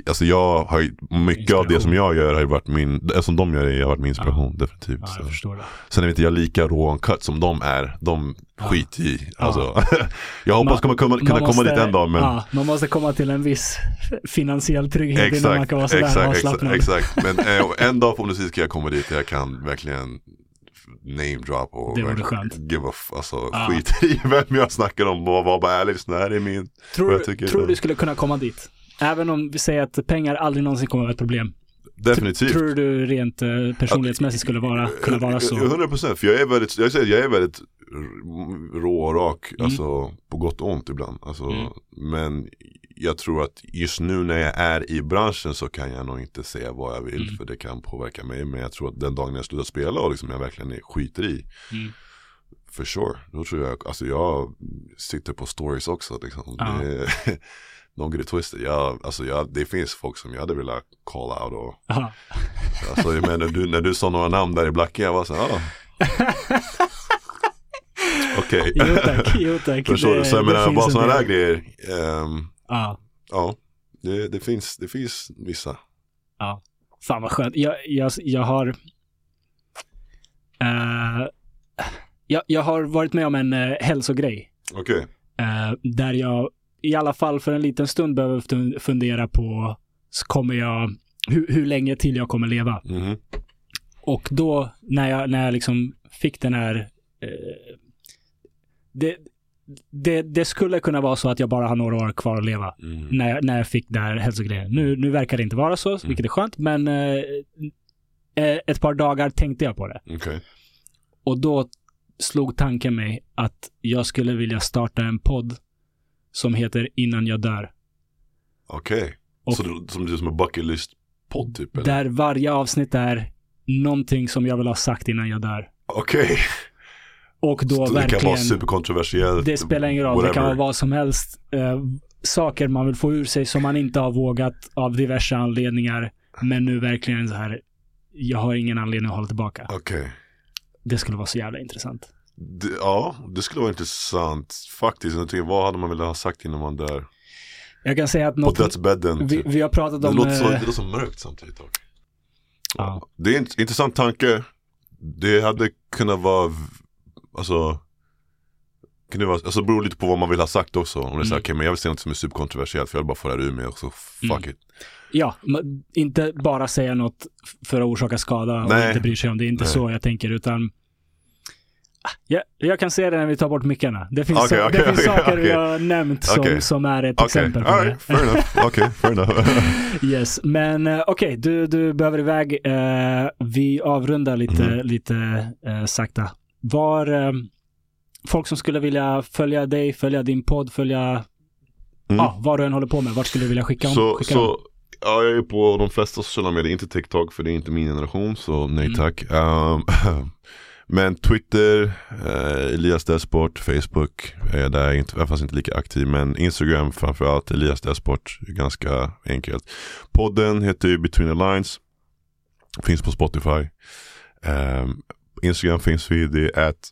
alltså 0.08 0.26
jag 0.26 0.64
har 0.64 0.90
mycket 1.26 1.56
av 1.56 1.68
det 1.68 1.82
som 1.82 1.94
jag 1.94 2.16
gör 2.16 2.34
har 2.34 2.40
ju 2.40 2.46
varit 2.48 2.68
min, 2.68 3.00
det 3.08 3.24
som 3.24 3.36
de 3.36 3.54
gör 3.54 3.80
har 3.82 3.88
varit 3.90 4.00
min 4.00 4.10
inspiration 4.10 4.58
definitivt. 4.58 5.00
Ja, 5.02 5.08
så. 5.08 5.20
jag 5.22 5.28
förstår 5.30 5.56
det. 5.56 5.64
Sen 5.90 6.04
är 6.04 6.08
inte 6.10 6.22
jag 6.24 6.34
lika 6.34 6.64
raw 6.64 6.92
and 6.92 7.02
cut 7.02 7.24
som 7.24 7.40
de 7.40 7.62
är. 7.62 7.98
De 8.02 8.36
Ja. 8.60 8.64
skiter 8.64 9.02
i. 9.04 9.30
Ja. 9.38 9.46
Alltså, 9.46 9.84
jag 10.44 10.56
hoppas 10.56 10.84
Man- 10.84 10.98
komma, 10.98 11.18
kunna 11.18 11.40
Man 11.40 11.52
komma 11.52 11.64
dit 11.64 11.78
en 11.80 11.92
dag 11.92 12.10
men 12.10 12.22
ja, 12.24 12.44
man 12.52 12.66
måste 12.66 12.88
komma 12.88 13.14
till 13.14 13.30
en 13.30 13.44
viss 13.44 13.78
finansiell 14.30 14.92
trygghet 14.92 15.34
innan 15.34 15.42
man 15.52 15.54
Exakt, 15.54 15.70
kan 15.70 15.78
vara 15.78 15.88
sådär 15.88 16.32
exakt, 16.32 16.64
exakt, 16.64 16.64
exakt. 16.64 17.24
Men 17.24 17.40
eh, 17.40 17.88
en 17.88 18.00
dag 18.00 18.16
förhoppningsvis 18.16 18.48
ska 18.48 18.62
jag 18.62 18.70
komma 18.70 18.90
dit 18.90 19.10
där 19.10 19.16
jag 19.16 19.26
kan 19.26 19.64
verkligen 19.66 20.20
name 21.04 21.36
drop 21.46 21.70
och 21.72 21.96
Det 21.98 22.04
verkligen 22.04 22.24
skönt. 22.28 22.72
give 22.72 22.88
a 22.88 22.92
f- 22.94 23.12
alltså, 23.16 23.36
Ja. 23.52 23.68
skit 23.72 23.94
i 24.04 24.22
vem 24.24 24.44
jag 24.58 24.72
snackar 24.72 25.06
om 25.06 25.28
och 25.28 25.46
vara 25.46 25.60
bara 25.60 25.74
ärlig. 25.74 26.00
Så 26.00 26.14
här 26.14 26.32
är 26.32 26.40
min. 26.40 26.70
Tror, 26.96 27.12
jag 27.12 27.24
tycker 27.24 27.48
tror 27.48 27.62
det- 27.62 27.68
du 27.68 27.76
skulle 27.76 27.96
kunna 27.96 28.16
komma 28.16 28.38
dit? 28.38 28.70
Även 29.02 29.30
om 29.30 29.50
vi 29.52 29.60
säger 29.60 29.82
att 29.82 30.08
pengar 30.08 30.36
aldrig 30.36 30.64
någonsin 30.64 30.88
kommer 30.88 31.04
att 31.04 31.08
vara 31.08 31.12
ett 31.12 31.18
problem. 31.18 31.54
Definitivt. 31.96 32.52
Tror 32.52 32.76
du 32.76 33.06
rent 33.06 33.42
eh, 33.42 33.48
personlighetsmässigt 33.80 34.42
skulle 34.42 34.60
vara, 34.60 34.90
kunna 35.04 35.18
vara 35.18 35.40
så? 35.40 35.56
100 35.56 35.88
procent, 35.88 36.20
för 36.20 36.28
jag 36.28 36.42
är 36.42 36.46
väldigt, 36.46 36.78
jag 36.78 36.92
säger, 36.92 37.06
jag 37.16 37.26
är 37.26 37.30
väldigt 37.30 37.62
rå 38.74 39.02
och 39.04 39.16
rak, 39.16 39.52
Mm. 39.52 39.66
alltså 39.66 40.12
på 40.30 40.38
gott 40.38 40.62
och 40.62 40.72
ont 40.72 40.90
ibland. 40.90 41.18
Alltså, 41.22 41.44
Mm. 41.44 41.68
Men 41.98 42.48
jag 42.98 43.18
tror 43.18 43.44
att 43.44 43.60
just 43.64 44.00
nu 44.00 44.24
när 44.24 44.38
jag 44.38 44.54
är 44.58 44.92
i 44.92 45.02
branschen 45.02 45.54
så 45.54 45.70
kan 45.70 45.92
jag 45.92 46.06
nog 46.06 46.22
inte 46.22 46.44
säga 46.44 46.72
vad 46.72 46.96
jag 46.96 47.02
vill 47.02 47.22
Mm. 47.24 47.38
för 47.38 47.46
det 47.46 47.58
kan 47.58 47.82
påverka 47.82 48.24
mig. 48.24 48.46
Men 48.46 48.60
jag 48.62 48.72
tror 48.72 48.90
att 48.90 49.00
den 49.00 49.16
dagen 49.16 49.36
jag 49.36 49.46
slutar 49.46 49.64
spela 49.66 50.00
och 50.00 50.12
liksom 50.12 50.30
jag 50.30 50.40
verkligen 50.40 50.72
är- 50.72 50.80
skiter 50.84 51.24
i, 51.24 51.46
Mm. 51.72 51.92
för 52.72 52.86
sure. 52.86 53.18
Då 53.32 53.44
tror 53.44 53.66
jag, 53.68 53.88
alltså 53.88 54.06
jag 54.06 54.54
sitter 54.98 55.34
på 55.34 55.46
stories 55.46 55.88
också 55.88 56.20
liksom. 56.24 56.56
Ja. 56.58 56.80
Det, 56.82 57.08
Don't 57.98 58.12
get 58.16 58.22
it 58.22 58.28
twisted. 58.28 58.62
Jag, 58.62 59.06
alltså 59.06 59.26
jag, 59.26 59.54
det 59.54 59.66
finns 59.66 59.94
folk 59.94 60.18
som 60.18 60.34
jag 60.34 60.40
hade 60.40 60.56
velat 60.56 60.84
call 61.04 61.44
out 61.44 61.54
och. 61.54 61.76
Alltså 62.90 63.14
jag 63.14 63.22
menar, 63.22 63.38
när 63.38 63.48
du, 63.48 63.68
när 63.68 63.82
du 63.82 63.94
sa 63.94 64.10
några 64.10 64.28
namn 64.28 64.56
där 64.56 64.68
i 64.68 64.72
Blacke, 64.72 65.04
jag 65.04 65.14
var 65.14 65.24
så 65.26 65.34
här, 65.34 65.50
ah. 65.52 65.62
Okej. 68.38 68.72
Jo 68.76 68.86
tack, 69.04 69.36
jo 69.40 69.60
tack. 69.66 69.88
Förstår 69.88 70.16
du? 70.16 70.26
Så 70.26 70.36
jag 70.36 70.46
menar, 70.46 70.72
bara 70.72 70.90
sådana 70.90 71.14
där 71.14 71.24
grejer. 71.24 71.64
ehm, 71.90 72.48
Ja, 72.68 73.00
ja, 73.30 73.56
det, 74.02 74.28
det, 74.28 74.40
finns, 74.40 74.78
det 74.78 74.88
finns 74.88 75.32
vissa. 75.38 75.78
fan 77.08 77.22
vad 77.22 77.32
skönt. 77.32 77.56
Jag, 77.56 77.76
jag, 77.88 78.12
jag 78.18 78.42
har... 78.42 78.68
eh, 80.60 81.28
jag, 82.28 82.42
jag 82.48 82.62
har 82.62 82.84
varit 82.84 83.14
med 83.14 83.28
om 83.28 83.36
en 83.36 83.54
uh, 83.54 83.76
hälsogrej. 83.82 84.52
Okej. 84.74 85.06
eh, 85.38 85.72
där 85.84 86.14
jag 86.14 86.50
i 86.82 86.96
alla 86.96 87.14
fall 87.14 87.40
för 87.40 87.54
en 87.54 87.62
liten 87.62 87.88
stund 87.88 88.16
behöver 88.16 88.40
fun- 88.40 88.80
fundera 88.80 89.28
på 89.28 89.78
kommer 90.28 90.54
jag, 90.54 90.90
hur, 91.28 91.48
hur 91.50 91.66
länge 91.66 91.96
till 91.96 92.16
jag 92.16 92.30
kommer 92.30 92.48
leva. 92.48 92.82
Mhm. 92.86 93.18
Och 94.02 94.28
då 94.32 94.70
när 94.82 95.10
jag, 95.10 95.30
när 95.30 95.46
jag 95.46 95.54
liksom 95.54 95.96
fick 96.10 96.42
den 96.42 96.54
här 96.54 96.90
det, 98.92 99.18
det, 99.92 100.22
det 100.22 100.46
skulle 100.46 100.80
kunna 100.80 101.02
vara 101.02 101.16
så 101.16 101.30
att 101.30 101.40
jag 101.40 101.50
bara 101.50 101.68
har 101.68 101.76
några 101.76 101.96
år 101.96 102.12
kvar 102.12 102.38
att 102.38 102.46
leva 102.46 102.76
Mm. 102.82 103.08
när, 103.12 103.30
jag- 103.30 103.44
när 103.44 103.58
jag 103.58 103.68
fick 103.68 103.86
det 103.90 104.00
här 104.00 104.16
hälsogrejen. 104.18 104.72
Nu, 104.72 104.96
nu 104.96 105.10
verkar 105.10 105.38
det 105.38 105.44
inte 105.44 105.56
vara 105.56 105.78
så, 105.78 105.98
vilket 106.08 106.26
är 106.26 106.30
skönt, 106.30 106.58
men 106.58 106.88
eh, 106.88 106.94
eh, 108.36 108.60
ett 108.68 108.82
par 108.82 108.94
dagar 108.94 109.30
tänkte 109.30 109.66
jag 109.66 109.76
på 109.76 109.88
det. 109.88 110.02
Okej. 110.10 110.42
Och 111.24 111.40
då 111.42 111.70
slog 112.20 112.58
tanken 112.58 112.96
mig 112.96 113.20
att 113.36 113.70
jag 113.82 114.06
skulle 114.06 114.34
vilja 114.34 114.60
starta 114.60 115.02
en 115.04 115.20
podd 115.20 115.56
som 116.32 116.54
heter 116.54 116.90
Innan 116.96 117.28
jag 117.28 117.42
dör. 117.42 117.72
Okej. 118.68 119.16
Och- 119.44 119.54
Så 119.54 119.64
du, 119.64 119.86
som 119.90 120.06
du 120.06 120.18
som 120.18 120.28
en 120.28 120.38
bucket 120.38 120.66
list 120.66 120.92
podd 121.30 121.56
typ? 121.56 121.76
Eller? 121.78 121.86
Där 121.86 122.06
varje 122.06 122.52
avsnitt 122.52 122.96
är 122.96 123.32
någonting 123.66 124.28
som 124.28 124.46
jag 124.48 124.58
vill 124.58 124.68
ha 124.68 124.76
sagt 124.76 125.08
innan 125.08 125.30
jag 125.30 125.42
dör. 125.42 125.70
Okej. 125.86 126.38
Och 127.40 127.62
då 127.66 127.76
Det 127.80 127.86
kan 127.86 127.94
verkligen, 127.94 128.26
vara 128.26 128.38
superkontroversiellt. 128.38 129.46
det 129.46 129.58
spelar 129.58 129.88
ingen 129.88 130.04
roll, 130.04 130.24
det 130.24 130.34
kan 130.34 130.44
vara 130.44 130.54
whatever. 130.54 130.66
vad 130.66 130.76
som 130.76 130.92
helst. 130.92 131.40
Eh, 131.52 131.80
saker 132.22 132.68
man 132.68 132.86
vill 132.86 132.96
få 132.96 133.14
ur 133.14 133.26
sig 133.26 133.46
som 133.46 133.62
man 133.62 133.78
inte 133.78 134.00
har 134.00 134.12
vågat 134.12 134.56
av 134.74 134.96
diverse 134.96 135.36
anledningar. 135.36 136.12
Men 136.42 136.66
nu 136.66 136.80
verkligen 136.80 137.28
så 137.28 137.36
här, 137.36 137.60
jag 138.14 138.38
har 138.40 138.56
ingen 138.56 138.78
anledning 138.78 139.10
att 139.10 139.16
hålla 139.16 139.28
tillbaka. 139.28 139.68
Okej. 139.70 140.12
Det 140.84 140.98
skulle 140.98 141.18
vara 141.18 141.28
så 141.28 141.38
jävla 141.38 141.60
intressant. 141.60 142.10
Det- 142.36 142.68
Ja, 142.80 143.16
det 143.36 143.42
skulle 143.42 143.62
vara 143.62 143.70
intressant 143.72 144.54
faktiskt. 144.80 145.18
Jag 145.18 145.30
tycker, 145.30 145.44
vad 145.46 145.66
hade 145.66 145.78
man 145.78 145.90
velat 145.90 146.08
ha 146.08 146.14
sagt 146.14 146.46
innan 146.46 146.60
man 146.60 146.76
dör? 146.76 147.06
Jag 147.84 147.98
kan 147.98 148.08
säga 148.08 148.28
att 148.28 148.36
På 148.36 148.42
något, 148.42 148.58
dödsbädden. 148.58 149.28
vi, 149.28 149.38
Typ. 149.38 149.46
vi 149.46 149.62
har 149.62 149.70
pratat 149.70 150.02
Det 150.02 150.08
om... 150.08 150.16
låter, 150.16 150.32
så, 150.32 150.44
eh, 150.44 150.50
det 150.52 150.60
låter 150.60 150.72
så 150.72 150.84
mörkt 150.84 151.20
samtidigt. 151.20 151.58
dock. 151.58 151.70
Ja. 152.78 153.08
Det 153.16 153.34
är 153.36 153.38
en 153.38 153.48
intressant 153.58 153.96
tanke. 153.96 154.44
Det 155.00 155.42
hade 155.42 155.70
kunnat 155.92 156.20
vara, 156.20 156.52
alltså, 157.38 157.80
kan 159.12 159.20
det 159.20 159.26
vara, 159.26 159.36
alltså 159.36 159.60
det 159.62 159.66
beror 159.68 159.84
lite 159.84 159.98
på 159.98 160.08
vad 160.08 160.18
man 160.20 160.30
vill 160.30 160.40
ha 160.40 160.48
sagt 160.48 160.76
också. 160.76 161.00
Om 161.00 161.18
det 161.18 161.24
är 161.24 161.26
Mm. 161.26 161.38
okej 161.38 161.56
men 161.56 161.66
jag 161.66 161.72
vill 161.72 161.78
säga 161.78 161.92
något 161.92 162.00
som 162.00 162.10
är 162.12 162.16
superkontroversiellt 162.16 162.90
för 162.90 162.98
jag 162.98 163.04
vill 163.04 163.08
bara 163.08 163.16
få 163.16 163.28
det 163.28 163.34
här 163.34 163.42
ur 163.42 163.52
mig 163.52 163.66
och 163.66 163.78
så 163.80 163.90
fuck 164.22 164.32
Mm. 164.46 164.50
it. 164.50 164.58
Ja, 165.12 165.36
inte 165.96 166.32
bara 166.36 166.68
säga 166.68 166.94
något 166.96 167.28
för 167.66 167.82
att 167.82 167.86
orsaka 167.88 168.18
skada 168.18 168.64
och 168.64 168.70
Nej. 168.70 168.88
inte 168.88 169.00
bry 169.00 169.16
sig 169.16 169.30
om. 169.30 169.38
Det 169.38 169.46
är 169.46 169.50
inte 169.50 169.64
Nej. 169.64 169.74
så 169.74 169.92
jag 169.92 170.02
tänker, 170.02 170.30
utan 170.32 170.70
Ah, 172.04 172.10
jag, 172.28 172.44
jag 172.58 172.80
kan 172.80 172.92
se 172.92 173.10
det 173.10 173.18
när 173.18 173.26
vi 173.26 173.38
tar 173.38 173.50
bort 173.50 173.64
mickarna. 173.64 174.08
Det 174.12 174.26
finns, 174.26 174.40
så, 174.40 174.46
okej, 174.46 174.70
det 174.72 174.78
finns 174.84 175.00
okej, 175.00 175.06
saker 175.18 175.38
vi 175.38 175.52
har 175.52 175.80
nämnt 175.80 176.24
som, 176.24 176.62
som 176.62 176.86
är 176.86 177.04
ett 177.04 177.22
exempel 177.22 177.64
på 177.64 177.70
alright, 177.70 178.02
fair 178.02 178.22
enough. 178.24 178.66
Okej, 178.66 178.90
fair 178.92 179.12
enough. 179.12 179.30
det. 180.02 180.08
Yes, 180.08 180.40
men 180.44 180.88
eh, 180.88 181.04
okej, 181.08 181.38
du, 181.38 181.68
du 181.68 181.94
behöver 181.94 182.20
iväg. 182.20 182.60
Eh, 182.64 183.30
vi 183.40 183.82
avrundar 183.82 184.38
lite, 184.38 184.64
Mhm. 184.64 184.88
lite 184.88 185.16
eh, 185.66 185.86
sakta. 185.86 186.32
Var 186.72 187.08
eh, 187.28 187.32
folk 188.28 188.48
som 188.48 188.58
skulle 188.58 188.80
vilja 188.80 189.22
följa 189.22 189.66
dig, 189.66 189.94
följa 189.94 190.24
din 190.24 190.44
podd, 190.44 190.74
följa 190.74 191.24
Mm. 192.10 192.18
ja, 192.26 192.38
vad 192.44 192.60
du 192.60 192.66
än 192.66 192.74
håller 192.74 192.88
på 192.88 193.02
med, 193.02 193.14
vart 193.14 193.28
skulle 193.28 193.44
du 193.44 193.48
vilja 193.48 193.64
skicka, 193.64 193.88
om, 193.88 193.94
Så, 193.94 194.16
skicka 194.18 194.34
dem? 194.36 194.44
så 194.44 194.60
ja, 195.02 195.24
jag 195.24 195.38
är 195.38 195.42
på 195.42 195.78
de 195.78 195.90
flesta 195.90 196.24
sociala 196.24 196.52
medier, 196.52 196.72
inte 196.74 196.88
TikTok 196.88 197.34
för 197.34 197.44
det 197.44 197.52
är 197.52 197.56
inte 197.56 197.72
min 197.72 197.88
generation 197.88 198.36
så 198.36 198.68
nej 198.68 198.86
Mm. 198.86 198.96
tack. 198.96 199.32
Um, 199.32 199.84
men 200.88 201.16
Twitter, 201.16 201.84
eh, 202.26 202.74
Elias 202.74 203.06
Desport, 203.06 203.60
Facebook 203.60 204.34
är 204.54 204.70
där, 204.70 204.94
inte, 204.94 205.28
fast 205.28 205.42
inte 205.44 205.56
lika 205.56 205.76
aktiv. 205.76 206.08
Men 206.08 206.38
Instagram 206.38 206.92
framförallt, 206.92 207.52
Elias 207.52 207.82
Desport, 207.82 208.40
ganska 208.42 209.12
enkelt. 209.26 209.70
Podden 210.12 210.62
heter 210.64 210.88
ju 210.88 210.98
Between 210.98 211.28
the 211.30 211.44
Lines, 211.46 211.80
finns 212.84 213.02
på 213.02 213.12
Spotify. 213.12 213.70
Um, 214.46 215.02
Instagram 215.42 215.80
finns 215.80 216.12
vi, 216.12 216.28
det 216.28 216.52
är 216.56 216.70
at 216.70 216.90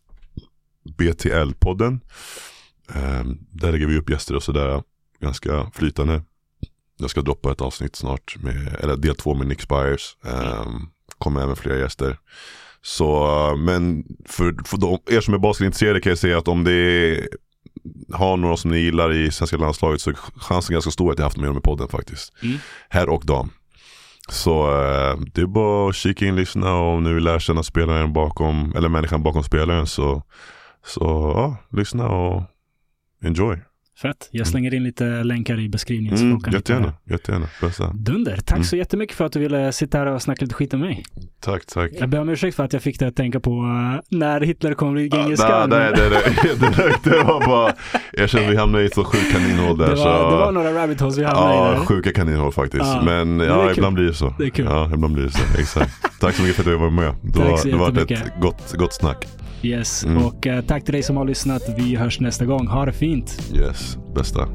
BTL-podden. 0.98 2.00
Um, 2.88 3.40
där 3.52 3.72
lägger 3.72 3.88
vi 3.88 3.98
upp 3.98 4.10
gäster 4.10 4.36
och 4.36 4.44
sådär, 4.44 4.84
ganska 5.20 5.72
flytande. 5.74 6.24
Jag 6.98 7.10
ska 7.10 7.22
droppa 7.22 7.52
ett 7.52 7.62
avsnitt 7.62 7.96
snart, 7.96 8.36
med, 8.40 8.76
eller 8.80 8.96
del 8.96 9.16
två 9.16 9.34
med 9.34 9.48
Nick 9.48 9.62
Spires. 9.62 10.18
Um, 10.22 10.90
kommer 11.18 11.42
även 11.42 11.56
fler 11.56 11.78
gäster. 11.78 12.18
Så, 12.82 13.56
men 13.58 14.06
för, 14.26 14.56
för 14.66 14.78
de, 14.78 15.00
er 15.06 15.22
som 15.22 15.34
är 15.34 15.38
basketintresserade 15.38 16.02
kan 16.02 16.10
jag 16.10 16.20
säga 16.20 16.38
att 16.38 16.48
om 16.48 16.64
det 16.64 17.28
har 18.14 18.38
några 18.38 18.58
som 18.58 18.72
ni 18.72 18.78
gillar 18.78 19.14
i 19.14 19.32
svenska 19.32 19.58
landslaget 19.58 20.02
så 20.02 20.10
är 20.10 20.16
chansen 20.36 20.74
ganska 20.74 20.92
stor 20.92 21.12
att 21.12 21.18
jag 21.18 21.26
haft 21.26 21.38
med 21.38 21.50
dem 21.50 21.58
i 21.58 21.62
podden 21.62 21.88
faktiskt. 21.88 22.34
Mm. 22.44 22.58
Herr 22.90 23.10
och 23.10 23.26
dam. 23.26 23.52
Så 24.30 24.68
eh, 24.68 25.18
det 25.34 25.42
är 25.42 25.46
bara 25.46 25.90
att 25.90 25.96
kika 25.96 26.26
in, 26.26 26.36
lyssna 26.36 26.76
och 26.76 26.94
om 26.94 27.04
ni 27.04 27.14
vill 27.14 27.24
lära 27.24 27.40
känna 27.40 27.64
spelaren 27.64 28.14
bakom, 28.14 28.74
eller 28.76 28.90
människan 28.90 29.24
bakom 29.24 29.44
spelaren 29.44 29.88
så, 29.88 30.24
så 30.86 31.04
ja, 31.36 31.58
lyssna 31.78 32.08
och 32.08 32.44
enjoy. 33.24 33.60
Fett. 34.02 34.28
Jag 34.32 34.48
slänger 34.48 34.74
in 34.74 34.84
lite 34.84 35.24
länkar 35.24 35.60
i 35.60 35.70
beskrivningen. 35.70 36.18
Mm, 36.18 36.40
jättegärna, 36.54 36.94
jättegärna. 37.10 37.48
Dunder. 37.94 38.38
Tack 38.38 38.52
Mm. 38.58 38.64
så 38.64 38.76
jättemycket 38.76 39.16
för 39.18 39.26
att 39.26 39.32
du 39.32 39.40
ville 39.40 39.72
sitta 39.72 39.98
här 39.98 40.06
och 40.06 40.22
snacka 40.22 40.46
lite 40.46 40.56
skit 40.56 40.74
om 40.74 40.80
mig. 40.80 41.04
Tack, 41.40 41.66
tack. 41.66 41.92
Jag 42.00 42.10
ber 42.10 42.20
om 42.22 42.30
ursäkt 42.30 42.56
för 42.56 42.64
att 42.64 42.74
jag 42.74 42.82
fick 42.82 43.00
dig 43.00 43.08
att 43.08 43.16
tänka 43.16 43.40
på 43.40 43.52
eh, 43.52 44.02
när 44.18 44.42
Hitler 44.42 44.74
kommer 44.74 44.92
bli 44.94 45.10
Genghis 45.10 45.40
Ja, 45.40 45.48
khan. 45.48 45.70
nej, 45.70 45.92
nej, 45.98 46.10
nej, 46.10 46.38
det, 46.60 46.68
det, 46.78 47.10
det 47.10 47.24
var 47.24 47.46
bara, 47.48 47.74
jag 48.14 48.30
kände 48.30 48.50
vi 48.50 48.58
hamnade 48.58 48.84
i 48.84 48.88
ett 48.88 48.94
så 48.94 49.04
sjukt 49.04 49.32
kaninhål 49.32 49.78
där. 49.78 49.86
det, 49.86 49.96
var, 49.96 49.98
så, 49.98 50.30
det 50.32 50.36
var 50.38 50.52
några 50.52 50.74
rabbit 50.84 51.00
holes 51.02 51.18
vi 51.18 51.24
hamnade 51.24 51.54
i 51.54 51.58
Ja, 51.80 51.86
sjuka 51.86 52.12
kaninhål 52.14 52.52
faktiskt. 52.52 52.84
Ja, 52.86 53.02
men 53.06 53.40
ja, 53.40 53.64
kul. 53.68 53.78
ibland 53.78 53.96
blir 53.96 54.06
det 54.06 54.14
så. 54.14 54.34
Det 54.38 54.46
är 54.46 54.50
kul. 54.50 54.66
Ja, 54.70 54.92
ibland 54.94 55.14
blir 55.14 55.24
det 55.24 55.32
så. 55.32 55.60
Exakt. 55.60 56.20
Tack 56.20 56.36
så 56.36 56.42
mycket 56.42 56.56
för 56.56 56.62
att 56.64 56.68
du 56.68 56.76
var 56.78 56.90
med. 56.90 57.16
Det 57.22 57.34
Tack 57.34 57.50
var, 57.50 57.58
så 57.58 57.68
det 57.68 57.76
var 57.76 58.02
ett 58.12 58.40
gott, 58.42 58.74
gott 58.78 58.94
snack. 58.94 59.28
Yes. 59.62 60.04
Mm. 60.04 60.26
Och 60.26 60.48
eh, 60.48 60.62
tack 60.62 60.84
till 60.84 60.94
dig 60.94 61.04
som 61.04 61.18
har 61.18 61.26
lyssnat. 61.26 61.62
Vi 61.78 61.96
hörs 61.96 62.20
nästa 62.20 62.46
gång. 62.46 62.68
Ha 62.68 62.86
det 62.86 62.94
fint. 62.94 63.52
Yes, 63.56 63.98
bästa. 64.16 64.48